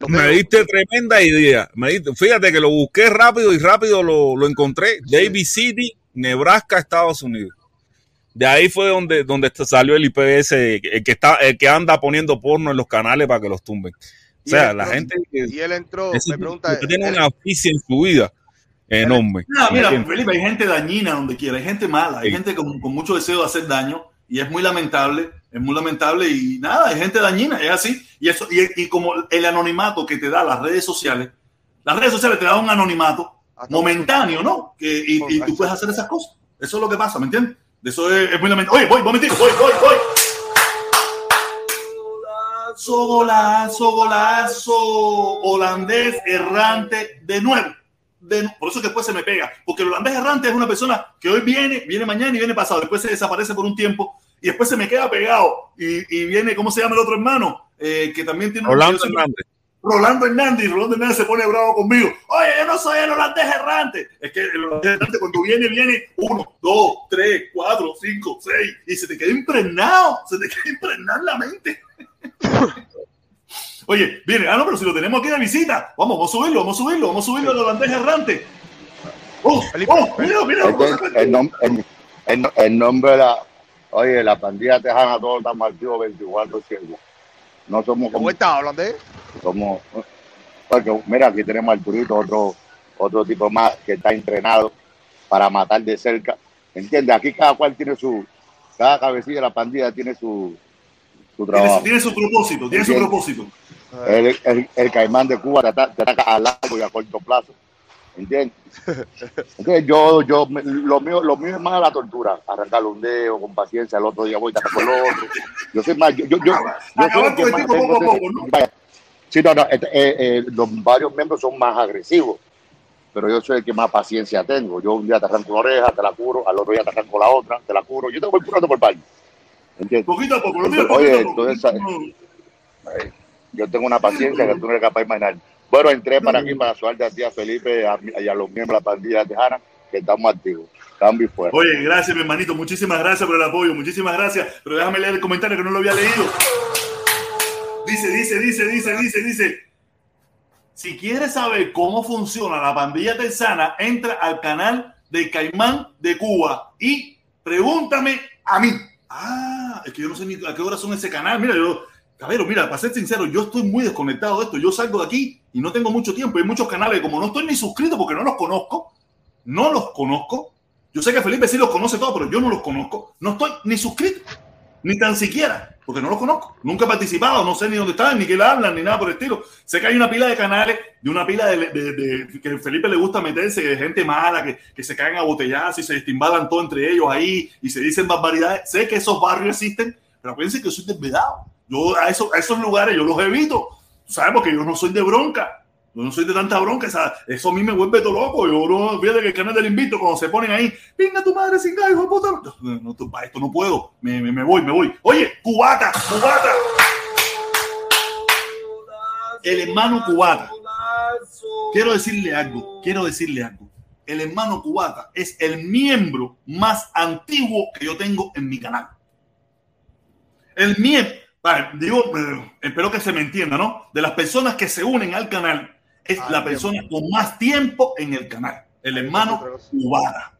los 0.00 0.10
Me 0.10 0.28
diste 0.28 0.64
tremenda 0.64 1.22
idea. 1.22 1.70
Me 1.74 1.90
diste- 1.90 2.14
fíjate 2.16 2.50
que 2.52 2.60
lo 2.60 2.68
busqué 2.70 3.08
rápido 3.10 3.52
y 3.52 3.58
rápido 3.58 4.02
lo, 4.02 4.36
lo 4.36 4.46
encontré. 4.48 4.98
David 5.08 5.44
City, 5.44 5.92
Nebraska, 6.14 6.78
Estados 6.78 7.22
Unidos. 7.22 7.52
De 8.34 8.46
ahí 8.46 8.68
fue 8.68 8.88
donde, 8.88 9.24
donde 9.24 9.50
salió 9.54 9.96
el 9.96 10.04
IPS, 10.04 10.52
el 10.52 10.80
que, 11.04 11.10
está, 11.12 11.34
el 11.36 11.58
que 11.58 11.68
anda 11.68 11.98
poniendo 12.00 12.40
porno 12.40 12.70
en 12.70 12.76
los 12.76 12.86
canales 12.86 13.26
para 13.26 13.40
que 13.40 13.48
los 13.48 13.62
tumben. 13.62 13.92
O 14.38 14.42
Y 14.44 14.50
sea, 14.50 14.70
él 14.70 14.76
la 14.78 14.84
entró- 14.84 14.94
gente 14.94 15.14
que 15.30 15.46
y 15.56 15.60
él 15.60 15.72
entró, 15.72 16.14
ese- 16.14 16.30
me 16.30 16.38
pregunta, 16.38 16.72
usted 16.72 16.86
tiene 16.88 17.08
él- 17.08 17.14
una 17.14 17.26
afición 17.26 17.74
en 17.74 17.80
su 17.80 18.02
vida 18.02 18.32
enorme. 18.88 19.44
Ah, 19.58 19.68
mira. 19.72 19.90
Felipe, 19.90 20.32
hay 20.32 20.40
gente 20.40 20.64
dañina 20.66 21.12
donde 21.12 21.36
quiera, 21.36 21.58
hay 21.58 21.64
gente 21.64 21.86
mala, 21.88 22.20
hay 22.20 22.28
Sí. 22.30 22.34
gente 22.36 22.54
con, 22.54 22.80
con 22.80 22.94
mucho 22.94 23.14
deseo 23.14 23.40
de 23.40 23.46
hacer 23.46 23.66
daño 23.66 24.02
y 24.28 24.40
es 24.40 24.50
muy 24.50 24.62
lamentable, 24.62 25.30
es 25.52 25.60
muy 25.60 25.74
lamentable 25.74 26.28
y 26.28 26.58
nada, 26.58 26.88
hay 26.88 26.98
gente 26.98 27.18
dañina, 27.20 27.60
es 27.60 27.70
así. 27.70 28.06
Y, 28.20 28.28
eso, 28.28 28.46
y, 28.50 28.82
y 28.82 28.88
como 28.88 29.12
el 29.30 29.44
anonimato 29.44 30.06
que 30.06 30.16
te 30.18 30.30
da 30.30 30.42
las 30.44 30.60
redes 30.62 30.84
sociales, 30.84 31.28
las 31.84 31.98
redes 31.98 32.12
sociales 32.12 32.38
te 32.38 32.44
dan 32.46 32.60
un 32.64 32.70
anonimato 32.70 33.30
hasta- 33.56 33.74
momentáneo, 33.74 34.42
¿no? 34.42 34.74
Que, 34.78 35.04
y, 35.06 35.20
y 35.28 35.40
tú 35.40 35.56
puedes 35.56 35.72
hacer 35.74 35.88
esas 35.90 36.06
cosas. 36.08 36.32
Eso 36.58 36.76
es 36.78 36.80
lo 36.80 36.88
que 36.88 36.96
pasa, 36.96 37.18
¿me 37.18 37.26
entiendes? 37.26 37.56
De 37.82 37.90
Eso 37.90 38.10
es, 38.14 38.32
es 38.32 38.40
muy 38.40 38.48
lamentable. 38.50 38.80
Oye, 38.80 38.88
voy, 38.88 39.02
voy, 39.02 39.18
voy, 39.28 39.28
voy. 39.28 39.94
Golazo, 42.86 43.06
golazo, 43.06 43.90
golazo. 43.90 44.76
Holandés 45.42 46.16
errante 46.26 47.20
de 47.22 47.40
nuevo. 47.40 47.74
De- 48.20 48.48
por 48.58 48.70
eso 48.70 48.80
que 48.80 48.86
después 48.88 49.04
se 49.06 49.12
me 49.12 49.22
pega. 49.22 49.52
Porque 49.66 49.82
el 49.82 49.88
holandés 49.88 50.14
errante 50.14 50.48
es 50.48 50.54
una 50.54 50.66
persona 50.68 51.06
que 51.20 51.28
hoy 51.28 51.40
viene, 51.40 51.80
viene 51.88 52.06
mañana 52.06 52.34
y 52.36 52.38
viene 52.38 52.54
pasado. 52.54 52.80
Después 52.80 53.02
se 53.02 53.08
desaparece 53.08 53.54
por 53.54 53.64
un 53.64 53.74
tiempo 53.74 54.16
y 54.40 54.46
después 54.48 54.68
se 54.68 54.76
me 54.76 54.88
queda 54.88 55.10
pegado. 55.10 55.72
Y, 55.76 55.98
y 56.16 56.26
viene, 56.26 56.54
¿cómo 56.54 56.70
se 56.70 56.80
llama 56.80 56.94
el 56.94 57.00
otro 57.00 57.14
hermano? 57.14 57.70
Eh, 57.78 58.12
que 58.14 58.24
también 58.24 58.52
tiene 58.52 58.68
un- 58.68 58.74
Rolando 58.74 59.04
Hernández. 59.04 59.46
Rolando 59.80 60.26
Hernández 60.26 60.66
y 60.66 60.68
Rolando 60.68 60.94
Hernández 60.94 61.16
se 61.16 61.24
pone 61.24 61.46
bravo 61.46 61.74
conmigo. 61.76 62.08
Oye, 62.28 62.48
yo 62.58 62.66
no 62.66 62.78
soy 62.78 62.98
el 62.98 63.10
holandés 63.10 63.44
errante. 63.44 64.08
Es 64.20 64.32
que 64.32 64.40
el 64.40 64.64
holandés 64.64 64.92
errante 64.94 65.18
cuando 65.18 65.42
viene, 65.42 65.68
viene 65.68 66.02
uno, 66.16 66.56
dos, 66.60 66.92
tres, 67.10 67.44
cuatro, 67.52 67.94
cinco, 68.00 68.38
seis 68.40 68.72
y 68.86 68.96
se 68.96 69.06
te 69.06 69.16
queda 69.16 69.30
impregnado, 69.30 70.18
se 70.28 70.38
te 70.38 70.48
queda 70.48 70.62
impregnado 70.74 71.18
en 71.20 71.24
la 71.24 71.38
mente. 71.38 71.80
Oye, 73.86 74.22
viene, 74.26 74.46
ah, 74.48 74.56
no, 74.58 74.64
pero 74.66 74.76
si 74.76 74.84
lo 74.84 74.92
tenemos 74.92 75.20
aquí 75.20 75.30
de 75.30 75.38
visita, 75.38 75.94
vamos, 75.96 76.18
vamos 76.18 76.30
a 76.34 76.36
subirlo, 76.36 76.60
vamos 76.60 76.76
a 76.78 76.82
subirlo, 76.82 77.06
vamos 77.08 77.24
a 77.24 77.26
subirlo 77.26 77.50
al 77.52 77.58
holandés 77.58 77.90
errante. 77.90 78.46
Oh, 79.42 79.62
oh, 79.88 80.14
mira, 80.18 80.44
mira, 80.44 80.64
el, 80.66 81.30
nom- 81.32 81.52
el- 81.62 81.84
el- 82.26 82.50
el 82.56 82.78
nombre 82.78 83.12
de 83.12 83.16
la, 83.18 83.38
oye, 83.92 84.22
la 84.22 84.38
pandilla 84.38 84.78
tejana, 84.80 85.18
todos 85.18 85.38
estamos 85.38 85.70
activos 85.72 86.00
24-7. 86.06 86.80
No 87.68 87.82
somos 87.82 88.08
¿Cómo 88.08 88.12
como, 88.12 88.30
estás, 88.30 88.58
holandés? 88.60 88.96
somos, 89.42 89.80
porque 90.68 91.02
mira, 91.06 91.28
aquí 91.28 91.42
tenemos 91.44 91.72
al 91.72 91.80
Turito, 91.82 92.16
otro, 92.16 92.54
otro 92.98 93.24
tipo 93.24 93.48
más 93.48 93.76
que 93.86 93.92
está 93.94 94.10
entrenado 94.12 94.70
para 95.30 95.48
matar 95.48 95.80
de 95.80 95.96
cerca. 95.96 96.36
¿Entiendes? 96.74 97.16
Aquí 97.16 97.32
cada 97.32 97.54
cual 97.54 97.74
tiene 97.74 97.96
su, 97.96 98.26
cada 98.76 99.00
cabecilla 99.00 99.36
de 99.36 99.42
la 99.42 99.54
pandilla 99.54 99.92
tiene 99.92 100.14
su, 100.14 100.54
su 101.38 101.44
tiene, 101.46 101.58
trabajo. 101.60 101.78
su- 101.78 101.84
tiene 101.84 102.00
su 102.00 102.14
propósito, 102.14 102.68
tiene 102.68 102.84
su 102.84 102.94
propósito. 102.94 103.46
El, 104.06 104.38
el, 104.44 104.68
el 104.76 104.90
caimán 104.90 105.26
de 105.26 105.38
Cuba 105.38 105.62
te 105.62 105.68
ata- 105.68 105.94
te 105.94 106.02
ataca 106.02 106.22
a 106.24 106.38
largo 106.38 106.76
y 106.76 106.82
a 106.82 106.90
corto 106.90 107.18
plazo. 107.20 107.54
¿Entiendes? 108.18 108.52
Entonces 109.58 109.86
yo, 109.86 110.22
yo, 110.22 110.46
lo 110.50 111.00
mío, 111.00 111.22
lo 111.22 111.36
mío 111.36 111.54
es 111.54 111.60
más 111.60 111.80
la 111.80 111.92
tortura, 111.92 112.40
arrancar 112.48 112.84
un 112.84 113.00
dedo 113.00 113.40
con 113.40 113.54
paciencia, 113.54 113.96
el 113.98 114.04
otro 114.06 114.24
día 114.24 114.36
voy 114.38 114.52
a 114.56 114.60
con 114.74 114.82
el 114.82 114.88
otro. 114.88 115.28
Yo 115.72 115.82
soy 115.84 115.96
más, 115.96 116.14
yo, 116.16 116.24
yo, 116.26 116.36
el 116.36 117.10
el. 118.52 118.70
Sí, 119.28 119.40
no, 119.42 119.54
no, 119.54 119.62
este, 119.70 119.86
eh, 119.86 120.16
eh, 120.38 120.44
los 120.52 120.82
varios 120.82 121.14
miembros 121.14 121.40
son 121.40 121.56
más 121.58 121.76
agresivos, 121.78 122.38
pero 123.14 123.28
yo 123.28 123.40
soy 123.40 123.58
el 123.58 123.64
que 123.64 123.72
más 123.72 123.90
paciencia 123.90 124.42
tengo. 124.42 124.80
Yo 124.82 124.94
un 124.94 125.06
día 125.06 125.20
te 125.20 125.26
arranco 125.26 125.52
una 125.52 125.60
oreja, 125.60 125.92
te 125.92 126.02
la 126.02 126.12
curo, 126.12 126.48
al 126.48 126.58
otro 126.58 126.72
día 126.72 126.82
te 126.82 126.90
arranco 126.90 127.18
la 127.18 127.28
otra, 127.28 127.60
te 127.66 127.72
la 127.72 127.82
curo. 127.82 128.10
Yo 128.10 128.20
te 128.20 128.26
voy 128.26 128.40
curando 128.40 128.66
por 128.66 128.78
parte. 128.80 128.98
¿Entiendes? 129.78 130.06
Poquito 130.06 130.36
a 130.36 130.42
poco, 130.42 130.62
lo 130.62 130.68
mío 130.68 130.86
Oye, 130.90 131.10
poquito 131.10 131.18
a 131.18 131.22
poco. 131.22 131.50
entonces, 131.50 132.14
Yo 133.52 133.68
tengo 133.68 133.86
una 133.86 133.98
paciencia 133.98 134.46
que 134.46 134.54
tú 134.54 134.60
no 134.66 134.70
eres 134.70 134.82
capaz 134.82 135.00
de 135.00 135.06
imaginar. 135.06 135.36
Bueno, 135.70 135.90
entré 135.90 136.20
para 136.20 136.40
aquí 136.40 136.54
para 136.54 136.74
suerte 136.74 137.04
a 137.04 137.10
ti, 137.10 137.22
a 137.22 137.30
Felipe 137.30 137.86
a 137.86 137.98
y 138.18 138.28
a 138.28 138.34
los 138.34 138.50
miembros 138.50 138.68
de 138.68 138.72
la 138.74 138.80
pandilla 138.80 139.24
tejana, 139.24 139.60
que 139.90 139.98
estamos 139.98 140.34
activos. 140.34 140.66
Cambio 140.98 141.28
fuera. 141.28 141.56
Oye, 141.56 141.82
gracias, 141.82 142.16
mi 142.16 142.22
hermanito. 142.22 142.54
Muchísimas 142.54 142.98
gracias 142.98 143.26
por 143.26 143.36
el 143.36 143.42
apoyo. 143.42 143.74
Muchísimas 143.74 144.16
gracias. 144.16 144.48
Pero 144.64 144.76
déjame 144.76 144.98
leer 144.98 145.14
el 145.14 145.20
comentario 145.20 145.56
que 145.56 145.62
no 145.62 145.70
lo 145.70 145.78
había 145.78 145.94
leído. 145.94 146.24
Dice, 147.86 148.08
dice, 148.08 148.38
dice, 148.40 148.66
dice, 148.66 148.96
dice, 148.96 149.22
dice. 149.22 149.60
Si 150.74 150.96
quieres 150.96 151.34
saber 151.34 151.72
cómo 151.72 152.02
funciona 152.02 152.60
la 152.60 152.74
pandilla 152.74 153.16
texana, 153.16 153.74
entra 153.78 154.14
al 154.14 154.40
canal 154.40 154.94
de 155.10 155.30
Caimán 155.30 155.88
de 155.98 156.16
Cuba 156.18 156.72
y 156.78 157.18
pregúntame 157.42 158.20
a 158.44 158.60
mí. 158.60 158.70
Ah, 159.08 159.82
es 159.84 159.92
que 159.92 160.02
yo 160.02 160.08
no 160.08 160.14
sé 160.14 160.26
ni 160.26 160.34
a 160.34 160.54
qué 160.54 160.62
hora 160.62 160.76
son 160.76 160.92
ese 160.92 161.08
canal. 161.08 161.40
Mira, 161.40 161.54
yo 161.54 161.86
Cabero, 162.18 162.44
mira, 162.44 162.64
para 162.64 162.78
ser 162.78 162.92
sincero, 162.92 163.26
yo 163.26 163.42
estoy 163.42 163.62
muy 163.62 163.84
desconectado 163.84 164.38
de 164.38 164.46
esto. 164.46 164.58
Yo 164.58 164.72
salgo 164.72 164.98
de 164.98 165.06
aquí 165.06 165.40
y 165.52 165.60
no 165.60 165.70
tengo 165.70 165.92
mucho 165.92 166.12
tiempo. 166.12 166.38
Hay 166.38 166.44
muchos 166.44 166.66
canales, 166.66 167.00
como 167.00 167.20
no 167.20 167.26
estoy 167.26 167.46
ni 167.46 167.54
suscrito 167.54 167.96
porque 167.96 168.16
no 168.16 168.24
los 168.24 168.34
conozco, 168.34 168.92
no 169.44 169.72
los 169.72 169.92
conozco. 169.92 170.52
Yo 170.92 171.00
sé 171.00 171.12
que 171.12 171.22
Felipe 171.22 171.46
sí 171.46 171.56
los 171.56 171.70
conoce 171.70 171.96
todos, 171.96 172.14
pero 172.14 172.28
yo 172.28 172.40
no 172.40 172.50
los 172.50 172.60
conozco. 172.60 173.14
No 173.20 173.32
estoy 173.32 173.52
ni 173.64 173.78
suscrito, 173.78 174.20
ni 174.82 174.98
tan 174.98 175.14
siquiera, 175.16 175.77
porque 175.88 176.02
no 176.02 176.10
los 176.10 176.18
conozco. 176.18 176.54
Nunca 176.64 176.84
he 176.84 176.88
participado, 176.88 177.42
no 177.42 177.54
sé 177.54 177.66
ni 177.66 177.76
dónde 177.76 177.92
están, 177.92 178.18
ni 178.18 178.26
qué 178.26 178.36
le 178.36 178.44
hablan, 178.44 178.74
ni 178.74 178.82
nada 178.82 178.98
por 178.98 179.08
el 179.08 179.14
estilo. 179.14 179.42
Sé 179.64 179.80
que 179.80 179.86
hay 179.86 179.96
una 179.96 180.10
pila 180.10 180.26
de 180.26 180.36
canales, 180.36 180.78
de 181.00 181.08
una 181.08 181.26
pila 181.26 181.46
de, 181.46 182.28
que 182.42 182.58
Felipe 182.58 182.90
le 182.90 182.96
gusta 182.96 183.22
meterse, 183.22 183.62
de 183.62 183.74
gente 183.74 184.04
mala, 184.04 184.44
que, 184.44 184.58
que 184.74 184.82
se 184.82 184.94
caen 184.94 185.16
a 185.16 185.22
botellazos 185.22 185.78
y 185.78 185.82
se 185.82 185.96
estimbalan 185.96 186.46
todo 186.50 186.60
entre 186.60 186.92
ellos 186.92 187.06
ahí 187.08 187.50
y 187.62 187.70
se 187.70 187.80
dicen 187.80 188.06
barbaridades. 188.06 188.70
Sé 188.70 188.86
que 188.86 188.96
esos 188.96 189.18
barrios 189.18 189.56
existen, 189.56 189.96
pero 190.20 190.36
piensen 190.36 190.60
que 190.60 190.66
yo 190.66 190.72
soy 190.72 190.84
desvedado. 190.84 191.46
Yo 191.68 191.96
a, 191.96 192.10
eso, 192.10 192.34
a 192.34 192.38
esos 192.38 192.58
lugares 192.58 192.94
yo 192.94 193.02
los 193.02 193.18
evito. 193.20 193.70
¿Sabes? 194.04 194.32
Porque 194.34 194.52
yo 194.52 194.64
no 194.64 194.76
soy 194.76 194.90
de 194.90 195.00
bronca. 195.00 195.64
No 196.04 196.12
soy 196.12 196.24
de 196.24 196.32
tanta 196.32 196.60
bronca. 196.60 196.86
o 196.86 196.90
sea, 196.90 197.12
eso 197.26 197.50
a 197.50 197.52
mí 197.52 197.62
me 197.62 197.72
vuelve 197.72 198.00
todo 198.00 198.12
loco. 198.12 198.46
Yo 198.46 198.68
no, 198.68 199.00
fíjate 199.00 199.20
que 199.20 199.28
el 199.28 199.34
canal 199.34 199.54
del 199.54 199.66
invito, 199.66 199.98
cuando 199.98 200.16
se 200.16 200.28
ponen 200.28 200.52
ahí, 200.52 200.72
venga 200.96 201.24
tu 201.24 201.34
madre 201.34 201.58
sin 201.58 201.72
hijo 201.72 202.02
de 202.02 202.08
puta. 202.08 202.28
Yo, 202.44 202.54
No, 202.60 202.80
no, 202.80 202.94
tú, 202.94 203.10
pa, 203.10 203.24
esto 203.24 203.40
no 203.40 203.50
puedo. 203.50 203.94
Me, 204.00 204.20
me, 204.20 204.44
voy, 204.44 204.62
me 204.62 204.70
voy. 204.70 204.94
Oye, 205.02 205.32
cubata, 205.42 205.90
cubata. 206.08 206.52
El 209.42 209.60
hermano 209.68 210.04
cubata. 210.04 210.52
Quiero 211.72 211.92
decirle 211.92 212.34
algo, 212.34 212.80
quiero 212.82 213.04
decirle 213.04 213.42
algo. 213.42 213.68
El 214.06 214.20
hermano 214.20 214.62
cubata 214.62 215.10
es 215.14 215.36
el 215.40 215.64
miembro 215.64 216.36
más 216.46 216.90
antiguo 216.94 217.70
que 217.78 217.86
yo 217.86 217.96
tengo 217.96 218.30
en 218.36 218.48
mi 218.48 218.60
canal. 218.60 218.88
El 220.54 220.76
miembro, 220.78 221.12
eh, 221.44 222.52
espero 222.62 222.90
que 222.90 223.00
se 223.00 223.12
me 223.12 223.20
entienda, 223.20 223.56
¿no? 223.58 223.86
De 223.92 224.00
las 224.00 224.12
personas 224.12 224.54
que 224.54 224.68
se 224.68 224.84
unen 224.84 225.14
al 225.14 225.28
canal, 225.28 225.77
es 226.08 226.18
la 226.30 226.42
persona 226.42 226.80
con 226.88 227.08
más 227.10 227.38
tiempo 227.38 227.94
en 227.96 228.14
el 228.14 228.26
canal. 228.26 228.64
El 228.82 228.98
hermano 228.98 229.40
cubata. 229.70 230.34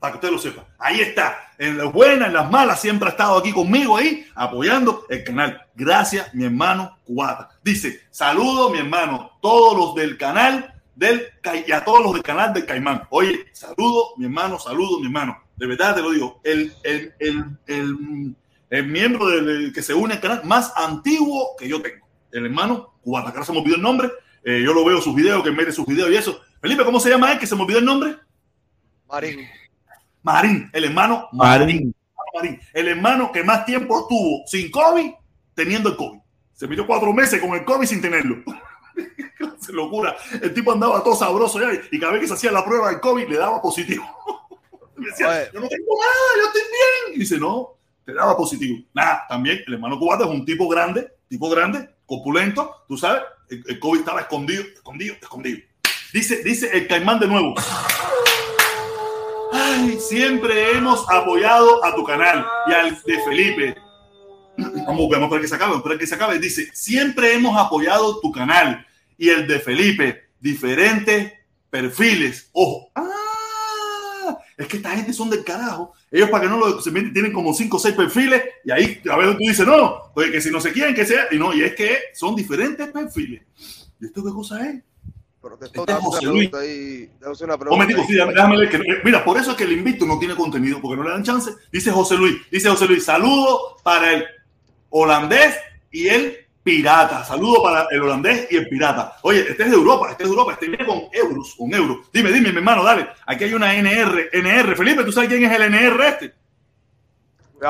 Para 0.00 0.12
que 0.12 0.16
usted 0.16 0.30
lo 0.30 0.38
sepa. 0.38 0.64
Ahí 0.78 1.00
está. 1.00 1.52
En 1.58 1.76
las 1.76 1.92
buenas, 1.92 2.28
en 2.28 2.34
las 2.34 2.50
malas, 2.50 2.80
siempre 2.80 3.08
ha 3.08 3.10
estado 3.10 3.36
aquí 3.36 3.52
conmigo 3.52 3.98
ahí, 3.98 4.26
apoyando 4.34 5.04
el 5.10 5.22
canal. 5.22 5.60
Gracias, 5.74 6.32
mi 6.34 6.46
hermano 6.46 6.98
cubata. 7.04 7.50
Dice, 7.62 8.00
saludo, 8.10 8.70
mi 8.70 8.78
hermano, 8.78 9.32
todos 9.42 9.76
los 9.76 9.94
del 9.94 10.16
canal 10.16 10.74
del 10.96 11.28
y 11.66 11.72
a 11.72 11.84
todos 11.84 12.02
los 12.02 12.12
del 12.14 12.22
canal 12.22 12.52
del 12.52 12.66
Caimán. 12.66 13.02
Oye, 13.10 13.46
saludo, 13.52 14.14
mi 14.16 14.24
hermano, 14.24 14.58
saludo, 14.58 15.00
mi 15.00 15.06
hermano. 15.06 15.38
De 15.56 15.66
verdad 15.66 15.94
te 15.94 16.02
lo 16.02 16.10
digo. 16.12 16.40
El, 16.44 16.72
el, 16.82 17.14
el, 17.18 17.44
el, 17.66 18.36
el 18.70 18.86
miembro 18.86 19.26
del, 19.26 19.72
que 19.74 19.82
se 19.82 19.92
une 19.92 20.14
al 20.14 20.20
canal 20.20 20.42
más 20.44 20.72
antiguo 20.76 21.56
que 21.58 21.68
yo 21.68 21.82
tengo. 21.82 22.06
El 22.32 22.46
hermano 22.46 22.94
cubata. 23.02 23.30
Que 23.30 23.36
ahora 23.36 23.46
se 23.46 23.52
me 23.52 23.58
olvidó 23.58 23.76
el 23.76 23.82
nombre. 23.82 24.10
Eh, 24.44 24.62
yo 24.64 24.72
lo 24.72 24.84
veo 24.84 25.00
sus 25.00 25.14
videos, 25.14 25.42
que 25.42 25.50
mete 25.50 25.72
sus 25.72 25.86
videos 25.86 26.10
y 26.10 26.16
eso. 26.16 26.40
Felipe, 26.60 26.84
¿cómo 26.84 27.00
se 27.00 27.10
llama 27.10 27.32
él? 27.32 27.38
Que 27.38 27.46
se 27.46 27.54
me 27.54 27.62
olvidó 27.62 27.78
el 27.78 27.84
nombre. 27.84 28.16
Marín. 29.08 29.46
Marín, 30.22 30.70
el 30.72 30.84
hermano 30.84 31.28
Marín. 31.32 31.94
Marín, 32.34 32.60
el 32.72 32.88
hermano 32.88 33.32
que 33.32 33.42
más 33.42 33.64
tiempo 33.64 34.06
tuvo 34.08 34.46
sin 34.46 34.70
COVID 34.70 35.10
teniendo 35.54 35.88
el 35.90 35.96
COVID. 35.96 36.20
Se 36.52 36.68
metió 36.68 36.86
cuatro 36.86 37.12
meses 37.12 37.40
con 37.40 37.50
el 37.54 37.64
COVID 37.64 37.86
sin 37.86 38.00
tenerlo. 38.00 38.42
Se 39.58 39.72
locura. 39.72 40.16
El 40.40 40.54
tipo 40.54 40.72
andaba 40.72 41.02
todo 41.02 41.16
sabroso 41.16 41.60
ya 41.60 41.68
y 41.90 41.98
cada 41.98 42.12
vez 42.12 42.22
que 42.22 42.28
se 42.28 42.34
hacía 42.34 42.52
la 42.52 42.64
prueba 42.64 42.90
del 42.90 43.00
COVID 43.00 43.28
le 43.28 43.36
daba 43.36 43.60
positivo. 43.60 44.04
Me 44.96 45.06
decía, 45.06 45.50
yo 45.52 45.60
no 45.60 45.68
tengo 45.68 45.94
nada, 45.98 46.36
yo 46.36 46.46
estoy 46.46 46.62
bien. 46.62 47.16
Y 47.16 47.18
dice, 47.20 47.38
no, 47.38 47.78
te 48.04 48.12
daba 48.12 48.36
positivo. 48.36 48.78
Nada, 48.92 49.24
también 49.28 49.60
el 49.66 49.74
hermano 49.74 49.98
cubata 49.98 50.24
es 50.24 50.30
un 50.30 50.44
tipo 50.44 50.68
grande, 50.68 51.10
tipo 51.28 51.48
grande, 51.48 51.88
corpulento, 52.04 52.84
tú 52.86 52.98
sabes, 52.98 53.22
el, 53.50 53.78
COVID 53.78 54.00
estaba 54.00 54.20
escondido, 54.20 54.62
escondido, 54.62 55.14
escondido. 55.20 55.58
Dice, 56.12 56.42
dice 56.42 56.70
el 56.72 56.86
caimán 56.86 57.18
de 57.18 57.26
nuevo. 57.26 57.54
Ay, 59.52 59.98
siempre 60.00 60.76
hemos 60.76 61.08
apoyado 61.10 61.84
a 61.84 61.94
tu 61.94 62.04
canal 62.04 62.46
y 62.66 62.72
al 62.72 63.02
de 63.02 63.22
Felipe. 63.24 63.76
Vamos, 64.56 65.08
vamos 65.10 65.28
para 65.28 65.40
que 65.40 65.48
se 65.48 65.54
acabe, 65.54 65.80
para 65.80 65.98
que 65.98 66.06
se 66.06 66.14
acabe. 66.14 66.38
Dice, 66.38 66.70
siempre 66.72 67.34
hemos 67.34 67.56
apoyado 67.58 68.20
tu 68.20 68.30
canal 68.30 68.86
y 69.18 69.28
el 69.28 69.46
de 69.46 69.58
Felipe. 69.58 70.30
Diferentes 70.38 71.32
perfiles. 71.68 72.48
Ojo. 72.52 72.90
Ah, 72.94 74.38
es 74.56 74.66
que 74.66 74.76
esta 74.76 74.90
gente 74.90 75.12
son 75.12 75.30
del 75.30 75.44
carajo. 75.44 75.92
Ellos 76.10 76.28
para 76.30 76.42
que 76.44 76.50
no 76.50 76.58
lo 76.58 76.80
se 76.80 76.90
meten, 76.90 77.12
tienen 77.12 77.32
como 77.32 77.54
cinco 77.54 77.76
o 77.76 77.80
seis 77.80 77.94
perfiles 77.94 78.42
y 78.64 78.70
ahí 78.72 79.00
a 79.10 79.16
veces 79.16 79.34
tú 79.34 79.44
dices, 79.46 79.66
no, 79.66 80.10
oye, 80.14 80.32
que 80.32 80.40
si 80.40 80.50
no 80.50 80.60
se 80.60 80.72
quieren 80.72 80.94
que 80.94 81.06
sea, 81.06 81.28
y 81.30 81.38
no, 81.38 81.54
y 81.54 81.62
es 81.62 81.74
que 81.74 81.98
son 82.14 82.34
diferentes 82.34 82.88
perfiles. 82.90 83.42
¿Y 84.00 84.06
esto 84.06 84.24
qué 84.24 84.30
cosa 84.32 84.68
es? 84.68 84.82
Protestó, 85.40 85.80
Este 85.80 85.92
es 85.92 85.98
déjame 85.98 86.04
José 86.04 86.26
Luis. 86.26 86.54
ahí, 86.54 87.10
una 87.44 87.56
momentico, 87.56 88.04
sí, 88.06 88.14
déjame- 88.14 88.56
leer 88.58 88.70
que- 88.70 88.76
eh, 88.76 89.00
mira, 89.04 89.24
por 89.24 89.38
eso 89.38 89.52
es 89.52 89.56
que 89.56 89.64
el 89.64 89.72
invito 89.72 90.04
no 90.04 90.18
tiene 90.18 90.34
contenido, 90.34 90.80
porque 90.82 90.96
no 90.96 91.04
le 91.04 91.10
dan 91.10 91.22
chance. 91.22 91.50
Dice 91.72 91.90
José 91.90 92.16
Luis, 92.16 92.36
dice 92.50 92.68
José 92.68 92.86
Luis, 92.86 93.04
saludo 93.04 93.76
para 93.82 94.12
el 94.12 94.24
holandés 94.90 95.54
y 95.92 96.08
el 96.08 96.36
pirata. 96.70 97.24
Saludo 97.24 97.62
para 97.62 97.86
el 97.90 98.00
holandés 98.00 98.46
y 98.50 98.56
el 98.56 98.68
pirata. 98.68 99.16
Oye, 99.22 99.40
este 99.40 99.64
es 99.64 99.70
de 99.70 99.76
Europa, 99.76 100.10
este 100.10 100.22
es 100.22 100.28
de 100.28 100.34
Europa, 100.34 100.52
este 100.52 100.68
viene 100.68 100.86
con 100.86 101.02
euros, 101.12 101.54
con 101.56 101.74
euros. 101.74 101.98
Dime, 102.12 102.30
dime, 102.30 102.52
mi 102.52 102.58
hermano, 102.58 102.84
dale. 102.84 103.08
Aquí 103.26 103.44
hay 103.44 103.54
una 103.54 103.74
NR, 103.74 104.30
NR. 104.32 104.76
Felipe, 104.76 105.04
¿tú 105.04 105.12
sabes 105.12 105.28
quién 105.28 105.44
es 105.44 105.52
el 105.52 105.62
NR 105.62 106.06
este? 106.06 106.34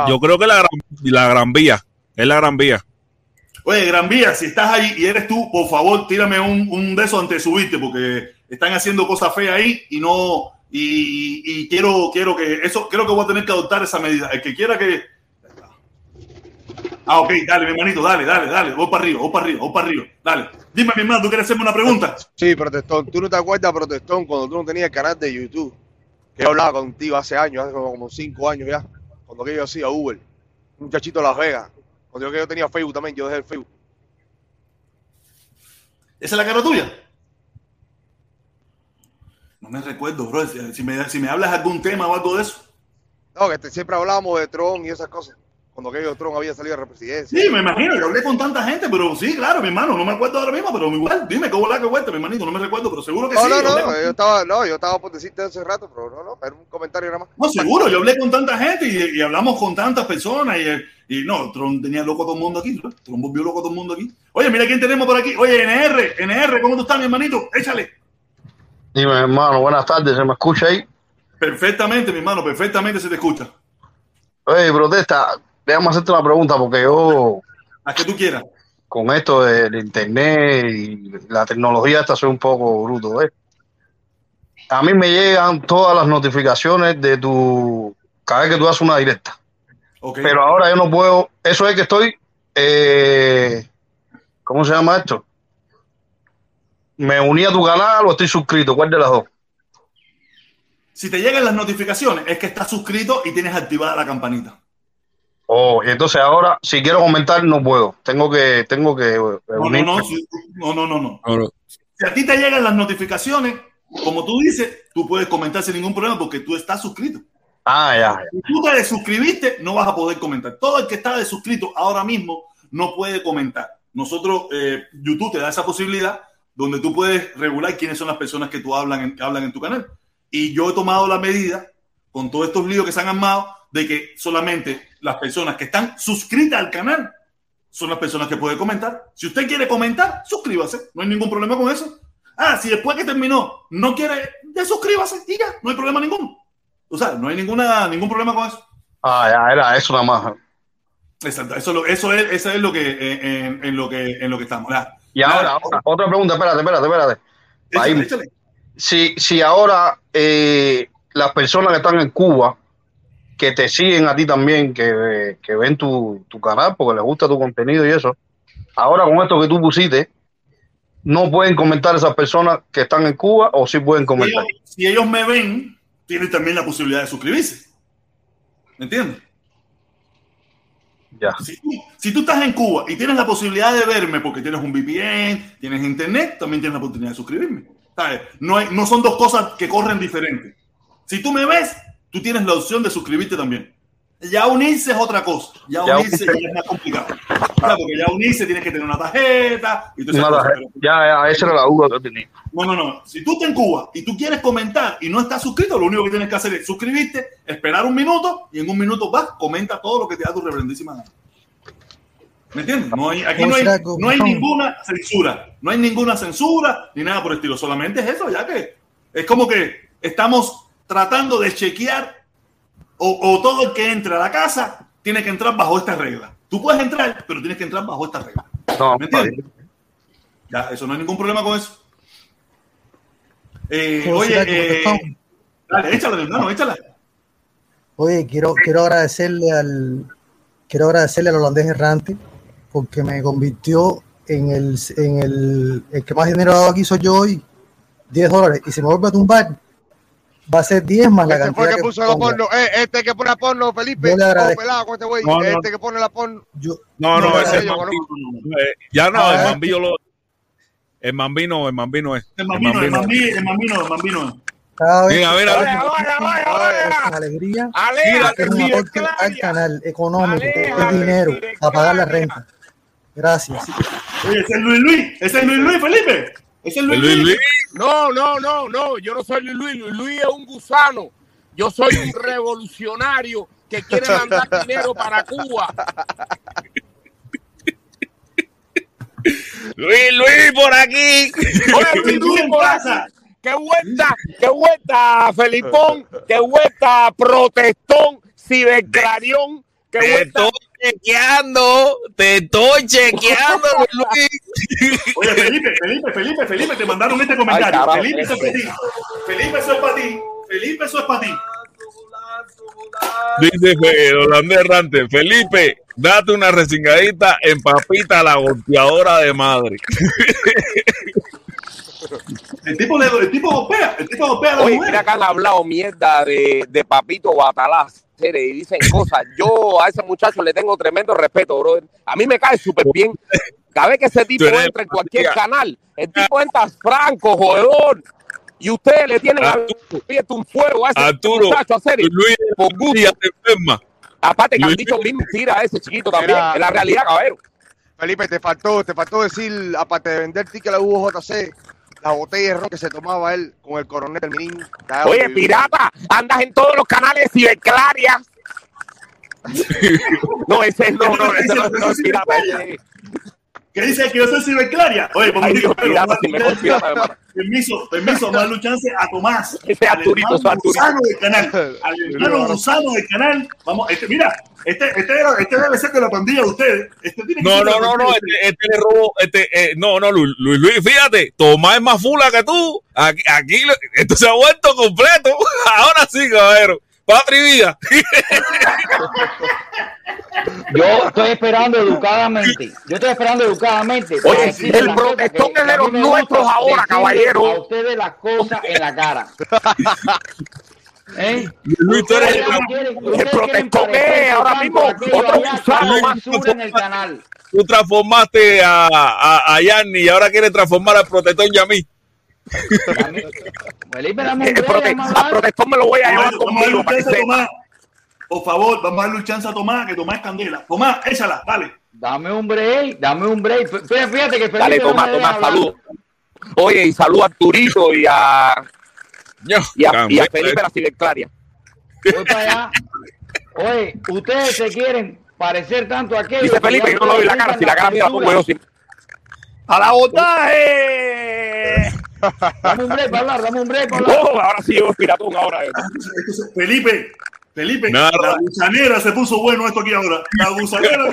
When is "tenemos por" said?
64.81-65.17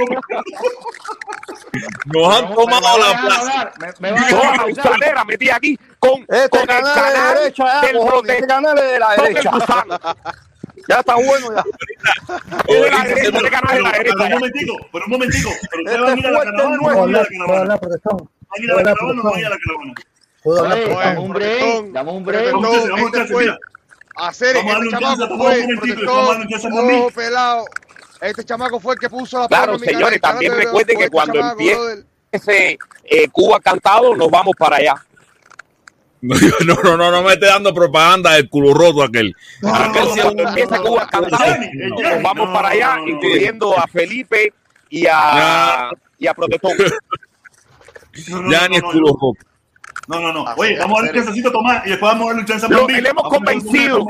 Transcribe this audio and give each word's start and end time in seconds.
Nos 2.05 2.35
han 2.35 2.53
tomado 2.53 2.97
la 2.99 3.21
plaza. 3.21 3.71
Me, 3.99 4.11
me 4.11 4.19
la 4.19 4.63
gusanera 4.69 5.25
metí 5.25 5.49
aquí 5.49 5.77
con, 5.99 6.21
Este 6.29 6.49
con 6.49 6.61
el 6.61 6.67
canal 6.67 7.13
de 7.13 7.39
derecha, 7.39 7.81
del 7.81 7.91
protector 7.97 8.29
este 8.35 8.47
canal 8.47 8.77
es 8.77 8.83
de 8.91 8.99
la 8.99 9.15
derecha. 9.15 9.51
Ya 10.87 10.99
está 10.99 11.15
bueno 11.15 11.47
ya. 11.53 11.63
La 12.27 13.03
derecha, 13.03 13.03
este 13.07 13.49
canal 13.49 13.71
es 13.71 13.77
de 13.77 13.81
la 13.81 13.91
Pero 13.91 14.03
derecha. 14.03 14.23
un 14.23 14.31
momentico, 14.31 14.73
pero 14.91 15.05
un 15.05 15.11
momentico. 15.11 15.49
Pero 15.71 15.83
usted 15.83 15.93
Este 15.93 16.01
va 16.01 16.11
a 16.11 16.17
ir 16.17 16.27
a 16.27 16.31
la 16.31 16.43
caravana 16.43 16.63
o 16.63 16.69
no 16.69 16.77
¿Puedo 16.79 16.97
va 17.01 17.03
a 17.03 17.09
ir 17.09 17.15
a 17.15 17.19
la 17.19 17.27
caravana? 17.27 17.61
hablar, 17.61 17.79
protestón? 17.79 18.17
¿Va 18.17 18.53
a 18.55 18.61
ir 18.61 18.71
a 18.71 18.75
la 18.75 18.83
caravana 18.83 19.09
o 19.09 19.23
no 19.23 19.31
va 19.31 19.35
a 19.35 19.39
ir 19.39 19.45
a 19.45 19.49
la 19.49 19.57
un 21.19 21.33
break, 21.33 21.85
dame 21.91 22.11
un 22.11 22.23
break. 22.23 22.53
Hacer, 24.17 24.55
vamos 24.55 24.83
este 24.83 24.95
este 24.95 24.99
chamaco 24.99 25.37
fue 25.37 25.53
a 26.65 26.69
Mami. 26.69 26.93
ojo 26.95 27.09
pelado. 27.11 27.65
Este 28.21 28.43
chamaco 28.43 28.79
fue 28.79 28.93
el 28.95 28.99
que 28.99 29.09
puso 29.09 29.39
la 29.41 29.47
Claro, 29.47 29.77
señores, 29.77 30.15
el 30.15 30.21
también 30.21 30.51
de- 30.53 30.57
recuerden 30.57 30.97
que 30.97 31.03
este 31.03 31.11
cuando 31.11 31.39
empiece 31.39 32.77
eh, 33.03 33.27
Cuba 33.31 33.59
cantado, 33.59 34.15
nos 34.15 34.29
vamos 34.31 34.53
para 34.57 34.77
allá. 34.77 34.95
No, 36.19 36.35
no, 36.83 36.97
no, 36.97 37.11
no 37.11 37.21
me 37.21 37.33
esté 37.33 37.45
dando 37.45 37.71
propaganda 37.75 38.33
del 38.33 38.49
culo 38.49 38.73
roto 38.73 39.03
aquel. 39.03 39.35
No, 39.61 39.73
Aquel 39.75 40.03
no, 40.35 40.47
Empieza 40.49 40.79
Cuba 40.81 41.03
no, 41.03 41.09
cantado, 41.09 41.53
el 41.53 41.81
el 41.81 41.89
nos 41.91 42.23
vamos 42.23 42.47
No, 42.47 42.53
para 42.53 42.69
allá, 42.69 42.95
no, 42.95 43.01
no, 43.01 43.05
no. 43.05 43.09
incluyendo 43.11 43.77
a 43.79 43.85
Felipe 43.87 44.51
y 44.89 45.05
a, 45.05 45.91
y 46.17 46.25
a 46.27 46.33
Protector. 46.33 46.71
No, 48.29 48.41
no, 48.41 48.51
Ya 48.51 48.67
ni 48.67 48.77
es 48.77 48.81
no, 48.81 48.91
culo 48.91 49.07
roto. 49.13 49.33
No, 50.07 50.19
no, 50.21 50.31
no. 50.33 50.47
Así 50.47 50.59
Oye, 50.61 50.77
vamos 50.79 50.99
a 50.99 51.03
darle 51.03 51.19
un 51.19 51.25
chancecito 51.25 51.49
a 51.49 51.51
Tomás 51.51 51.85
y 51.85 51.89
después 51.89 52.11
vamos 52.11 52.23
a 52.23 52.27
darle 52.27 52.41
un 52.41 52.47
chance 52.47 52.65
a 52.65 52.69
Lo- 52.69 52.77
Mambi. 52.79 53.01
le 53.01 53.09
hemos 53.09 53.23
convencido. 53.29 54.05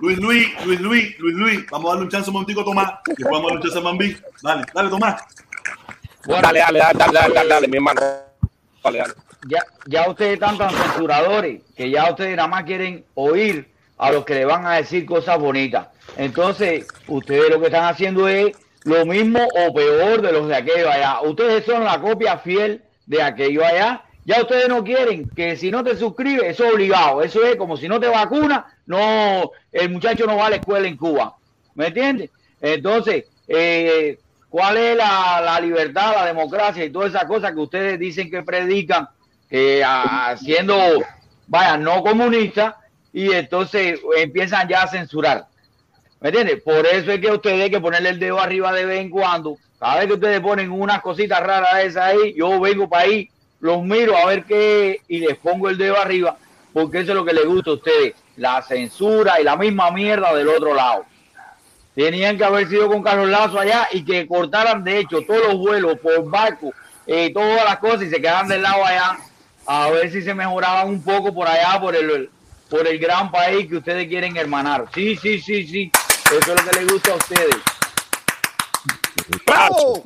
Luis 0.00 0.18
Luis, 0.18 0.48
Luis 0.64 0.80
Luis, 0.80 1.18
Luis 1.18 1.34
Luis. 1.36 1.66
Vamos 1.70 1.88
a 1.88 1.92
darle 1.94 2.04
un 2.04 2.10
chance 2.10 2.30
un 2.30 2.34
momentico 2.34 2.60
a 2.62 2.64
Tomás 2.64 2.92
y 3.06 3.10
después 3.10 3.30
vamos 3.30 3.40
a 3.50 3.54
darle 3.54 3.56
un 3.56 3.62
chance 3.62 3.78
a 3.78 3.82
Mambi. 3.82 4.16
Dale, 4.42 4.64
dale, 4.74 4.88
Tomás. 4.90 5.22
Bueno, 6.24 6.42
Dale, 6.42 6.58
dale, 6.60 6.78
dale, 6.78 6.98
dale, 6.98 7.12
dale, 7.12 7.34
dale, 7.34 7.48
dale, 7.48 7.68
mi 7.68 7.76
hermano. 7.76 8.00
Dale, 8.84 8.98
dale. 8.98 9.14
ya, 9.48 9.58
ya 9.86 10.08
ustedes 10.08 10.34
están 10.34 10.56
tan 10.56 10.70
censuradores 10.70 11.62
que 11.76 11.90
ya 11.90 12.08
ustedes 12.10 12.36
nada 12.36 12.48
más 12.48 12.62
quieren 12.64 13.04
oír 13.14 13.68
a 13.98 14.10
los 14.12 14.24
que 14.24 14.34
le 14.36 14.44
van 14.44 14.66
a 14.66 14.74
decir 14.76 15.04
cosas 15.04 15.38
bonitas. 15.38 15.88
Entonces, 16.16 16.86
ustedes 17.08 17.50
lo 17.50 17.60
que 17.60 17.66
están 17.66 17.84
haciendo 17.84 18.28
es 18.28 18.56
lo 18.84 19.04
mismo 19.04 19.40
o 19.54 19.74
peor 19.74 20.22
de 20.22 20.32
los 20.32 20.48
de 20.48 20.56
aquello 20.56 20.90
allá. 20.90 21.20
Ustedes 21.22 21.64
son 21.64 21.84
la 21.84 22.00
copia 22.00 22.38
fiel 22.38 22.82
de 23.06 23.22
aquello 23.22 23.64
allá. 23.64 24.02
Ya 24.24 24.40
ustedes 24.40 24.68
no 24.68 24.84
quieren 24.84 25.30
que 25.34 25.56
si 25.56 25.70
no 25.70 25.82
te 25.82 25.96
suscribes, 25.96 26.50
eso 26.50 26.64
es 26.64 26.72
obligado. 26.74 27.22
Eso 27.22 27.44
es 27.44 27.56
como 27.56 27.76
si 27.76 27.88
no 27.88 27.98
te 27.98 28.08
vacunas, 28.08 28.64
no, 28.86 29.50
el 29.72 29.90
muchacho 29.90 30.26
no 30.26 30.36
va 30.36 30.46
a 30.46 30.50
la 30.50 30.56
escuela 30.56 30.86
en 30.86 30.96
Cuba. 30.96 31.36
¿Me 31.74 31.88
entiendes? 31.88 32.30
Entonces, 32.60 33.24
eh, 33.48 34.20
¿cuál 34.48 34.76
es 34.76 34.96
la, 34.96 35.58
libertad, 35.60 36.14
la 36.14 36.26
democracia 36.26 36.84
y 36.84 36.90
todas 36.90 37.10
esas 37.10 37.24
cosas 37.24 37.52
que 37.52 37.60
ustedes 37.60 37.98
dicen 37.98 38.30
que 38.30 38.42
predican, 38.42 39.08
a- 39.84 40.36
siendo, 40.38 40.74
vaya, 41.46 41.76
no 41.76 42.02
comunistas, 42.02 42.74
y 43.12 43.32
entonces 43.32 44.00
empiezan 44.16 44.68
ya 44.68 44.82
a 44.82 44.88
censurar? 44.88 45.46
¿Me 46.20 46.28
entiendes? 46.28 46.62
Por 46.62 46.86
eso 46.86 47.10
es 47.10 47.20
que 47.20 47.32
ustedes 47.32 47.62
hay 47.62 47.70
que 47.70 47.80
ponerle 47.80 48.10
el 48.10 48.20
dedo 48.20 48.38
arriba 48.40 48.72
de 48.72 48.86
vez 48.86 49.00
en 49.00 49.10
cuando. 49.10 49.58
Cada 49.78 49.96
vez 49.96 50.06
que 50.06 50.14
ustedes 50.14 50.40
ponen 50.40 50.70
unas 50.70 51.02
cositas 51.02 51.40
raras 51.40 51.84
esas 51.84 52.04
ahí, 52.04 52.34
yo 52.36 52.60
vengo 52.60 52.88
para 52.88 53.04
ahí, 53.04 53.31
los 53.62 53.80
miro 53.80 54.16
a 54.16 54.26
ver 54.26 54.44
qué 54.44 55.00
y 55.06 55.20
les 55.20 55.38
pongo 55.38 55.70
el 55.70 55.78
dedo 55.78 55.96
arriba, 55.96 56.36
porque 56.72 56.98
eso 56.98 57.12
es 57.12 57.16
lo 57.16 57.24
que 57.24 57.32
les 57.32 57.46
gusta 57.46 57.70
a 57.70 57.74
ustedes, 57.74 58.14
la 58.36 58.60
censura 58.60 59.40
y 59.40 59.44
la 59.44 59.56
misma 59.56 59.92
mierda 59.92 60.34
del 60.34 60.48
otro 60.48 60.74
lado. 60.74 61.06
Tenían 61.94 62.36
que 62.36 62.44
haber 62.44 62.68
sido 62.68 62.88
con 62.88 63.04
Carlos 63.04 63.28
Lazo 63.28 63.60
allá 63.60 63.86
y 63.92 64.04
que 64.04 64.26
cortaran, 64.26 64.82
de 64.82 64.98
hecho, 64.98 65.20
todos 65.24 65.46
los 65.46 65.58
vuelos 65.58 65.96
por 66.00 66.28
barco, 66.28 66.72
eh, 67.06 67.32
todas 67.32 67.64
las 67.64 67.78
cosas 67.78 68.02
y 68.02 68.10
se 68.10 68.20
quedaran 68.20 68.48
del 68.48 68.62
lado 68.62 68.84
allá, 68.84 69.18
a 69.64 69.90
ver 69.90 70.10
si 70.10 70.22
se 70.22 70.34
mejoraban 70.34 70.88
un 70.88 71.02
poco 71.02 71.32
por 71.32 71.46
allá, 71.46 71.80
por 71.80 71.94
el, 71.94 72.30
por 72.68 72.84
el 72.88 72.98
gran 72.98 73.30
país 73.30 73.68
que 73.68 73.76
ustedes 73.76 74.08
quieren 74.08 74.36
hermanar. 74.36 74.86
Sí, 74.92 75.14
sí, 75.14 75.40
sí, 75.40 75.64
sí. 75.68 75.92
Eso 76.32 76.52
es 76.52 76.64
lo 76.64 76.70
que 76.70 76.80
les 76.80 76.92
gusta 76.92 77.12
a 77.12 77.14
ustedes. 77.14 77.56
¡Bravo! 79.46 80.04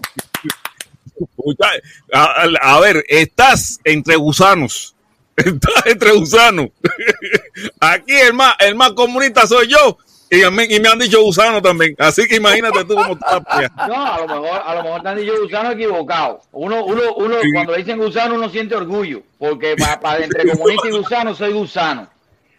A, 2.13 2.25
a- 2.43 2.77
a 2.77 2.81
ver, 2.81 3.05
estás 3.09 3.79
entre 3.85 4.17
gusanos. 4.17 4.95
Estás 5.37 5.85
entre 5.87 6.13
gusanos. 6.13 6.69
Aquí 7.81 8.13
el 8.15 8.33
más, 8.33 8.55
el 8.61 8.75
más 8.75 8.93
comunista 8.93 9.47
soy 9.47 9.69
yo. 9.69 9.99
Y 10.31 10.39
me, 10.51 10.65
y 10.65 10.81
me 10.81 10.89
han 10.89 10.99
dicho 10.99 11.23
gusano 11.23 11.63
también. 11.63 11.95
Así 11.99 12.27
que 12.27 12.37
imagínate 12.37 12.85
tú 12.85 12.95
cómo 12.95 13.13
estás. 13.13 13.41
pues. 13.55 13.69
No, 13.89 14.07
a 14.15 14.19
lo 14.21 14.27
mejor, 14.27 14.63
a 14.65 14.75
lo 14.75 14.83
mejor 14.83 15.03
te 15.03 15.09
han 15.11 15.17
dicho 15.19 15.33
gusano 15.41 15.71
equivocado. 15.73 16.41
Uno, 16.53 16.85
uno, 16.85 17.03
uno, 17.17 17.37
Sí. 17.43 17.49
cuando 17.55 17.75
dicen 17.75 17.99
gusano, 17.99 18.35
uno 18.35 18.49
siente 18.49 18.75
orgullo, 18.75 19.23
porque 19.39 19.77
para, 20.01 20.25
entre 20.25 20.49
comunista 20.51 20.89
y 20.89 20.93
gusano 20.93 21.35
soy 21.35 21.53
gusano. 21.53 22.09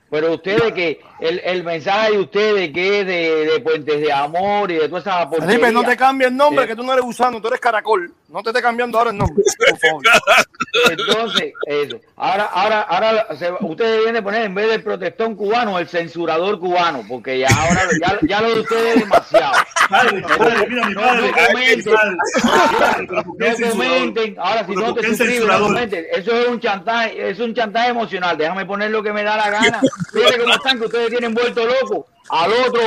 Pero 0.10 0.36
ustedes 0.36 0.72
que 0.74 1.02
el, 1.20 1.40
el 1.44 1.64
mensaje 1.64 2.12
de 2.12 2.20
ustedes 2.20 2.72
que 2.74 3.00
es 3.02 3.08
de, 3.08 3.46
de 3.54 3.60
puentes 3.62 4.00
de 4.02 4.12
amor 4.14 4.72
y 4.72 4.76
de 4.76 4.88
toda 4.88 5.02
esa 5.02 5.30
porquería. 5.30 5.48
Felipe, 5.56 5.72
no 5.72 5.84
te 5.84 5.98
cambie 5.98 6.28
el 6.28 6.36
nombre, 6.36 6.66
Eh. 6.66 6.68
que 6.68 6.76
tú 6.76 6.84
no 6.84 6.94
eres 6.94 7.04
gusano, 7.06 7.42
tú 7.42 7.48
eres 7.48 7.60
caracol. 7.60 8.12
No 8.30 8.44
te 8.44 8.50
estés 8.50 8.62
cambiando 8.62 8.98
ahora 8.98 9.12
el 9.12 9.18
nombre, 9.18 9.42
por 9.70 9.80
favor. 9.80 10.04
Entonces, 10.92 11.54
eso. 11.66 12.00
Ahora, 12.18 12.44
ahora, 12.46 12.82
ahora 12.82 13.28
se- 13.38 13.52
ustedes 13.62 14.00
deben 14.00 14.14
de 14.16 14.22
poner 14.22 14.44
en 14.44 14.54
vez 14.56 14.70
del 14.70 14.84
protestón 14.84 15.36
cubano, 15.36 15.80
el 15.80 15.88
censurador 15.88 16.60
cubano, 16.60 17.04
porque 17.08 17.40
ya 17.40 17.48
ahora 17.48 17.82
ya, 18.02 18.18
ya 18.28 18.42
lo 18.42 18.54
de 18.56 18.60
ustedes 18.62 18.96
es 18.96 19.02
demasiado. 19.02 19.54
Padre, 19.90 20.22
padre, 20.22 20.68
mira 20.70 20.86
mi 20.88 20.94
No, 20.94 21.02
padre. 21.02 21.22
no 21.32 21.48
comenten. 21.48 21.94
Padre, 21.94 23.06
pero 23.08 23.24
¿por 23.24 23.38
qué 23.38 23.46
el 23.46 23.52
No 23.52 23.58
censurador? 23.58 23.88
comenten. 24.08 24.36
Ahora, 24.40 24.66
si 24.66 24.72
no 24.76 24.82
¿por 24.86 24.94
te 25.02 25.08
suscribes, 25.08 25.48
no 25.48 25.60
comenten. 25.62 26.06
Eso 26.12 26.32
es 26.36 26.48
un 26.50 26.60
chantaje, 26.60 27.30
es 27.30 27.40
un 27.40 27.54
chantaje 27.56 27.90
emocional. 27.90 28.38
Déjame 28.38 28.66
poner 28.66 28.92
lo 28.92 29.02
que 29.02 29.14
me 29.14 29.24
da 29.24 29.38
la 29.38 29.50
gana. 29.50 29.82
Fíjate 30.14 30.38
cómo 30.40 30.54
están, 30.54 30.80
que 30.80 30.86
ustedes 30.86 31.07
tienen 31.08 31.34
vuelto 31.34 31.66
loco. 31.66 32.08
Al 32.30 32.52
otro 32.52 32.82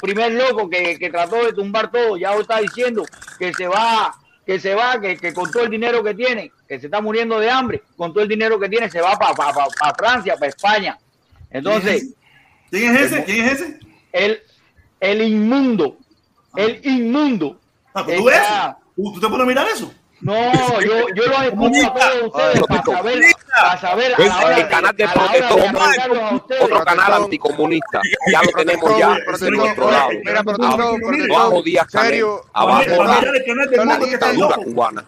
primer 0.00 0.32
loco 0.32 0.68
que, 0.68 0.98
que 0.98 1.10
trató 1.10 1.44
de 1.44 1.52
tumbar 1.52 1.90
todo, 1.90 2.16
ya 2.16 2.34
está 2.34 2.58
diciendo 2.60 3.04
que 3.38 3.52
se 3.54 3.66
va, 3.66 4.14
que 4.44 4.60
se 4.60 4.74
va, 4.74 5.00
que, 5.00 5.16
que 5.16 5.32
con 5.32 5.50
todo 5.50 5.64
el 5.64 5.70
dinero 5.70 6.02
que 6.02 6.14
tiene, 6.14 6.52
que 6.68 6.78
se 6.78 6.86
está 6.86 7.00
muriendo 7.00 7.40
de 7.40 7.50
hambre, 7.50 7.82
con 7.96 8.12
todo 8.12 8.22
el 8.22 8.28
dinero 8.28 8.58
que 8.58 8.68
tiene, 8.68 8.90
se 8.90 9.00
va 9.00 9.16
para 9.18 9.94
Francia, 9.94 10.34
para 10.34 10.48
España. 10.48 10.98
Entonces, 11.50 12.14
¿Quién 12.70 12.94
es 12.96 13.12
ese? 13.12 13.24
¿Quién 13.24 13.46
es 13.46 13.52
ese? 13.60 13.78
el, 14.12 14.42
el 15.00 15.22
inmundo, 15.22 15.98
el 16.56 16.80
inmundo. 16.84 17.58
Ah, 17.94 18.04
pues 18.04 18.18
tú 18.18 18.28
está-. 18.28 18.78
¿Tú, 18.94 19.12
tú 19.12 19.20
te 19.20 19.28
pones 19.28 19.42
a 19.42 19.46
mirar 19.46 19.66
eso? 19.68 19.92
No, 20.26 20.80
yo, 20.80 21.08
yo 21.14 21.22
los 21.26 21.42
escucho 21.42 21.86
a 21.86 21.94
todos 21.94 22.22
ustedes 22.24 22.62
para 22.66 22.82
saber, 22.82 23.20
para 23.54 23.80
saber 23.80 24.14
a 24.14 24.18
la 24.26 24.38
hora 24.38 24.58
El 24.58 24.68
canal 24.68 24.96
de 24.96 25.04
a 25.04 25.14
la 25.14 26.40
otro 26.60 26.84
canal 26.84 27.12
anticomunista. 27.12 28.00
Ya 28.32 28.42
lo 28.42 28.50
tenemos 28.50 28.98
ya 28.98 29.16
en 29.40 29.54
nuestro 29.54 29.90
lado. 29.90 30.10
Abajo 31.30 31.62
Díaz 31.62 31.86
Canel, 31.86 32.10
serio. 32.10 32.44
abajo 32.52 33.04
la 33.04 33.98
dictadura 33.98 34.56
cubana. 34.56 35.04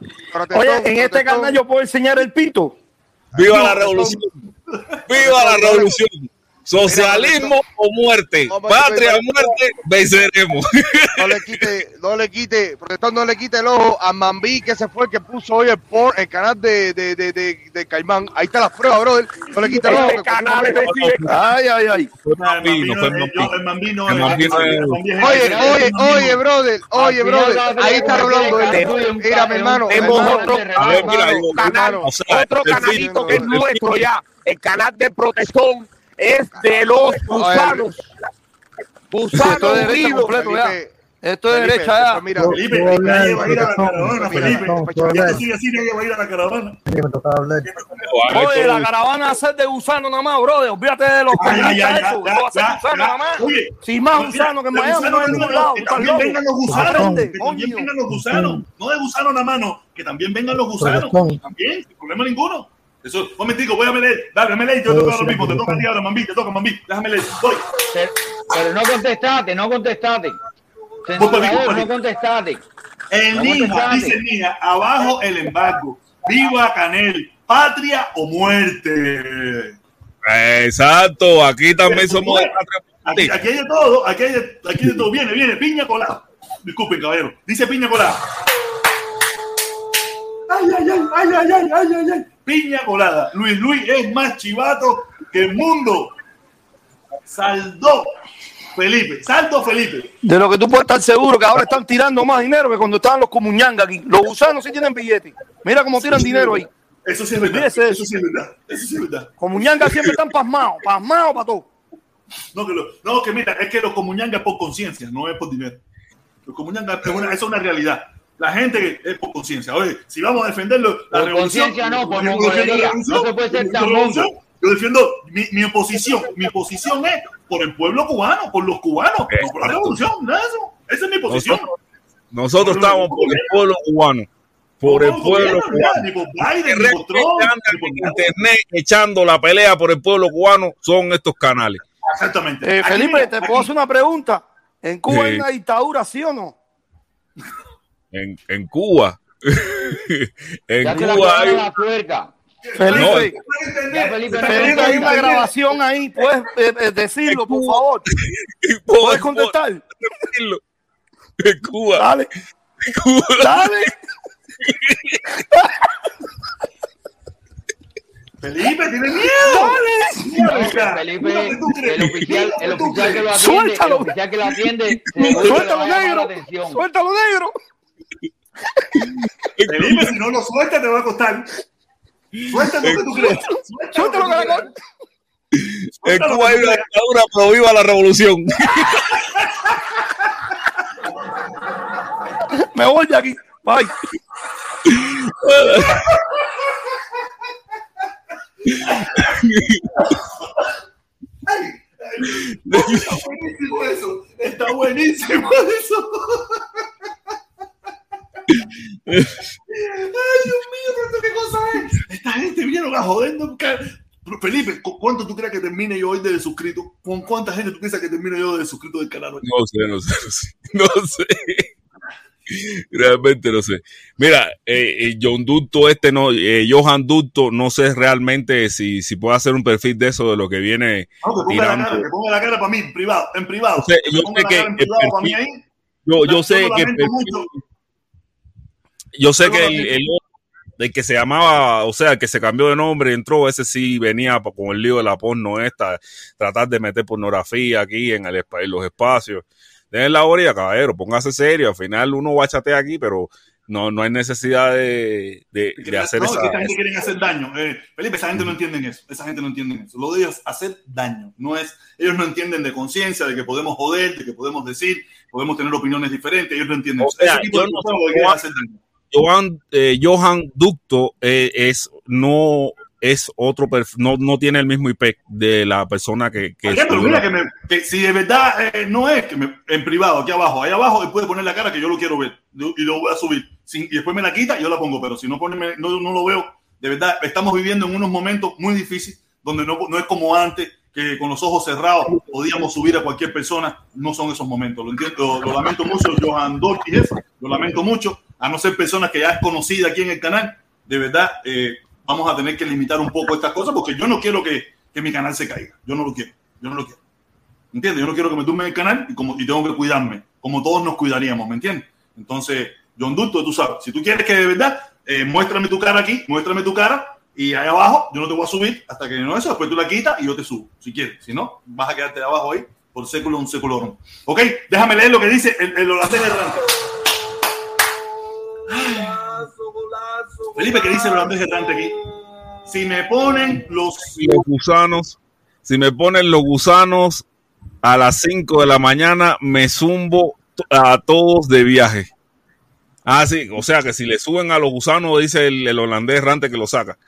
Oye, 0.56 0.76
en 0.84 0.98
este 0.98 1.24
canal 1.24 1.52
yo 1.52 1.66
puedo 1.66 1.80
enseñar 1.80 2.18
el 2.20 2.32
pito. 2.32 2.76
Viva 3.36 3.58
la 3.58 3.74
revolución. 3.74 4.22
Viva 5.08 5.44
la 5.44 5.56
revolución. 5.56 6.30
Socialismo 6.68 7.62
o 7.76 7.92
muerte. 7.94 8.46
Patria 8.68 9.16
o 9.16 9.20
muerte, 9.22 9.70
venceremos. 9.86 10.66
No 11.16 11.26
le 11.26 11.40
quite, 11.40 11.88
no 12.02 12.14
le 12.14 12.28
quite, 12.28 12.76
protector, 12.76 13.10
no 13.10 13.24
le 13.24 13.36
quite 13.36 13.58
el 13.60 13.66
ojo 13.66 13.96
a 14.00 14.12
Mambí, 14.12 14.60
que 14.60 14.72
ese 14.72 14.86
fue 14.86 15.06
el 15.06 15.10
que 15.10 15.18
puso 15.20 15.54
hoy 15.56 15.70
el, 15.70 15.78
por, 15.78 16.12
el 16.20 16.28
canal 16.28 16.60
de, 16.60 16.92
de, 16.92 17.16
de, 17.16 17.32
de, 17.32 17.70
de 17.72 17.86
Caimán. 17.86 18.28
Ahí 18.34 18.44
está 18.46 18.60
la 18.60 18.68
prueba, 18.68 18.98
brother. 18.98 19.26
No 19.54 19.62
le 19.62 19.70
quite 19.70 19.88
el 19.88 19.94
ojo. 19.94 20.10
Ay, 21.28 21.68
ay, 21.68 21.86
ay. 21.90 22.10
El 22.26 22.36
Mambino, 23.64 24.10
es- 24.10 24.90
Oye, 24.90 25.54
oye, 25.56 25.90
oye, 25.98 26.34
brother, 26.36 26.80
oye, 26.90 27.22
brother. 27.22 27.58
Ahí 27.80 27.94
está 27.94 28.16
que 28.16 28.22
hablando 28.22 28.58
Mira, 29.14 29.46
mi 29.46 29.54
hermano, 29.56 29.88
otro 32.28 32.62
canalito 32.62 33.26
que 33.26 33.36
es 33.36 33.42
nuestro 33.42 33.96
ya. 33.96 34.22
El 34.44 34.60
canal 34.60 34.92
de 34.96 35.10
protestón 35.10 35.88
es 36.18 36.50
de 36.62 36.84
los 36.84 37.14
gusanos. 37.26 37.96
Ya. 38.20 38.28
Felipe, 39.10 40.90
Esto 41.20 41.56
es 41.56 41.60
derecha 41.66 42.14
ya. 42.14 42.20
mira, 42.20 42.42
Felipe, 42.42 42.78
nadie 43.00 43.34
va 43.34 43.44
a 43.44 43.48
ir 43.48 43.58
a 43.58 43.62
la 43.70 43.74
caravana, 43.74 44.12
mira, 44.12 44.28
Felipe. 44.30 44.66
Ya 45.14 45.24
así, 45.24 45.46
nadie 45.72 45.92
va 45.94 46.00
a 46.00 46.04
ir 46.04 46.12
a 46.12 46.18
la 46.18 46.28
caravana. 46.28 46.78
Oye, 48.36 48.66
la 48.66 48.82
caravana 48.82 49.24
va 49.26 49.30
a 49.30 49.34
ser 49.34 49.56
de 49.56 49.66
gusano 49.66 50.10
nada 50.10 50.22
más, 50.22 50.40
brother. 50.40 50.70
Olvídate 50.70 51.04
de 51.04 51.24
los 51.24 51.34
Ah, 51.40 51.72
ya, 51.72 51.90
va 51.90 52.48
a 52.48 52.50
ser 52.52 52.64
gusano 52.64 52.96
nada 52.96 53.16
más. 53.16 53.36
Si 53.82 54.00
más 54.00 54.18
Mira, 54.18 54.28
gusano 54.28 54.62
que 54.62 54.68
en 54.68 54.74
Miami, 54.74 54.94
gusano 54.94 55.10
no 55.10 55.18
hay 55.18 55.24
en 55.24 55.32
vengan 55.32 55.40
ningún 55.40 55.54
lado. 55.54 55.74
Que 55.74 55.82
también 55.82 56.18
vengan 56.18 56.44
los 56.44 56.54
gusanos. 56.54 57.14
Que 57.16 57.38
también 57.38 57.70
vengan 57.74 57.96
los 57.96 58.06
gusanos. 58.08 58.62
No 58.78 58.88
de 58.90 58.98
gusano 58.98 59.32
nada 59.32 59.44
mano. 59.44 59.82
Que 59.94 60.04
también 60.04 60.32
vengan 60.32 60.56
los 60.56 60.66
gusanos. 60.68 61.10
También, 61.10 61.84
sin 61.84 61.96
problema 61.96 62.24
ninguno. 62.24 62.68
Eso, 63.02 63.28
momentico, 63.38 63.76
voy 63.76 63.86
a 63.86 63.92
leer, 63.92 64.24
dale, 64.34 64.56
me 64.56 64.66
leí, 64.66 64.82
yo 64.84 64.92
oh, 64.92 64.98
te 64.98 65.22
lo 65.22 65.24
mismo, 65.24 65.46
te 65.46 65.54
toca 65.54 65.72
a 65.72 65.78
ti 65.78 65.86
ahora, 65.86 66.00
mambí, 66.00 66.26
te 66.26 66.34
toca 66.34 66.50
mambí, 66.50 66.80
déjame 66.86 67.10
leer, 67.10 67.22
voy. 67.40 67.54
Pero, 67.94 68.72
no 68.74 68.82
contestate 68.82 69.54
no 69.54 69.70
contestaste. 69.70 70.32
Senador, 71.06 71.76
no 71.76 71.88
contestate 71.88 72.58
El 73.10 73.36
no 73.36 73.94
dice 73.94 74.20
Nija, 74.20 74.58
abajo 74.60 75.22
el 75.22 75.38
embargo, 75.38 75.98
viva 76.28 76.74
Canel, 76.74 77.30
patria 77.46 78.08
o 78.16 78.26
muerte. 78.26 79.74
Exacto, 80.64 81.44
aquí 81.44 81.74
también 81.74 82.08
somos 82.08 82.40
patria. 82.40 82.82
Aquí, 83.04 83.30
aquí 83.30 83.48
hay 83.48 83.56
de 83.58 83.64
todo, 83.66 84.06
aquí 84.06 84.22
hay 84.24 84.32
de, 84.32 84.60
aquí 84.68 84.96
todo, 84.96 85.10
viene, 85.10 85.32
viene, 85.32 85.56
piña 85.56 85.86
colada. 85.86 86.24
Disculpen, 86.64 87.00
caballero, 87.00 87.32
dice 87.46 87.66
piña 87.66 87.88
colada. 87.88 88.18
Ay, 90.50 90.64
ay, 90.78 90.88
ay, 90.90 91.00
ay, 91.14 91.52
ay, 91.52 91.70
ay, 91.72 92.10
ay. 92.12 92.26
Piña 92.48 92.80
colada. 92.86 93.30
Luis 93.34 93.58
Luis 93.58 93.82
es 93.86 94.10
más 94.14 94.38
chivato 94.38 95.04
que 95.30 95.40
el 95.44 95.54
mundo. 95.54 96.08
Saldó 97.22 98.04
Felipe, 98.74 99.22
saldo 99.22 99.62
Felipe. 99.62 100.14
De 100.22 100.38
lo 100.38 100.48
que 100.48 100.56
tú 100.56 100.66
puedes 100.66 100.80
estar 100.82 101.02
seguro 101.02 101.38
que 101.38 101.44
ahora 101.44 101.64
están 101.64 101.84
tirando 101.86 102.24
más 102.24 102.40
dinero 102.40 102.70
que 102.70 102.78
cuando 102.78 102.96
estaban 102.96 103.20
los 103.20 103.28
comuñangas 103.28 103.86
aquí. 103.86 104.00
Los 104.06 104.22
gusanos 104.22 104.64
sí 104.64 104.72
tienen 104.72 104.94
billetes. 104.94 105.34
Mira 105.62 105.84
cómo 105.84 106.00
tiran 106.00 106.22
dinero 106.22 106.54
ahí. 106.54 106.66
Eso 107.04 107.26
sí 107.26 107.34
es 107.34 107.40
verdad. 107.42 107.66
Eso 107.66 108.04
sí 108.06 108.16
es 108.16 108.22
verdad. 108.22 108.52
Eso 108.66 108.86
sí 108.86 108.94
es 108.94 109.02
verdad. 109.10 109.28
Comuñangas 109.36 109.92
siempre 109.92 110.12
están 110.12 110.30
pasmados, 110.30 110.76
pasmados 110.82 111.34
para 111.34 111.44
todo. 111.44 111.68
No, 112.54 112.66
que, 112.66 112.72
lo- 112.72 112.86
no, 113.04 113.22
que 113.22 113.32
mira, 113.32 113.52
es 113.60 113.68
que 113.68 113.80
los 113.82 113.92
comuñangas 113.92 114.38
es 114.40 114.44
por 114.44 114.56
conciencia, 114.56 115.10
no 115.10 115.28
es 115.28 115.36
por 115.36 115.50
dinero. 115.50 115.76
Los 116.46 116.56
comuñangas 116.56 117.00
es 117.04 117.14
una, 117.14 117.26
eso 117.26 117.34
es 117.34 117.42
una 117.42 117.58
realidad. 117.58 118.04
La 118.38 118.52
gente 118.52 119.00
es 119.04 119.18
por 119.18 119.32
conciencia. 119.32 119.74
Oye, 119.74 119.96
si 120.06 120.20
vamos 120.22 120.44
a 120.44 120.48
defenderlo, 120.48 120.96
la 121.10 121.18
Por 121.20 121.28
revolución. 121.28 121.66
conciencia 121.66 121.90
no, 121.90 122.08
por 122.08 122.22
mongolería. 122.22 122.90
No 123.06 123.22
se 123.24 123.34
puede 123.34 123.50
ser 123.50 123.66
yo 123.66 123.72
tan 123.72 123.88
defiendo. 123.88 124.22
Yo 124.60 125.06
mi, 125.30 125.44
mi 125.52 125.64
oposición. 125.64 126.22
Mi 126.36 126.46
oposición 126.46 127.04
es 127.06 127.22
por 127.48 127.62
el 127.62 127.74
pueblo 127.74 128.06
cubano, 128.06 128.50
por 128.52 128.64
los 128.64 128.80
cubanos, 128.80 129.18
no 129.18 129.48
por 129.52 129.60
la 129.62 129.68
revolución. 129.68 130.10
nada 130.22 130.38
de 130.40 130.46
eso. 130.46 130.72
Esa 130.88 131.04
es 131.06 131.10
mi 131.10 131.18
posición. 131.18 131.58
Nosotros, 132.30 132.76
nosotros 132.76 132.76
estamos 132.76 133.08
por 133.08 133.32
el 133.32 133.40
pueblo 133.50 133.74
cubano. 133.84 134.22
Por 134.80 135.02
el 135.04 135.10
pueblo 135.16 135.60
cubano. 135.60 136.12
Por 136.14 136.26
Biden, 136.54 136.78
por 136.92 137.06
Trump. 137.06 137.60
por 137.80 137.88
internet 137.88 138.58
echando 138.70 139.24
la 139.24 139.40
pelea 139.40 139.76
por 139.76 139.90
el 139.90 140.00
pueblo 140.00 140.28
cubano 140.30 140.72
son 140.80 141.12
estos 141.12 141.34
canales. 141.34 141.80
Exactamente. 142.14 142.78
Eh, 142.78 142.84
Felipe, 142.84 143.26
te 143.26 143.36
aquí. 143.36 143.46
puedo 143.48 143.60
hacer 143.60 143.72
una 143.72 143.86
pregunta. 143.86 144.44
¿En 144.80 145.00
Cuba 145.00 145.16
Sí. 145.16 145.22
hay 145.24 145.34
una 145.36 145.48
dictadura, 145.48 146.04
sí 146.04 146.22
o 146.22 146.32
no? 146.32 146.56
En, 148.10 148.38
en 148.48 148.66
Cuba. 148.66 149.20
en 150.68 150.84
Ya 150.84 150.96
Cuba 150.96 151.40
hay. 151.40 151.56
la. 151.56 151.72
Felipe, 152.74 152.94
No, 153.00 153.20
Ya 153.94 154.08
Felipe 154.08 154.38
Felipe, 154.38 154.80
hay 154.80 154.96
una 154.98 155.14
grabación 155.14 155.80
ahí. 155.80 156.08
¿Puedes 156.10 156.42
eh, 156.56 156.74
eh, 156.80 156.90
decirlo, 156.90 157.46
por 157.46 157.64
favor? 157.64 158.02
¿Puedes 158.86 159.20
contestar? 159.20 159.70
En 159.70 161.60
Cuba. 161.60 161.98
Dale, 161.98 162.28
en 162.86 162.92
Cuba. 163.02 163.26
dale. 163.44 163.84
Felipe, 168.40 168.88
tiene 168.88 169.08
miedo. 169.08 169.28
Dale. 170.74 170.94
Felipe, 170.96 171.48
el 171.94 172.02
oficial, 172.04 172.52
el 172.60 172.72
oficial 172.72 173.12
que 173.12 173.22
lo 173.22 173.30
atiende, 173.30 173.32
el 173.32 173.38
Suéltalo. 173.38 173.96
oficial 173.98 174.30
que 174.30 174.36
lo 174.36 174.44
atiende, 174.44 175.02
Suéltalo, 175.14 175.86
negro. 175.86 176.28
Suéltalo, 176.70 177.10
negro. 177.12 177.52
Felipe, 179.66 180.06
si 180.06 180.18
no 180.18 180.30
lo 180.30 180.42
sueltas, 180.42 180.80
te 180.80 180.88
va 180.88 181.00
a 181.00 181.04
costar. 181.04 181.44
Suéltalo, 182.50 182.82
que 182.84 183.04
tú 183.04 183.14
crees. 183.14 183.38
Suéltalo, 183.92 184.28
caracol. 184.28 184.74
En 185.50 186.18
Cuba 186.18 186.48
hay 186.48 186.56
una 186.56 186.72
dictadura, 186.72 187.22
pero 187.34 187.50
viva 187.50 187.72
la 187.72 187.82
revolución. 187.82 188.44
Me 192.74 192.86
voy 192.86 193.06
de 193.06 193.16
aquí. 193.16 193.34
Bye. 193.64 193.88
Está 202.68 203.16
buenísimo 203.24 203.84
eso. 203.84 204.26
Está 204.38 204.72
buenísimo 204.72 205.50
eso. 205.52 206.10
Ay, 209.06 209.24
Dios 210.44 210.62
mío, 210.74 210.90
pero 210.94 211.06
esto 211.06 211.18
qué 211.22 211.28
cosa 211.34 211.58
es. 211.84 211.92
Esta 212.16 212.32
gente 212.32 212.64
viene 212.64 212.96
a 212.96 213.02
jodernos. 213.02 213.56
ca- 213.58 213.78
Felipe, 214.42 214.82
¿cu- 214.82 214.98
¿cuánto 214.98 215.26
tú 215.26 215.34
crees 215.34 215.50
que 215.52 215.60
termine 215.60 215.98
yo 215.98 216.10
hoy 216.10 216.20
de 216.20 216.38
suscrito? 216.38 216.94
¿Con 217.02 217.22
cuánta 217.22 217.52
gente 217.52 217.70
tú 217.72 217.80
piensas 217.80 218.00
que 218.00 218.10
termine 218.10 218.38
yo 218.38 218.58
de 218.58 218.66
suscrito 218.66 218.98
del 218.98 219.08
canal 219.08 219.34
hoy? 219.34 219.40
No 219.44 219.66
sé, 219.66 219.88
no 219.88 220.00
sé, 220.00 220.14
no 220.24 220.30
sé. 220.30 220.48
No 220.94 221.06
sé. 221.06 221.26
Realmente 222.90 223.52
no 223.52 223.60
sé. 223.62 223.80
Mira, 224.16 224.48
eh, 224.64 224.96
eh, 225.00 225.18
John 225.20 225.44
Ducto, 225.44 225.86
este 225.88 226.10
no, 226.12 226.30
eh, 226.32 226.66
Johan 226.70 227.06
Ducto, 227.06 227.50
no 227.50 227.68
sé 227.70 227.94
realmente 227.94 228.70
si, 228.70 229.02
si 229.02 229.16
puede 229.16 229.36
hacer 229.36 229.52
un 229.54 229.62
perfil 229.62 229.98
de 229.98 230.08
eso 230.08 230.30
de 230.30 230.36
lo 230.38 230.48
que 230.48 230.58
viene 230.58 231.08
No, 231.26 231.34
que 231.34 231.44
ponga 231.44 231.76
la 231.76 231.84
cara, 231.84 231.96
que 232.02 232.08
ponga 232.10 232.30
la 232.30 232.40
cara 232.40 232.58
para 232.58 232.70
mí, 232.70 232.78
en 232.78 232.92
privado, 232.94 233.26
en 233.34 233.46
privado. 233.46 233.84
Yo 233.86 233.94
sé- 233.94 234.00
Que 234.02 234.10
yo 234.12 234.18
sé 234.18 234.32
que 234.34 234.42
cara 234.42 234.60
en 234.62 234.68
el 234.72 234.76
privado 234.76 235.00
para 235.10 235.22
mí 235.22 235.30
perfil- 235.32 235.36
ahí. 235.36 235.62
Yo, 239.18 239.32
sé 239.32 239.50
que 239.50 239.66
el 239.66 240.06
el, 240.78 240.92
que 240.92 241.02
se 241.02 241.14
llamaba, 241.14 241.84
o 241.84 241.92
sea, 241.92 242.12
el 242.12 242.18
que 242.18 242.28
se 242.28 242.40
cambió 242.40 242.68
de 242.68 242.76
nombre, 242.76 243.12
entró, 243.12 243.48
ese 243.48 243.64
sí 243.64 243.98
venía 243.98 244.40
con 244.40 244.74
el 244.76 244.82
lío 244.82 244.98
de 244.98 245.02
la 245.02 245.16
porno 245.16 245.60
esta, 245.60 245.98
tratar 246.36 246.68
de 246.68 246.80
meter 246.80 247.04
pornografía 247.04 247.80
aquí 247.80 248.12
en, 248.12 248.26
el, 248.26 248.36
en 248.36 248.70
los 248.70 248.84
espacios. 248.84 249.44
Dejen 249.90 250.12
la 250.12 250.24
orilla, 250.24 250.54
caballero, 250.54 250.94
póngase 250.94 251.32
serio. 251.32 251.70
Al 251.70 251.74
final 251.76 252.14
uno 252.14 252.34
va 252.34 252.44
a 252.44 252.48
chatear 252.48 252.78
aquí, 252.78 252.98
pero 252.98 253.28
no, 253.68 253.90
no 253.90 254.02
hay 254.02 254.10
necesidad 254.10 254.72
de, 254.74 255.46
de, 255.50 255.74
de 255.76 255.98
hacer 255.98 256.20
no, 256.20 256.26
es 256.26 256.32
esa. 256.32 256.40
que 256.40 256.46
esta 256.46 256.58
gente 256.58 256.74
quiere 256.74 256.96
hacer 256.96 257.18
daño. 257.18 257.58
Eh, 257.58 257.78
Felipe, 257.96 258.16
esa 258.16 258.28
gente 258.28 258.44
no 258.44 258.50
entiende 258.52 258.88
eso. 258.88 259.02
Esa 259.08 259.24
gente 259.24 259.40
no 259.40 259.48
entiende 259.48 259.84
eso. 259.86 259.98
Lo 259.98 260.12
de 260.12 260.20
ellos 260.20 260.42
hacer 260.44 260.78
daño. 260.86 261.32
No 261.36 261.56
es, 261.56 261.76
ellos 261.96 262.16
no 262.16 262.24
entienden 262.24 262.62
de 262.62 262.72
conciencia, 262.72 263.26
de 263.26 263.34
que 263.34 263.44
podemos 263.44 263.76
joder, 263.76 264.16
de 264.18 264.24
que 264.24 264.32
podemos 264.32 264.64
decir, 264.64 265.04
podemos 265.30 265.56
tener 265.56 265.72
opiniones 265.72 266.10
diferentes. 266.10 266.52
Ellos 266.52 266.68
no 266.68 266.74
entienden 266.74 267.06
O 267.06 267.08
eso. 267.08 267.18
sea, 267.18 267.34
Ese 267.34 267.42
tipo 267.42 267.60
de 267.60 267.66
no 267.66 267.80
lo 267.82 268.06
que 268.08 268.12
quieren 268.14 268.30
hacer 268.30 268.50
daño. 268.54 268.80
Johan, 269.12 269.60
eh, 269.70 269.98
Johan 270.02 270.50
Ducto 270.54 271.14
eh, 271.20 271.50
es 271.54 271.90
no 272.06 272.70
es 273.00 273.30
otro 273.36 273.68
no, 273.96 274.16
no 274.18 274.38
tiene 274.38 274.58
el 274.58 274.66
mismo 274.66 274.90
IP 274.90 275.18
de 275.28 275.64
la 275.64 275.86
persona 275.86 276.30
que, 276.32 276.56
que 276.56 276.70
subió 276.96 277.02
mira 277.08 277.22
que, 277.22 277.30
me- 277.30 277.44
que 277.68 277.80
si 277.82 278.00
de 278.00 278.10
verdad 278.12 278.74
eh, 278.74 278.86
no 278.88 279.08
es 279.08 279.24
que 279.26 279.36
me- 279.36 279.54
en 279.68 279.84
privado, 279.84 280.18
aquí 280.18 280.32
abajo, 280.32 280.62
ahí 280.64 280.72
abajo, 280.72 281.04
él 281.04 281.10
puede 281.10 281.26
poner 281.28 281.44
la 281.44 281.54
cara 281.54 281.72
que 281.72 281.80
yo 281.80 281.88
lo 281.88 281.96
quiero 281.96 282.18
ver 282.18 282.32
yo- 282.52 282.74
y 282.76 282.82
lo 282.82 282.98
voy 283.00 283.12
a 283.12 283.16
subir. 283.16 283.44
Sin- 283.64 283.84
y 283.84 283.94
después 283.94 284.16
me 284.16 284.22
la 284.22 284.32
quita 284.34 284.58
y 284.58 284.62
yo 284.62 284.68
la 284.68 284.78
pongo, 284.80 285.00
pero 285.00 285.16
si 285.16 285.28
no, 285.28 285.38
pone, 285.38 285.76
no, 285.78 286.00
no 286.00 286.12
lo 286.12 286.24
veo, 286.24 286.44
de 286.80 286.88
verdad, 286.88 287.18
estamos 287.22 287.54
viviendo 287.54 287.86
en 287.86 287.94
unos 287.94 288.10
momentos 288.10 288.54
muy 288.58 288.74
difíciles 288.74 289.24
donde 289.44 289.64
no, 289.64 289.78
no 289.88 289.96
es 289.98 290.04
como 290.06 290.34
antes, 290.34 290.68
que 290.92 291.16
con 291.18 291.28
los 291.28 291.40
ojos 291.44 291.64
cerrados 291.66 292.06
podíamos 292.32 292.74
subir 292.74 292.96
a 292.96 293.02
cualquier 293.04 293.32
persona. 293.32 293.78
No 293.94 294.12
son 294.12 294.30
esos 294.32 294.46
momentos. 294.48 294.84
Lo, 294.84 294.90
entiendo, 294.90 295.16
lo, 295.18 295.40
lo 295.40 295.52
lamento 295.54 295.84
mucho, 295.84 296.12
Johan 296.20 296.58
Dorky, 296.58 296.92
lo 297.40 297.48
lamento 297.48 297.82
mucho, 297.84 298.18
a 298.38 298.48
no 298.48 298.58
ser 298.58 298.76
personas 298.76 299.10
que 299.10 299.20
ya 299.20 299.30
es 299.30 299.38
conocida 299.40 299.88
aquí 299.88 300.02
en 300.02 300.10
el 300.10 300.20
canal. 300.20 300.56
De 300.86 300.98
verdad, 300.98 301.30
eh, 301.44 301.76
vamos 302.04 302.30
a 302.30 302.36
tener 302.36 302.56
que 302.56 302.64
limitar 302.64 303.00
un 303.00 303.10
poco 303.10 303.34
estas 303.34 303.52
cosas 303.52 303.74
porque 303.74 303.96
yo 303.96 304.06
no 304.06 304.20
quiero 304.20 304.42
que, 304.42 304.64
que 304.92 305.02
mi 305.02 305.12
canal 305.12 305.34
se 305.34 305.48
caiga. 305.48 305.74
Yo 305.84 305.94
no 305.94 306.04
lo 306.04 306.14
quiero. 306.14 306.32
Yo 306.60 306.70
no 306.70 306.76
lo 306.76 306.86
quiero. 306.86 307.00
¿Entiendes? 307.72 308.00
Yo 308.00 308.06
no 308.06 308.14
quiero 308.14 308.30
que 308.30 308.36
me 308.36 308.44
tumben 308.44 308.66
el 308.66 308.74
canal 308.74 309.06
y, 309.08 309.14
como, 309.14 309.38
y 309.38 309.46
tengo 309.46 309.62
que 309.64 309.74
cuidarme, 309.74 310.22
como 310.40 310.62
todos 310.62 310.82
nos 310.82 310.96
cuidaríamos, 310.96 311.46
¿me 311.48 311.54
entiendes? 311.54 311.86
Entonces, 312.16 312.68
John 312.98 313.14
Ducto, 313.14 313.44
tú 313.44 313.52
sabes, 313.52 313.76
si 313.84 313.92
tú 313.92 314.02
quieres 314.02 314.26
que 314.26 314.34
de 314.34 314.46
verdad, 314.46 314.80
eh, 315.06 315.24
muéstrame 315.24 315.68
tu 315.68 315.78
cara 315.78 316.00
aquí, 316.00 316.24
muéstrame 316.28 316.62
tu 316.62 316.72
cara 316.72 317.18
y 317.36 317.54
ahí 317.54 317.68
abajo 317.68 318.08
yo 318.14 318.22
no 318.22 318.28
te 318.28 318.34
voy 318.34 318.44
a 318.44 318.48
subir 318.48 318.84
hasta 318.88 319.08
que 319.08 319.18
no 319.20 319.36
eso, 319.36 319.50
después 319.50 319.68
tú 319.68 319.76
la 319.76 319.86
quitas 319.86 320.20
y 320.20 320.26
yo 320.26 320.34
te 320.34 320.42
subo, 320.42 320.68
si 320.78 320.92
quieres. 320.92 321.22
Si 321.24 321.34
no, 321.34 321.62
vas 321.66 321.90
a 321.90 321.94
quedarte 321.94 322.22
abajo 322.22 322.52
ahí 322.52 322.64
por 322.92 323.06
século 323.06 323.38
un 323.38 323.46
seculorum. 323.46 323.96
Ok, 324.24 324.40
déjame 324.70 324.96
leer 324.96 325.10
lo 325.10 325.20
que 325.20 325.28
dice 325.28 325.54
el, 325.60 325.76
el 325.76 325.90
errante. 325.90 326.16
Felipe, 330.58 330.80
¿qué 330.82 330.88
dice 330.88 331.06
el 331.06 331.14
holandés 331.14 331.40
errante 331.40 331.72
aquí? 331.72 331.90
Si 332.66 332.84
me 332.84 333.04
ponen 333.04 333.64
los 333.70 333.96
los 334.18 334.44
gusanos 334.44 335.20
si 335.62 335.78
me 335.78 335.92
ponen 335.92 336.32
los 336.32 336.42
gusanos 336.42 337.26
a 337.80 337.96
las 337.96 338.20
5 338.22 338.62
de 338.62 338.66
la 338.66 338.80
mañana 338.80 339.36
me 339.40 339.68
zumbo 339.68 340.34
a 340.68 340.98
todos 340.98 341.46
de 341.46 341.62
viaje. 341.62 342.08
Ah, 343.04 343.24
sí, 343.26 343.48
o 343.54 343.62
sea 343.62 343.82
que 343.82 343.92
si 343.92 344.04
le 344.04 344.18
suben 344.18 344.50
a 344.50 344.58
los 344.58 344.70
gusanos, 344.70 345.20
dice 345.20 345.46
el, 345.46 345.68
el 345.68 345.78
holandés 345.78 346.16
errante 346.16 346.50
que 346.50 346.56
lo 346.56 346.66
saca. 346.66 346.98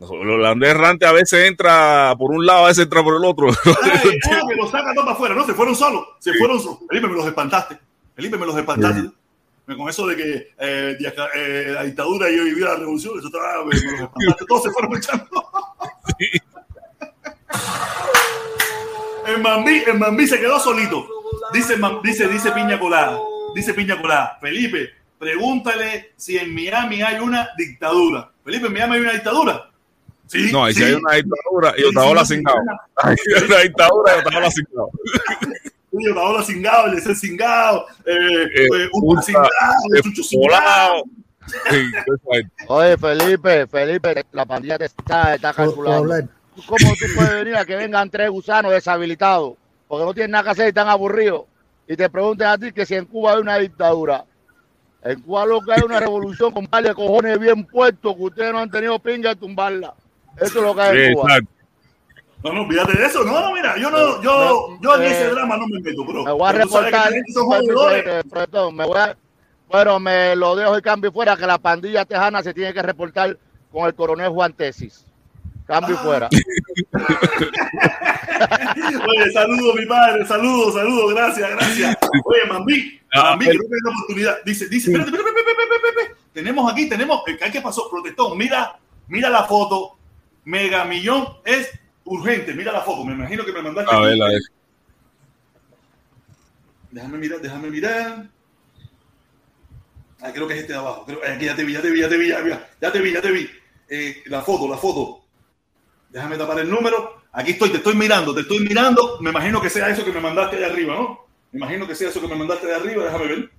El 0.00 0.30
holandés 0.30 0.70
errante 0.70 1.06
a 1.06 1.12
veces 1.12 1.46
entra 1.46 2.16
por 2.18 2.32
un 2.32 2.44
lado, 2.44 2.64
a 2.64 2.68
veces 2.68 2.84
entra 2.84 3.04
por 3.04 3.14
el 3.14 3.24
otro. 3.24 3.48
Ay, 3.48 4.00
que 4.48 4.56
los 4.56 4.70
saca 4.72 4.92
todo 4.92 5.04
para 5.04 5.14
afuera, 5.14 5.34
¿no? 5.36 5.46
Se 5.46 5.54
fueron 5.54 5.76
solos, 5.76 6.04
se 6.18 6.32
fueron 6.32 6.58
solos. 6.58 6.80
Felipe, 6.88 7.06
me 7.06 7.14
los 7.14 7.26
espantaste. 7.26 7.78
Felipe, 8.16 8.36
me 8.36 8.46
los 8.46 8.56
espantaste. 8.56 9.10
Con 9.76 9.88
eso 9.88 10.06
de 10.06 10.16
que 10.16 10.32
eh, 10.58 10.96
eh, 11.34 11.70
la 11.74 11.84
dictadura 11.84 12.30
y 12.30 12.36
yo 12.36 12.44
vivía 12.44 12.66
la 12.66 12.76
revolución, 12.76 13.18
eso 13.18 13.28
estaba, 13.28 13.64
me, 13.64 13.74
me 13.74 13.92
los 13.92 14.00
espantaste. 14.02 14.44
Todos 14.46 14.62
se 14.64 14.70
fueron 14.70 14.96
echando. 14.96 15.26
El 19.26 19.40
Mambí, 19.42 19.82
el 19.86 19.98
Mambí 19.98 20.26
se 20.26 20.40
quedó 20.40 20.58
solito. 20.58 21.06
Dice, 21.52 21.76
dice, 22.02 22.28
dice 22.28 22.52
Piña 22.52 22.78
Colada. 22.78 23.18
Dice 23.54 23.74
Piña 23.74 24.00
Colada. 24.00 24.38
Felipe, 24.40 24.90
pregúntale 25.18 26.12
si 26.16 26.36
en 26.38 26.54
Miami 26.54 27.02
hay 27.02 27.18
una 27.20 27.50
dictadura. 27.56 28.30
Felipe, 28.44 28.66
en 28.66 28.72
Miami 28.72 28.96
hay 28.96 29.00
una 29.02 29.12
dictadura. 29.12 29.70
Sí, 30.26 30.50
No, 30.52 30.68
y 30.68 30.74
si 30.74 30.80
sí. 30.80 30.84
hay 30.84 30.92
una 30.94 31.14
dictadura, 31.14 31.74
y 31.76 31.80
Sí, 31.80 31.86
Otaola 31.88 32.24
sí, 32.24 32.36
sí. 32.36 32.42
Hay 32.96 33.16
una 33.44 33.58
dictadura 33.58 34.16
y 34.16 34.20
Otaola 34.20 34.50
cingado. 34.50 34.90
Sí, 35.90 36.08
Otaola 36.08 36.42
cingado, 36.44 36.86
el 36.86 36.98
ese 36.98 37.14
cingado, 37.14 37.86
eh, 38.06 38.44
Eh, 38.54 38.88
un 38.92 39.22
cingado, 39.22 39.48
chucho 40.02 40.22
cingado. 40.22 41.02
Oye, 42.68 42.96
Felipe, 42.96 43.66
Felipe, 43.66 44.24
la 44.32 44.46
pandilla 44.46 44.78
te 44.78 44.84
está, 44.84 45.34
está 45.34 45.52
calculando. 45.52 46.14
¿Cómo 46.66 46.92
tú 46.94 47.06
puedes 47.16 47.34
venir 47.34 47.56
a 47.56 47.64
que 47.64 47.76
vengan 47.76 48.10
tres 48.10 48.30
gusanos 48.30 48.72
deshabilitados? 48.72 49.54
Porque 49.88 50.04
no 50.04 50.14
tienen 50.14 50.32
nada 50.32 50.44
que 50.44 50.50
hacer 50.50 50.66
y 50.66 50.68
están 50.68 50.88
aburridos. 50.88 51.44
Y 51.88 51.96
te 51.96 52.08
pregunten 52.08 52.46
a 52.46 52.58
ti 52.58 52.72
que 52.72 52.86
si 52.86 52.94
en 52.94 53.06
Cuba 53.06 53.32
hay 53.32 53.40
una 53.40 53.56
dictadura. 53.58 54.24
En 55.02 55.20
Cuba 55.22 55.46
lo 55.46 55.60
que 55.60 55.72
hay 55.72 55.78
es 55.78 55.84
una 55.84 55.98
revolución 55.98 56.52
con 56.52 56.66
par 56.66 56.84
de 56.84 56.94
cojones 56.94 57.38
bien 57.38 57.64
puestos 57.64 58.14
que 58.14 58.22
ustedes 58.22 58.52
no 58.52 58.60
han 58.60 58.70
tenido 58.70 58.98
pinga 58.98 59.30
de 59.30 59.36
tumbarla. 59.36 59.94
Eso 60.36 60.58
es 60.58 60.64
lo 60.64 60.74
que 60.74 60.80
hay 60.82 60.98
en 60.98 61.14
Cuba. 61.14 61.36
exacto. 61.36 61.59
No, 62.42 62.52
no, 62.54 62.66
fíjate 62.68 62.96
de 62.98 63.06
eso. 63.06 63.22
No, 63.24 63.38
no, 63.40 63.52
mira, 63.52 63.76
yo 63.76 63.90
no, 63.90 64.22
yo, 64.22 64.78
yo 64.80 64.96
en 64.96 65.02
ese 65.02 65.26
Eh, 65.26 65.30
drama 65.30 65.56
no 65.58 65.66
me 65.68 65.78
meto, 65.80 66.04
bro. 66.04 66.24
Me 66.24 66.32
voy 66.32 66.48
a 66.48 66.52
reportar. 66.52 67.10
me 68.72 68.84
voy 68.86 68.98
a- 68.98 69.16
bueno, 69.68 70.00
me 70.00 70.34
lo 70.36 70.56
dejo 70.56 70.76
y 70.78 70.82
cambio 70.82 71.12
fuera 71.12 71.36
que 71.36 71.46
la 71.46 71.58
pandilla 71.58 72.04
tejana 72.04 72.42
se 72.42 72.52
tiene 72.54 72.72
que 72.74 72.82
reportar 72.82 73.36
con 73.70 73.86
el 73.86 73.94
coronel 73.94 74.30
Juan 74.30 74.52
Tesis. 74.52 75.04
Cambio 75.66 75.96
Ah. 76.00 76.02
fuera. 76.02 76.28
Oye, 79.08 79.32
saludos, 79.32 79.74
mi 79.76 79.86
padre, 79.86 80.26
saludos, 80.26 80.74
saludos, 80.74 81.14
gracias, 81.14 81.50
gracias. 81.50 81.96
Oye, 82.24 82.44
Mambí, 82.48 83.00
Ah, 83.12 83.36
pero- 83.38 83.50
creo 83.58 83.68
que 83.68 83.74
hay 83.74 83.80
una 83.84 83.90
oportunidad. 83.96 84.36
Dice, 84.44 84.68
dice, 84.68 84.90
espérate, 84.92 85.10
espérate, 85.10 85.40
espérate, 85.40 85.62
espérate, 85.62 85.74
espérate, 85.76 86.00
espérate. 86.02 86.20
Tenemos 86.32 86.72
aquí, 86.72 86.88
tenemos, 86.88 87.22
¿qué 87.52 87.60
pasó? 87.60 87.88
Protestón, 87.90 88.38
mira, 88.38 88.78
mira 89.08 89.28
la 89.28 89.44
foto. 89.44 89.96
Mega 90.44 90.84
Millón 90.84 91.26
es 91.44 91.68
urgente, 92.10 92.52
mira 92.52 92.72
la 92.72 92.82
foto. 92.82 93.04
Me 93.04 93.12
imagino 93.12 93.44
que 93.44 93.52
me 93.52 93.62
mandaste. 93.62 93.94
A 93.94 94.00
ver. 94.00 94.18
Déjame 96.90 97.18
mirar, 97.18 97.40
déjame 97.40 97.70
mirar. 97.70 98.26
Ah, 100.20 100.32
creo 100.32 100.46
que 100.46 100.54
es 100.54 100.60
este 100.60 100.72
de 100.72 100.78
abajo. 100.78 101.04
Creo, 101.06 101.24
eh, 101.24 101.32
aquí 101.32 101.46
ya 101.46 101.56
te 101.56 101.64
vi, 101.64 101.72
ya 101.72 101.80
te 101.80 101.90
vi, 101.90 102.00
ya 102.00 102.08
te 102.08 102.16
vi, 102.18 102.28
ya, 102.28 102.46
ya, 102.46 102.68
ya 102.80 102.92
te 102.92 103.00
vi, 103.00 103.12
ya 103.12 103.22
te 103.22 103.30
vi. 103.30 103.48
Eh, 103.88 104.22
la 104.26 104.42
foto, 104.42 104.68
la 104.68 104.76
foto. 104.76 105.24
Déjame 106.10 106.36
tapar 106.36 106.58
el 106.58 106.68
número. 106.68 107.22
Aquí 107.32 107.52
estoy, 107.52 107.70
te 107.70 107.76
estoy 107.78 107.94
mirando, 107.94 108.34
te 108.34 108.40
estoy 108.40 108.60
mirando. 108.60 109.18
Me 109.20 109.30
imagino 109.30 109.62
que 109.62 109.70
sea 109.70 109.88
eso 109.88 110.04
que 110.04 110.12
me 110.12 110.20
mandaste 110.20 110.56
de 110.56 110.66
arriba, 110.66 110.94
¿no? 110.94 111.26
Me 111.52 111.58
imagino 111.58 111.86
que 111.86 111.94
sea 111.94 112.08
eso 112.08 112.20
que 112.20 112.28
me 112.28 112.34
mandaste 112.34 112.66
de 112.66 112.74
arriba. 112.74 113.04
Déjame 113.04 113.26
ver. 113.28 113.50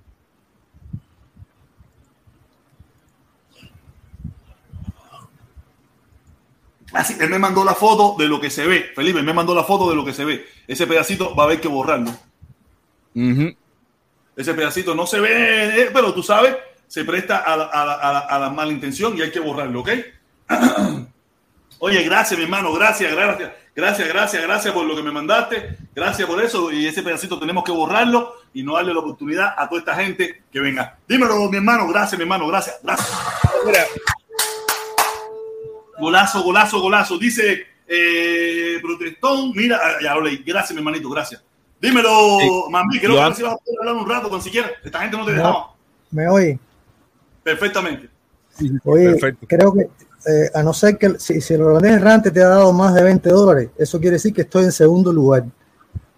Así, 6.92 7.16
él 7.20 7.30
me 7.30 7.38
mandó 7.38 7.64
la 7.64 7.74
foto 7.74 8.16
de 8.22 8.28
lo 8.28 8.40
que 8.40 8.50
se 8.50 8.66
ve. 8.66 8.92
Felipe, 8.94 9.18
él 9.20 9.24
me 9.24 9.32
mandó 9.32 9.54
la 9.54 9.64
foto 9.64 9.88
de 9.88 9.96
lo 9.96 10.04
que 10.04 10.12
se 10.12 10.24
ve. 10.24 10.46
Ese 10.66 10.86
pedacito 10.86 11.34
va 11.34 11.44
a 11.44 11.46
haber 11.46 11.60
que 11.60 11.68
borrarlo. 11.68 12.10
Ese 14.36 14.54
pedacito 14.54 14.94
no 14.94 15.06
se 15.06 15.20
ve, 15.20 15.82
eh, 15.82 15.90
pero 15.92 16.12
tú 16.14 16.22
sabes, 16.22 16.56
se 16.86 17.04
presta 17.04 17.38
a 17.38 17.56
la, 17.56 17.64
a 17.64 17.84
la- 17.86 17.94
a 17.94 18.12
la- 18.12 18.18
a 18.20 18.38
la 18.38 18.50
mala 18.50 18.72
intención 18.72 19.16
y 19.16 19.22
hay 19.22 19.30
que 19.30 19.40
borrarlo, 19.40 19.80
¿ok? 19.80 19.90
Oye, 21.78 22.02
gracias, 22.04 22.38
mi 22.38 22.44
hermano, 22.44 22.72
gracias, 22.72 23.10
gracias, 23.12 23.50
gracias, 23.74 24.08
gracias, 24.08 24.42
gracias 24.42 24.72
por 24.72 24.86
lo 24.86 24.94
que 24.94 25.02
me 25.02 25.10
mandaste, 25.10 25.76
gracias 25.94 26.28
por 26.28 26.42
eso. 26.42 26.70
Y 26.70 26.86
ese 26.86 27.02
pedacito 27.02 27.38
tenemos 27.40 27.64
que 27.64 27.72
borrarlo 27.72 28.34
y 28.54 28.62
no 28.62 28.74
darle 28.74 28.94
la 28.94 29.00
oportunidad 29.00 29.54
a 29.56 29.68
toda 29.68 29.80
esta 29.80 29.94
gente 29.96 30.42
que 30.52 30.60
venga. 30.60 30.96
Dímelo, 31.08 31.48
mi 31.50 31.56
hermano, 31.56 31.88
gracias, 31.88 32.16
mi 32.18 32.22
hermano, 32.22 32.46
gracias, 32.46 32.78
gracias. 32.82 33.10
Mira, 33.66 33.80
Golazo, 36.02 36.42
golazo, 36.42 36.80
golazo. 36.80 37.16
Dice 37.16 37.62
eh, 37.86 38.78
Protestón, 38.82 39.52
mira, 39.54 39.78
ah, 39.80 39.92
ya 40.02 40.14
lo 40.16 40.22
leí. 40.22 40.42
Gracias, 40.44 40.72
mi 40.72 40.78
hermanito, 40.78 41.08
gracias. 41.08 41.44
Dímelo, 41.80 42.38
Sí. 42.40 42.48
Mami, 42.70 42.98
creo 42.98 43.22
Lo 43.22 43.28
que 43.28 43.36
sí 43.36 43.42
vas 43.44 43.52
a 43.54 43.56
poder 43.56 43.78
hablar 43.80 43.94
un 44.02 44.08
rato, 44.10 44.28
con 44.28 44.42
siquiera. 44.42 44.68
Esta 44.82 44.98
gente 45.00 45.16
no 45.16 45.24
te 45.24 45.32
dejaba. 45.32 45.74
¿Me 46.10 46.28
oye? 46.28 46.58
Perfectamente. 47.44 48.08
Oye, 48.84 49.10
Perfecto. 49.10 49.46
creo 49.48 49.72
que 49.72 49.80
eh, 49.82 50.50
a 50.54 50.62
no 50.64 50.72
ser 50.74 50.98
que 50.98 51.18
si, 51.20 51.40
si 51.40 51.54
el 51.54 51.62
holandés 51.62 51.92
errante 51.92 52.32
te 52.32 52.42
ha 52.42 52.48
dado 52.48 52.72
más 52.72 52.94
de 52.94 53.02
20 53.04 53.28
dólares, 53.30 53.70
eso 53.78 54.00
quiere 54.00 54.14
decir 54.14 54.32
que 54.34 54.42
estoy 54.42 54.64
en 54.64 54.72
segundo 54.72 55.12
lugar. 55.12 55.44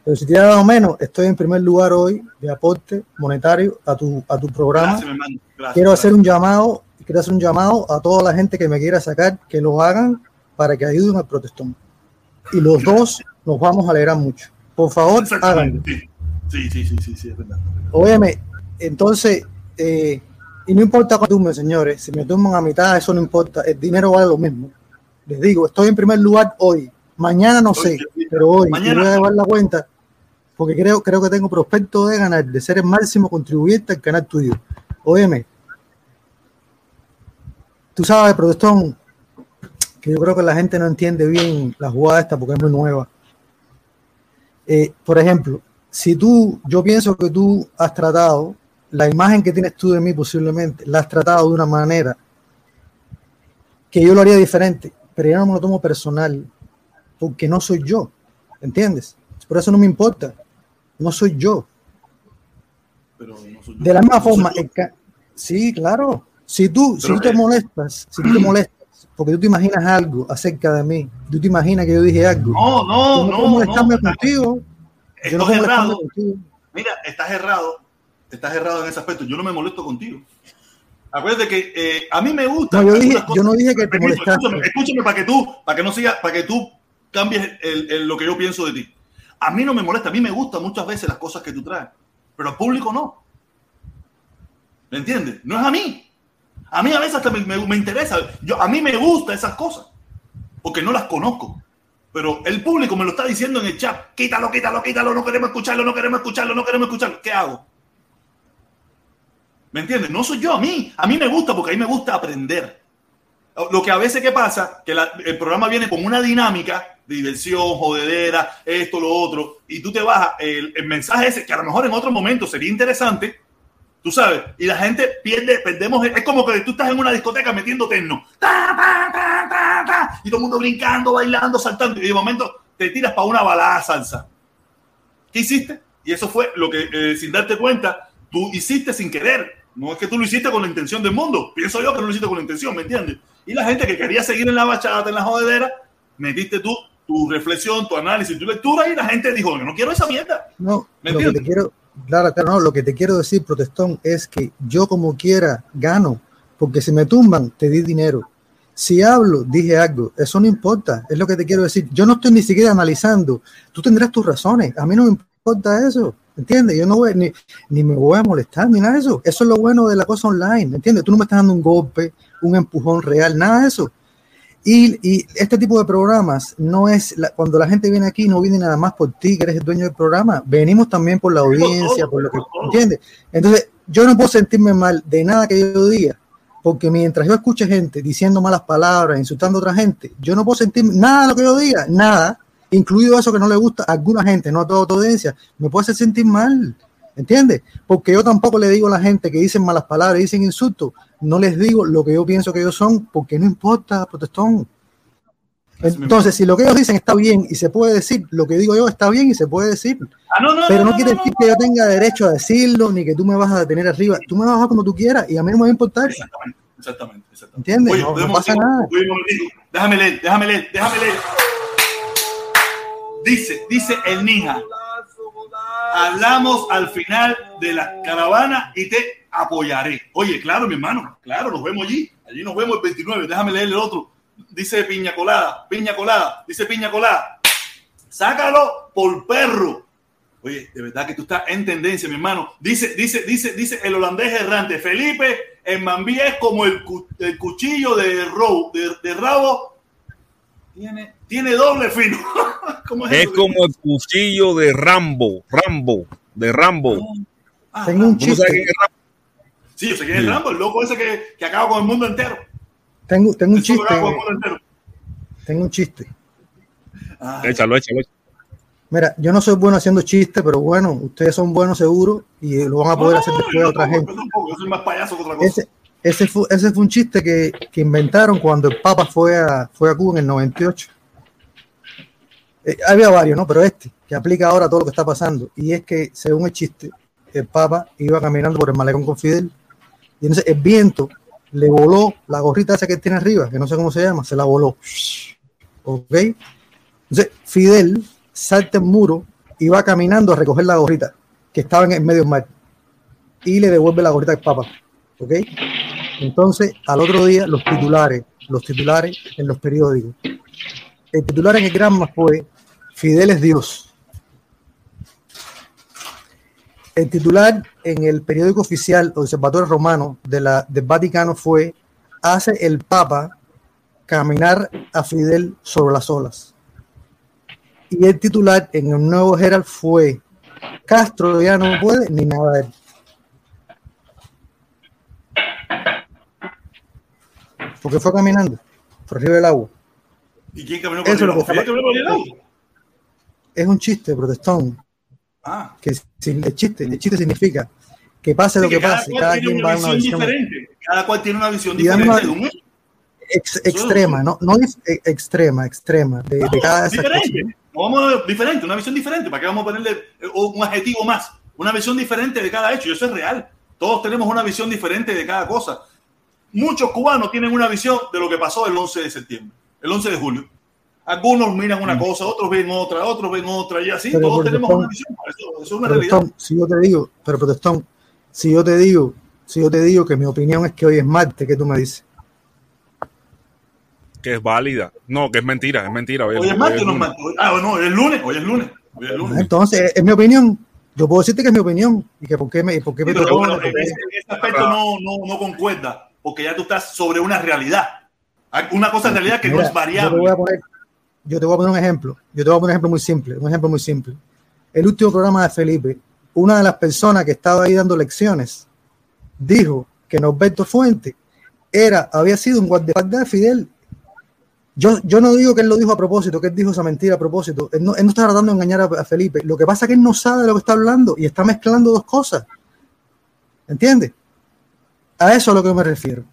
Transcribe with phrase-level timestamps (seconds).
[0.02, 3.94] Pero si te ha dado menos, estoy en primer lugar hoy de aporte monetario a
[3.96, 4.92] tu, a tu programa.
[4.92, 5.36] Gracias, mi hermano.
[5.58, 6.04] Gracias, quiero gracias.
[6.06, 9.38] hacer un llamado, quiero hacer un llamado a toda la gente que me quiera sacar,
[9.48, 10.22] que lo hagan
[10.56, 11.74] para que ayuden al protestón.
[12.52, 14.48] Y los dos nos vamos a alegrar mucho.
[14.74, 15.82] Por favor, háganlo.
[16.48, 17.58] Sí, sí, sí, sí, sí, es verdad.
[17.92, 18.38] Óyeme,
[18.78, 19.44] entonces,
[19.76, 20.20] eh,
[20.66, 23.78] y no importa cuánto tumben, señores, si me tumban a mitad, eso no importa, el
[23.78, 24.70] dinero vale lo mismo.
[25.26, 27.98] Les digo, estoy en primer lugar hoy, mañana no sé,
[28.30, 29.86] pero hoy Mañana- voy a llevar la cuenta,
[30.56, 34.26] porque creo, creo que tengo prospecto de ganar, de ser el máximo contribuyente al canal
[34.26, 34.54] tuyo.
[35.04, 35.44] Óyeme,
[37.94, 38.96] tú sabes, protestón,
[40.00, 42.70] que yo creo que la gente no entiende bien la jugada esta porque es muy
[42.70, 43.08] nueva.
[44.66, 48.54] Eh, por ejemplo, si tú, yo pienso que tú has tratado,
[48.90, 52.16] la imagen que tienes tú de mí posiblemente, la has tratado de una manera
[53.90, 56.44] que yo lo haría diferente, pero yo no me lo tomo personal,
[57.18, 58.10] porque no soy yo,
[58.60, 59.16] ¿entiendes?
[59.46, 60.34] Por eso no me importa,
[60.98, 61.66] no soy yo.
[63.16, 63.84] Pero no soy yo.
[63.84, 64.52] De la misma No forma,
[65.34, 69.46] sí, claro, si tú, si tú te molestas, si tú te molestas, porque tú te
[69.46, 73.30] imaginas algo acerca de mí, tú te imaginas que yo dije algo, No, no, no
[73.30, 74.00] no, puedo molestarme no.
[74.02, 74.62] contigo, no
[75.16, 75.98] Estás molestarme errado.
[75.98, 76.36] contigo.
[76.72, 77.80] Mira, estás errado.
[78.30, 79.24] Estás errado en ese aspecto.
[79.24, 80.20] Yo no me molesto contigo.
[81.10, 82.82] Acuérdate que eh, a mí me gusta.
[82.82, 84.32] No, yo dije, cosas- yo no dije que te molestaste.
[84.46, 86.68] Escúchame, escúchame para que tú, para que no siga, para que tú
[87.10, 88.94] cambies el- el- lo que yo pienso de ti.
[89.40, 91.62] A mí no me molesta, a mí me gustan muchas veces las cosas que tú
[91.62, 91.88] traes,
[92.36, 93.22] pero al público no.
[94.90, 95.40] ¿Me entiendes?
[95.44, 96.10] No es a mí.
[96.74, 98.18] A mí a veces hasta me, me- me interesa.
[98.42, 99.86] Yo, a mí me gustan esas cosas,
[100.62, 101.62] porque no las conozco.
[102.12, 104.14] Pero el público me lo está diciendo en el chat.
[104.14, 107.20] Quítalo, quítalo, quítalo, no queremos escucharlo, no queremos escucharlo, no queremos escucharlo.
[107.22, 107.66] ¿Qué hago?
[109.72, 110.10] ¿Me entiendes?
[110.10, 110.92] No soy yo a mí.
[110.96, 112.80] A mí me gusta porque a mí me gusta aprender.
[113.70, 118.62] Lo que a veces que pasa, que el programa viene con una dinámica diversión, jodedera,
[118.64, 121.84] esto, lo otro, y tú te bajas el, el mensaje ese, que a lo mejor
[121.84, 123.40] en otro momento sería interesante,
[124.04, 127.54] tú sabes, y la gente pierde, perdemos, es como que tú estás en una discoteca
[127.54, 132.08] metiendo techno, ta, ta, ta, ta, ta, y todo el mundo brincando, bailando, saltando, y
[132.08, 134.28] de momento te tiras para una balada salsa.
[135.32, 135.80] ¿Qué hiciste?
[136.04, 139.64] Y eso fue lo que, eh, sin darte cuenta, tú hiciste sin querer.
[139.74, 141.52] No es que tú lo hiciste con la intención del mundo.
[141.54, 143.16] Pienso yo que no lo hiciste con la intención, ¿me entiendes?
[143.46, 145.72] Y la gente que quería seguir en la bachata, en la jodedera,
[146.18, 146.76] metiste tú
[147.06, 150.48] tu reflexión, tu análisis, tu lectura y la gente dijo, yo no quiero esa mierda.
[150.58, 151.42] No, ¿Me lo que entiendes?
[151.42, 151.72] te quiero,
[152.06, 156.20] claro, no, lo que te quiero decir, protestón, es que yo como quiera gano,
[156.58, 158.28] porque si me tumban, te di dinero.
[158.74, 161.88] Si hablo, dije algo, eso no importa, es lo que te quiero decir.
[161.92, 163.42] Yo no estoy ni siquiera analizando,
[163.72, 166.76] tú tendrás tus razones, a mí no me importa eso, ¿entiendes?
[166.76, 167.32] Yo no voy, ni,
[167.70, 169.22] ni me voy a molestar, ni nada de eso.
[169.24, 171.04] Eso es lo bueno de la cosa online, ¿entiendes?
[171.04, 173.90] Tú no me estás dando un golpe, un empujón real, nada de eso.
[174.66, 178.40] Y, y este tipo de programas no es, la- cuando la gente viene aquí, no
[178.40, 181.40] viene nada más por ti, que eres el dueño del programa, venimos también por la
[181.40, 183.00] audiencia, por lo que, ¿entiendes?
[183.30, 186.18] Entonces, yo no puedo sentirme mal de nada que yo diga,
[186.62, 190.56] porque mientras yo escuche gente diciendo malas palabras, insultando a otra gente, yo no puedo
[190.56, 192.38] sentir nada de lo que yo diga, nada,
[192.70, 195.68] incluido eso que no le gusta a alguna gente, no a toda tu audiencia, me
[195.68, 196.74] puede hacer sentir mal,
[197.16, 197.62] ¿entiendes?
[197.86, 201.38] Porque yo tampoco le digo a la gente que dicen malas palabras, dicen insultos, no
[201.38, 204.66] les digo lo que yo pienso que ellos son, porque no importa, protestón.
[205.80, 208.74] Entonces, si lo que ellos dicen está bien y se puede decir, lo que digo
[208.74, 209.98] yo está bien y se puede decir.
[210.30, 213.14] Ah, no, no, Pero no, quiere decir que yo tenga derecho a decirlo, ni que
[213.14, 214.18] tú me vas a detener arriba.
[214.26, 215.70] Tú me vas a bajar como tú quieras y a mí no me va a
[215.70, 216.08] importar.
[216.08, 217.26] Exactamente, exactamente.
[217.56, 217.94] ¿Entiendes?
[217.94, 218.88] Oye, no, pasa decir- nada.
[218.90, 221.14] oye, déjame leer, déjame leer, déjame leer.
[223.24, 224.62] Dice, dice el Nija.
[225.96, 230.02] Hablamos al final de la caravana y te apoyaré.
[230.12, 232.10] Oye, claro, mi hermano, claro, nos vemos allí.
[232.28, 233.26] Allí nos vemos el 29.
[233.28, 234.10] Déjame leer el otro.
[234.50, 237.38] Dice piña colada, piña colada, dice piña colada.
[238.08, 239.86] Sácalo por perro.
[240.42, 242.52] Oye, de verdad que tú estás en tendencia, mi hermano.
[242.60, 244.78] Dice, dice, dice, dice el holandés errante.
[244.78, 246.82] Felipe en Mambí es como el,
[247.20, 248.70] el cuchillo de, ro-
[249.02, 249.78] de rabo.
[250.74, 252.16] Tiene, tiene doble fino.
[252.88, 253.32] ¿Cómo es, Es eso?
[253.34, 256.96] como el cuchillo de Rambo, Rambo, de Rambo.
[257.72, 258.52] Ah, Tengo un ¿Tú no sabes chiste.
[258.52, 258.94] quién es Rambo?
[259.74, 262.06] Sí, yo sé quién es Rambo, el loco ese que, que acaba con el mundo
[262.06, 262.36] entero.
[263.08, 263.82] Tengo, tengo un Eso chiste.
[263.84, 264.58] acaba con el mundo entero.
[265.44, 266.06] Tengo un chiste.
[267.20, 268.00] Ah, Échalo, échalo.
[268.00, 268.14] échalo.
[268.90, 272.78] Mira, yo no soy bueno haciendo chistes, pero bueno, ustedes son buenos seguro y lo
[272.78, 274.12] van a poder hacer después a otra gente.
[274.12, 275.48] yo tampoco, yo soy más payaso que otra cosa.
[275.48, 275.68] Ese,
[276.02, 279.90] ese, fue, ese fue un chiste que, que inventaron cuando el Papa fue a, fue
[279.90, 280.90] a Cuba en el 98.
[282.64, 283.46] Eh, había varios, ¿no?
[283.46, 285.50] Pero este, que aplica ahora todo lo que está pasando.
[285.56, 286.90] Y es que, según el chiste,
[287.32, 289.50] el Papa iba caminando por el malecón con Fidel.
[290.20, 291.08] Y entonces el viento
[291.52, 294.36] le voló la gorrita esa que tiene arriba, que no sé cómo se llama, se
[294.36, 294.76] la voló.
[295.84, 296.14] ¿Ok?
[297.10, 299.24] Entonces Fidel salta el muro
[299.58, 301.14] y va caminando a recoger la gorrita
[301.52, 302.46] que estaba en el medio del mar
[303.44, 304.62] y le devuelve la gorrita al Papa.
[305.18, 305.32] ¿Ok?
[306.20, 310.14] Entonces, al otro día, los titulares, los titulares en los periódicos.
[311.12, 312.44] El titular en el Granma fue
[312.94, 313.92] Fidel es Dios.
[316.94, 321.74] El titular en el periódico oficial Observatorio Romano de la, del Vaticano fue
[322.22, 323.36] Hace el Papa
[324.06, 326.54] caminar a Fidel sobre las olas.
[327.90, 330.20] Y el titular en el nuevo Herald fue
[330.86, 332.74] Castro ya no puede ni nada de él.
[337.82, 338.58] Porque fue caminando
[339.06, 339.68] por arriba del agua.
[340.54, 341.52] ¿Y quién caminó por Eso lo el que lado?
[341.52, 342.43] está ¿Fidel caminó por el lado?
[343.54, 344.76] Es un chiste, protestón.
[345.44, 345.76] Ah.
[345.80, 347.68] Que sin- el chiste, el chiste significa
[348.22, 350.70] que pase lo que cada pase, cada quien va a una visión diferente.
[350.86, 352.50] Cada cual tiene una visión diferente una- de un
[353.28, 357.22] ex- extrema, no, no es e- extrema, extrema, de, de cada de cosas.
[357.22, 357.56] diferente.
[357.74, 359.28] No vamos diferente, una visión diferente.
[359.30, 359.90] ¿Para qué vamos a ponerle
[360.20, 361.30] eh, un adjetivo más?
[361.56, 362.88] Una visión diferente de cada hecho.
[362.88, 363.48] Y eso es real.
[363.78, 365.80] Todos tenemos una visión diferente de cada cosa.
[366.52, 369.52] Muchos cubanos tienen una visión de lo que pasó el 11 de septiembre,
[369.82, 370.48] el 11 de julio.
[371.06, 374.10] Algunos miran una cosa, otros ven otra, otros ven otra y así.
[374.10, 375.14] Pero, Todos tenemos una visión.
[375.28, 376.24] Eso, eso es una realidad.
[376.36, 377.86] Si yo te digo, pero protestón,
[378.30, 379.12] si yo te digo,
[379.44, 381.78] si yo te digo que mi opinión es que hoy es martes, ¿qué tú me
[381.78, 382.04] dices?
[384.22, 384.92] Que es válida.
[385.06, 386.24] No, que es mentira, es mentira.
[386.26, 387.24] Hoy es- Hoy es hoy martes, es no es martes.
[387.38, 388.70] Ah, no, hoy es lunes, hoy es lunes.
[388.94, 389.40] Hoy es lunes.
[389.40, 390.58] Entonces, es mi opinión.
[390.96, 393.12] Yo puedo decirte que es mi opinión y que por qué me, por qué me
[393.12, 396.54] Sí, pero bueno, por en ese, en ese aspecto no, no, no concuerda, porque ya
[396.56, 397.84] tú estás sobre una realidad.
[398.70, 400.18] Una cosa en realidad que no es Yo te, variable.
[400.20, 400.60] voy a poner,
[401.24, 402.16] yo te voy a poner un ejemplo.
[402.32, 403.38] Yo te voy a poner un ejemplo muy simple.
[403.38, 404.16] Un ejemplo muy simple.
[404.72, 405.98] El último programa de Felipe,
[406.34, 408.66] una de las personas que estaba ahí dando lecciones
[409.38, 411.16] dijo que Norberto Fuente
[411.70, 413.68] era, había sido un guardaespaldas de Fidel.
[414.76, 417.14] Yo, yo no digo que él lo dijo a propósito, que él dijo esa mentira
[417.14, 417.70] a propósito.
[417.72, 419.40] Él no, él no está tratando de engañar a, Felipe.
[419.44, 421.44] Lo que pasa es que él no sabe de lo que está hablando y está
[421.44, 422.44] mezclando dos cosas.
[423.68, 424.12] ¿Entiendes?
[425.18, 426.24] A eso es a lo que me refiero.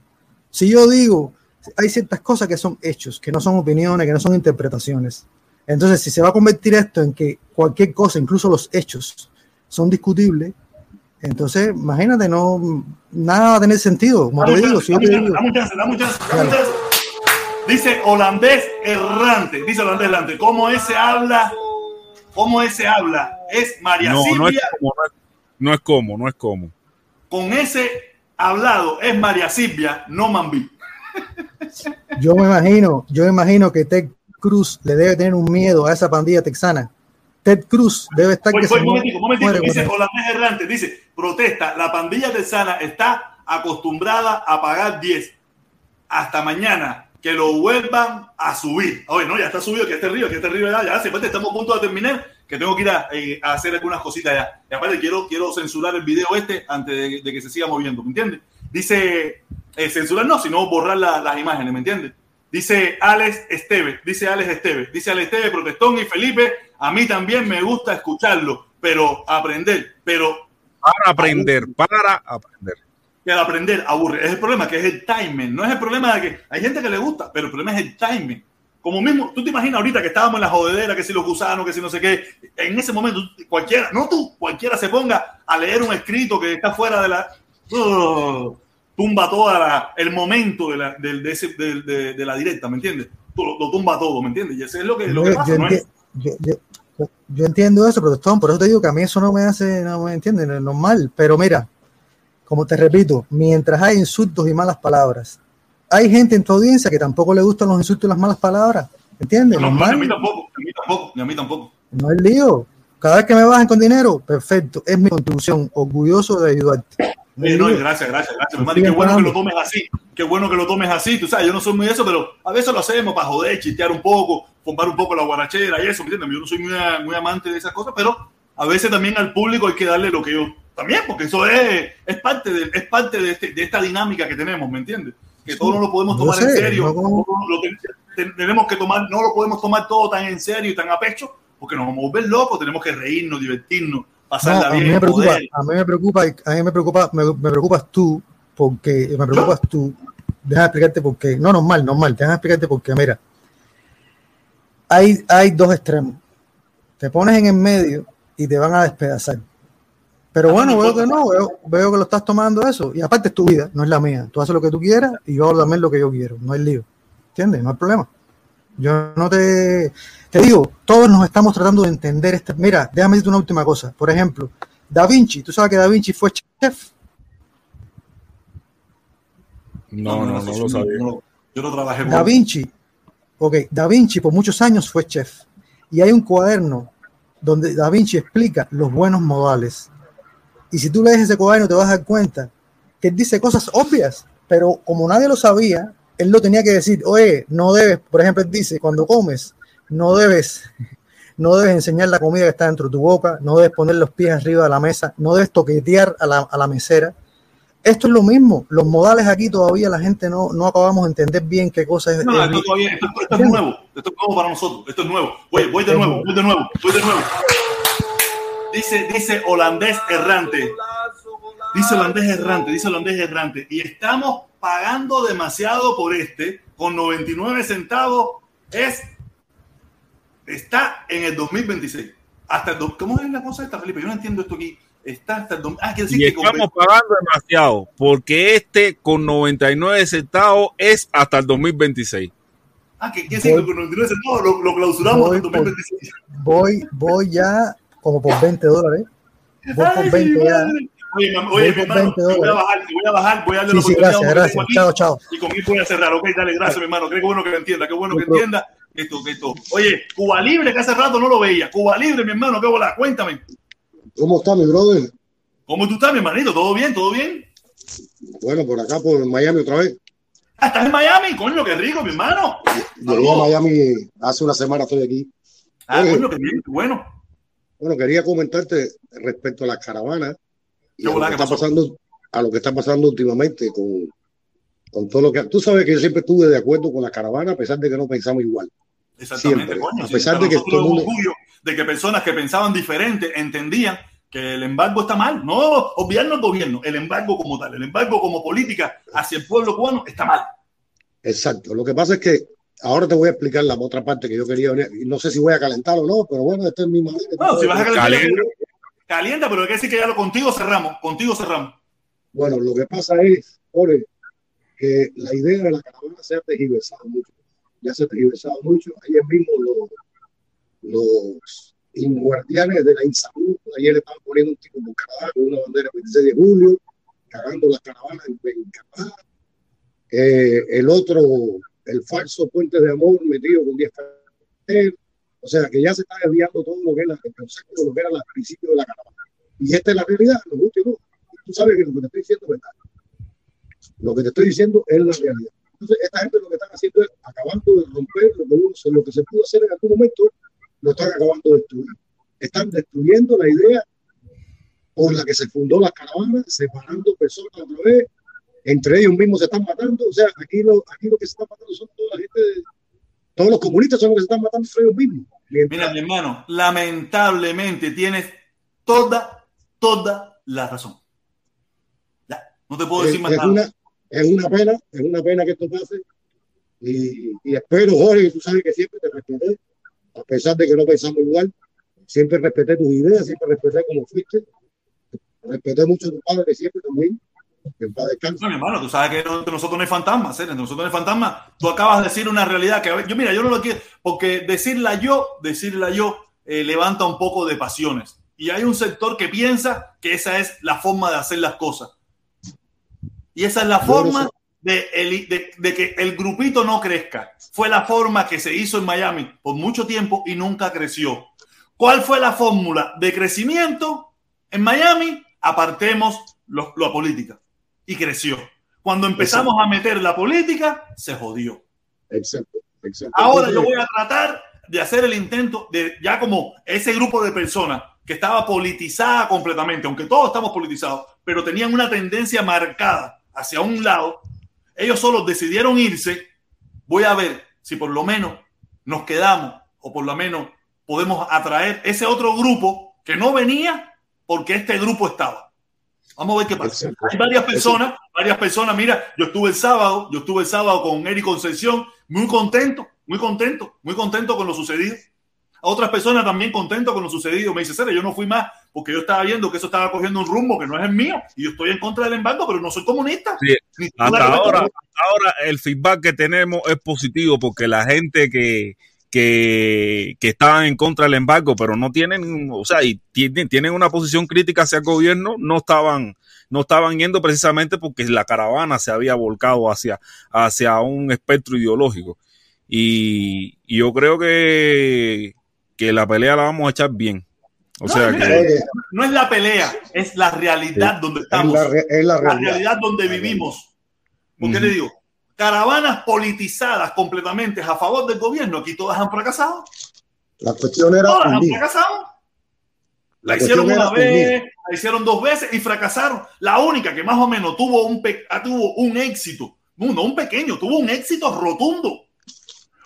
[0.49, 1.34] Si yo digo,
[1.77, 5.25] hay ciertas cosas que son hechos, que no son opiniones, que no son interpretaciones.
[5.67, 9.29] Entonces, si se va a convertir esto en que cualquier cosa, incluso los hechos,
[9.67, 10.53] son discutibles,
[11.21, 14.25] entonces, imagínate, no, nada va a tener sentido.
[14.31, 15.91] Como te Dame digo, chance, si yo dame te chance, digo, dame un chance, dame
[15.91, 16.71] un chance, dame chance.
[17.67, 20.38] Dice holandés errante, dice holandés errante.
[20.39, 21.53] ¿Cómo ese habla?
[22.33, 23.38] ¿Cómo ese habla?
[23.51, 24.69] Es María No, no es Silvia.
[24.79, 25.11] como, no es,
[25.59, 26.71] no es como, no es como.
[27.29, 27.89] Con ese
[28.35, 30.69] hablado es María Silvia, no Mambí.
[32.19, 36.10] Yo me imagino, yo imagino que Ted Cruz le debe tener un miedo a esa
[36.10, 36.91] pandilla texana.
[37.43, 41.91] Ted Cruz debe estar Voy, que voy, se momentico, Dice holandés errante, dice, protesta, la
[41.91, 45.34] pandilla texana está acostumbrada a pagar 10.
[46.10, 49.06] Hasta mañana, que lo vuelvan a subir.
[49.07, 51.52] Oye, no, ya está subido, que este río, que este río ya, ya, aparte estamos
[51.52, 54.61] a punto de terminar, que tengo que ir a, eh, a hacer algunas cositas ya.
[54.69, 58.03] Y aparte quiero, quiero censurar el video este antes de, de que se siga moviendo,
[58.03, 58.41] ¿me entiendes?
[58.72, 59.43] Dice,
[59.76, 62.14] eh, censurar no, sino borrar la- las imágenes, ¿me entiendes?
[62.52, 67.48] Dice Alex Esteves, dice Alex Esteves, dice Alex Esteves, Protestón y Felipe, a mí también
[67.48, 70.49] me gusta escucharlo, pero aprender, pero
[70.81, 72.76] Para aprender, para aprender.
[73.23, 74.26] que al aprender aburre.
[74.26, 75.53] Es el problema, que es el timing.
[75.56, 77.85] No es el problema de que hay gente que le gusta, pero el problema es
[77.85, 78.43] el timing.
[78.81, 81.64] Como mismo, tú te imaginas ahorita que estábamos en la jodedera, que si los gusanos,
[81.64, 82.26] que si no sé qué.
[82.57, 86.73] En ese momento, cualquiera, no tú, cualquiera se ponga a leer un escrito que está
[86.73, 87.27] fuera de la.
[87.72, 88.57] ¡Ugh!
[88.95, 93.07] tumba toda la- el momento de la, de, ese- de- de la directa, ¿me entiendes?
[93.35, 94.57] Lo, lo tumba todo, ¿me entiendes?
[94.57, 95.85] Y eso es lo que, lo Yo, que pasa, yo ¿no es?
[96.14, 96.56] yo- yo-
[97.30, 99.81] yo entiendo eso, protestón, por eso te digo que a mí eso no me hace,
[99.84, 101.11] no me entiende, no es normal.
[101.15, 101.68] Pero mira,
[102.45, 105.39] como te repito, mientras hay insultos y malas palabras,
[105.89, 108.88] hay gente en tu audiencia que tampoco le gustan los insultos y las malas palabras.
[109.19, 109.60] ¿Entiendes?
[109.60, 111.72] No, no, a mí Normal, tampoco, a mí tampoco, a mí tampoco.
[111.91, 112.65] no es lío.
[112.99, 117.15] Cada vez que me bajen con dinero, perfecto, es mi contribución, orgulloso de ayudarte.
[117.36, 118.62] No, gracias, gracias, gracias.
[118.84, 119.90] Qué bueno que lo tomes así.
[120.14, 121.18] Qué bueno que lo tomes así.
[121.18, 123.60] Tú sabes, yo no soy muy de eso, pero a veces lo hacemos para joder,
[123.60, 126.30] chistear un poco, pomar un poco la guarachera y eso, ¿me entiendes?
[126.34, 126.74] Yo no soy muy,
[127.06, 130.22] muy amante de esas cosas, pero a veces también al público hay que darle lo
[130.22, 133.82] que yo también, porque eso es, es parte, de, es parte de, este- de esta
[133.82, 135.14] dinámica que tenemos, ¿me entiendes?
[135.45, 136.86] Que todo no lo podemos tomar en sé, serio.
[136.86, 137.78] no como- todo lo ten-
[138.16, 140.99] ten- tenemos que tomar, no lo podemos tomar todo tan en serio y tan a
[140.99, 144.80] pecho, porque nos vamos a volver locos, tenemos que reírnos, divertirnos, No, pasarla a mí
[144.80, 148.22] bien, me preocupa, a mí me preocupa, a mí me preocupa, me, me preocupas tú,
[148.56, 149.94] porque me preocupas tú.
[150.44, 151.38] Déjame explicarte por qué.
[151.38, 152.16] No, normal, normal.
[152.16, 152.95] Déjame explicarte por qué.
[152.95, 153.20] Mira,
[154.90, 156.16] hay, hay dos extremos.
[156.98, 158.06] Te pones en el medio
[158.38, 159.40] y te van a despedazar.
[160.34, 162.91] Pero bueno, veo que no, veo, veo que lo estás tomando eso.
[162.95, 164.30] Y aparte es tu vida, no es la mía.
[164.32, 166.38] Tú haces lo que tú quieras y yo hago también lo que yo quiero.
[166.40, 166.84] No hay lío.
[167.30, 167.64] ¿Entiendes?
[167.64, 168.08] No hay problema.
[168.82, 169.94] Yo no te...
[170.32, 172.56] Te digo, todos nos estamos tratando de entender este...
[172.56, 173.94] Mira, déjame decirte una última cosa.
[173.95, 174.49] Por ejemplo,
[174.90, 175.44] Da Vinci.
[175.44, 176.90] ¿Tú sabes que Da Vinci fue chef?
[179.91, 180.98] No, no, no, lo sabía.
[180.98, 182.72] Yo no trabajé con Da Vinci.
[183.38, 185.41] Ok, Da Vinci por muchos años fue chef.
[185.91, 186.91] Y hay un cuaderno
[187.40, 189.91] donde Da Vinci explica los buenos modales.
[190.72, 192.49] Y si tú lees ese cuaderno te vas a dar cuenta
[192.99, 197.02] que él dice cosas obvias, pero como nadie lo sabía, él lo tenía que decir,
[197.06, 199.56] oye, no debes, por ejemplo, él dice, cuando comes,
[199.89, 200.64] no debes,
[201.38, 204.10] no debes enseñar la comida que está dentro de tu boca, no debes poner los
[204.11, 207.14] pies arriba de la mesa, no debes toquetear a la, a la mesera.
[207.84, 211.41] Esto es lo mismo, los modales aquí todavía la gente no, no acabamos de entender
[211.41, 212.23] bien qué cosa es.
[212.23, 213.77] No, no, es- esto, todavía, esto, esto es nuevo.
[213.95, 214.84] Esto es nuevo para nosotros.
[214.88, 215.34] Esto es nuevo.
[215.52, 217.19] Voy, voy de nuevo, voy de nuevo, voy de nuevo.
[218.73, 220.72] Dice, dice holandés errante.
[221.73, 223.68] Dice holandés errante, dice holandés errante.
[223.69, 226.61] Y estamos pagando demasiado por este.
[226.76, 228.38] Con 99 centavos
[228.72, 229.02] es.
[230.45, 232.11] Está en el 2026.
[232.48, 234.02] Hasta el, do- ¿Cómo es la cosa esta, Felipe?
[234.02, 234.77] Yo no entiendo esto aquí.
[235.03, 235.61] Está hasta el.
[235.81, 241.39] Ah, decir Y que con estamos pagando demasiado, porque este con 99 centavos es hasta
[241.39, 242.31] el 2026.
[242.99, 245.60] Ah, que quiere decir que con 99 centavos lo, lo clausuramos hasta el Voy por-
[245.65, 246.11] 2026.
[246.43, 249.06] voy, voy ya como por 20 dólares.
[249.64, 250.52] Voy por Ay, 20 mi ya.
[250.57, 250.89] madre.
[251.17, 253.57] Oye, mam- oye, mi hermano, 20 te voy a bajar, te voy a bajar, voy
[253.57, 254.65] a darle Sí, la sí, gracias, que gracias.
[254.73, 255.19] Chao, chao.
[255.31, 257.09] Y con él voy a cerrar, ok, dale, gracias, mi hermano.
[257.09, 259.53] Qué bueno que lo entienda, qué bueno que entienda esto, que esto.
[259.71, 261.69] Oye, Cuba Libre, que hace rato no lo veía.
[261.71, 263.41] Cuba Libre, mi hermano, qué bola, cuéntame.
[264.15, 265.11] ¿Cómo está mi brother?
[265.65, 266.53] ¿Cómo tú estás, mi hermanito?
[266.53, 266.93] ¿Todo bien?
[266.93, 267.45] ¿Todo bien?
[268.41, 269.97] Bueno, por acá, por Miami otra vez.
[270.57, 271.35] Ah, ¿Estás en Miami?
[271.35, 272.57] Coño, qué rico, mi hermano.
[272.97, 275.27] Llegué a Miami hace una semana, estoy aquí.
[275.88, 277.03] Ah, Oye, coño, qué bien, qué bueno.
[277.79, 280.35] Bueno, quería comentarte respecto a las caravanas
[281.02, 281.98] y ¿Qué a lo que está pasando,
[282.32, 284.07] a lo que está pasando últimamente con,
[284.91, 287.53] con todo lo que tú sabes que yo siempre estuve de acuerdo con la caravana
[287.53, 288.69] a pesar de que no pensamos igual.
[289.18, 289.80] Exactamente, Siempre.
[289.80, 290.06] coño.
[290.06, 291.32] A pesar de que todo mundo- orgullo
[291.64, 293.98] de que personas que pensaban diferente entendían
[294.30, 295.45] que el embargo está mal.
[295.45, 295.57] No
[295.98, 300.03] obviarnos el gobierno, el embargo como tal, el embargo como política hacia el pueblo cubano
[300.07, 300.41] está mal.
[301.23, 301.76] Exacto.
[301.76, 302.40] Lo que pasa es que
[302.82, 304.72] ahora te voy a explicar la otra parte que yo quería
[305.06, 307.23] No sé si voy a calentar o no, pero bueno, esta es mi manera.
[307.40, 308.34] No, si vas a calentar.
[309.11, 311.73] Calienta, pero hay que decir que ya lo contigo cerramos, contigo cerramos.
[312.31, 314.05] Bueno, lo que pasa es, Jorge,
[314.77, 317.33] que la idea de la caravana se ha tergiversado mucho.
[317.81, 318.93] Ya se ha tergiversado mucho.
[319.03, 319.89] Ayer mismo los,
[320.83, 325.89] los guardianes de la insalud, ayer estaban poniendo un tipo con Canadá con una bandera
[325.93, 326.77] 26 de julio,
[327.27, 328.71] cagando las caravanas en, en.
[330.13, 331.21] Eh, el otro,
[331.85, 334.93] el falso puente de amor metido con 10 carteles.
[335.41, 337.88] O sea, que ya se está desviando todo lo que es la- el concepto de
[337.88, 339.18] lo que era el principio de la caravana.
[339.59, 340.69] Y esta es la realidad, o no.
[341.45, 342.72] Tú sabes que lo que te estoy diciendo es verdad.
[343.99, 345.53] Lo que te estoy diciendo es la realidad.
[345.73, 349.03] Entonces, esta gente lo que están haciendo es acabando de romper lo que, uno, lo
[349.03, 350.31] que se pudo hacer en algún momento,
[350.81, 351.85] lo están acabando de destruir.
[352.39, 353.84] Están destruyendo la idea
[354.93, 358.05] por la que se fundó la caravana, separando personas otra vez,
[358.63, 360.05] entre ellos mismos se están matando.
[360.07, 362.63] O sea, aquí lo, aquí lo que se está matando son toda la gente, de-
[363.41, 365.26] todos los comunistas son los que se están matando entre ellos mismos.
[365.49, 368.26] Mira, mi hermano, lamentablemente tienes
[368.84, 369.47] toda,
[369.80, 370.93] toda la razón.
[372.30, 373.49] Ya, no te puedo es, decir más es nada.
[373.49, 373.72] una,
[374.09, 376.01] es una pena, es una pena que esto pase.
[376.81, 379.59] Y, y espero, Jorge, que tú sabes que siempre te respeté,
[380.13, 381.51] a pesar de que no pensamos igual,
[382.05, 384.43] siempre respeté tus ideas, siempre respeté como fuiste,
[385.43, 387.19] respeté mucho a tu padre siempre también,
[387.77, 388.43] que en paz descanse.
[388.43, 390.43] No, mi hermano, tú sabes que entre nosotros no hay fantasmas, ¿eh?
[390.43, 391.35] entre nosotros no hay fantasmas.
[391.59, 394.95] Tú acabas de decir una realidad que yo, mira, yo no lo quiero, porque decirla
[394.95, 398.17] yo, decirla yo, eh, levanta un poco de pasiones.
[398.38, 401.91] Y hay un sector que piensa que esa es la forma de hacer las cosas.
[403.33, 404.29] Y esa es la Yo no forma sé.
[404.61, 407.31] de, el- de- de que el grupito no crezca.
[407.53, 411.27] Fue la forma que se hizo en Miami por mucho tiempo y nunca creció.
[411.77, 414.13] ¿Cuál fue la fórmula de crecimiento
[414.49, 415.23] en Miami?
[415.41, 417.39] Apartemos la política.
[417.86, 418.38] Y creció.
[418.82, 421.64] Cuando empezamos a meter la política, se jodió.
[422.10, 423.14] Exacto, exacto.
[423.22, 427.32] Ahora yo voy a tratar de hacer el intento de ya como ese grupo de
[427.32, 433.62] personas que estaba politizada completamente, aunque todos estamos politizados, pero tenían una tendencia marcada hacia
[433.62, 434.22] un lado,
[434.76, 436.27] ellos solos decidieron irse.
[436.88, 438.40] Voy a ver si por lo menos
[438.85, 440.48] nos quedamos o por lo menos
[440.85, 443.93] podemos atraer ese otro grupo que no venía
[444.26, 445.50] porque este grupo estaba.
[446.17, 446.91] Vamos a ver qué pasa.
[447.11, 448.75] Hay varias personas, varias personas.
[448.75, 453.17] Mira, yo estuve el sábado, yo estuve el sábado con Eric Concepción, muy contento, muy
[453.17, 454.95] contento, muy contento con lo sucedido.
[455.64, 457.53] A otras personas también contento con lo sucedido.
[457.53, 460.19] Me dice, Cere, yo no fui más porque yo estaba viendo que eso estaba cogiendo
[460.19, 462.59] un rumbo que no es el mío y yo estoy en contra del embargo, pero
[462.59, 463.38] no soy comunista.
[463.40, 468.75] Sí, hasta ahora, hasta ahora el feedback que tenemos es positivo porque la gente que,
[469.11, 473.73] que, que estaban en contra del embargo, pero no tienen, o sea, y tienen, tienen
[473.73, 476.15] una posición crítica hacia el gobierno, no estaban,
[476.49, 479.99] no estaban yendo precisamente porque la caravana se había volcado hacia,
[480.31, 482.17] hacia un espectro ideológico.
[482.67, 485.33] Y, y yo creo que,
[485.75, 487.25] que la pelea la vamos a echar bien.
[487.81, 488.59] O No, sea que
[488.91, 491.53] no es la pelea, es la realidad donde estamos.
[491.53, 492.77] la re- es la realidad.
[492.81, 493.73] donde vivimos.
[494.40, 494.91] ¿Por qué le digo?
[495.42, 499.66] Caravanas politizadas completamente a favor del gobierno, aquí todas han fracasado.
[500.38, 502.06] la cuestión era Todas han fracasado.
[503.24, 504.52] La, La hicieron una vez, unir.
[504.70, 506.22] la hicieron dos veces y fracasaron.
[506.42, 510.16] La única que más o menos tuvo un, ah, tuvo un éxito, no, no un
[510.16, 512.02] pequeño, tuvo un éxito rotundo.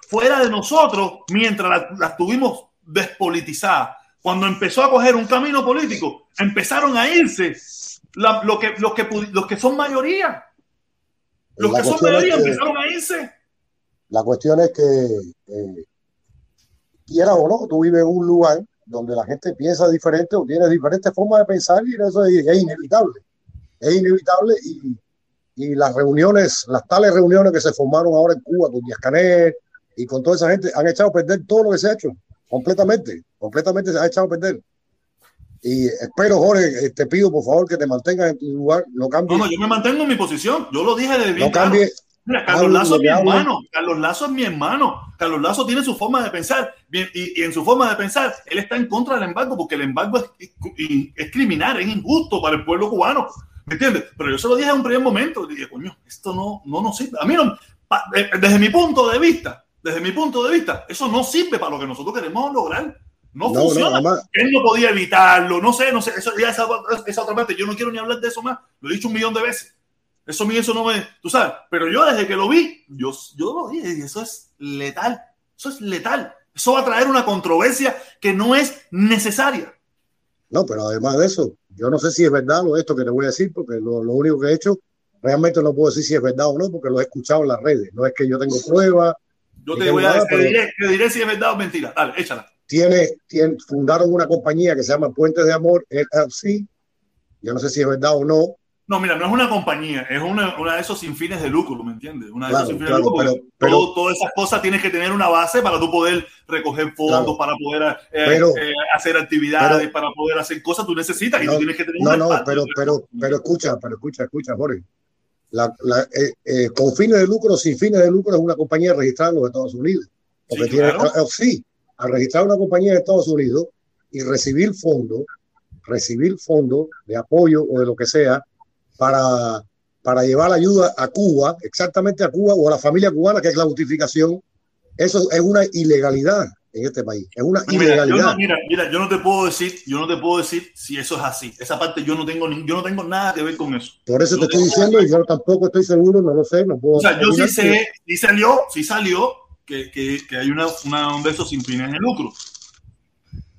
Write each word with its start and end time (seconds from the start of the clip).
Fuera 0.10 0.40
de 0.40 0.50
nosotros, 0.50 1.24
mientras 1.32 1.88
las 2.00 2.16
tuvimos 2.16 2.68
despolitizadas. 2.84 3.98
Cuando 4.22 4.48
empezó 4.48 4.82
a 4.82 4.90
coger 4.90 5.14
un 5.18 5.26
camino 5.26 5.66
político, 5.66 6.30
empezaron 6.38 6.96
a 6.96 7.10
irse 7.10 7.54
la- 8.14 8.42
lo 8.44 8.58
que, 8.58 8.76
los, 8.78 8.94
que, 8.94 9.08
los 9.34 9.46
que 9.46 9.58
son 9.58 9.76
mayoría. 9.76 10.45
Los 11.58 11.72
La 11.72 11.82
que 11.82 11.88
son 11.88 11.98
mayoría 12.02 12.36
que- 12.36 12.42
empezaron 12.42 12.78
a 12.78 12.88
irse. 12.88 13.32
La 14.10 14.24
cuestión 14.24 14.60
es 14.60 14.72
que, 14.72 14.84
eh, 15.48 15.86
quieras 17.06 17.36
o 17.38 17.48
no, 17.48 17.68
tú 17.68 17.82
vives 17.84 18.02
en 18.02 18.08
un 18.08 18.26
lugar 18.26 18.64
donde 18.86 19.16
la 19.16 19.26
gente 19.26 19.54
piensa 19.56 19.90
diferente 19.90 20.36
o 20.36 20.46
tiene 20.46 20.70
diferentes 20.70 21.12
formas 21.14 21.40
de 21.40 21.46
pensar 21.46 21.84
y 21.88 21.96
eso 21.96 22.24
es, 22.26 22.46
es 22.46 22.62
inevitable. 22.62 23.20
Es 23.80 23.96
inevitable 23.96 24.56
y, 24.64 24.98
y 25.56 25.76
las 25.76 25.94
reuniones, 25.96 26.66
las 26.68 26.86
tales 26.88 27.14
reuniones 27.14 27.52
que 27.52 27.62
se 27.62 27.74
formaron 27.74 28.14
ahora 28.14 28.34
en 28.36 28.42
Cuba 28.42 28.70
con 28.72 28.82
Díaz 28.82 29.00
Canel 29.00 29.56
y 29.96 30.06
con 30.06 30.22
toda 30.22 30.36
esa 30.36 30.50
gente 30.52 30.72
han 30.76 30.88
echado 30.88 31.10
a 31.10 31.14
perder 31.14 31.42
todo 31.48 31.64
lo 31.64 31.72
que 31.72 31.78
se 31.78 31.90
ha 31.90 31.94
hecho, 31.94 32.10
completamente, 32.50 33.24
completamente 33.40 33.92
se 33.92 34.00
ha 34.00 34.06
echado 34.06 34.28
a 34.28 34.30
perder. 34.30 34.62
Y 35.68 35.88
espero, 35.88 36.38
Jorge, 36.38 36.86
eh, 36.86 36.90
te 36.92 37.08
pido 37.08 37.32
por 37.32 37.44
favor 37.44 37.68
que 37.68 37.76
te 37.76 37.88
mantengas 37.88 38.30
en 38.32 38.38
tu 38.38 38.46
lugar, 38.54 38.86
no 38.94 39.06
No, 39.06 39.10
cambies. 39.10 39.40
no, 39.40 39.50
yo 39.50 39.60
me 39.60 39.66
mantengo 39.66 40.04
en 40.04 40.10
mi 40.10 40.16
posición. 40.16 40.68
Yo 40.72 40.84
lo 40.84 40.96
dije 40.96 41.18
desde 41.18 41.34
bien 41.34 41.48
No 41.48 41.52
claro. 41.52 41.72
cambie. 41.72 41.90
Mira, 42.28 42.46
Carlos 42.46 42.72
Lazo 42.72 42.96
es 42.96 43.02
mi 43.02 43.08
hermano. 43.08 43.60
Carlos 43.72 44.00
Lazo 44.00 44.26
es 44.26 44.32
mi 44.32 44.44
hermano. 44.44 45.02
Carlos 45.18 45.42
Lazo 45.42 45.66
tiene 45.66 45.84
su 45.84 45.96
forma 45.96 46.24
de 46.24 46.30
pensar. 46.30 46.74
Y, 46.92 47.40
y 47.42 47.44
en 47.44 47.52
su 47.52 47.64
forma 47.66 47.90
de 47.90 47.96
pensar, 47.96 48.34
él 48.46 48.60
está 48.60 48.76
en 48.76 48.88
contra 48.88 49.16
del 49.16 49.24
embargo 49.30 49.58
porque 49.58 49.74
el 49.76 49.82
embargo 49.82 50.18
es, 50.40 50.52
es- 51.16 51.32
criminal, 51.32 51.80
es 51.80 51.88
injusto 51.88 52.42
para 52.44 52.58
el 52.58 52.64
pueblo 52.66 52.90
cubano. 52.90 53.28
¿Me 53.66 53.74
entiendes? 53.74 54.06
Pero 54.16 54.30
yo 54.30 54.38
se 54.38 54.48
lo 54.48 54.56
dije 54.56 54.70
en 54.70 54.76
un 54.78 54.84
primer 54.84 55.02
momento. 55.02 55.48
Dije, 55.48 55.68
coño, 55.68 55.98
esto 56.06 56.34
no, 56.34 56.62
no 56.66 56.82
nos 56.84 56.96
sirve. 56.98 57.18
A 57.20 57.26
mí 57.26 57.34
no, 57.34 57.54
eh, 58.16 58.30
desde 58.40 58.60
mi 58.60 58.70
punto 58.70 59.10
de 59.10 59.18
vista, 59.18 59.66
desde 59.84 60.00
mi 60.02 60.12
punto 60.12 60.44
de 60.44 60.54
vista, 60.54 60.86
eso 60.88 61.08
no 61.08 61.24
sirve 61.24 61.58
para 61.58 61.72
lo 61.72 61.80
que 61.80 61.88
nosotros 61.88 62.14
queremos 62.14 62.54
lograr. 62.54 63.00
No, 63.36 63.52
No, 63.52 63.62
funciona. 63.62 64.00
Él 64.32 64.50
no 64.52 64.64
podía 64.64 64.90
evitarlo, 64.90 65.62
no 65.62 65.74
sé, 65.74 65.92
no 65.92 66.02
sé. 66.02 66.12
Eso, 66.18 66.32
ya 66.40 66.50
esa, 66.50 66.66
esa 67.06 67.22
otra 67.22 67.36
parte, 67.36 67.56
yo 67.56 67.68
no 67.68 67.76
quiero 67.76 67.92
ni 67.92 67.98
hablar 67.98 68.20
de 68.20 68.30
eso 68.30 68.42
más. 68.42 68.58
Lo 68.80 68.90
he 68.90 68.94
dicho 68.94 69.10
un 69.10 69.14
millón 69.14 69.34
de 69.34 69.44
veces. 69.44 69.76
Eso 70.26 70.44
a 70.44 70.48
mí 70.48 70.58
eso 70.58 70.74
no 70.74 70.86
me, 70.86 71.06
tú 71.22 71.30
sabes, 71.30 71.54
pero 71.70 71.88
yo 71.92 72.04
desde 72.06 72.26
que 72.26 72.36
lo 72.36 72.50
vi, 72.50 72.84
yo, 72.88 73.12
yo 73.36 73.54
lo 73.54 73.70
dije, 73.70 73.96
y 73.96 74.02
eso 74.02 74.24
es 74.24 74.54
letal, 74.58 75.22
eso 75.56 75.70
es 75.70 75.82
letal. 75.82 76.34
Eso 76.54 76.74
va 76.74 76.80
a 76.80 76.86
traer 76.86 77.08
una 77.08 77.24
controversia 77.26 77.96
que 78.20 78.34
no 78.34 78.56
es 78.56 78.88
necesaria. 78.90 79.72
No, 80.50 80.66
pero 80.66 80.88
además 80.88 81.18
de 81.18 81.26
eso, 81.28 81.54
yo 81.76 81.90
no 81.90 82.00
sé 82.00 82.10
si 82.12 82.24
es 82.24 82.32
verdad 82.32 82.64
lo 82.64 82.78
esto 82.78 82.96
que 82.96 83.04
te 83.04 83.10
voy 83.10 83.26
a 83.26 83.28
decir, 83.28 83.52
porque 83.54 83.76
lo, 83.76 84.04
lo 84.04 84.14
único 84.14 84.40
que 84.40 84.48
he 84.48 84.54
hecho, 84.54 84.80
realmente 85.22 85.62
no 85.62 85.76
puedo 85.76 85.90
decir 85.90 86.04
si 86.04 86.16
es 86.16 86.22
verdad 86.22 86.48
o 86.48 86.58
no, 86.58 86.72
porque 86.72 86.90
lo 86.90 87.00
he 87.00 87.04
escuchado 87.04 87.44
en 87.44 87.50
las 87.50 87.62
redes. 87.62 87.94
No 87.94 88.06
es 88.06 88.14
que 88.16 88.28
yo 88.28 88.40
tengo 88.40 88.56
pruebas. 88.66 89.14
Yo 89.64 89.76
te 89.78 89.92
voy 89.92 90.06
a 90.06 90.14
decir, 90.14 90.22
te 90.22 90.28
pero 90.30 90.44
diré, 90.44 90.74
te 90.80 90.88
diré 90.88 91.10
si 91.10 91.22
es 91.22 91.28
verdad 91.28 91.52
o 91.52 91.56
mentira. 91.58 91.94
Dale, 91.96 92.14
échala. 92.18 92.50
Tiene, 92.68 93.10
tiene, 93.28 93.58
fundaron 93.68 94.12
una 94.14 94.28
compañía 94.28 94.76
que 94.76 94.84
se 94.84 94.92
llama 94.92 95.10
Puentes 95.12 95.46
de 95.46 95.54
Amor, 95.54 95.86
LLC. 95.90 96.66
Yo 97.42 97.54
no 97.54 97.60
sé 97.60 97.70
si 97.70 97.82
es 97.82 97.88
verdad 97.88 98.16
o 98.18 98.26
no. 98.26 98.56
No, 98.88 99.00
mira, 99.00 99.16
no 99.16 99.26
es 99.26 99.32
una 99.32 99.50
compañía, 99.50 100.02
es 100.12 100.22
una, 100.22 100.60
una 100.60 100.76
de 100.76 100.82
esos 100.82 101.00
sin 101.00 101.16
fines 101.16 101.42
de 101.42 101.50
lucro, 101.50 101.84
¿me 101.84 101.92
entiendes? 101.94 102.30
Una 102.30 102.46
de 102.48 102.52
Claro, 102.52 102.66
esos 102.66 102.70
sin 102.70 102.78
fines 102.78 102.90
claro, 102.90 103.04
de 103.04 103.10
lucro. 103.10 103.24
pero- 103.34 103.44
pero- 103.58 103.72
todo- 103.72 103.94
todas 103.96 104.16
esas 104.18 104.32
cosas 104.36 104.62
tienes 104.62 104.80
que 104.80 104.92
tener 104.92 105.12
una 105.12 105.28
base 105.28 105.64
para 105.64 105.80
tú 105.80 105.90
poder 105.90 106.24
recoger 106.48 106.94
fondos, 106.96 107.22
Claro. 107.24 107.38
para 107.38 107.54
poder 107.58 107.98
eh, 108.12 108.24
Pero- 108.28 108.50
eh, 108.56 108.74
hacer 108.96 109.18
actividades, 109.18 109.78
pero- 109.80 109.92
para 109.92 110.12
poder 110.16 110.38
hacer 110.38 110.62
cosas, 110.62 110.86
tú 110.86 110.94
necesitas 110.94 111.42
y 111.42 111.48
No, 111.48 111.54
tú 111.54 111.58
tienes 111.60 111.78
que 111.78 111.84
tener 111.84 112.00
no, 112.04 112.12
un 112.12 112.20
no, 112.20 112.30
respaldo. 112.32 112.46
pero, 112.46 112.66
pero, 112.76 113.08
pero 113.20 113.36
escucha, 113.38 113.76
pero 113.80 113.96
escucha, 113.96 114.24
escucha, 114.26 114.56
Jorge. 114.56 114.84
La, 115.50 115.74
la, 115.82 116.02
eh, 116.02 116.34
eh, 116.46 116.70
con 116.70 116.94
fines 116.96 117.18
de 117.20 117.26
lucro, 117.28 117.58
sin 117.58 117.80
fines 117.80 118.02
de 118.02 118.12
lucro, 118.12 118.36
es 118.36 118.40
una 118.42 118.56
compañía 118.56 118.94
registrada 118.94 119.32
en 119.32 119.38
los 119.38 119.46
Estados 119.48 119.74
Unidos. 119.74 120.06
Porque 120.48 120.66
Sí, 120.66 120.70
tiene, 120.70 120.90
claro. 120.94 121.12
Al 121.98 122.12
registrar 122.12 122.46
una 122.46 122.58
compañía 122.58 122.92
en 122.92 122.98
Estados 123.00 123.28
Unidos 123.28 123.66
y 124.12 124.22
recibir 124.22 124.74
fondos, 124.74 125.22
recibir 125.86 126.38
fondos 126.40 126.88
de 127.06 127.16
apoyo 127.18 127.64
o 127.64 127.80
de 127.80 127.86
lo 127.86 127.96
que 127.96 128.06
sea 128.06 128.42
para, 128.98 129.62
para 130.02 130.24
llevar 130.24 130.52
ayuda 130.52 130.94
a 130.98 131.08
Cuba, 131.08 131.58
exactamente 131.62 132.24
a 132.24 132.30
Cuba 132.30 132.54
o 132.56 132.68
a 132.68 132.72
la 132.72 132.78
familia 132.78 133.12
cubana, 133.12 133.42
que 133.42 133.50
es 133.50 133.56
la 133.56 133.64
justificación, 133.66 134.42
eso 134.98 135.30
es 135.32 135.40
una 135.40 135.62
ilegalidad 135.74 136.46
en 136.72 136.86
este 136.86 137.04
país. 137.04 137.28
Es 137.36 137.44
una 137.44 137.62
Mira, 137.68 137.84
yo 137.84 137.86
ilegalidad. 137.86 138.26
no, 138.32 138.36
mira, 138.36 138.56
mira, 138.70 138.92
yo 138.92 139.00
no 139.00 139.08
te 139.10 139.18
puedo 139.20 139.46
decir, 139.46 139.76
yo 139.88 139.98
no 140.00 140.08
te 140.08 140.18
puedo 140.18 140.38
decir 140.40 140.72
si 140.76 140.98
eso 140.98 141.16
es 141.16 141.22
así. 141.24 141.54
Esa 141.60 141.78
parte 141.80 142.04
yo 142.04 142.16
no 142.16 142.26
tengo, 142.26 142.48
ni- 142.50 142.66
yo 142.68 142.76
no 142.76 142.84
tengo 142.84 143.04
nada 143.04 143.34
que 143.34 143.44
ver 143.44 143.56
con 143.58 143.74
eso. 143.76 143.94
Por 144.06 144.22
eso 144.22 144.36
Yo 144.36 144.42
te 144.42 144.46
estoy 144.58 144.64
diciendo 144.66 145.02
y 145.02 145.10
yo 145.10 145.24
tampoco 145.24 145.68
estoy 145.68 145.84
seguro, 145.84 146.22
no 146.22 146.34
lo 146.34 146.44
sé, 146.44 146.66
no 146.66 146.78
puedo. 146.78 146.98
O 146.98 147.02
sea, 147.02 147.20
yo 147.22 147.32
sí 147.32 147.48
sé, 147.48 147.88
sí 148.06 148.18
salió, 148.18 148.60
sí 148.74 148.84
salió 148.84 149.34
que, 149.66 149.92
que, 149.92 150.26
que 150.28 150.38
hay 150.38 150.50
una, 150.52 150.68
una 150.86 151.22
de 151.24 151.30
esos 151.32 151.50
sin 151.50 151.64
fines 151.64 151.92
de 151.92 151.98
lucro. 152.00 152.32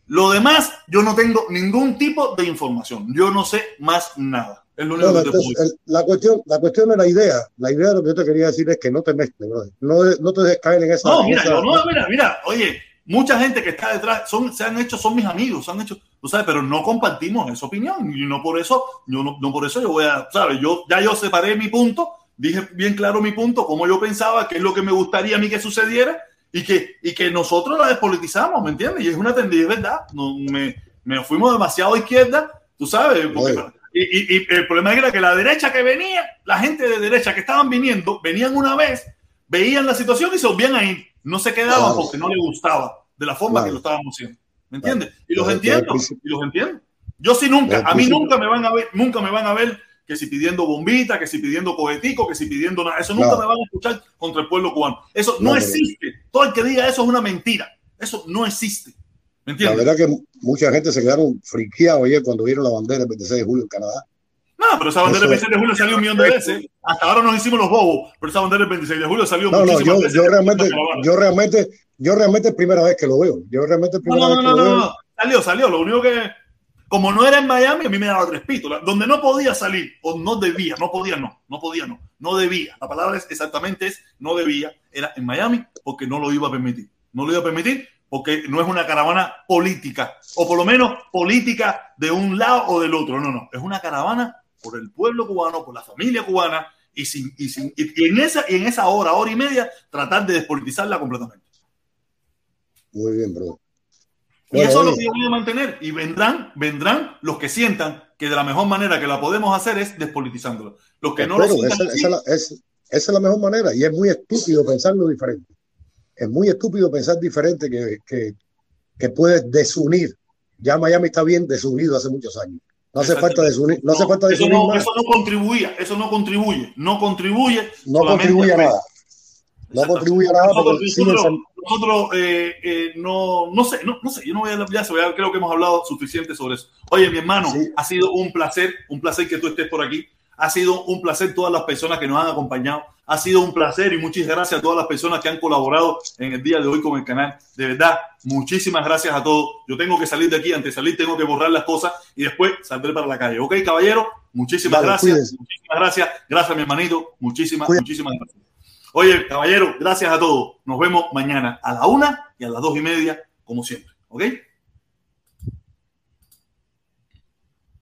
Lo 0.08 0.30
demás, 0.30 0.72
yo 0.86 1.02
no 1.02 1.14
tengo 1.14 1.46
ningún 1.50 1.98
tipo 1.98 2.34
de 2.36 2.44
información. 2.44 3.12
Yo 3.14 3.30
no 3.30 3.44
sé 3.44 3.62
más 3.80 4.12
nada. 4.16 4.64
Es 4.76 4.86
lo 4.86 4.94
único 4.94 5.10
Bueno, 5.10 5.24
que 5.24 5.30
te 5.30 5.36
entonces, 5.38 5.72
el- 5.72 5.92
la 5.92 6.02
cuestión, 6.04 6.42
la 6.46 6.60
cuestión 6.60 6.88
de 6.90 6.96
la 6.96 7.08
idea, 7.08 7.34
la 7.56 7.72
idea 7.72 7.88
de 7.88 7.94
lo 7.94 8.02
que 8.02 8.08
yo 8.10 8.14
te 8.14 8.24
quería 8.24 8.46
decir 8.46 8.68
es 8.70 8.78
que 8.80 8.90
no 8.90 9.02
te 9.02 9.14
mezcles, 9.14 9.48
no, 9.80 10.04
no 10.20 10.32
te 10.32 10.42
dejes 10.42 10.60
caer 10.62 10.82
en 10.84 10.92
esa. 10.92 11.08
No, 11.08 11.24
mira, 11.24 11.40
esa- 11.42 11.50
yo 11.50 11.62
no, 11.62 11.84
mira, 11.86 12.06
mira, 12.08 12.38
oye, 12.44 12.80
mucha 13.06 13.38
gente 13.40 13.62
que 13.62 13.70
está 13.70 13.94
detrás 13.94 14.28
son, 14.28 14.52
se 14.54 14.64
han 14.64 14.78
hecho, 14.78 14.98
son 14.98 15.16
mis 15.16 15.24
amigos, 15.24 15.64
se 15.64 15.70
han 15.70 15.80
hecho, 15.80 15.96
tú 16.20 16.28
sabes, 16.28 16.44
pero 16.46 16.62
no 16.62 16.82
compartimos 16.82 17.50
esa 17.50 17.66
opinión 17.66 18.12
y 18.14 18.26
no 18.26 18.42
por 18.42 18.60
eso, 18.60 18.84
yo 19.06 19.22
no, 19.24 19.38
no 19.40 19.50
por 19.50 19.64
eso 19.66 19.80
yo 19.80 19.88
voy 19.88 20.04
a, 20.04 20.28
sabes, 20.30 20.60
yo 20.60 20.84
ya 20.90 21.00
yo 21.00 21.16
separé 21.16 21.56
mi 21.56 21.68
punto, 21.68 22.10
dije 22.36 22.68
bien 22.73 22.94
claro 22.94 23.20
mi 23.20 23.32
punto, 23.32 23.66
cómo 23.66 23.86
yo 23.86 23.98
pensaba, 24.00 24.47
qué 24.48 24.56
es 24.56 24.62
lo 24.62 24.74
que 24.74 24.82
me 24.82 24.92
gustaría 24.92 25.36
a 25.36 25.39
mí 25.39 25.48
que 25.48 25.58
sucediera 25.60 26.20
y 26.52 26.62
que, 26.65 26.97
y 27.02 27.15
que 27.15 27.31
nosotros 27.31 27.78
la 27.78 27.89
despolitizamos, 27.89 28.62
¿me 28.62 28.70
entiendes? 28.70 29.05
Y 29.05 29.08
es 29.08 29.16
una 29.16 29.34
tendencia, 29.34 29.62
es 29.62 29.68
verdad, 29.68 30.00
no, 30.12 30.36
me, 30.39 30.76
me 31.05 31.23
fuimos 31.24 31.52
demasiado 31.52 31.94
a 31.94 31.98
izquierda, 31.98 32.50
tú 32.78 32.86
sabes, 32.86 33.26
porque- 33.34 33.73
y, 33.92 34.02
y- 34.02 34.36
y 34.42 34.47
el 34.55 34.66
problema 34.66 34.92
era 34.92 35.10
que 35.10 35.20
la 35.20 35.34
derecha 35.34 35.73
que 35.73 35.82
venía, 35.82 36.23
la 36.44 36.58
gente 36.58 36.86
de 36.89 36.98
derecha 36.98 37.32
que 37.34 37.40
estaban 37.40 37.70
viniendo, 37.70 38.20
venían 38.23 38.55
una 38.55 38.76
vez, 38.76 39.06
veían 39.48 39.86
la 39.86 39.94
situación 39.94 40.31
y 40.34 40.39
se 40.39 40.47
volvían 40.47 40.74
a 40.74 40.84
ir. 40.84 41.06
No 41.23 41.39
se 41.39 41.55
quedaban 41.55 41.78
Claro. 41.92 41.97
porque 42.02 42.18
no 42.18 42.28
les 42.28 42.39
gustaba 42.39 43.05
de 43.16 43.24
la 43.26 43.34
forma 43.34 43.60
Claro. 43.60 43.66
que 43.66 43.70
lo 43.73 43.76
estábamos 43.78 44.15
haciendo. 44.15 44.39
¿Me 44.68 44.78
entiendes? 44.78 45.15
Y 45.28 45.34
los 45.34 45.48
entiendo, 45.50 45.94
y 46.23 46.28
los 46.28 46.42
entiendo. 46.42 46.81
Yo 47.18 47.34
sí 47.34 47.48
nunca, 47.48 47.82
a 47.86 47.94
mí 47.94 48.06
nunca 48.06 48.36
me 48.36 48.47
van 48.47 48.65
a 48.66 48.73
ver, 48.74 48.89
nunca 48.92 49.20
me 49.23 49.31
van 49.31 49.47
a 49.47 49.55
ver 49.55 49.81
que 50.06 50.16
si 50.16 50.26
pidiendo 50.26 50.66
bombita, 50.66 51.18
que 51.18 51.26
si 51.26 51.38
pidiendo 51.38 51.74
cohetico, 51.74 52.28
que 52.28 52.34
si 52.34 52.46
pidiendo 52.46 52.84
nada. 52.84 52.98
Eso 52.98 53.12
nunca 53.14 53.32
No. 53.32 53.38
me 53.40 53.46
van 53.46 53.58
a 53.58 53.64
escuchar 53.64 54.02
contra 54.16 54.42
el 54.42 54.48
pueblo 54.48 54.72
cubano. 54.72 55.00
Eso 55.12 55.36
No, 55.40 55.50
no, 55.50 55.54
pero- 55.54 55.64
existe. 55.66 56.14
Todo 56.30 56.44
el 56.44 56.52
que 56.52 56.62
diga 56.62 56.88
eso 56.88 57.02
es 57.02 57.08
una 57.08 57.20
mentira. 57.20 57.68
Eso 57.98 58.24
no 58.28 58.46
existe. 58.46 58.92
¿Me 59.44 59.54
La 59.54 59.74
verdad 59.74 59.96
que 59.96 60.08
mucha 60.40 60.70
gente 60.72 60.90
se 60.92 61.00
quedaron 61.02 61.40
friqueados 61.44 62.04
ayer 62.04 62.22
cuando 62.22 62.44
vieron 62.44 62.64
la 62.64 62.70
bandera 62.70 63.02
el 63.02 63.08
26 63.08 63.40
de 63.40 63.44
julio 63.44 63.62
en 63.64 63.68
Canadá. 63.68 64.04
No, 64.58 64.66
pero 64.78 64.90
esa 64.90 65.02
bandera 65.02 65.20
del 65.20 65.28
26 65.30 65.50
de 65.52 65.58
julio 65.58 65.76
salió 65.76 65.94
un 65.96 66.00
millón 66.00 66.16
de 66.16 66.30
veces. 66.30 66.66
Hasta 66.82 67.06
ahora 67.06 67.22
nos 67.22 67.36
hicimos 67.36 67.58
los 67.60 67.68
bobos, 67.70 68.12
pero 68.20 68.30
esa 68.30 68.40
bandera 68.40 68.60
del 68.60 68.70
26 68.70 69.00
de 69.00 69.06
julio 69.06 69.26
salió 69.26 69.50
No, 69.50 69.58
no, 69.58 69.64
muchísimas 69.72 69.86
yo, 69.96 70.02
veces. 70.02 70.12
yo 70.14 70.28
realmente, 70.28 70.70
yo 71.04 71.16
realmente, 71.16 71.68
yo 71.98 72.14
realmente 72.16 72.48
es 72.48 72.54
primera 72.54 72.82
vez 72.82 72.96
que 72.98 73.06
lo 73.06 73.18
veo. 73.20 73.38
Yo 73.50 73.66
realmente 73.66 73.98
es 73.98 74.02
No, 74.04 74.10
primera 74.14 74.28
no, 74.28 74.34
vez 74.36 74.36
no, 74.36 74.40
que 74.42 74.46
no, 74.48 74.56
lo 74.56 74.64
no, 74.64 74.70
veo. 74.70 74.86
no. 74.86 74.94
Salió, 75.16 75.42
salió. 75.42 75.68
Lo 75.68 75.80
único 75.80 76.02
que, 76.02 76.22
como 76.89 77.12
no 77.12 77.26
era 77.26 77.39
en 77.39 77.47
Miami, 77.47 77.86
a 77.86 77.89
mí 77.89 77.98
me 77.98 78.06
daba 78.06 78.26
tres 78.26 78.42
pitos. 78.42 78.70
Donde 78.84 79.06
no 79.06 79.20
podía 79.20 79.55
salir, 79.55 79.94
o 80.02 80.18
no 80.18 80.36
debía, 80.36 80.76
no 80.78 80.90
podía, 80.90 81.16
no, 81.16 81.42
no 81.48 81.58
podía, 81.58 81.86
no, 81.86 82.00
no 82.18 82.36
debía. 82.36 82.76
La 82.81 82.89
palabra 82.89 83.16
es 83.16 83.26
exactamente 83.31 83.86
es 83.86 84.00
no 84.18 84.34
debía. 84.36 84.73
Era 84.92 85.12
en 85.16 85.26
Miami 85.26 85.65
porque 85.82 86.06
no 86.06 86.18
lo 86.18 86.32
iba 86.32 86.48
a 86.48 86.50
permitir. 86.50 86.89
No 87.12 87.24
lo 87.24 87.32
iba 87.32 87.40
a 87.40 87.44
permitir 87.44 87.89
porque 88.08 88.44
no 88.48 88.60
es 88.60 88.68
una 88.68 88.86
caravana 88.86 89.34
política, 89.48 90.16
o 90.36 90.47
por 90.47 90.56
lo 90.56 90.65
menos 90.65 90.92
política 91.10 91.92
de 91.97 92.10
un 92.10 92.39
lado 92.39 92.66
o 92.68 92.81
del 92.81 92.94
otro. 92.94 93.20
No, 93.20 93.31
no. 93.31 93.48
Es 93.52 93.60
una 93.60 93.81
caravana 93.81 94.36
por 94.62 94.78
el 94.78 94.90
pueblo 94.90 95.26
cubano, 95.26 95.65
por 95.65 95.74
la 95.74 95.82
familia 95.82 96.24
cubana, 96.24 96.68
y, 96.94 97.05
sin, 97.05 97.34
y, 97.36 97.48
sin, 97.48 97.73
y 97.76 98.05
en, 98.05 98.18
esa, 98.18 98.44
y 98.48 98.55
en 98.55 98.66
esa 98.66 98.86
hora, 98.86 99.12
hora 99.12 99.31
y 99.31 99.36
media, 99.36 99.70
tratar 99.90 100.24
de 100.26 100.34
despolitizarla 100.34 100.98
completamente. 100.98 101.47
Muy 102.92 103.16
bien, 103.16 103.34
bro. 103.34 103.60
Y 104.52 104.57
Bueno, 104.58 104.70
eso 104.70 104.81
es 104.81 104.86
lo 104.86 104.97
que 104.97 105.05
yo 105.05 105.10
voy 105.10 105.26
a 105.26 105.31
mantener. 105.31 105.78
Y 105.81 105.91
vendrán, 105.91 106.52
vendrán 106.55 107.16
los 107.23 107.39
que 107.39 107.49
sientan 107.49 108.02
que 108.18 108.28
de 108.28 108.36
la 108.36 108.44
mejor 108.44 108.66
manera 108.66 109.00
que 109.00 109.07
la 109.07 109.20
podemos 109.20 109.55
hacer 109.57 109.76
es 109.78 109.99
despolitizándola. 109.99 110.73
Los 111.00 111.15
que 111.15 111.26
no 111.26 111.39
lo 111.39 111.49
sientan 111.49 111.73
esa, 111.73 111.84
así, 111.84 111.99
esa 111.99 112.07
es 112.07 112.10
la- 112.10 112.34
es- 112.34 112.62
esa 112.89 113.10
es 113.10 113.15
la 113.15 113.20
mejor 113.20 113.41
manera 113.41 113.75
y 113.75 113.83
es 113.84 113.91
muy 113.92 114.08
estúpido 114.08 114.65
pensarlo 114.65 115.08
diferente. 115.08 115.52
Es 116.15 116.28
muy 116.31 116.49
estúpido 116.49 116.91
pensar 116.91 117.18
diferente 117.18 117.68
que, 117.68 117.99
que, 118.07 118.34
que 118.99 119.08
puede 119.10 119.42
desunir. 119.42 120.16
Ya 120.58 120.78
Miami 120.78 121.07
está 121.07 121.23
bien 121.25 121.47
desunido 121.47 121.97
hace 121.97 122.08
muchos 122.08 122.36
años. 122.39 122.60
No 122.94 123.02
hace 123.02 123.15
falta 123.16 123.42
desunir, 123.42 123.81
no 123.83 123.92
hace 123.92 124.07
falta 124.07 124.26
eso, 124.28 124.36
desunir 124.44 124.52
no, 124.55 124.68
más. 124.68 124.81
eso 124.83 124.91
no 124.97 125.02
contribuía, 125.02 125.75
eso 125.78 125.97
no 125.99 126.08
contribuye, 126.08 126.73
no 126.76 126.99
contribuye. 126.99 127.68
No 127.84 127.99
contribuye 128.00 128.55
a 128.55 128.57
nada. 128.57 128.81
No 129.82 129.86
contribuye 129.86 130.28
a 130.28 130.32
nada 130.32 130.46
Nosotros, 130.48 130.72
porque 130.74 130.86
siguen 130.88 131.14
nosotros, 131.14 131.36
san- 131.36 131.62
nosotros, 131.64 132.08
eh, 132.16 132.55
eh, 132.62 132.92
no, 132.96 133.50
no 133.52 133.64
sé, 133.64 133.80
no, 133.84 133.98
no 134.02 134.10
sé, 134.10 134.26
yo 134.26 134.34
no 134.34 134.40
voy 134.40 134.50
a 134.50 134.52
hablar 134.55 134.68
ya, 134.72 134.84
se- 134.84 134.94
ya 134.94 135.14
creo 135.14 135.30
que 135.32 135.38
hemos 135.38 135.52
hablado 135.52 135.84
suficiente 135.86 136.34
sobre 136.34 136.55
eso. 136.56 136.68
Oye, 136.90 137.10
mi 137.10 137.18
hermano, 137.18 137.52
ha 137.76 137.84
sido 137.84 138.12
un 138.12 138.32
placer, 138.32 138.74
un 138.88 139.00
placer 139.00 139.28
que 139.28 139.38
tú 139.38 139.48
estés 139.48 139.68
por 139.68 139.84
aquí. 139.84 140.06
Ha 140.38 140.50
sido 140.50 140.84
un 140.84 141.00
placer 141.00 141.34
todas 141.34 141.50
las 141.50 141.62
personas 141.62 141.98
que 141.98 142.06
nos 142.06 142.22
han 142.22 142.30
acompañado. 142.30 142.82
Ha 143.06 143.16
sido 143.16 143.40
un 143.40 143.55
placer 143.55 143.92
y 143.94 143.98
muchas 143.98 144.26
gracias 144.26 144.58
a 144.58 144.62
todas 144.62 144.76
las 144.76 144.86
personas 144.86 145.20
que 145.20 145.28
han 145.30 145.38
colaborado 145.40 145.98
en 146.18 146.32
el 146.34 146.42
día 146.42 146.58
de 146.60 146.66
hoy 146.66 146.82
con 146.82 146.98
el 146.98 147.05
canal. 147.06 147.38
De 147.56 147.68
verdad, 147.68 147.98
muchísimas 148.24 148.84
gracias 148.84 149.14
a 149.14 149.22
todos. 149.24 149.48
Yo 149.66 149.76
tengo 149.78 149.98
que 149.98 150.06
salir 150.06 150.28
de 150.28 150.36
aquí, 150.36 150.52
antes 150.52 150.66
de 150.66 150.72
salir 150.72 150.94
tengo 150.96 151.16
que 151.16 151.24
borrar 151.24 151.50
las 151.50 151.64
cosas 151.64 151.92
y 152.14 152.24
después 152.24 152.52
saldré 152.64 152.92
para 152.92 153.06
la 153.06 153.18
calle. 153.18 153.38
¿Ok, 153.38 153.55
caballero? 153.64 154.08
Muchísimas 154.34 154.80
Dale, 154.80 154.88
gracias. 154.88 155.12
cuídese. 155.14 155.36
Muchísimas 155.38 155.78
gracias. 155.78 156.08
Gracias, 156.28 156.56
mi 156.56 156.62
hermanito. 156.62 157.14
Muchísimas, 157.20 157.68
muchísimas 157.70 158.12
gracias. 158.18 158.45
Oye, 158.99 159.26
caballero, 159.26 159.76
gracias 159.78 160.10
a 160.10 160.18
todos. 160.18 160.57
Nos 160.65 160.78
vemos 160.78 161.05
mañana 161.12 161.60
a 161.62 161.75
la 161.75 161.86
una 161.86 162.33
y 162.39 162.44
a 162.47 162.49
las 162.49 162.62
dos 162.62 162.75
y 162.78 162.81
media, 162.81 163.23
como 163.44 163.62
siempre. 163.62 163.92
¿Ok? 164.08 164.23